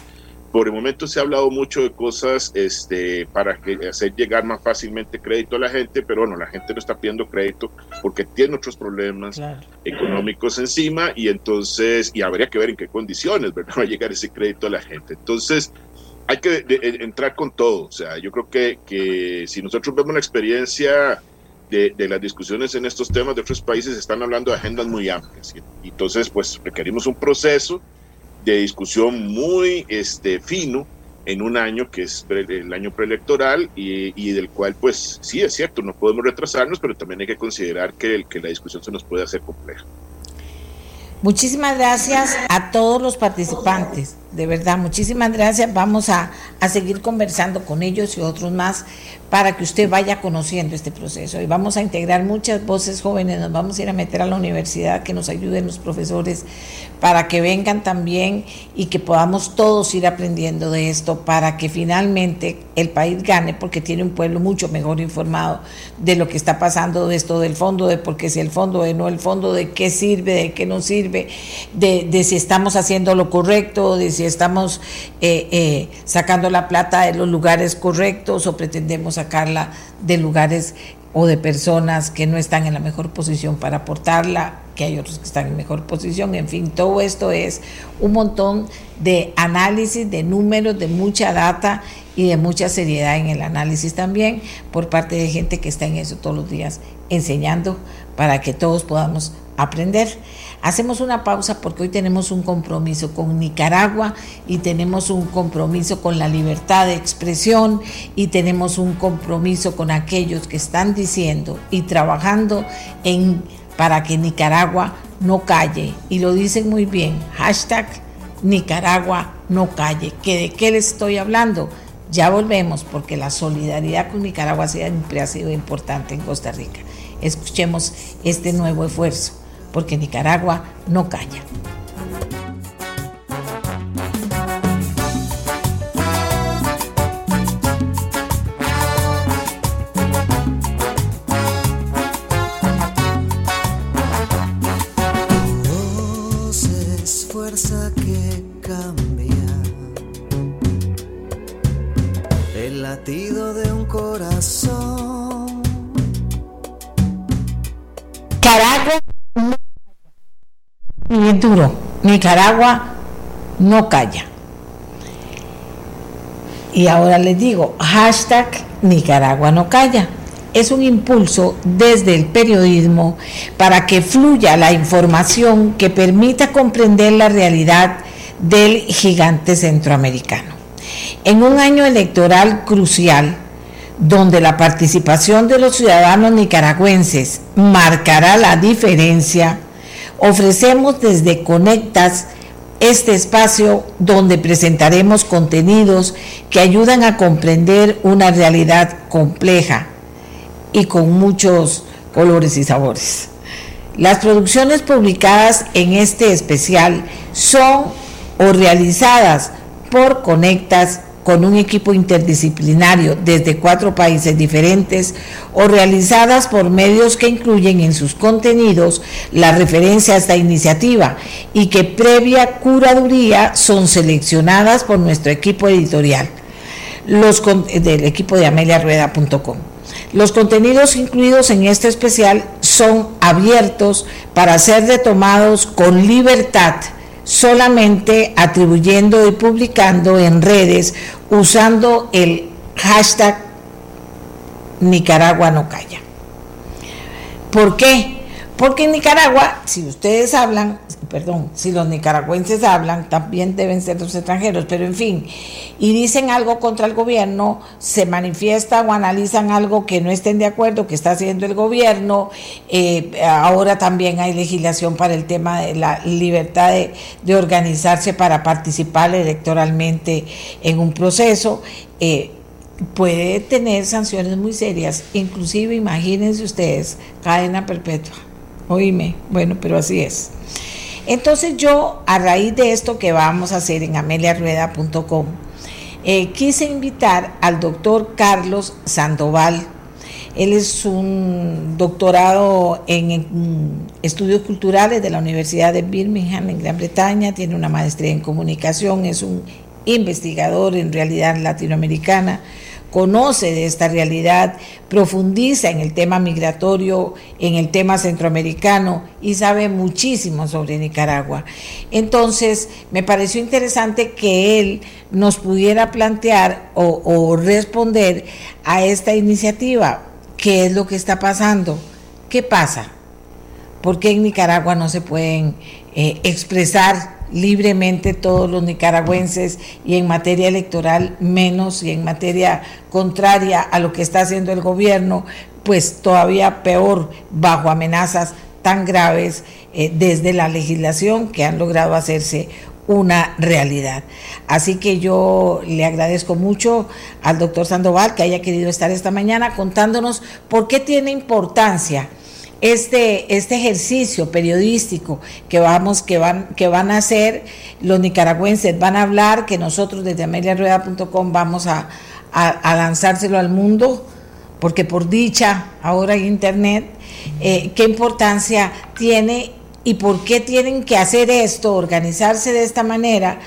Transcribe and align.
por 0.52 0.68
el 0.68 0.72
momento 0.72 1.06
se 1.06 1.18
ha 1.18 1.22
hablado 1.22 1.50
mucho 1.50 1.82
de 1.82 1.92
cosas 1.92 2.50
este, 2.54 3.26
para 3.26 3.58
hacer 3.88 4.14
llegar 4.14 4.44
más 4.44 4.62
fácilmente 4.62 5.18
crédito 5.18 5.56
a 5.56 5.60
la 5.60 5.68
gente, 5.68 6.02
pero 6.02 6.22
bueno, 6.22 6.36
la 6.36 6.46
gente 6.46 6.72
no 6.72 6.78
está 6.78 6.98
pidiendo 6.98 7.26
crédito 7.26 7.70
porque 8.02 8.24
tiene 8.24 8.56
otros 8.56 8.76
problemas 8.76 9.40
económicos 9.84 10.58
encima 10.58 11.12
y 11.14 11.28
entonces, 11.28 12.10
y 12.14 12.22
habría 12.22 12.48
que 12.48 12.58
ver 12.58 12.70
en 12.70 12.76
qué 12.76 12.88
condiciones 12.88 13.52
¿verdad? 13.54 13.74
va 13.78 13.82
a 13.82 13.86
llegar 13.86 14.12
ese 14.12 14.30
crédito 14.30 14.66
a 14.66 14.70
la 14.70 14.80
gente. 14.80 15.14
Entonces, 15.14 15.72
hay 16.26 16.38
que 16.38 16.64
entrar 17.00 17.34
con 17.34 17.50
todo. 17.50 17.84
O 17.86 17.92
sea, 17.92 18.18
yo 18.18 18.30
creo 18.30 18.48
que, 18.50 18.78
que 18.86 19.44
si 19.46 19.62
nosotros 19.62 19.94
vemos 19.94 20.12
la 20.12 20.18
experiencia 20.18 21.20
de, 21.70 22.08
las 22.08 22.20
discusiones 22.20 22.74
en 22.74 22.86
estos 22.86 23.08
temas 23.08 23.34
de 23.34 23.42
otros 23.42 23.60
países 23.60 23.96
están 23.96 24.22
hablando 24.22 24.50
de 24.50 24.56
agendas 24.56 24.86
muy 24.86 25.08
amplias. 25.08 25.54
Y, 25.82 25.88
entonces, 25.88 26.30
pues 26.30 26.60
requerimos 26.64 27.06
un 27.06 27.14
proceso 27.14 27.80
de 28.46 28.58
discusión 28.58 29.26
muy 29.26 29.84
este, 29.88 30.40
fino 30.40 30.86
en 31.26 31.42
un 31.42 31.56
año 31.56 31.90
que 31.90 32.02
es 32.02 32.24
el 32.28 32.72
año 32.72 32.92
preelectoral 32.92 33.68
y, 33.74 34.12
y, 34.14 34.32
del 34.32 34.48
cual, 34.48 34.76
pues 34.80 35.18
sí, 35.20 35.40
es 35.40 35.54
cierto, 35.54 35.82
no 35.82 35.92
podemos 35.92 36.24
retrasarnos, 36.24 36.78
pero 36.78 36.94
también 36.94 37.20
hay 37.20 37.26
que 37.26 37.36
considerar 37.36 37.92
que, 37.94 38.24
que 38.30 38.38
la 38.40 38.48
discusión 38.48 38.82
se 38.82 38.92
nos 38.92 39.02
puede 39.02 39.24
hacer 39.24 39.40
compleja. 39.40 39.84
Muchísimas 41.22 41.76
gracias 41.76 42.36
a 42.48 42.70
todos 42.70 43.02
los 43.02 43.16
participantes, 43.16 44.16
de 44.32 44.46
verdad, 44.46 44.76
muchísimas 44.76 45.32
gracias. 45.32 45.72
Vamos 45.72 46.08
a, 46.08 46.30
a, 46.60 46.68
seguir 46.68 47.00
conversando 47.00 47.64
con 47.64 47.82
ellos 47.82 48.18
y 48.18 48.20
otros 48.20 48.52
más 48.52 48.84
para 49.30 49.56
que 49.56 49.64
usted 49.64 49.88
vaya 49.88 50.20
conociendo 50.20 50.74
este 50.74 50.90
proceso. 50.90 51.40
Y 51.40 51.46
vamos 51.46 51.76
a 51.76 51.82
integrar 51.82 52.24
muchas 52.24 52.64
voces 52.64 53.02
jóvenes, 53.02 53.40
nos 53.40 53.50
vamos 53.50 53.78
a 53.78 53.82
ir 53.82 53.88
a 53.88 53.92
meter 53.92 54.22
a 54.22 54.26
la 54.26 54.36
universidad, 54.36 55.02
que 55.02 55.12
nos 55.12 55.28
ayuden 55.28 55.66
los 55.66 55.78
profesores 55.78 56.44
para 57.00 57.28
que 57.28 57.40
vengan 57.40 57.82
también 57.82 58.44
y 58.74 58.86
que 58.86 58.98
podamos 58.98 59.54
todos 59.54 59.94
ir 59.94 60.06
aprendiendo 60.06 60.70
de 60.70 60.90
esto 60.90 61.20
para 61.20 61.56
que 61.56 61.68
finalmente 61.68 62.58
el 62.74 62.90
país 62.90 63.22
gane 63.22 63.54
porque 63.54 63.80
tiene 63.80 64.02
un 64.02 64.10
pueblo 64.10 64.40
mucho 64.40 64.68
mejor 64.68 65.00
informado 65.00 65.60
de 65.98 66.16
lo 66.16 66.28
que 66.28 66.36
está 66.36 66.58
pasando 66.58 67.08
de 67.08 67.16
esto 67.16 67.40
del 67.40 67.56
fondo, 67.56 67.86
de 67.86 67.98
por 67.98 68.16
qué 68.16 68.30
si 68.30 68.40
el 68.40 68.50
fondo, 68.50 68.82
de 68.82 68.94
no 68.94 69.08
el 69.08 69.18
fondo, 69.18 69.52
de 69.52 69.72
qué 69.72 69.90
sirve, 69.90 70.34
de 70.34 70.52
qué 70.52 70.66
no 70.66 70.80
sirve, 70.80 71.28
de, 71.74 72.06
de 72.10 72.24
si 72.24 72.36
estamos 72.36 72.76
haciendo 72.76 73.14
lo 73.14 73.28
correcto, 73.28 73.96
de 73.96 74.10
si 74.10 74.24
estamos 74.26 74.80
eh, 75.20 75.48
eh, 75.50 75.88
sacando 76.04 76.50
la 76.50 76.68
plata 76.68 77.02
de 77.02 77.14
los 77.14 77.28
lugares 77.28 77.76
correctos 77.76 78.46
o 78.46 78.56
pretendemos 78.56 79.14
sacarla 79.14 79.72
de 80.02 80.18
lugares 80.18 80.74
o 81.12 81.26
de 81.26 81.38
personas 81.38 82.10
que 82.10 82.26
no 82.26 82.36
están 82.36 82.66
en 82.66 82.74
la 82.74 82.80
mejor 82.80 83.08
posición 83.08 83.56
para 83.56 83.78
aportarla, 83.78 84.60
que 84.74 84.84
hay 84.84 84.98
otros 84.98 85.18
que 85.18 85.24
están 85.24 85.46
en 85.46 85.56
mejor 85.56 85.84
posición, 85.84 86.34
en 86.34 86.46
fin, 86.46 86.68
todo 86.70 87.00
esto 87.00 87.32
es 87.32 87.62
un 88.00 88.12
montón 88.12 88.66
de 89.00 89.32
análisis, 89.36 90.10
de 90.10 90.22
números, 90.22 90.78
de 90.78 90.88
mucha 90.88 91.32
data 91.32 91.82
y 92.16 92.28
de 92.28 92.36
mucha 92.36 92.68
seriedad 92.68 93.16
en 93.16 93.28
el 93.28 93.40
análisis 93.40 93.94
también 93.94 94.42
por 94.70 94.90
parte 94.90 95.16
de 95.16 95.28
gente 95.28 95.58
que 95.58 95.70
está 95.70 95.86
en 95.86 95.96
eso 95.96 96.16
todos 96.16 96.36
los 96.36 96.50
días 96.50 96.80
enseñando 97.08 97.78
para 98.14 98.42
que 98.42 98.52
todos 98.52 98.84
podamos 98.84 99.32
aprender. 99.56 100.08
Hacemos 100.62 101.00
una 101.00 101.22
pausa 101.22 101.60
porque 101.60 101.84
hoy 101.84 101.88
tenemos 101.88 102.30
un 102.30 102.42
compromiso 102.42 103.14
con 103.14 103.38
Nicaragua 103.38 104.14
y 104.48 104.58
tenemos 104.58 105.10
un 105.10 105.26
compromiso 105.26 106.02
con 106.02 106.18
la 106.18 106.28
libertad 106.28 106.86
de 106.86 106.94
expresión 106.94 107.80
y 108.16 108.28
tenemos 108.28 108.78
un 108.78 108.94
compromiso 108.94 109.76
con 109.76 109.90
aquellos 109.90 110.48
que 110.48 110.56
están 110.56 110.94
diciendo 110.94 111.58
y 111.70 111.82
trabajando 111.82 112.64
en 113.04 113.42
para 113.76 114.02
que 114.02 114.18
Nicaragua 114.18 114.94
no 115.20 115.44
calle. 115.44 115.94
Y 116.08 116.18
lo 116.18 116.32
dicen 116.32 116.68
muy 116.70 116.86
bien, 116.86 117.18
hashtag 117.34 117.86
Nicaragua 118.42 119.34
no 119.48 119.68
calle. 119.68 120.12
¿Que 120.22 120.38
¿De 120.38 120.50
qué 120.50 120.70
les 120.70 120.88
estoy 120.88 121.18
hablando? 121.18 121.68
Ya 122.10 122.30
volvemos 122.30 122.84
porque 122.84 123.16
la 123.16 123.30
solidaridad 123.30 124.10
con 124.10 124.22
Nicaragua 124.22 124.68
siempre 124.68 125.20
ha 125.20 125.26
sido 125.26 125.50
importante 125.50 126.14
en 126.14 126.20
Costa 126.20 126.52
Rica. 126.52 126.80
Escuchemos 127.20 127.92
este 128.24 128.52
nuevo 128.52 128.84
esfuerzo 128.84 129.45
porque 129.76 129.98
Nicaragua 129.98 130.62
no 130.88 131.06
calla. 131.06 131.42
fuerza 147.30 147.86
duro. 161.34 161.72
Nicaragua 162.02 162.94
no 163.58 163.88
calla. 163.88 164.24
Y 166.72 166.88
ahora 166.88 167.18
les 167.18 167.38
digo, 167.38 167.74
hashtag 167.78 168.46
Nicaragua 168.82 169.50
no 169.50 169.68
calla. 169.68 170.08
Es 170.52 170.70
un 170.70 170.82
impulso 170.82 171.56
desde 171.64 172.14
el 172.14 172.26
periodismo 172.26 173.16
para 173.56 173.86
que 173.86 174.02
fluya 174.02 174.56
la 174.56 174.72
información 174.72 175.74
que 175.76 175.90
permita 175.90 176.52
comprender 176.52 177.12
la 177.12 177.28
realidad 177.28 177.98
del 178.38 178.82
gigante 178.82 179.56
centroamericano. 179.56 180.54
En 181.24 181.42
un 181.42 181.58
año 181.58 181.84
electoral 181.84 182.64
crucial, 182.64 183.36
donde 183.98 184.40
la 184.40 184.56
participación 184.56 185.48
de 185.48 185.58
los 185.58 185.76
ciudadanos 185.76 186.32
nicaragüenses 186.32 187.40
marcará 187.54 188.36
la 188.36 188.56
diferencia, 188.56 189.58
Ofrecemos 190.18 191.00
desde 191.00 191.42
Conectas 191.42 192.26
este 192.80 193.14
espacio 193.14 193.84
donde 193.98 194.38
presentaremos 194.38 195.24
contenidos 195.24 196.14
que 196.50 196.60
ayudan 196.60 197.04
a 197.04 197.16
comprender 197.16 197.98
una 198.02 198.30
realidad 198.30 198.96
compleja 199.08 199.86
y 200.72 200.84
con 200.84 201.12
muchos 201.12 201.84
colores 202.14 202.56
y 202.56 202.64
sabores. 202.64 203.28
Las 203.96 204.18
producciones 204.18 204.82
publicadas 204.82 205.64
en 205.72 205.94
este 205.94 206.32
especial 206.32 207.04
son 207.32 207.84
o 208.38 208.52
realizadas 208.52 209.52
por 209.90 210.22
Conectas 210.22 211.00
con 211.26 211.44
un 211.44 211.56
equipo 211.56 211.92
interdisciplinario 211.92 213.16
desde 213.16 213.56
cuatro 213.56 213.96
países 213.96 214.38
diferentes 214.38 215.12
o 215.54 215.66
realizadas 215.66 216.46
por 216.46 216.70
medios 216.70 217.16
que 217.16 217.26
incluyen 217.26 217.80
en 217.80 217.94
sus 217.94 218.14
contenidos 218.14 219.02
la 219.32 219.50
referencia 219.50 220.14
a 220.14 220.18
esta 220.18 220.36
iniciativa 220.36 221.16
y 221.52 221.66
que 221.66 221.82
previa 221.82 222.58
curaduría 222.60 223.56
son 223.56 223.88
seleccionadas 223.88 224.84
por 224.84 225.00
nuestro 225.00 225.32
equipo 225.32 225.66
editorial 225.66 226.28
los 227.08 227.42
del 227.74 228.04
equipo 228.04 228.36
de 228.36 228.46
ameliarueda.com. 228.46 229.56
Los 230.12 230.30
contenidos 230.30 230.94
incluidos 230.94 231.50
en 231.50 231.64
este 231.64 231.88
especial 231.88 232.44
son 232.60 233.08
abiertos 233.20 234.06
para 234.32 234.60
ser 234.60 234.86
retomados 234.86 235.66
con 235.66 236.06
libertad 236.06 236.76
solamente 237.26 238.32
atribuyendo 238.36 239.26
y 239.26 239.32
publicando 239.32 240.16
en 240.16 240.40
redes 240.40 240.94
usando 241.28 242.08
el 242.12 242.50
hashtag 242.76 243.36
Nicaragua 244.78 245.50
no 245.50 245.68
calla. 245.68 245.98
¿Por 247.50 247.76
qué? 247.76 248.15
Porque 248.56 248.84
en 248.84 248.92
Nicaragua, 248.92 249.60
si 249.66 249.86
ustedes 249.86 250.32
hablan, 250.32 250.78
perdón, 251.10 251.50
si 251.52 251.72
los 251.72 251.86
nicaragüenses 251.88 252.64
hablan, 252.64 253.10
también 253.10 253.54
deben 253.54 253.82
ser 253.82 254.00
los 254.00 254.14
extranjeros, 254.14 254.64
pero 254.66 254.86
en 254.86 254.94
fin, 254.94 255.26
y 255.78 255.92
dicen 255.92 256.30
algo 256.30 256.58
contra 256.58 256.86
el 256.86 256.94
gobierno, 256.94 257.60
se 257.78 258.06
manifiestan 258.06 258.88
o 258.88 258.94
analizan 258.94 259.50
algo 259.50 259.84
que 259.84 260.00
no 260.00 260.10
estén 260.10 260.38
de 260.38 260.46
acuerdo, 260.46 260.86
que 260.86 260.94
está 260.94 261.10
haciendo 261.10 261.44
el 261.44 261.52
gobierno, 261.52 262.30
eh, 262.70 263.20
ahora 263.28 263.76
también 263.76 264.20
hay 264.20 264.32
legislación 264.32 264.96
para 264.96 265.12
el 265.12 265.26
tema 265.26 265.60
de 265.60 265.74
la 265.74 265.98
libertad 266.06 266.72
de, 266.72 267.36
organizarse 267.36 268.14
para 268.14 268.42
participar 268.42 269.14
electoralmente 269.14 270.24
en 270.62 270.78
un 270.78 270.94
proceso. 270.94 271.62
Eh, 272.00 272.30
puede 272.94 273.40
tener 273.40 273.84
sanciones 273.84 274.38
muy 274.38 274.54
serias, 274.54 275.04
inclusive 275.12 275.74
imagínense 275.74 276.42
ustedes, 276.42 276.96
cadena 277.22 277.66
perpetua. 277.66 278.25
Oíme, 278.68 279.14
bueno, 279.30 279.56
pero 279.60 279.78
así 279.78 280.00
es. 280.00 280.30
Entonces 281.06 281.56
yo, 281.56 282.02
a 282.06 282.18
raíz 282.18 282.56
de 282.56 282.72
esto 282.72 282.98
que 282.98 283.12
vamos 283.12 283.52
a 283.52 283.56
hacer 283.56 283.82
en 283.82 283.96
ameliarueda.com, 283.96 285.26
eh, 286.04 286.30
quise 286.32 286.64
invitar 286.66 287.36
al 287.40 287.60
doctor 287.60 288.14
Carlos 288.16 288.74
Sandoval. 288.84 289.66
Él 290.34 290.52
es 290.52 290.84
un 290.84 291.76
doctorado 291.78 292.84
en, 292.86 293.86
estudios 294.02 294.42
culturales 294.42 295.00
de 295.02 295.10
la 295.10 295.18
Universidad 295.18 295.72
de 295.72 295.82
Birmingham 295.82 296.50
en 296.50 296.58
Gran 296.58 296.76
Bretaña, 296.76 297.32
tiene 297.32 297.54
una 297.54 297.68
maestría 297.68 298.10
en 298.10 298.20
comunicación, 298.20 299.06
es 299.06 299.22
un 299.22 299.42
investigador 299.84 300.76
en 300.76 300.92
realidad 300.92 301.36
latinoamericana, 301.38 302.40
conoce 302.90 303.52
de 303.52 303.66
esta 303.66 303.88
realidad, 303.88 304.56
profundiza 304.88 305.70
en 305.70 305.80
el 305.80 305.92
tema 305.92 306.18
migratorio, 306.18 307.14
en 307.38 307.54
el 307.54 307.70
tema 307.70 307.98
centroamericano 307.98 309.04
y 309.20 309.34
sabe 309.34 309.68
muchísimo 309.68 310.48
sobre 310.48 310.78
Nicaragua. 310.78 311.44
Entonces, 311.90 312.68
me 312.90 313.02
pareció 313.02 313.40
interesante 313.40 314.12
que 314.12 314.60
él 314.60 314.80
nos 315.10 315.36
pudiera 315.36 315.90
plantear 315.90 316.70
o, 316.74 317.36
responder 317.36 318.24
a 318.64 318.84
esta 318.84 319.14
iniciativa 319.14 320.02
¿Qué 320.36 320.66
es 320.66 320.72
lo 320.72 320.86
que 320.86 320.96
está 320.96 321.18
pasando? 321.18 321.78
¿Qué 322.28 322.42
pasa? 322.42 322.88
¿Por 323.80 323.98
qué 323.98 324.10
en 324.10 324.22
Nicaragua 324.22 324.74
no 324.74 324.88
se 324.88 325.00
pueden 325.00 325.56
eh, 325.94 326.20
expresar 326.24 327.15
libremente 327.32 328.14
todos 328.14 328.50
los 328.50 328.62
nicaragüenses 328.62 329.58
y 329.84 329.96
en 329.96 330.06
materia 330.06 330.48
electoral 330.48 331.16
menos 331.20 331.82
y 331.82 331.90
en 331.90 332.04
materia 332.04 332.62
contraria 332.90 333.60
a 333.60 333.78
lo 333.78 333.92
que 333.92 334.02
está 334.02 334.20
haciendo 334.20 334.52
el 334.52 334.60
gobierno, 334.60 335.24
pues 335.62 336.00
todavía 336.02 336.62
peor 336.62 337.10
bajo 337.30 337.70
amenazas 337.70 338.34
tan 338.62 338.84
graves 338.84 339.44
eh, 339.72 339.92
desde 339.94 340.32
la 340.32 340.48
legislación 340.48 341.28
que 341.28 341.44
han 341.44 341.58
logrado 341.58 341.94
hacerse 341.94 342.48
una 342.86 343.34
realidad. 343.38 344.04
Así 344.46 344.76
que 344.76 344.98
yo 344.98 345.60
le 345.66 345.84
agradezco 345.84 346.34
mucho 346.34 346.88
al 347.22 347.38
doctor 347.38 347.66
Sandoval 347.66 348.14
que 348.14 348.22
haya 348.22 348.42
querido 348.42 348.70
estar 348.70 348.90
esta 348.90 349.10
mañana 349.10 349.54
contándonos 349.54 350.22
por 350.48 350.68
qué 350.68 350.80
tiene 350.80 351.10
importancia 351.10 352.08
este, 352.60 353.36
este 353.36 353.56
ejercicio 353.56 354.30
periodístico 354.30 355.20
que 355.48 355.60
vamos, 355.60 356.02
que 356.02 356.18
van, 356.18 356.48
que 356.56 356.68
van 356.68 356.90
a 356.90 356.98
hacer 356.98 357.44
los 357.80 358.00
nicaragüenses, 358.00 358.78
van 358.78 358.96
a 358.96 359.02
hablar, 359.02 359.46
que 359.46 359.58
nosotros 359.58 360.04
desde 360.04 360.24
ameliarueda.com 360.24 361.32
vamos 361.32 361.66
a, 361.66 361.88
a, 362.32 362.74
lanzárselo 362.76 363.38
al 363.38 363.48
mundo, 363.48 364.06
porque 364.60 364.84
por 364.84 365.08
dicha 365.08 365.66
ahora 365.82 366.14
en 366.14 366.24
internet, 366.24 366.86
eh, 367.40 367.72
qué 367.74 367.84
importancia 367.84 368.72
tiene 368.96 369.52
y 369.84 369.94
por 369.94 370.24
qué 370.24 370.40
tienen 370.40 370.84
que 370.84 370.96
hacer 370.96 371.30
esto, 371.30 371.74
organizarse 371.74 372.52
de 372.52 372.64
esta 372.64 372.82
manera. 372.82 373.38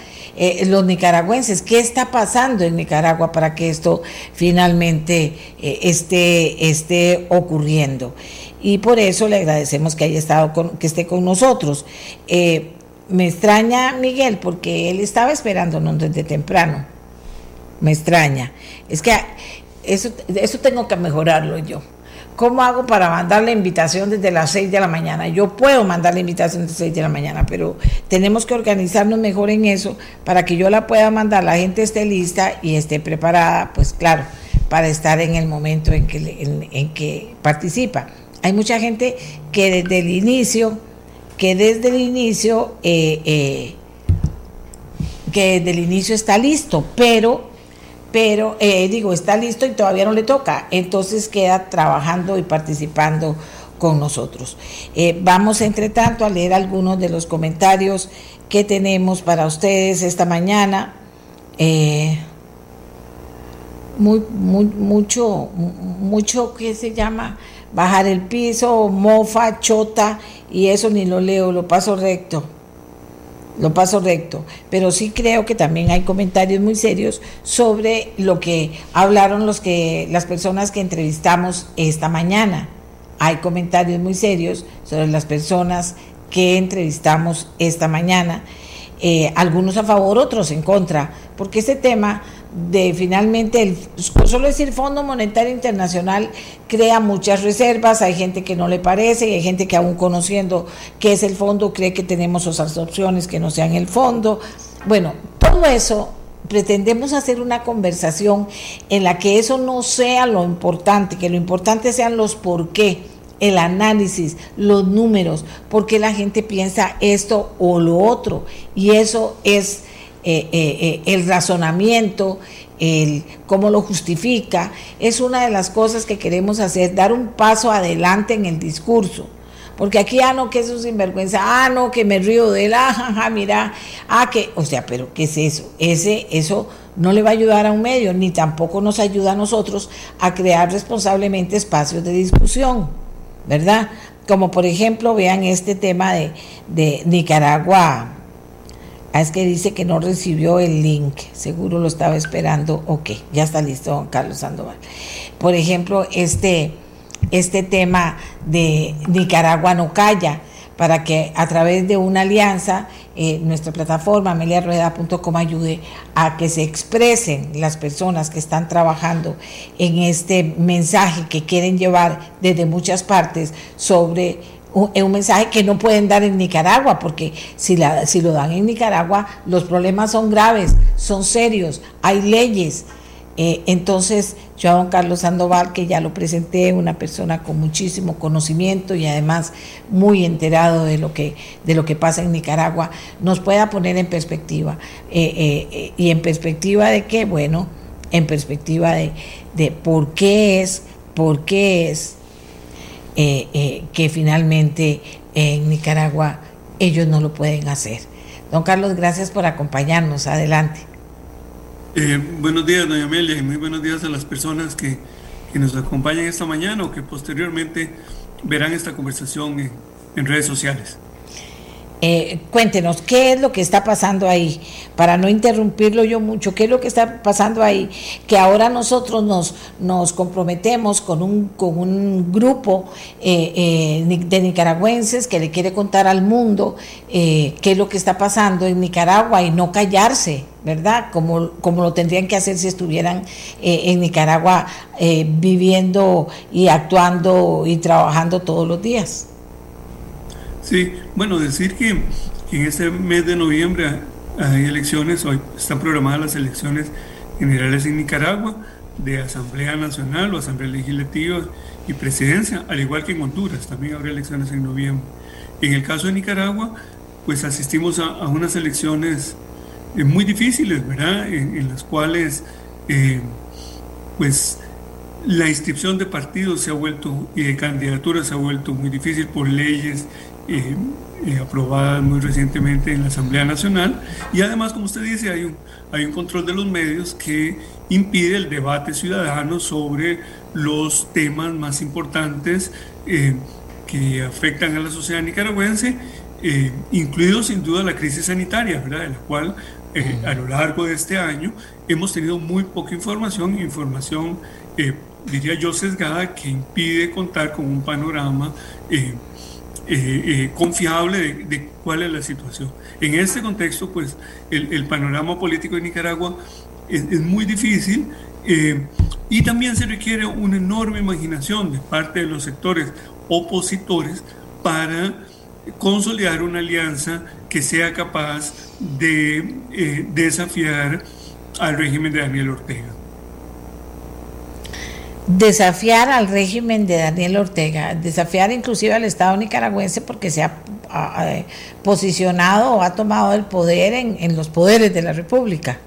Eh, 0.41 0.65
los 0.67 0.85
nicaragüenses, 0.85 1.61
qué 1.61 1.79
está 1.79 2.11
pasando 2.11 2.63
en 2.63 2.77
Nicaragua 2.77 3.29
para 3.33 3.55
que 3.55 3.69
esto 3.69 4.03
finalmente 4.33 5.33
eh, 5.61 5.79
esté, 5.81 6.69
esté 6.69 7.25
ocurriendo 7.27 8.13
y 8.61 8.79
por 8.79 8.99
eso 8.99 9.27
le 9.27 9.37
agradecemos 9.37 9.95
que 9.95 10.05
haya 10.05 10.19
estado 10.19 10.53
con, 10.53 10.77
que 10.77 10.87
esté 10.87 11.07
con 11.07 11.23
nosotros. 11.23 11.85
Eh, 12.27 12.71
me 13.09 13.27
extraña 13.27 13.93
Miguel 13.93 14.37
porque 14.37 14.89
él 14.89 14.99
estaba 14.99 15.31
esperándonos 15.31 15.97
desde 15.97 16.23
temprano. 16.23 16.85
Me 17.81 17.91
extraña. 17.91 18.51
Es 18.89 19.01
que 19.01 19.13
eso, 19.83 20.09
eso 20.27 20.59
tengo 20.59 20.87
que 20.87 20.95
mejorarlo 20.95 21.57
yo. 21.57 21.81
¿Cómo 22.35 22.61
hago 22.61 22.85
para 22.85 23.09
mandar 23.09 23.43
la 23.43 23.51
invitación 23.51 24.09
desde 24.09 24.31
las 24.31 24.51
6 24.51 24.71
de 24.71 24.79
la 24.79 24.87
mañana? 24.87 25.27
Yo 25.27 25.57
puedo 25.57 25.83
mandar 25.83 26.13
la 26.13 26.21
invitación 26.21 26.61
desde 26.61 26.71
las 26.71 26.77
6 26.77 26.95
de 26.95 27.01
la 27.01 27.09
mañana, 27.09 27.45
pero 27.45 27.77
tenemos 28.07 28.45
que 28.45 28.53
organizarnos 28.53 29.19
mejor 29.19 29.49
en 29.49 29.65
eso 29.65 29.97
para 30.23 30.45
que 30.45 30.55
yo 30.55 30.69
la 30.69 30.87
pueda 30.87 31.11
mandar, 31.11 31.43
la 31.43 31.57
gente 31.57 31.81
esté 31.81 32.05
lista 32.05 32.53
y 32.61 32.75
esté 32.75 33.01
preparada, 33.01 33.73
pues 33.73 33.91
claro, 33.91 34.23
para 34.69 34.87
estar 34.87 35.19
en 35.19 35.35
el 35.35 35.47
momento 35.47 35.91
en 35.91 36.07
que, 36.07 36.69
en 36.71 36.93
que 36.93 37.33
participa. 37.41 38.07
Hay 38.41 38.53
mucha 38.53 38.79
gente 38.79 39.17
que 39.51 39.69
desde 39.71 39.99
el 39.99 40.09
inicio, 40.09 40.77
que 41.37 41.55
desde 41.55 41.89
el 41.89 41.99
inicio, 41.99 42.75
eh, 42.83 43.21
eh, 43.25 43.75
que 45.31 45.59
desde 45.59 45.71
el 45.71 45.79
inicio 45.79 46.15
está 46.15 46.37
listo, 46.37 46.85
pero, 46.95 47.49
pero 48.11 48.55
eh, 48.59 48.87
digo, 48.87 49.11
está 49.11 49.35
listo 49.35 49.65
y 49.65 49.71
todavía 49.71 50.05
no 50.05 50.13
le 50.13 50.23
toca, 50.23 50.67
entonces 50.71 51.27
queda 51.27 51.69
trabajando 51.69 52.37
y 52.37 52.43
participando 52.43 53.35
con 53.77 53.99
nosotros. 53.99 54.57
vamos, 55.21 55.61
entre 55.61 55.89
tanto, 55.89 56.25
a 56.25 56.29
leer 56.29 56.53
algunos 56.53 56.99
de 56.99 57.07
los 57.07 57.25
comentarios 57.25 58.09
que 58.49 58.63
tenemos 58.65 59.21
para 59.21 59.45
ustedes 59.45 60.01
esta 60.01 60.25
mañana. 60.25 60.95
muy, 63.97 64.23
muy, 64.29 64.65
mucho, 64.65 65.49
mucho 65.55 66.53
que 66.53 66.75
se 66.75 66.93
llama 66.93 67.37
bajar 67.73 68.07
el 68.07 68.21
piso, 68.21 68.89
mofa, 68.89 69.59
chota, 69.59 70.19
y 70.51 70.67
eso 70.67 70.89
ni 70.89 71.05
lo 71.05 71.19
leo, 71.19 71.51
lo 71.51 71.67
paso 71.67 71.95
recto. 71.95 72.43
Lo 73.59 73.73
paso 73.73 73.99
recto. 73.99 74.45
Pero 74.69 74.91
sí 74.91 75.11
creo 75.11 75.45
que 75.45 75.53
también 75.53 75.91
hay 75.91 76.01
comentarios 76.01 76.61
muy 76.61 76.75
serios 76.75 77.21
sobre 77.43 78.13
lo 78.17 78.39
que 78.39 78.71
hablaron 78.93 79.45
los 79.45 79.59
que, 79.59 80.07
las 80.11 80.25
personas 80.25 80.71
que 80.71 80.79
entrevistamos 80.79 81.67
esta 81.75 82.07
mañana. 82.07 82.69
Hay 83.19 83.37
comentarios 83.37 83.99
muy 83.99 84.13
serios 84.13 84.65
sobre 84.85 85.07
las 85.07 85.25
personas 85.25 85.95
que 86.29 86.57
entrevistamos 86.57 87.47
esta 87.59 87.87
mañana. 87.87 88.43
Eh, 89.01 89.31
algunos 89.35 89.77
a 89.77 89.83
favor, 89.83 90.17
otros 90.17 90.51
en 90.51 90.61
contra, 90.61 91.13
porque 91.37 91.59
este 91.59 91.75
tema 91.75 92.21
de 92.51 92.93
finalmente, 92.95 93.61
el, 93.61 93.77
solo 94.25 94.47
decir 94.47 94.73
Fondo 94.73 95.03
Monetario 95.03 95.53
Internacional 95.53 96.31
crea 96.67 96.99
muchas 96.99 97.43
reservas, 97.43 98.01
hay 98.01 98.15
gente 98.15 98.43
que 98.43 98.55
no 98.55 98.67
le 98.67 98.79
parece 98.79 99.29
y 99.29 99.33
hay 99.33 99.43
gente 99.43 99.67
que 99.67 99.75
aún 99.75 99.95
conociendo 99.95 100.65
qué 100.99 101.13
es 101.13 101.23
el 101.23 101.35
fondo 101.35 101.73
cree 101.73 101.93
que 101.93 102.03
tenemos 102.03 102.47
otras 102.47 102.77
opciones 102.77 103.27
que 103.27 103.39
no 103.39 103.51
sean 103.51 103.75
el 103.75 103.87
fondo. 103.87 104.39
Bueno, 104.87 105.13
todo 105.37 105.63
eso 105.65 106.09
pretendemos 106.47 107.13
hacer 107.13 107.39
una 107.39 107.63
conversación 107.63 108.47
en 108.89 109.03
la 109.03 109.19
que 109.19 109.37
eso 109.37 109.59
no 109.59 109.83
sea 109.83 110.25
lo 110.25 110.43
importante, 110.43 111.17
que 111.17 111.29
lo 111.29 111.37
importante 111.37 111.93
sean 111.93 112.17
los 112.17 112.35
por 112.35 112.69
qué, 112.69 113.03
el 113.39 113.59
análisis, 113.59 114.37
los 114.57 114.87
números, 114.87 115.45
porque 115.69 115.99
la 115.99 116.13
gente 116.13 116.41
piensa 116.41 116.97
esto 116.99 117.53
o 117.59 117.79
lo 117.79 117.99
otro, 117.99 118.45
y 118.73 118.91
eso 118.91 119.37
es 119.43 119.83
eh, 120.23 120.49
eh, 120.51 120.77
eh, 120.81 121.01
el 121.05 121.27
razonamiento, 121.27 122.39
el 122.79 123.23
cómo 123.45 123.69
lo 123.69 123.81
justifica, 123.81 124.71
es 124.99 125.21
una 125.21 125.45
de 125.45 125.51
las 125.51 125.69
cosas 125.69 126.05
que 126.05 126.17
queremos 126.17 126.59
hacer, 126.59 126.95
dar 126.95 127.13
un 127.13 127.27
paso 127.27 127.71
adelante 127.71 128.33
en 128.33 128.45
el 128.45 128.59
discurso. 128.59 129.27
Porque 129.77 129.97
aquí, 129.97 130.19
ah, 130.19 130.33
no, 130.33 130.49
que 130.49 130.59
es 130.59 130.81
sinvergüenza, 130.81 131.39
ah, 131.41 131.69
no, 131.69 131.89
que 131.89 132.03
me 132.03 132.19
río 132.19 132.51
de 132.51 132.65
él, 132.65 132.73
ah, 132.75 133.29
mira, 133.31 133.73
ah, 134.09 134.29
que, 134.29 134.49
o 134.55 134.65
sea, 134.65 134.85
pero 134.85 135.13
¿qué 135.13 135.23
es 135.23 135.37
eso? 135.37 135.71
Ese, 135.79 136.27
eso 136.31 136.67
no 136.97 137.13
le 137.13 137.21
va 137.21 137.29
a 137.29 137.33
ayudar 137.33 137.65
a 137.65 137.71
un 137.71 137.81
medio, 137.81 138.13
ni 138.13 138.31
tampoco 138.31 138.81
nos 138.81 138.99
ayuda 138.99 139.31
a 139.31 139.35
nosotros 139.35 139.89
a 140.19 140.33
crear 140.33 140.69
responsablemente 140.69 141.55
espacios 141.55 142.03
de 142.03 142.11
discusión, 142.11 142.89
¿verdad? 143.47 143.89
Como 144.27 144.51
por 144.51 144.65
ejemplo, 144.65 145.15
vean 145.15 145.45
este 145.45 145.75
tema 145.75 146.11
de, 146.11 146.33
de 146.67 147.03
Nicaragua, 147.05 148.18
Ah, 149.11 149.21
es 149.21 149.31
que 149.31 149.45
dice 149.45 149.73
que 149.73 149.85
no 149.85 149.99
recibió 149.99 150.59
el 150.59 150.83
link, 150.83 151.15
seguro 151.33 151.79
lo 151.79 151.87
estaba 151.87 152.15
esperando. 152.15 152.83
Ok, 152.85 153.11
ya 153.33 153.43
está 153.43 153.61
listo, 153.61 153.91
don 153.91 154.07
Carlos 154.07 154.37
Sandoval. 154.37 154.77
Por 155.39 155.55
ejemplo, 155.55 156.05
este, 156.13 156.73
este 157.31 157.63
tema 157.63 158.17
de 158.45 158.93
Nicaragua 159.07 159.73
no 159.73 159.93
calla, 159.93 160.41
para 160.79 161.03
que 161.03 161.33
a 161.35 161.45
través 161.45 161.89
de 161.89 161.97
una 161.97 162.21
alianza, 162.21 162.87
eh, 163.17 163.37
nuestra 163.43 163.73
plataforma 163.73 164.31
ameliarrueda.com 164.31 165.35
ayude 165.35 165.81
a 166.15 166.37
que 166.37 166.47
se 166.47 166.63
expresen 166.63 167.51
las 167.55 167.75
personas 167.75 168.29
que 168.29 168.39
están 168.39 168.69
trabajando 168.69 169.35
en 169.77 169.97
este 169.97 170.55
mensaje 170.57 171.25
que 171.27 171.43
quieren 171.43 171.77
llevar 171.77 172.31
desde 172.41 172.65
muchas 172.65 173.03
partes 173.03 173.53
sobre 173.75 174.39
es 174.93 175.03
un 175.03 175.11
mensaje 175.11 175.47
que 175.49 175.63
no 175.63 175.79
pueden 175.79 176.07
dar 176.07 176.23
en 176.23 176.37
Nicaragua, 176.37 176.99
porque 176.99 177.33
si, 177.55 177.75
la, 177.75 178.05
si 178.05 178.21
lo 178.21 178.31
dan 178.31 178.51
en 178.51 178.65
Nicaragua, 178.65 179.27
los 179.45 179.63
problemas 179.63 180.11
son 180.11 180.29
graves, 180.29 180.75
son 180.95 181.23
serios, 181.23 181.81
hay 182.01 182.21
leyes. 182.21 182.85
Eh, 183.35 183.61
entonces, 183.67 184.35
yo 184.57 184.69
a 184.69 184.73
don 184.73 184.89
Carlos 184.89 185.21
Sandoval, 185.21 185.71
que 185.71 185.87
ya 185.87 186.01
lo 186.01 186.13
presenté, 186.13 186.73
una 186.73 186.99
persona 186.99 187.41
con 187.41 187.59
muchísimo 187.59 188.19
conocimiento 188.19 188.95
y 188.95 189.07
además 189.07 189.53
muy 189.89 190.25
enterado 190.25 190.83
de 190.83 190.97
lo 190.97 191.13
que, 191.13 191.35
de 191.63 191.73
lo 191.73 191.85
que 191.85 191.95
pasa 191.95 192.21
en 192.21 192.33
Nicaragua, 192.33 192.91
nos 193.21 193.39
pueda 193.39 193.69
poner 193.69 193.97
en 193.97 194.07
perspectiva. 194.07 194.77
Eh, 195.09 195.67
eh, 195.71 195.93
¿Y 195.95 196.11
en 196.11 196.21
perspectiva 196.21 196.89
de 196.89 197.05
qué? 197.05 197.25
Bueno, 197.25 197.67
en 198.11 198.27
perspectiva 198.27 198.91
de, 198.91 199.13
de 199.55 199.71
por 199.71 200.13
qué 200.13 200.61
es, 200.61 200.83
por 201.13 201.45
qué 201.45 201.89
es 201.89 202.18
eh, 203.21 203.49
eh, 203.53 203.83
que 203.91 204.07
finalmente 204.07 205.01
en 205.35 205.69
Nicaragua 205.69 206.39
ellos 206.79 207.05
no 207.05 207.19
lo 207.19 207.33
pueden 207.33 207.67
hacer. 207.67 207.99
Don 208.49 208.63
Carlos, 208.63 208.95
gracias 208.95 209.29
por 209.29 209.45
acompañarnos. 209.45 210.25
Adelante. 210.25 210.79
Eh, 211.97 212.17
buenos 212.39 212.65
días, 212.65 212.87
doña 212.87 213.03
Amelia, 213.03 213.35
y 213.35 213.41
muy 213.41 213.57
buenos 213.57 213.83
días 213.83 214.05
a 214.05 214.07
las 214.07 214.23
personas 214.23 214.73
que, 214.73 214.99
que, 215.51 215.59
nos 215.59 215.75
acompañan 215.75 216.23
esta 216.27 216.45
mañana 216.45 216.81
o 216.85 216.93
que 216.93 217.01
posteriormente 217.01 217.91
verán 218.43 218.71
esta 218.71 218.93
conversación 218.93 219.69
en 220.15 220.25
redes 220.25 220.45
sociales. 220.45 220.97
Eh, 222.01 222.39
cuéntenos, 222.51 223.01
¿qué 223.01 223.33
es 223.33 223.41
lo 223.41 223.51
que 223.51 223.61
está 223.61 223.83
pasando 223.83 224.29
ahí? 224.29 224.61
Para 224.95 225.17
no 225.17 225.27
interrumpirlo 225.27 226.03
yo 226.03 226.19
mucho, 226.19 226.55
¿qué 226.55 226.65
es 226.65 226.69
lo 226.69 226.79
que 226.79 226.87
está 226.87 227.21
pasando 227.21 227.61
ahí? 227.63 227.89
Que 228.27 228.37
ahora 228.37 228.69
nosotros 228.69 229.23
nos, 229.23 229.55
nos 229.79 230.13
comprometemos 230.13 231.01
con 231.01 231.21
un, 231.21 231.49
con 231.49 231.77
un 231.77 232.31
grupo 232.31 232.85
eh, 233.21 233.53
eh, 234.07 234.19
de 234.27 234.39
nicaragüenses 234.39 235.27
que 235.27 235.39
le 235.39 235.51
quiere 235.51 235.73
contar 235.73 236.07
al 236.07 236.21
mundo 236.21 236.75
qué 237.09 237.55
es 237.61 237.77
lo 237.77 237.89
que 237.89 237.97
está 237.97 238.17
pasando 238.17 238.65
en 238.65 238.79
Nicaragua 238.79 239.41
y 239.41 239.51
no 239.51 239.71
callarse 239.71 240.45
¿verdad? 240.63 241.07
Como, 241.11 241.51
como 241.61 241.83
lo 241.83 241.93
tendrían 241.93 242.27
que 242.27 242.35
hacer 242.35 242.57
si 242.57 242.67
estuvieran 242.67 243.23
eh, 243.61 243.83
en 243.85 244.01
Nicaragua 244.01 244.67
eh, 244.99 245.25
viviendo 245.27 246.27
y 246.51 246.67
actuando 246.67 247.63
y 247.65 247.77
trabajando 247.77 248.41
todos 248.41 248.67
los 248.67 248.81
días. 248.81 249.27
Sí, 250.69 250.93
bueno, 251.15 251.39
decir 251.39 251.73
que 251.73 251.89
en 251.89 252.61
este 252.61 252.91
mes 252.91 253.25
de 253.25 253.35
noviembre 253.35 253.89
hay 254.37 254.65
elecciones, 254.65 255.25
hoy 255.25 255.39
están 255.57 255.79
programadas 255.79 256.19
las 256.19 256.35
elecciones 256.35 256.91
generales 257.39 257.87
en 257.87 257.97
Nicaragua 257.97 258.55
de 258.99 259.19
Asamblea 259.19 259.75
Nacional 259.77 260.31
o 260.31 260.37
Asamblea 260.37 260.69
Legislativa 260.69 261.39
y 261.87 261.93
Presidencia, 261.93 262.65
al 262.67 262.79
igual 262.79 263.03
que 263.03 263.13
en 263.13 263.21
Honduras, 263.23 263.65
también 263.65 263.95
habrá 263.95 264.11
elecciones 264.11 264.51
en 264.51 264.61
noviembre. 264.61 265.03
En 265.59 265.73
el 265.73 265.81
caso 265.81 266.05
de 266.05 266.13
Nicaragua, 266.13 266.75
pues 267.25 267.43
asistimos 267.43 267.97
a, 267.97 268.27
unas 268.27 268.55
elecciones 268.55 269.35
eh, 269.97 270.03
muy 270.03 270.23
difíciles, 270.23 270.87
¿verdad? 270.87 271.33
En, 271.33 271.67
las 271.67 271.83
cuales, 271.83 272.43
eh, 272.89 273.21
pues, 274.19 274.59
la 275.25 275.49
inscripción 275.49 275.97
de 275.97 276.05
partidos 276.05 276.61
se 276.61 276.69
ha 276.69 276.73
vuelto 276.73 277.27
y 277.35 277.41
de 277.41 277.55
candidaturas 277.57 278.27
se 278.27 278.35
ha 278.35 278.37
vuelto 278.37 278.73
muy 278.73 278.89
difícil 278.89 279.27
por 279.27 279.49
leyes 279.49 280.05
eh, 280.49 281.39
aprobadas 281.39 282.01
muy 282.01 282.19
recientemente 282.19 282.93
en 282.93 283.01
la 283.01 283.07
Asamblea 283.07 283.45
Nacional 283.45 284.01
y 284.33 284.41
además, 284.41 284.73
como 284.73 284.85
usted 284.85 285.01
dice, 285.01 285.29
hay 285.29 285.45
un, 285.45 285.55
hay 285.91 286.05
un 286.05 286.11
control 286.11 286.45
de 286.45 286.53
los 286.53 286.65
medios 286.65 287.13
que 287.13 287.57
impide 287.89 288.37
el 288.37 288.49
debate 288.49 288.93
ciudadano 288.93 289.59
sobre 289.59 290.19
los 290.53 291.11
temas 291.13 291.53
más 291.53 291.81
importantes 291.81 292.71
que 293.89 294.23
afectan 294.23 294.75
a 294.75 294.79
la 294.79 294.91
sociedad 294.91 295.21
nicaragüense, 295.21 295.97
eh, 296.41 296.71
incluido 296.91 297.43
sin 297.43 297.63
duda 297.63 297.83
la 297.83 297.95
crisis 297.95 298.25
sanitaria, 298.25 298.79
¿verdad? 298.79 298.99
de 299.01 299.09
la 299.09 299.17
cual 299.17 299.55
eh, 299.93 300.21
a 300.25 300.33
lo 300.33 300.47
largo 300.47 300.85
de 300.85 300.93
este 300.93 301.17
año 301.17 301.51
hemos 301.87 302.13
tenido 302.13 302.39
muy 302.39 302.63
poca 302.63 302.93
información, 302.93 303.59
información, 303.59 304.39
eh, 304.77 304.93
diría 305.29 305.55
yo, 305.55 305.73
sesgada, 305.73 306.33
que 306.35 306.49
impide 306.49 307.11
contar 307.11 307.51
con 307.51 307.65
un 307.65 307.81
panorama 307.81 308.53
confiable 310.55 311.45
de, 311.47 311.69
cuál 311.83 312.03
es 312.03 312.11
la 312.11 312.21
situación. 312.21 312.71
En 313.01 313.15
este 313.15 313.41
contexto, 313.41 313.91
pues 313.91 314.17
el, 314.51 314.85
panorama 314.85 315.39
político 315.39 315.75
de 315.75 315.81
Nicaragua 315.81 316.37
es, 316.87 317.21
muy 317.21 317.45
difícil. 317.45 318.07
y 319.29 319.41
también 319.43 319.75
se 319.75 319.85
requiere 319.85 320.25
una 320.25 320.57
enorme 320.57 320.99
imaginación 320.99 321.71
de 321.71 321.79
parte 321.79 322.19
de 322.21 322.27
los 322.27 322.43
sectores 322.43 322.91
opositores 323.27 324.23
para 324.63 325.13
consolidar 325.77 326.41
una 326.41 326.59
alianza 326.59 327.23
que 327.49 327.61
sea 327.61 327.93
capaz 327.93 328.53
de 328.79 329.55
eh, 329.71 330.05
desafiar 330.13 331.03
al 331.59 331.77
régimen 331.77 332.11
de 332.13 332.19
Daniel 332.19 332.49
Ortega. 332.51 332.98
Desafiar 335.29 336.09
al 336.09 336.27
régimen 336.27 336.87
de 336.87 336.97
Daniel 336.97 337.37
Ortega, 337.37 337.93
desafiar 337.93 338.51
inclusive 338.51 338.95
al 338.95 339.03
Estado 339.03 339.37
nicaragüense 339.37 340.01
porque 340.01 340.31
se 340.31 340.41
ha, 340.41 340.55
posicionado 341.83 342.77
o 342.77 342.81
ha 342.81 342.95
tomado 342.95 343.33
el 343.33 343.45
poder 343.45 343.93
en, 343.93 344.17
en, 344.19 344.35
los 344.35 344.49
poderes 344.49 344.91
de 344.91 345.03
la 345.03 345.13
República. 345.13 345.77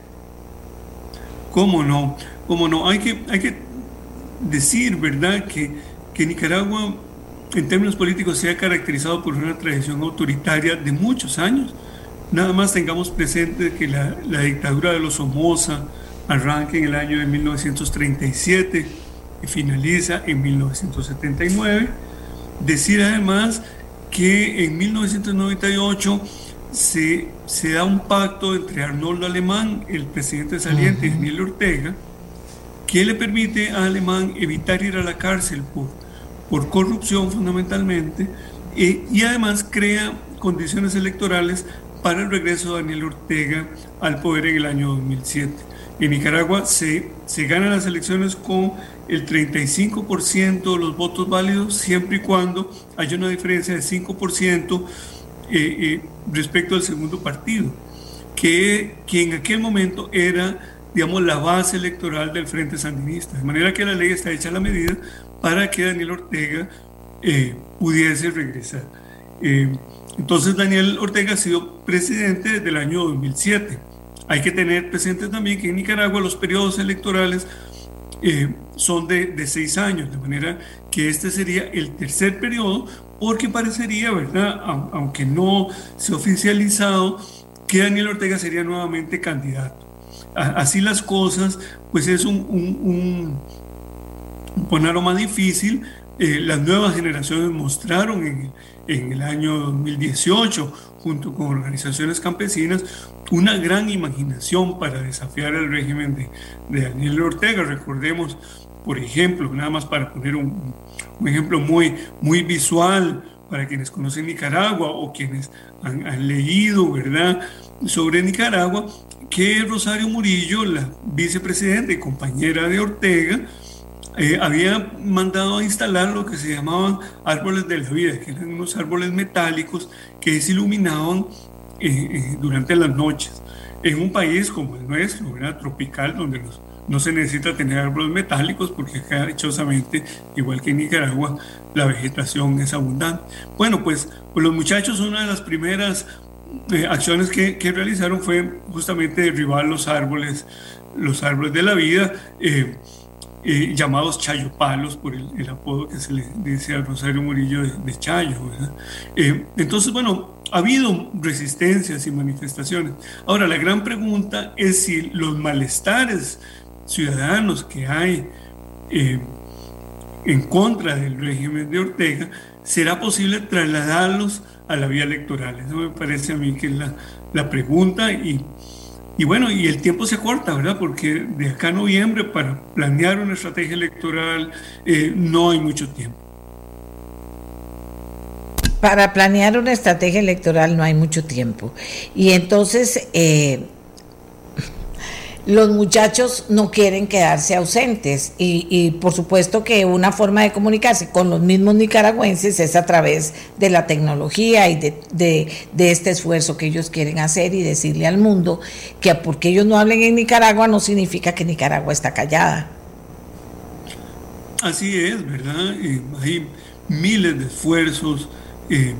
¿Cómo 1.50 1.82
no? 1.82 2.16
¿Cómo 2.46 2.68
no? 2.68 2.88
Hay 2.88 3.00
que, 3.00 3.24
hay 3.28 3.40
que 3.40 3.56
decir, 4.48 4.94
¿verdad?, 4.96 5.44
que, 5.46 5.72
que 6.14 6.24
Nicaragua 6.24 6.94
en 7.52 7.68
términos 7.68 7.96
políticos 7.96 8.38
se 8.38 8.48
ha 8.48 8.56
caracterizado 8.56 9.24
por 9.24 9.34
una 9.34 9.58
tradición 9.58 10.00
autoritaria 10.02 10.76
de 10.76 10.92
muchos 10.92 11.40
años. 11.40 11.74
Nada 12.30 12.52
más 12.52 12.72
tengamos 12.72 13.10
presente 13.10 13.72
que 13.72 13.88
la, 13.88 14.14
dictadura 14.42 14.92
de 14.92 15.00
los 15.00 15.14
Somoza 15.14 15.84
arranca 16.28 16.76
en 16.76 16.84
el 16.84 16.94
año 16.94 17.18
de 17.18 17.26
1937 17.26 19.01
y 19.42 19.46
finaliza 19.46 20.22
en 20.26 20.42
1979. 20.42 21.88
Decir 22.60 23.02
además 23.02 23.62
que 24.10 24.64
en 24.64 24.78
1998 24.78 26.20
se, 26.70 27.28
se 27.46 27.72
da 27.72 27.84
un 27.84 28.00
pacto 28.00 28.54
entre 28.54 28.82
Arnoldo 28.82 29.26
Alemán, 29.26 29.84
el 29.88 30.06
presidente 30.06 30.60
saliente, 30.60 31.06
y 31.06 31.10
Daniel 31.10 31.40
Ortega, 31.40 31.94
que 32.86 33.04
le 33.04 33.14
permite 33.14 33.70
a 33.70 33.86
Alemán 33.86 34.34
evitar 34.36 34.82
ir 34.82 34.96
a 34.96 35.02
la 35.02 35.16
cárcel 35.16 35.62
por 35.62 36.02
por 36.52 36.68
corrupción 36.68 37.32
fundamentalmente, 37.32 38.28
eh, 38.76 39.06
y 39.10 39.22
además 39.22 39.64
crea 39.64 40.12
condiciones 40.38 40.94
electorales 40.94 41.64
para 42.02 42.20
el 42.20 42.30
regreso 42.30 42.76
de 42.76 42.82
Daniel 42.82 43.04
Ortega 43.04 43.66
al 44.02 44.20
poder 44.20 44.44
en 44.44 44.56
el 44.56 44.66
año 44.66 44.88
2007. 44.88 45.50
En 45.98 46.10
Nicaragua 46.10 46.66
se, 46.66 47.08
se 47.24 47.44
ganan 47.46 47.70
las 47.70 47.86
elecciones 47.86 48.36
con 48.36 48.74
el 49.08 49.26
35% 49.26 50.72
de 50.72 50.78
los 50.78 50.96
votos 50.96 51.28
válidos, 51.28 51.74
siempre 51.74 52.16
y 52.16 52.20
cuando 52.20 52.70
haya 52.96 53.16
una 53.16 53.28
diferencia 53.28 53.74
de 53.74 53.80
5% 53.80 54.84
eh, 55.50 55.76
eh, 55.80 56.00
respecto 56.32 56.74
al 56.74 56.82
segundo 56.82 57.20
partido, 57.20 57.72
que, 58.36 58.96
que 59.06 59.22
en 59.22 59.34
aquel 59.34 59.60
momento 59.60 60.08
era 60.12 60.72
digamos, 60.94 61.22
la 61.22 61.36
base 61.36 61.76
electoral 61.76 62.32
del 62.32 62.46
Frente 62.46 62.78
Sandinista. 62.78 63.38
De 63.38 63.44
manera 63.44 63.72
que 63.72 63.84
la 63.84 63.94
ley 63.94 64.12
está 64.12 64.30
hecha 64.30 64.48
a 64.48 64.52
la 64.52 64.60
medida 64.60 64.96
para 65.40 65.70
que 65.70 65.84
Daniel 65.84 66.12
Ortega 66.12 66.68
eh, 67.22 67.54
pudiese 67.78 68.30
regresar. 68.30 68.84
Eh, 69.40 69.72
entonces 70.18 70.56
Daniel 70.56 70.98
Ortega 71.00 71.32
ha 71.32 71.36
sido 71.36 71.84
presidente 71.84 72.50
desde 72.50 72.68
el 72.68 72.76
año 72.76 73.04
2007. 73.04 73.78
Hay 74.28 74.40
que 74.42 74.52
tener 74.52 74.90
presente 74.90 75.28
también 75.28 75.60
que 75.60 75.70
en 75.70 75.76
Nicaragua 75.76 76.20
los 76.20 76.36
periodos 76.36 76.78
electorales 76.78 77.46
eh, 78.22 78.54
son 78.76 79.06
de, 79.08 79.26
de, 79.26 79.46
seis 79.46 79.78
años, 79.78 80.10
de 80.10 80.18
manera 80.18 80.58
que 80.90 81.08
este 81.08 81.30
sería 81.30 81.64
el 81.64 81.96
tercer 81.96 82.40
periodo, 82.40 82.86
porque 83.20 83.48
parecería, 83.48 84.10
¿verdad? 84.10 84.60
Aunque 84.92 85.24
no 85.24 85.68
se 85.96 86.12
ha 86.12 86.16
oficializado, 86.16 87.18
que 87.68 87.78
Daniel 87.78 88.08
Ortega 88.08 88.38
sería 88.38 88.64
nuevamente 88.64 89.20
candidato. 89.20 89.86
Así 90.34 90.80
las 90.80 91.02
cosas, 91.02 91.58
pues 91.90 92.06
es 92.06 92.24
un, 92.24 92.46
un, 92.48 93.38
un 94.56 94.68
panorama 94.68 95.14
difícil. 95.14 95.82
Eh, 96.18 96.40
las 96.40 96.60
nuevas 96.60 96.94
generaciones 96.94 97.50
mostraron 97.50 98.26
en, 98.26 98.52
en, 98.88 99.12
el 99.12 99.22
año 99.22 99.58
2018, 99.58 100.91
junto 101.02 101.34
con 101.34 101.46
organizaciones 101.48 102.20
campesinas, 102.20 102.84
una 103.30 103.56
gran 103.56 103.90
imaginación 103.90 104.78
para 104.78 105.02
desafiar 105.02 105.54
el 105.54 105.70
régimen 105.70 106.14
de, 106.14 106.30
de 106.68 106.88
Daniel 106.88 107.22
Ortega. 107.22 107.64
Recordemos, 107.64 108.36
por 108.84 108.98
ejemplo, 108.98 109.52
nada 109.52 109.70
más 109.70 109.84
para 109.84 110.12
poner 110.12 110.36
un, 110.36 110.74
un 111.18 111.28
ejemplo 111.28 111.58
muy, 111.60 111.94
muy 112.20 112.42
visual 112.42 113.24
para 113.50 113.66
quienes 113.66 113.90
conocen 113.90 114.26
Nicaragua 114.26 114.88
o 114.90 115.12
quienes 115.12 115.50
han, 115.82 116.06
han 116.06 116.26
leído, 116.26 116.92
¿verdad?, 116.92 117.40
sobre 117.86 118.22
Nicaragua, 118.22 118.86
que 119.28 119.64
Rosario 119.68 120.08
Murillo, 120.08 120.64
la 120.64 120.88
vicepresidenta 121.04 121.92
y 121.92 121.98
compañera 121.98 122.68
de 122.68 122.78
Ortega, 122.78 123.40
eh, 124.16 124.38
había 124.40 124.92
mandado 124.98 125.58
a 125.58 125.64
instalar 125.64 126.10
lo 126.10 126.26
que 126.26 126.36
se 126.36 126.54
llamaban 126.54 126.98
árboles 127.24 127.66
de 127.66 127.78
la 127.78 127.88
vida, 127.88 128.20
que 128.20 128.32
eran 128.32 128.48
unos 128.48 128.76
árboles 128.76 129.10
metálicos 129.10 129.88
que 130.20 130.40
se 130.40 130.52
iluminaban 130.52 131.26
eh, 131.80 132.08
eh, 132.12 132.36
durante 132.40 132.76
las 132.76 132.90
noches. 132.90 133.42
En 133.82 134.00
un 134.00 134.12
país 134.12 134.50
como 134.50 134.76
el 134.76 134.86
nuestro, 134.86 135.32
¿verdad? 135.32 135.58
tropical, 135.58 136.16
donde 136.16 136.42
no 136.88 137.00
se 137.00 137.12
necesita 137.12 137.56
tener 137.56 137.78
árboles 137.78 138.10
metálicos 138.10 138.70
porque 138.70 138.98
acá, 138.98 139.26
dichosamente, 139.26 140.04
igual 140.36 140.60
que 140.60 140.70
en 140.70 140.76
Nicaragua, 140.76 141.38
la 141.74 141.86
vegetación 141.86 142.60
es 142.60 142.74
abundante. 142.74 143.24
Bueno, 143.56 143.82
pues, 143.82 144.08
pues 144.34 144.44
los 144.44 144.54
muchachos, 144.54 145.00
una 145.00 145.22
de 145.22 145.26
las 145.26 145.40
primeras 145.40 146.06
acciones 146.88 147.30
que, 147.30 147.56
que, 147.58 147.72
realizaron 147.72 148.20
fue 148.20 148.60
justamente 148.70 149.22
derribar 149.22 149.64
los 149.64 149.88
árboles, 149.88 150.46
los 150.96 151.22
árboles 151.22 151.52
de 151.52 151.62
la 151.62 151.74
vida. 151.74 152.12
Eh, 152.40 152.76
llamados 153.44 154.18
chayopalos 154.18 154.96
por 154.96 155.14
el, 155.14 155.48
apodo 155.50 155.88
que 155.88 155.98
se 155.98 156.12
le 156.12 156.24
dice 156.44 156.74
al 156.74 156.86
Rosario 156.86 157.22
Murillo 157.22 157.62
de, 157.62 157.98
Chayo. 157.98 158.36
Eh, 159.16 159.44
entonces, 159.56 159.92
bueno, 159.92 160.42
ha 160.52 160.58
habido 160.58 161.10
resistencias 161.14 162.06
y 162.06 162.10
manifestaciones. 162.10 162.92
Ahora, 163.26 163.48
la 163.48 163.56
gran 163.56 163.82
pregunta 163.82 164.52
es 164.56 164.84
si 164.84 165.10
los 165.10 165.36
malestares 165.38 166.40
ciudadanos 166.86 167.64
que 167.64 167.86
hay 167.86 168.28
eh, 168.90 169.20
en 170.24 170.42
contra 170.42 170.94
del 170.96 171.18
régimen 171.18 171.70
de 171.70 171.78
Ortega, 171.78 172.30
será 172.62 173.00
posible 173.00 173.40
trasladarlos 173.40 174.42
a 174.68 174.76
la 174.76 174.86
vía 174.86 175.04
electoral. 175.04 175.58
Eso 175.60 175.76
me 175.76 175.88
parece 175.90 176.34
a 176.34 176.36
mí 176.36 176.54
que 176.54 176.68
es 176.68 176.74
la, 176.74 176.94
la 177.32 177.50
pregunta 177.50 178.12
y 178.12 178.44
y 179.18 179.24
bueno, 179.24 179.50
y 179.50 179.66
el 179.66 179.80
tiempo 179.82 180.06
se 180.06 180.18
corta, 180.18 180.54
¿verdad? 180.54 180.78
Porque 180.78 181.26
de 181.36 181.50
acá 181.50 181.68
a 181.68 181.72
noviembre 181.72 182.24
para 182.24 182.60
planear 182.74 183.18
una 183.18 183.34
estrategia 183.34 183.74
electoral 183.74 184.50
eh, 184.86 185.12
no 185.14 185.50
hay 185.50 185.60
mucho 185.60 185.88
tiempo. 185.90 186.18
Para 188.80 189.12
planear 189.12 189.58
una 189.58 189.72
estrategia 189.72 190.18
electoral 190.18 190.76
no 190.76 190.82
hay 190.82 190.94
mucho 190.94 191.24
tiempo. 191.24 191.72
Y 192.16 192.30
entonces, 192.30 193.08
eh, 193.12 193.66
los 195.46 195.70
muchachos 195.70 196.46
no 196.48 196.70
quieren 196.70 197.08
quedarse 197.08 197.56
ausentes 197.56 198.34
y, 198.38 198.92
por 199.00 199.12
supuesto 199.12 199.64
que 199.64 199.84
una 199.84 200.12
forma 200.12 200.42
de 200.42 200.52
comunicarse 200.52 201.10
con 201.10 201.30
los 201.30 201.40
mismos 201.40 201.74
nicaragüenses 201.74 202.60
es 202.60 202.76
a 202.76 202.86
través 202.86 203.34
de 203.58 203.70
la 203.70 203.86
tecnología 203.86 204.68
y 204.68 204.76
de, 204.76 204.94
de, 205.12 205.90
este 205.90 206.10
esfuerzo 206.10 206.56
que 206.56 206.66
ellos 206.66 206.90
quieren 206.90 207.18
hacer 207.18 207.54
y 207.54 207.62
decirle 207.62 208.06
al 208.06 208.18
mundo 208.18 208.60
que 209.00 209.14
porque 209.16 209.48
ellos 209.48 209.66
no 209.66 209.78
hablen 209.78 210.02
en 210.02 210.14
Nicaragua 210.14 210.68
no 210.68 210.78
significa 210.78 211.34
que 211.34 211.44
Nicaragua 211.44 211.92
está 211.92 212.14
callada. 212.14 212.70
Así 214.62 214.96
es, 214.96 215.26
¿verdad? 215.26 215.74
hay 216.20 216.46
miles 216.88 217.38
de 217.38 217.46
esfuerzos 217.46 218.28
eh, 218.70 218.94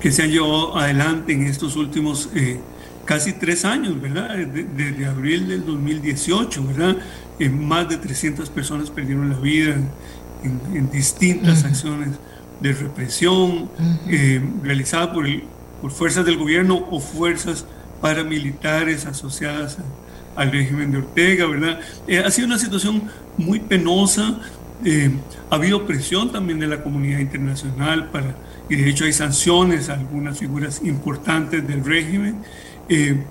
que 0.00 0.12
se 0.12 0.22
han 0.22 0.30
llevado 0.30 0.76
adelante 0.76 1.32
en 1.32 1.46
estos 1.46 1.74
últimos 1.74 2.28
eh, 2.36 2.60
casi 3.08 3.32
tres 3.32 3.64
años, 3.64 3.98
¿verdad? 3.98 4.36
Desde, 4.36 5.06
abril 5.06 5.48
del 5.48 5.64
2018, 5.64 6.62
¿verdad? 6.66 6.96
más 7.50 7.88
de 7.88 7.96
300 7.96 8.50
personas 8.50 8.90
perdieron 8.90 9.30
la 9.30 9.38
vida 9.38 9.76
en, 10.44 10.90
distintas 10.90 11.64
acciones 11.64 12.10
de 12.60 12.74
represión 12.74 13.70
eh, 14.08 14.42
realizadas 14.62 15.08
por, 15.08 15.26
por 15.80 15.90
fuerzas 15.90 16.26
del 16.26 16.36
gobierno 16.36 16.86
o 16.90 17.00
fuerzas 17.00 17.64
paramilitares 18.02 19.06
asociadas 19.06 19.78
al 20.36 20.52
régimen 20.52 20.92
de 20.92 20.98
Ortega, 20.98 21.46
¿verdad? 21.46 21.80
Eh, 22.06 22.18
ha 22.18 22.30
sido 22.30 22.46
una 22.46 22.58
situación 22.58 23.04
muy 23.38 23.58
penosa, 23.58 24.38
eh, 24.84 25.10
ha 25.48 25.54
habido 25.54 25.86
presión 25.86 26.30
también 26.30 26.58
de 26.58 26.66
la 26.66 26.82
comunidad 26.82 27.20
internacional 27.20 28.10
para, 28.10 28.36
y 28.68 28.76
de 28.76 28.90
hecho 28.90 29.06
hay 29.06 29.14
sanciones 29.14 29.88
a 29.88 29.94
algunas 29.94 30.38
figuras 30.38 30.82
importantes 30.84 31.66
del 31.66 31.82
régimen. 31.82 32.36
Eh, 32.88 33.22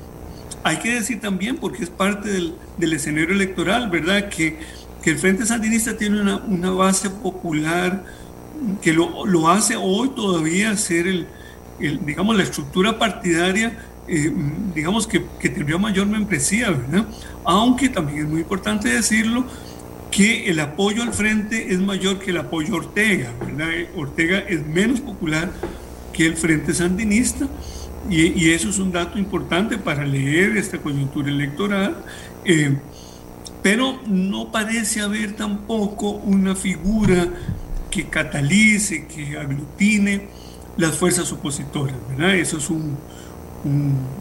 hay 0.63 0.77
que 0.77 0.95
decir 0.95 1.19
también, 1.19 1.57
porque 1.57 1.83
es 1.83 1.89
parte 1.89 2.29
del, 2.29 2.93
escenario 2.93 3.33
electoral, 3.33 3.89
¿verdad? 3.89 4.29
Que, 4.29 4.57
que, 5.01 5.11
el 5.11 5.17
Frente 5.17 5.45
Sandinista 5.45 5.97
tiene 5.97 6.21
una, 6.21 6.37
una 6.37 6.71
base 6.71 7.09
popular 7.09 8.03
que 8.81 8.93
lo, 8.93 9.25
lo, 9.25 9.49
hace 9.49 9.75
hoy 9.75 10.09
todavía 10.09 10.75
ser 10.75 11.07
el, 11.07 11.27
el, 11.79 12.05
digamos, 12.05 12.35
la 12.35 12.43
estructura 12.43 12.97
partidaria, 12.97 13.77
eh, 14.07 14.31
digamos, 14.75 15.07
que, 15.07 15.23
que 15.39 15.49
tendría 15.49 15.77
mayor 15.77 16.07
membresía, 16.07 16.71
¿verdad? 16.71 17.05
Aunque 17.43 17.89
también 17.89 18.19
es 18.19 18.27
muy 18.27 18.41
importante 18.41 18.89
decirlo, 18.89 19.45
que 20.11 20.49
el 20.49 20.59
apoyo 20.59 21.03
al 21.03 21.13
frente 21.13 21.73
es 21.73 21.79
mayor 21.79 22.19
que 22.19 22.31
el 22.31 22.37
apoyo 22.37 22.73
a 22.73 22.77
Ortega, 22.77 23.31
¿verdad? 23.39 23.69
Ortega 23.95 24.39
es 24.39 24.65
menos 24.65 25.01
popular 25.01 25.51
que 26.13 26.25
el 26.25 26.35
Frente 26.35 26.73
Sandinista 26.73 27.47
y, 28.09 28.51
eso 28.51 28.69
es 28.69 28.79
un 28.79 28.91
dato 28.91 29.17
importante 29.17 29.77
para 29.77 30.05
leer 30.05 30.57
esta 30.57 30.77
coyuntura 30.77 31.29
electoral, 31.29 32.03
eh, 32.45 32.77
pero 33.61 33.99
no 34.07 34.51
parece 34.51 35.01
haber 35.01 35.35
tampoco 35.35 36.11
una 36.11 36.55
figura 36.55 37.27
que 37.89 38.07
catalice, 38.07 39.07
que 39.07 39.37
aglutine 39.37 40.27
las 40.77 40.95
fuerzas 40.95 41.31
opositoras. 41.31 41.95
Eso 42.19 42.57
es 42.57 42.69
un, 42.69 42.97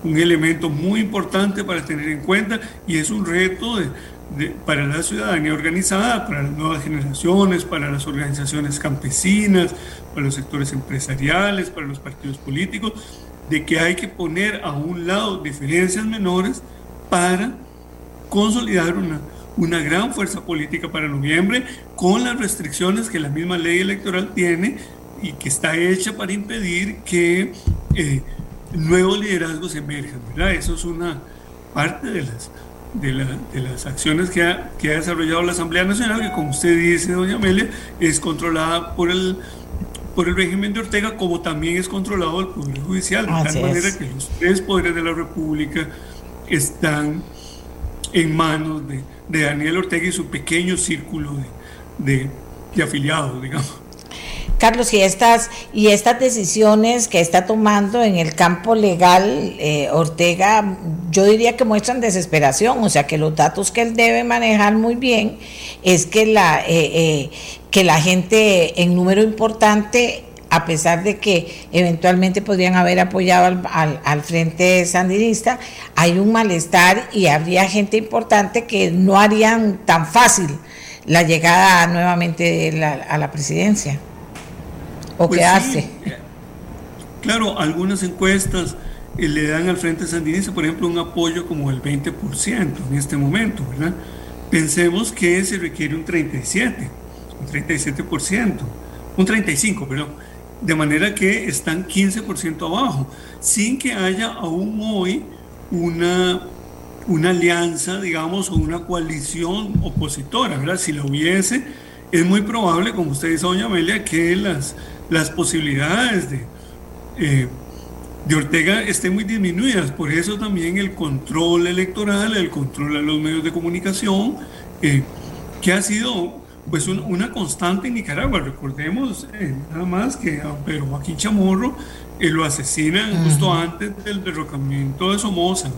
un, 0.02 0.18
elemento 0.18 0.68
muy 0.68 1.00
importante 1.00 1.62
para 1.64 1.84
tener 1.84 2.08
en 2.08 2.20
cuenta 2.20 2.60
y 2.86 2.96
es 2.98 3.10
un 3.10 3.24
reto 3.24 3.78
para 4.64 4.86
la 4.86 5.02
ciudadanía 5.02 5.54
organizada, 5.54 6.26
para 6.26 6.42
las 6.42 6.52
nuevas 6.52 6.82
generaciones, 6.82 7.64
para 7.64 7.90
las 7.90 8.06
organizaciones 8.06 8.78
campesinas, 8.78 9.74
para 10.12 10.26
los 10.26 10.34
sectores 10.34 10.72
empresariales, 10.72 11.70
para 11.70 11.86
los 11.86 12.00
partidos 12.00 12.38
políticos, 12.38 12.92
de 13.50 13.64
que 13.64 13.78
hay 13.78 13.94
que 13.94 14.08
poner 14.08 14.62
a 14.64 14.72
un 14.72 15.06
lado 15.06 15.42
diferencias 15.42 16.04
menores 16.04 16.62
para 17.10 17.54
consolidar 18.28 18.96
una, 18.96 19.20
una 19.56 19.78
gran 19.80 20.12
fuerza 20.12 20.44
política 20.44 20.90
para 20.90 21.08
noviembre 21.08 21.64
con 21.94 22.24
las 22.24 22.38
restricciones 22.38 23.08
que 23.08 23.20
la 23.20 23.28
misma 23.28 23.56
ley 23.56 23.78
electoral 23.78 24.32
tiene 24.34 24.78
y 25.22 25.32
que 25.32 25.48
está 25.48 25.76
hecha 25.76 26.16
para 26.16 26.32
impedir 26.32 26.96
que 26.98 27.52
eh, 27.94 28.22
nuevos 28.72 29.18
liderazgos 29.18 29.74
emerjan. 29.74 30.20
¿verdad? 30.34 30.54
Eso 30.54 30.74
es 30.74 30.84
una 30.84 31.20
parte 31.72 32.08
de 32.08 32.22
las, 32.22 32.50
de, 32.94 33.12
de 33.52 33.60
las 33.60 33.86
acciones 33.86 34.30
que 34.30 34.42
ha, 34.42 34.72
que 34.78 34.92
ha 34.92 34.96
desarrollado 34.96 35.42
la 35.42 35.52
Asamblea 35.52 35.84
Nacional, 35.84 36.20
que 36.20 36.32
como 36.32 36.50
usted 36.50 36.76
dice, 36.76 37.12
doña 37.12 37.36
Amelia, 37.36 37.70
es 38.00 38.20
controlada 38.20 38.94
por 38.94 39.10
el 39.10 39.38
por 40.16 40.28
el 40.28 40.34
régimen 40.34 40.72
de 40.72 40.80
Ortega, 40.80 41.16
como 41.16 41.42
también 41.42 41.76
es 41.76 41.88
controlado 41.88 42.40
el 42.40 42.48
Poder 42.48 42.80
Judicial, 42.80 43.26
de 43.26 43.32
tal 43.32 43.62
manera 43.62 43.98
que 43.98 44.06
los 44.06 44.30
tres 44.38 44.62
poderes 44.62 44.94
de 44.94 45.02
la 45.02 45.12
República 45.12 45.88
están 46.48 47.22
en 48.14 48.34
manos 48.34 48.82
de, 48.88 49.04
Daniel 49.28 49.76
Ortega 49.76 50.06
y 50.06 50.12
su 50.12 50.26
pequeño 50.26 50.78
círculo 50.78 51.32
de, 51.98 52.30
afiliados, 52.82 53.42
digamos. 53.42 53.78
Carlos, 54.58 54.92
y 54.94 55.02
estas, 55.02 55.50
y 55.74 55.88
estas 55.88 56.18
decisiones 56.18 57.08
que 57.08 57.20
está 57.20 57.44
tomando 57.44 58.02
en 58.02 58.16
el 58.16 58.34
campo 58.34 58.74
legal, 58.74 59.54
eh, 59.58 59.88
Ortega, 59.92 60.78
yo 61.10 61.24
diría 61.24 61.56
que 61.56 61.64
muestran 61.64 62.00
desesperación, 62.00 62.82
o 62.82 62.88
sea 62.88 63.06
que 63.06 63.18
los 63.18 63.36
datos 63.36 63.70
que 63.70 63.82
él 63.82 63.94
debe 63.94 64.24
manejar 64.24 64.74
muy 64.74 64.94
bien 64.94 65.38
es 65.82 66.06
que 66.06 66.24
la, 66.24 66.60
eh, 66.60 66.64
eh, 66.68 67.30
que 67.70 67.84
la 67.84 68.00
gente 68.00 68.82
en 68.82 68.94
número 68.94 69.22
importante, 69.22 70.24
a 70.48 70.64
pesar 70.64 71.02
de 71.02 71.18
que 71.18 71.66
eventualmente 71.72 72.40
podrían 72.40 72.76
haber 72.76 72.98
apoyado 72.98 73.60
al, 73.70 74.22
Frente 74.22 74.86
Sandinista, 74.86 75.58
hay 75.96 76.18
un 76.18 76.32
malestar 76.32 77.10
y 77.12 77.26
habría 77.26 77.68
gente 77.68 77.98
importante 77.98 78.64
que 78.64 78.90
no 78.90 79.18
harían 79.20 79.80
tan 79.84 80.06
fácil 80.06 80.48
la 81.04 81.22
llegada 81.24 81.86
nuevamente 81.88 82.82
a 83.08 83.18
la 83.18 83.30
presidencia. 83.30 84.00
¿O 85.18 85.28
pues 85.28 85.40
qué 85.40 85.46
hace? 85.46 85.90
Claro, 87.22 87.58
algunas 87.58 88.02
encuestas 88.02 88.76
eh, 89.18 89.28
le 89.28 89.48
dan 89.48 89.68
al 89.68 89.76
Frente 89.76 90.06
Sandinista, 90.06 90.52
por 90.52 90.64
ejemplo, 90.64 90.86
un 90.86 90.98
apoyo 90.98 91.46
como 91.46 91.70
el 91.70 91.82
20% 91.82 92.12
en 92.90 92.96
este 92.96 93.16
momento, 93.16 93.64
¿verdad? 93.70 93.94
Pensemos 94.50 95.10
que 95.10 95.44
se 95.44 95.58
requiere 95.58 95.96
un 95.96 96.04
37% 96.04 96.88
un 97.40 97.46
37%, 97.46 98.58
un 99.16 99.26
35%, 99.26 99.88
perdón, 99.88 100.08
de 100.60 100.74
manera 100.74 101.14
que 101.14 101.46
están 101.46 101.86
15% 101.86 102.66
abajo, 102.66 103.06
sin 103.40 103.78
que 103.78 103.92
haya 103.92 104.32
aún 104.32 104.78
hoy 104.82 105.22
una, 105.70 106.42
una 107.06 107.30
alianza, 107.30 108.00
digamos, 108.00 108.50
o 108.50 108.54
una 108.54 108.84
coalición 108.84 109.74
opositora, 109.82 110.56
¿verdad? 110.56 110.78
Si 110.78 110.92
la 110.92 111.04
hubiese, 111.04 111.62
es 112.12 112.24
muy 112.24 112.42
probable, 112.42 112.92
como 112.92 113.10
usted 113.10 113.30
dice, 113.30 113.42
doña 113.42 113.66
Amelia, 113.66 114.04
que 114.04 114.34
las, 114.36 114.76
las 115.10 115.30
posibilidades 115.30 116.30
de, 116.30 116.46
eh, 117.18 117.48
de 118.26 118.34
Ortega 118.34 118.82
estén 118.82 119.14
muy 119.14 119.24
disminuidas. 119.24 119.92
Por 119.92 120.12
eso 120.12 120.38
también 120.38 120.78
el 120.78 120.94
control 120.94 121.66
electoral, 121.66 122.36
el 122.36 122.50
control 122.50 122.94
de 122.94 123.02
los 123.02 123.20
medios 123.20 123.44
de 123.44 123.52
comunicación, 123.52 124.36
eh, 124.82 125.02
que 125.62 125.72
ha 125.72 125.80
sido 125.80 126.44
pues 126.68 126.88
una 126.88 127.30
constante 127.30 127.86
en 127.88 127.94
Nicaragua. 127.94 128.40
Recordemos 128.40 129.28
eh, 129.34 129.54
nada 129.70 129.86
más 129.86 130.16
que 130.16 130.40
a 130.40 130.52
Pedro 130.64 130.86
Joaquín 130.86 131.16
Chamorro 131.16 131.76
eh, 132.18 132.28
lo 132.28 132.44
asesinan 132.44 133.24
justo 133.24 133.52
antes 133.52 133.92
del 134.04 134.24
derrocamiento 134.24 135.12
de 135.12 135.18
Somoza, 135.18 135.70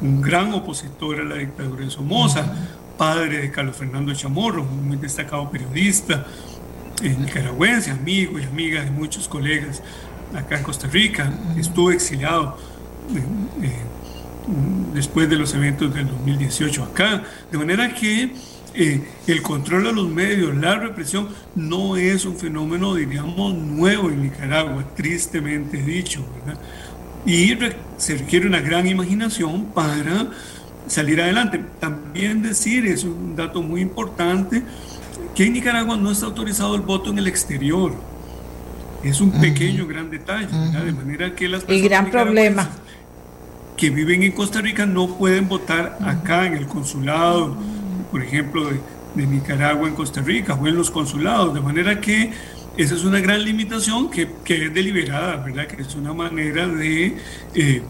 un 0.00 0.20
gran 0.20 0.52
opositor 0.52 1.20
a 1.20 1.24
la 1.24 1.36
dictadura 1.36 1.84
de 1.84 1.90
Somoza, 1.90 2.52
padre 2.98 3.42
de 3.42 3.50
Carlos 3.52 3.76
Fernando 3.76 4.12
Chamorro, 4.14 4.62
un 4.62 4.88
muy 4.88 4.96
destacado 4.96 5.48
periodista 5.50 6.26
nicaragüense, 7.02 7.90
amigo 7.90 8.38
y 8.38 8.44
amiga 8.44 8.84
de 8.84 8.90
muchos 8.90 9.28
colegas 9.28 9.82
acá 10.34 10.58
en 10.58 10.62
Costa 10.62 10.88
Rica, 10.88 11.32
estuvo 11.56 11.90
exiliado 11.90 12.56
después 14.92 15.28
de 15.28 15.36
los 15.36 15.54
eventos 15.54 15.94
del 15.94 16.08
2018 16.08 16.82
acá, 16.84 17.22
de 17.50 17.58
manera 17.58 17.94
que 17.94 18.32
eh, 18.74 19.04
el 19.26 19.42
control 19.42 19.84
de 19.84 19.92
los 19.92 20.08
medios, 20.08 20.54
la 20.56 20.76
represión, 20.76 21.28
no 21.54 21.96
es 21.96 22.24
un 22.24 22.36
fenómeno, 22.36 22.94
diríamos, 22.94 23.54
nuevo 23.54 24.10
en 24.10 24.22
Nicaragua, 24.22 24.84
tristemente 24.96 25.76
dicho, 25.78 26.24
¿verdad? 26.44 26.60
Y 27.24 27.56
se 27.96 28.16
requiere 28.18 28.46
una 28.46 28.60
gran 28.60 28.86
imaginación 28.86 29.66
para 29.66 30.30
salir 30.88 31.22
adelante. 31.22 31.64
También 31.80 32.42
decir, 32.42 32.84
es 32.86 33.04
un 33.04 33.36
dato 33.36 33.62
muy 33.62 33.80
importante, 33.80 34.62
que 35.34 35.46
en 35.46 35.52
Nicaragua 35.52 35.96
no 35.96 36.10
está 36.10 36.26
autorizado 36.26 36.74
el 36.74 36.82
voto 36.82 37.10
en 37.10 37.18
el 37.18 37.26
exterior. 37.26 37.92
Es 39.02 39.20
un 39.20 39.32
pequeño, 39.32 39.86
gran 39.86 40.10
detalle, 40.10 40.46
de 40.46 40.92
manera 40.92 41.34
que 41.34 41.48
las 41.48 41.64
personas... 41.64 41.84
Y 41.84 41.88
gran 41.88 42.10
problema. 42.10 42.70
Que 43.76 43.90
viven 43.90 44.22
en 44.22 44.32
Costa 44.32 44.60
Rica 44.60 44.86
no 44.86 45.18
pueden 45.18 45.48
votar 45.48 45.98
acá 46.00 46.46
en 46.46 46.54
el 46.54 46.66
consulado 46.66 47.56
por 48.14 48.22
ejemplo, 48.22 48.70
de, 48.70 49.26
Nicaragua 49.26 49.88
en 49.88 49.96
Costa 49.96 50.20
Rica 50.20 50.54
o 50.54 50.68
en 50.68 50.76
los 50.76 50.88
consulados, 50.88 51.52
de 51.52 51.60
manera 51.60 52.00
que 52.00 52.30
esa 52.76 52.94
es 52.94 53.02
una 53.02 53.18
gran 53.18 53.44
limitación 53.44 54.08
que, 54.08 54.28
que 54.44 54.66
es 54.66 54.72
deliberada, 54.74 55.38
¿verdad? 55.38 55.66
Que 55.66 55.82
es 55.82 55.96
una 55.96 56.12
manera 56.12 56.68
de 56.68 57.16
eh, 57.56 57.82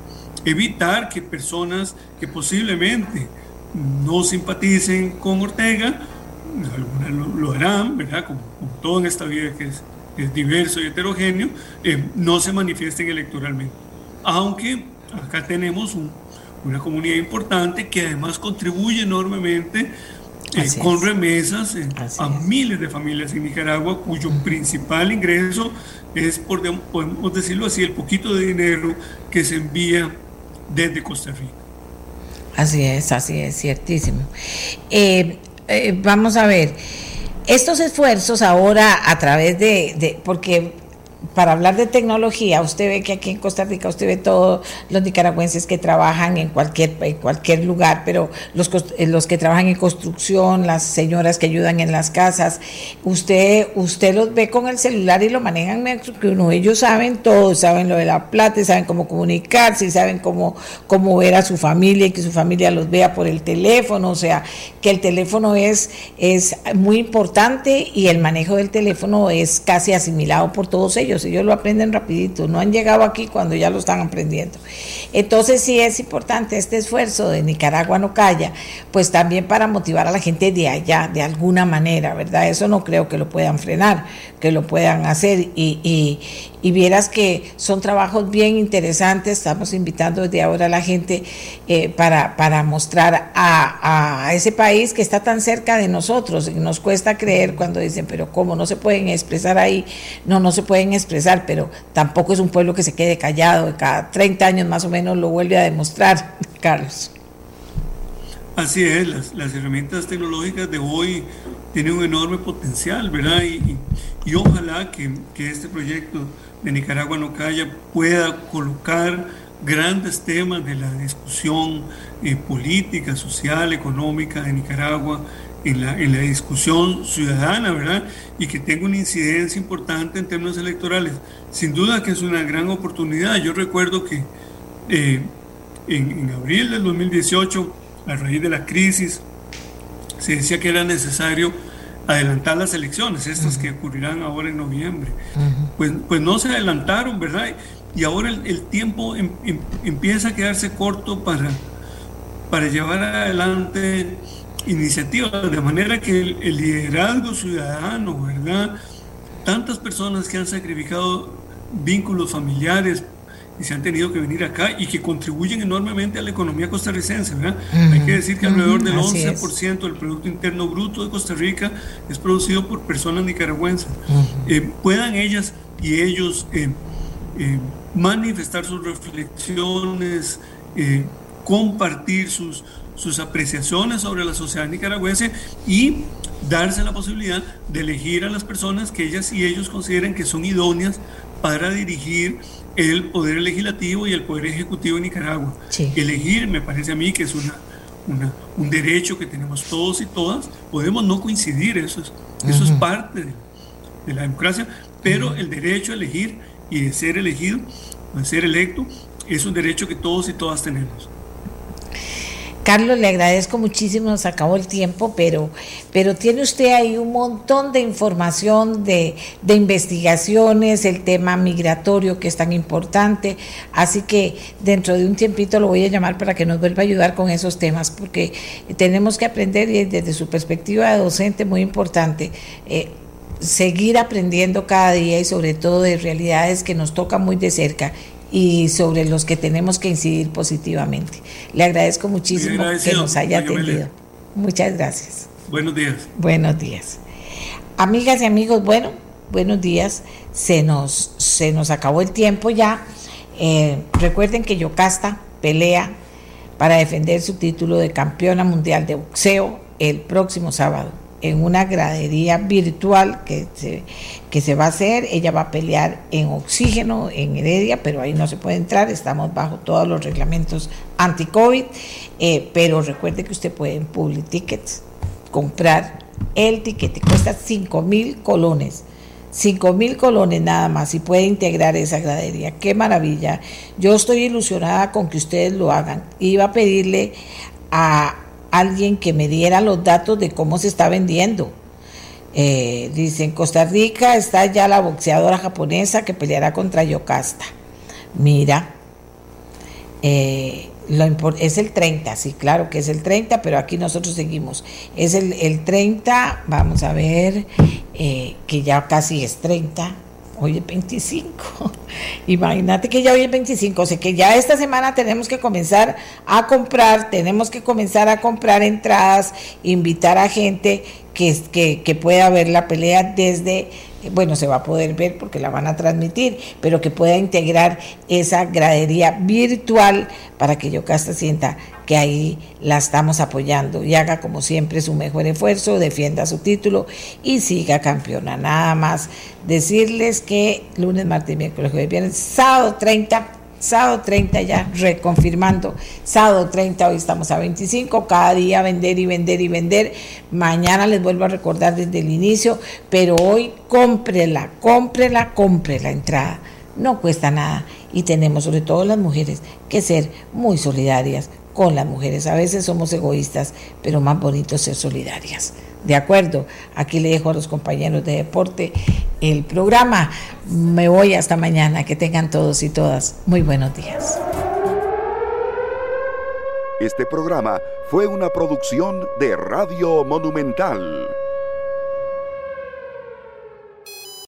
evitar 0.46 1.10
que 1.10 1.20
personas 1.20 1.94
que 2.18 2.26
posiblemente 2.26 3.28
no 3.74 4.24
simpaticen 4.24 5.18
con 5.18 5.42
Ortega, 5.42 6.00
algunas 6.74 7.36
lo, 7.36 7.52
harán, 7.52 7.96
¿verdad? 7.96 8.26
Como, 8.26 8.40
todo 8.82 9.00
en 9.00 9.06
esta 9.06 9.24
vida 9.24 9.52
que 9.56 9.68
es, 9.68 9.82
diverso 10.32 10.80
y 10.80 10.86
heterogéneo, 10.86 11.48
eh, 11.82 12.04
no 12.14 12.38
se 12.38 12.52
manifiesten 12.52 13.08
electoralmente. 13.08 13.74
Aunque 14.22 14.84
acá 15.12 15.44
tenemos 15.44 15.96
una 16.64 16.78
comunidad 16.78 17.16
importante 17.16 17.88
que 17.88 18.06
además 18.06 18.38
contribuye 18.38 19.02
enormemente 19.02 19.90
eh, 20.56 20.68
con 20.78 21.02
remesas 21.02 21.74
eh, 21.74 21.88
a 22.18 22.28
miles 22.28 22.78
de 22.78 22.88
familias 22.88 23.32
en 23.32 23.42
Nicaragua 23.42 24.00
cuyo 24.02 24.30
principal 24.44 25.10
ingreso 25.10 25.72
es, 26.14 26.38
por, 26.38 26.62
podemos 26.80 27.34
decirlo 27.34 27.66
así, 27.66 27.82
el 27.82 27.90
poquito 27.90 28.32
de 28.34 28.46
dinero 28.46 28.94
que 29.32 29.44
se 29.44 29.56
envía 29.56 30.14
desde 30.72 31.02
Costa 31.02 31.32
Rica. 31.32 31.64
Así 32.56 32.82
es, 32.84 33.10
así 33.10 33.40
es, 33.40 33.56
ciertísimo. 33.56 34.20
Eh, 34.90 35.38
vamos 36.02 36.36
a 36.36 36.46
ver, 36.46 36.74
estos 37.46 37.80
esfuerzos 37.80 38.42
ahora 38.42 39.10
a 39.10 39.18
través 39.18 39.58
de, 39.58 39.94
de 39.96 40.18
porque 40.24 40.72
para 41.34 41.52
hablar 41.52 41.76
de 41.76 41.86
tecnología, 41.86 42.60
usted 42.60 42.88
ve 42.88 43.02
que 43.02 43.14
aquí 43.14 43.30
en 43.30 43.38
Costa 43.38 43.64
Rica 43.64 43.88
usted 43.88 44.06
ve 44.06 44.16
todos 44.16 44.66
los 44.90 45.02
nicaragüenses 45.02 45.66
que 45.66 45.78
trabajan 45.78 46.36
en 46.36 46.48
cualquier, 46.48 46.96
en 47.00 47.16
cualquier 47.16 47.64
lugar, 47.64 48.02
pero 48.04 48.30
los, 48.54 48.70
eh, 48.98 49.06
los 49.06 49.26
que 49.26 49.38
trabajan 49.38 49.68
en 49.68 49.76
construcción, 49.76 50.66
las 50.66 50.82
señoras 50.82 51.38
que 51.38 51.46
ayudan 51.46 51.80
en 51.80 51.92
las 51.92 52.10
casas, 52.10 52.60
usted, 53.04 53.68
usted 53.74 54.14
los 54.14 54.34
ve 54.34 54.50
con 54.50 54.68
el 54.68 54.78
celular 54.78 55.22
y 55.22 55.28
lo 55.28 55.40
manejan, 55.40 55.84
que 56.20 56.28
uno, 56.28 56.50
ellos 56.50 56.80
saben 56.80 57.18
todo, 57.18 57.54
saben 57.54 57.88
lo 57.88 57.96
de 57.96 58.04
la 58.04 58.30
plata, 58.30 58.64
saben 58.64 58.84
cómo 58.84 59.08
comunicarse, 59.08 59.90
saben 59.90 60.18
cómo, 60.18 60.56
cómo 60.86 61.16
ver 61.16 61.36
a 61.36 61.42
su 61.42 61.56
familia 61.56 62.06
y 62.06 62.10
que 62.10 62.22
su 62.22 62.32
familia 62.32 62.70
los 62.70 62.90
vea 62.90 63.14
por 63.14 63.26
el 63.26 63.42
teléfono, 63.42 64.10
o 64.10 64.14
sea, 64.14 64.42
que 64.80 64.90
el 64.90 65.00
teléfono 65.00 65.54
es, 65.54 65.90
es 66.18 66.56
muy 66.74 66.98
importante 66.98 67.86
y 67.94 68.08
el 68.08 68.18
manejo 68.18 68.56
del 68.56 68.70
teléfono 68.70 69.30
es 69.30 69.60
casi 69.60 69.92
asimilado 69.92 70.52
por 70.52 70.66
todos 70.66 70.96
ellos 70.96 71.13
ellos 71.22 71.44
lo 71.44 71.52
aprenden 71.52 71.92
rapidito, 71.92 72.48
no 72.48 72.58
han 72.58 72.72
llegado 72.72 73.02
aquí 73.04 73.26
cuando 73.26 73.54
ya 73.54 73.68
lo 73.68 73.78
están 73.78 74.00
aprendiendo. 74.00 74.58
Entonces 75.12 75.60
sí 75.60 75.80
es 75.80 76.00
importante 76.00 76.56
este 76.56 76.78
esfuerzo 76.78 77.28
de 77.28 77.42
Nicaragua 77.42 77.98
no 77.98 78.14
calla, 78.14 78.52
pues 78.90 79.10
también 79.10 79.46
para 79.46 79.66
motivar 79.66 80.08
a 80.08 80.10
la 80.10 80.18
gente 80.18 80.50
de 80.50 80.68
allá, 80.68 81.10
de 81.12 81.20
alguna 81.20 81.66
manera, 81.66 82.14
¿verdad? 82.14 82.48
Eso 82.48 82.66
no 82.68 82.82
creo 82.82 83.08
que 83.08 83.18
lo 83.18 83.28
puedan 83.28 83.58
frenar, 83.58 84.06
que 84.40 84.50
lo 84.50 84.66
puedan 84.66 85.04
hacer 85.04 85.50
y 85.54 86.18
vieras 86.72 87.08
que 87.08 87.52
son 87.56 87.80
trabajos 87.80 88.30
bien 88.30 88.56
interesantes. 88.56 89.38
Estamos 89.38 89.72
invitando 89.72 90.22
desde 90.22 90.42
ahora 90.42 90.66
a 90.66 90.68
la 90.68 90.80
gente 90.80 91.22
eh, 91.68 91.88
para, 91.90 92.36
para 92.36 92.62
mostrar 92.62 93.32
a, 93.34 94.30
ese 94.32 94.52
país 94.52 94.92
que 94.94 95.02
está 95.02 95.22
tan 95.22 95.40
cerca 95.40 95.76
de 95.76 95.88
nosotros. 95.88 96.48
Y 96.48 96.54
nos 96.54 96.80
cuesta 96.80 97.18
creer 97.18 97.54
cuando 97.54 97.80
dicen, 97.80 98.06
pero 98.06 98.32
¿cómo 98.32 98.56
no 98.56 98.66
se 98.66 98.76
pueden 98.76 99.08
expresar 99.08 99.58
ahí? 99.58 99.84
No, 100.24 100.40
no 100.40 100.52
se 100.52 100.62
pueden 100.62 100.92
expresar, 100.92 101.44
pero 101.46 101.70
tampoco 101.92 102.32
es 102.32 102.38
un 102.38 102.48
pueblo 102.48 102.74
que 102.74 102.82
se 102.82 102.94
quede 102.94 103.18
callado. 103.18 103.76
Cada 103.76 104.10
30 104.10 104.46
años 104.46 104.68
más 104.68 104.84
o 104.84 104.88
menos 104.88 105.16
lo 105.16 105.28
vuelve 105.28 105.58
a 105.58 105.62
demostrar, 105.62 106.36
Carlos. 106.60 107.10
Así 108.56 108.84
es, 108.84 109.08
las, 109.08 109.34
las 109.34 109.52
herramientas 109.52 110.06
tecnológicas 110.06 110.70
de 110.70 110.78
hoy 110.78 111.24
tienen 111.72 111.94
un 111.94 112.04
enorme 112.04 112.38
potencial, 112.38 113.10
¿verdad? 113.10 113.42
Y, 113.42 113.76
y, 114.24 114.34
ojalá 114.36 114.92
que, 114.92 115.12
que 115.34 115.50
este 115.50 115.68
proyecto 115.68 116.20
de 116.64 116.72
Nicaragua 116.72 117.18
no 117.18 117.34
calla 117.34 117.70
pueda 117.92 118.48
colocar 118.50 119.28
grandes 119.64 120.20
temas 120.20 120.64
de 120.64 120.74
la 120.74 120.92
discusión 120.94 121.82
eh, 122.22 122.36
política, 122.36 123.14
social, 123.16 123.72
económica 123.72 124.42
de 124.42 124.52
Nicaragua 124.52 125.20
en 125.64 125.82
la, 125.82 125.98
en 125.98 126.12
la 126.12 126.18
discusión 126.18 127.04
ciudadana, 127.04 127.72
¿verdad? 127.72 128.04
Y 128.38 128.46
que 128.46 128.60
tenga 128.60 128.86
una 128.86 128.96
incidencia 128.96 129.60
importante 129.60 130.18
en 130.18 130.26
términos 130.26 130.56
electorales. 130.58 131.12
Sin 131.50 131.72
duda 131.72 132.02
que 132.02 132.10
es 132.10 132.22
una 132.22 132.42
gran 132.42 132.68
oportunidad. 132.68 133.36
Yo 133.36 133.52
recuerdo 133.52 134.04
que 134.04 134.22
eh, 134.88 135.22
en, 135.86 136.10
en 136.10 136.30
abril 136.30 136.70
del 136.70 136.82
2018, 136.82 137.74
a 138.06 138.16
raíz 138.16 138.42
de 138.42 138.48
la 138.48 138.66
crisis, 138.66 139.20
se 140.18 140.36
decía 140.36 140.60
que 140.60 140.70
era 140.70 140.84
necesario 140.84 141.52
adelantar 142.06 142.56
las 142.56 142.74
elecciones, 142.74 143.26
estas 143.26 143.58
que 143.58 143.70
ocurrirán 143.70 144.22
ahora 144.22 144.48
en 144.48 144.56
noviembre. 144.56 145.10
pues, 145.76 145.92
pues 146.08 146.20
no 146.20 146.38
se 146.38 146.48
adelantaron, 146.48 147.18
¿verdad? 147.18 147.54
Y 147.94 148.04
ahora 148.04 148.30
el, 148.30 148.62
tiempo 148.62 149.16
em, 149.16 149.30
em, 149.44 149.58
empieza 149.84 150.28
a 150.28 150.34
quedarse 150.34 150.70
corto 150.72 151.22
para, 151.24 151.48
para 152.50 152.68
llevar 152.68 153.02
adelante 153.02 154.16
iniciativas, 154.66 155.50
de 155.50 155.60
manera 155.60 156.00
que 156.00 156.20
el 156.20 156.56
liderazgo 156.56 157.34
ciudadano, 157.34 158.20
¿verdad? 158.20 158.76
Tantas 159.44 159.78
personas 159.78 160.28
que 160.28 160.38
han 160.38 160.46
sacrificado 160.46 161.34
vínculos 161.84 162.30
familiares, 162.30 163.04
y 163.58 163.64
se 163.64 163.74
han 163.74 163.82
tenido 163.82 164.12
que 164.12 164.20
venir 164.20 164.44
acá 164.44 164.76
y 164.78 164.86
que 164.86 165.00
contribuyen 165.00 165.62
enormemente 165.62 166.18
a 166.18 166.22
la 166.22 166.30
economía 166.30 166.68
costarricense. 166.68 167.34
¿verdad? 167.34 167.56
Hay 167.72 168.00
que 168.00 168.12
decir 168.12 168.38
que 168.38 168.46
alrededor 168.46 168.82
del 168.82 168.94
11% 168.94 169.80
del 169.80 169.94
Producto 169.94 170.28
Interno 170.28 170.68
Bruto 170.68 171.04
de 171.04 171.10
Costa 171.10 171.34
Rica 171.34 171.70
es 172.08 172.18
producido 172.18 172.66
por 172.66 172.80
personas 172.82 173.24
nicaragüenses. 173.24 173.88
Eh, 174.48 174.70
puedan 174.82 175.14
ellas 175.14 175.54
y 175.82 176.00
ellos 176.00 176.46
eh, 176.52 176.68
eh, 177.38 177.58
manifestar 177.94 178.64
sus 178.64 178.84
reflexiones, 178.84 180.40
compartir 181.44 182.30
sus, 182.30 182.64
sus 182.94 183.18
apreciaciones 183.18 184.02
sobre 184.02 184.24
la 184.24 184.34
sociedad 184.34 184.68
nicaragüense 184.68 185.30
y 185.66 186.04
darse 186.48 186.84
la 186.84 186.92
posibilidad 186.92 187.42
de 187.68 187.80
elegir 187.80 188.24
a 188.24 188.30
las 188.30 188.44
personas 188.44 188.90
que 188.90 189.04
ellas 189.04 189.32
y 189.32 189.44
ellos 189.44 189.68
consideren 189.68 190.14
que 190.14 190.24
son 190.24 190.44
idóneas 190.44 191.00
para 191.42 191.70
dirigir 191.70 192.38
el 192.76 193.10
poder 193.10 193.40
legislativo 193.40 194.06
y 194.06 194.12
el 194.12 194.22
poder 194.22 194.46
ejecutivo 194.46 194.96
en 194.96 195.04
Nicaragua. 195.04 195.54
Elegir 195.94 196.48
me 196.48 196.60
parece 196.60 196.92
a 196.92 196.94
mí 196.94 197.12
que 197.12 197.24
es 197.24 197.34
una, 197.34 197.54
un 198.56 198.70
derecho 198.70 199.18
que 199.18 199.26
tenemos 199.26 199.64
todos 199.64 200.00
y 200.00 200.06
todas. 200.06 200.48
Podemos 200.70 201.04
no 201.04 201.20
coincidir, 201.20 201.78
eso 201.78 202.00
es, 202.00 202.12
eso 202.48 202.64
es 202.64 202.70
parte 202.72 203.26
de, 204.06 204.14
la 204.14 204.22
democracia, 204.22 204.66
pero 205.02 205.34
el 205.34 205.48
derecho 205.48 205.92
a 205.92 205.94
elegir 205.94 206.38
y 206.70 206.80
de 206.80 206.92
ser 206.92 207.16
elegido, 207.16 207.58
de 208.14 208.24
ser 208.24 208.44
electo, 208.44 208.86
es 209.28 209.46
un 209.46 209.54
derecho 209.54 209.88
que 209.88 209.94
todos 209.94 210.28
y 210.28 210.34
todas 210.34 210.62
tenemos. 210.62 211.08
Carlos, 212.64 212.98
le 212.98 213.08
agradezco 213.08 213.58
muchísimo, 213.58 214.08
nos 214.08 214.24
acabó 214.24 214.56
el 214.56 214.66
tiempo, 214.66 215.12
pero, 215.14 215.50
pero 215.92 216.14
tiene 216.16 216.40
usted 216.40 216.72
ahí 216.72 216.96
un 216.96 217.12
montón 217.12 217.72
de 217.72 217.80
información, 217.80 218.84
de, 218.84 219.16
de, 219.42 219.54
investigaciones, 219.54 220.86
el 220.86 221.04
tema 221.04 221.36
migratorio 221.36 222.18
que 222.18 222.26
es 222.26 222.36
tan 222.36 222.54
importante, 222.54 223.36
así 223.72 224.02
que 224.02 224.36
dentro 224.60 224.96
de 224.96 225.04
un 225.04 225.14
tiempito 225.14 225.60
lo 225.60 225.68
voy 225.68 225.84
a 225.84 225.88
llamar 225.88 226.16
para 226.16 226.34
que 226.34 226.46
nos 226.46 226.58
vuelva 226.58 226.82
a 226.82 226.86
ayudar 226.86 227.14
con 227.14 227.28
esos 227.28 227.58
temas, 227.58 227.90
porque 227.90 228.32
tenemos 228.78 229.18
que 229.18 229.26
aprender 229.26 229.68
y 229.68 229.84
desde 229.84 230.14
su 230.14 230.28
perspectiva 230.28 230.90
de 230.92 230.98
docente 230.98 231.44
muy 231.44 231.60
importante. 231.60 232.32
Eh, 232.66 232.88
seguir 233.40 233.98
aprendiendo 233.98 234.66
cada 234.66 234.92
día 234.92 235.20
y 235.20 235.24
sobre 235.24 235.52
todo 235.52 235.82
de 235.82 235.98
realidades 235.98 236.62
que 236.62 236.74
nos 236.74 236.94
tocan 236.94 237.22
muy 237.22 237.36
de 237.36 237.50
cerca 237.50 237.92
y 238.34 238.68
sobre 238.68 239.04
los 239.04 239.24
que 239.24 239.36
tenemos 239.36 239.78
que 239.78 239.88
incidir 239.88 240.28
positivamente. 240.30 241.22
Le 241.52 241.62
agradezco 241.62 242.08
muchísimo 242.08 242.64
que 242.82 242.92
nos 242.94 243.14
haya 243.14 243.38
atendido. 243.38 243.86
Muchas 244.34 244.76
gracias. 244.76 245.28
Buenos 245.48 245.72
días. 245.72 245.94
Buenos 246.18 246.58
días. 246.58 246.98
Amigas 247.76 248.20
y 248.22 248.24
amigos, 248.24 248.64
bueno, 248.64 248.90
buenos 249.30 249.60
días. 249.60 250.02
Se 250.32 250.64
nos, 250.64 251.14
se 251.16 251.52
nos 251.52 251.70
acabó 251.70 252.00
el 252.00 252.10
tiempo 252.10 252.50
ya. 252.50 252.84
Eh, 253.38 253.78
recuerden 254.00 254.42
que 254.42 254.56
Yocasta 254.56 255.20
pelea 255.40 255.92
para 256.58 256.74
defender 256.74 257.22
su 257.22 257.34
título 257.34 257.76
de 257.76 257.92
campeona 257.92 258.42
mundial 258.42 258.84
de 258.84 258.96
boxeo 258.96 259.60
el 259.78 260.00
próximo 260.00 260.50
sábado 260.50 261.03
en 261.24 261.42
una 261.42 261.64
gradería 261.64 262.36
virtual 262.36 263.24
que 263.24 263.46
se, 263.54 263.82
que 264.28 264.42
se 264.42 264.54
va 264.54 264.66
a 264.66 264.68
hacer. 264.68 265.08
Ella 265.10 265.30
va 265.30 265.40
a 265.40 265.50
pelear 265.50 266.02
en 266.10 266.28
oxígeno, 266.28 267.08
en 267.10 267.34
Heredia, 267.38 267.82
pero 267.82 268.02
ahí 268.02 268.12
no 268.12 268.26
se 268.26 268.36
puede 268.36 268.56
entrar. 268.56 268.90
Estamos 268.90 269.32
bajo 269.32 269.56
todos 269.56 269.88
los 269.88 270.04
reglamentos 270.04 270.68
anti-COVID. 270.98 271.64
Eh, 272.18 272.50
pero 272.52 272.82
recuerde 272.82 273.24
que 273.24 273.32
usted 273.32 273.50
puede 273.50 273.74
en 273.74 273.86
Public 273.86 274.28
Tickets 274.28 274.82
comprar 275.30 276.00
el 276.34 276.62
tiquete. 276.62 277.00
Cuesta 277.00 277.32
5 277.32 277.80
mil 277.80 278.22
colones. 278.22 278.84
5 279.30 279.72
mil 279.72 279.96
colones 279.96 280.42
nada 280.42 280.68
más 280.68 280.94
y 280.94 281.00
puede 281.00 281.22
integrar 281.22 281.74
esa 281.74 282.00
gradería. 282.00 282.50
Qué 282.50 282.74
maravilla. 282.74 283.40
Yo 283.78 283.94
estoy 283.94 284.24
ilusionada 284.24 284.92
con 284.92 285.08
que 285.08 285.16
ustedes 285.16 285.54
lo 285.54 285.72
hagan. 285.72 286.04
Iba 286.18 286.44
a 286.44 286.52
pedirle 286.52 287.14
a, 287.70 288.14
alguien 288.58 288.96
que 288.96 289.12
me 289.12 289.28
diera 289.28 289.60
los 289.60 289.82
datos 289.84 290.18
de 290.18 290.30
cómo 290.30 290.58
se 290.58 290.68
está 290.68 290.88
vendiendo. 290.88 291.52
Eh, 292.34 292.90
dice, 292.94 293.24
en 293.24 293.30
Costa 293.30 293.64
Rica 293.64 294.16
está 294.16 294.46
ya 294.46 294.66
la 294.68 294.80
boxeadora 294.80 295.38
japonesa 295.38 296.04
que 296.04 296.14
peleará 296.14 296.52
contra 296.52 296.84
Yocasta. 296.84 297.44
Mira, 298.14 298.70
Eh, 300.06 300.68
es 301.40 301.56
el 301.56 301.72
30, 301.72 302.14
sí, 302.16 302.34
claro 302.34 302.68
que 302.68 302.78
es 302.78 302.88
el 302.88 303.02
30, 303.02 303.40
pero 303.40 303.56
aquí 303.56 303.78
nosotros 303.78 304.14
seguimos. 304.14 304.62
Es 304.96 305.14
el, 305.14 305.32
el 305.32 305.64
30, 305.64 306.44
vamos 306.46 306.82
a 306.82 306.92
ver, 306.92 307.46
eh, 307.94 308.36
que 308.46 308.62
ya 308.62 308.86
casi 308.86 309.24
es 309.24 309.36
30, 309.36 309.94
hoy 310.38 310.58
es 310.58 310.66
25. 310.66 311.72
Imagínate 312.26 312.88
que 312.88 313.02
ya 313.02 313.12
hoy 313.12 313.22
es 313.22 313.30
25, 313.30 313.82
o 313.82 313.86
sea 313.86 313.98
que 313.98 314.14
ya 314.14 314.36
esta 314.36 314.56
semana 314.56 314.94
tenemos 314.94 315.28
que 315.28 315.38
comenzar 315.38 315.96
a 316.26 316.46
comprar, 316.46 317.10
tenemos 317.10 317.50
que 317.50 317.62
comenzar 317.62 318.08
a 318.08 318.20
comprar 318.20 318.62
entradas, 318.62 319.32
invitar 319.62 320.18
a 320.18 320.28
gente 320.28 320.84
que, 321.12 321.36
que, 321.52 321.82
que 321.82 321.94
pueda 321.94 322.28
ver 322.30 322.48
la 322.48 322.68
pelea 322.68 323.14
desde 323.16 323.70
bueno, 324.12 324.36
se 324.36 324.46
va 324.46 324.56
a 324.56 324.62
poder 324.62 324.94
ver 324.94 325.18
porque 325.18 325.38
la 325.38 325.50
van 325.50 325.66
a 325.66 325.76
transmitir, 325.76 326.38
pero 326.60 326.80
que 326.80 326.90
pueda 326.90 327.16
integrar 327.16 327.78
esa 328.08 328.44
gradería 328.44 329.18
virtual 329.20 330.08
para 330.38 330.58
que 330.58 330.70
Yocasta 330.70 331.14
sienta 331.14 331.56
que 331.86 331.96
ahí 331.96 332.38
la 332.60 332.78
estamos 332.78 333.20
apoyando 333.20 333.84
y 333.84 333.94
haga 333.94 334.20
como 334.20 334.42
siempre 334.42 334.80
su 334.80 334.94
mejor 334.94 335.26
esfuerzo, 335.26 335.78
defienda 335.78 336.26
su 336.26 336.38
título 336.38 336.86
y 337.22 337.40
siga 337.40 337.80
campeona. 337.80 338.36
Nada 338.36 338.74
más 338.74 339.08
decirles 339.46 340.20
que 340.20 340.64
lunes, 340.76 341.06
martes, 341.06 341.36
miércoles, 341.36 341.70
jueves, 341.70 341.88
viernes, 341.88 342.16
sábado 342.16 342.76
30 342.78 343.43
sábado 343.64 344.02
30 344.04 344.42
ya 344.42 344.70
reconfirmando, 344.74 345.74
sábado 346.04 346.50
30, 346.50 346.88
hoy 346.88 346.96
estamos 346.96 347.30
a 347.30 347.38
25, 347.38 348.06
cada 348.06 348.34
día 348.34 348.60
vender 348.60 348.98
y 348.98 349.06
vender 349.06 349.40
y 349.40 349.48
vender, 349.48 349.92
mañana 350.30 350.86
les 350.86 351.02
vuelvo 351.02 351.24
a 351.24 351.28
recordar 351.28 351.74
desde 351.74 352.00
el 352.00 352.10
inicio, 352.10 352.58
pero 352.90 353.16
hoy 353.16 353.54
cómprela, 353.68 354.50
cómprela, 354.60 355.32
compre 355.32 355.80
la 355.80 355.90
entrada, 355.90 356.40
no 356.76 357.00
cuesta 357.00 357.30
nada. 357.30 357.64
Y 357.90 358.02
tenemos 358.02 358.44
sobre 358.44 358.60
todo 358.60 358.84
las 358.84 358.98
mujeres 358.98 359.40
que 359.70 359.80
ser 359.80 360.10
muy 360.34 360.58
solidarias 360.58 361.30
con 361.54 361.74
las 361.74 361.86
mujeres, 361.86 362.26
a 362.26 362.34
veces 362.34 362.66
somos 362.66 362.92
egoístas, 362.92 363.54
pero 363.82 364.00
más 364.00 364.20
bonito 364.20 364.58
ser 364.58 364.74
solidarias. 364.74 365.54
De 365.84 365.94
acuerdo, 365.94 366.46
aquí 366.74 366.98
le 367.00 367.10
dejo 367.10 367.30
a 367.30 367.34
los 367.34 367.46
compañeros 367.46 368.04
de 368.04 368.16
deporte 368.16 368.72
el 369.20 369.44
programa. 369.44 370.10
Me 370.48 370.88
voy 370.88 371.14
hasta 371.14 371.36
mañana. 371.36 371.84
Que 371.84 371.96
tengan 371.96 372.30
todos 372.30 372.62
y 372.62 372.70
todas 372.70 373.16
muy 373.26 373.42
buenos 373.42 373.74
días. 373.74 374.18
Este 376.80 377.06
programa 377.06 377.60
fue 377.90 378.06
una 378.06 378.30
producción 378.30 379.06
de 379.20 379.36
Radio 379.36 380.04
Monumental. 380.04 381.06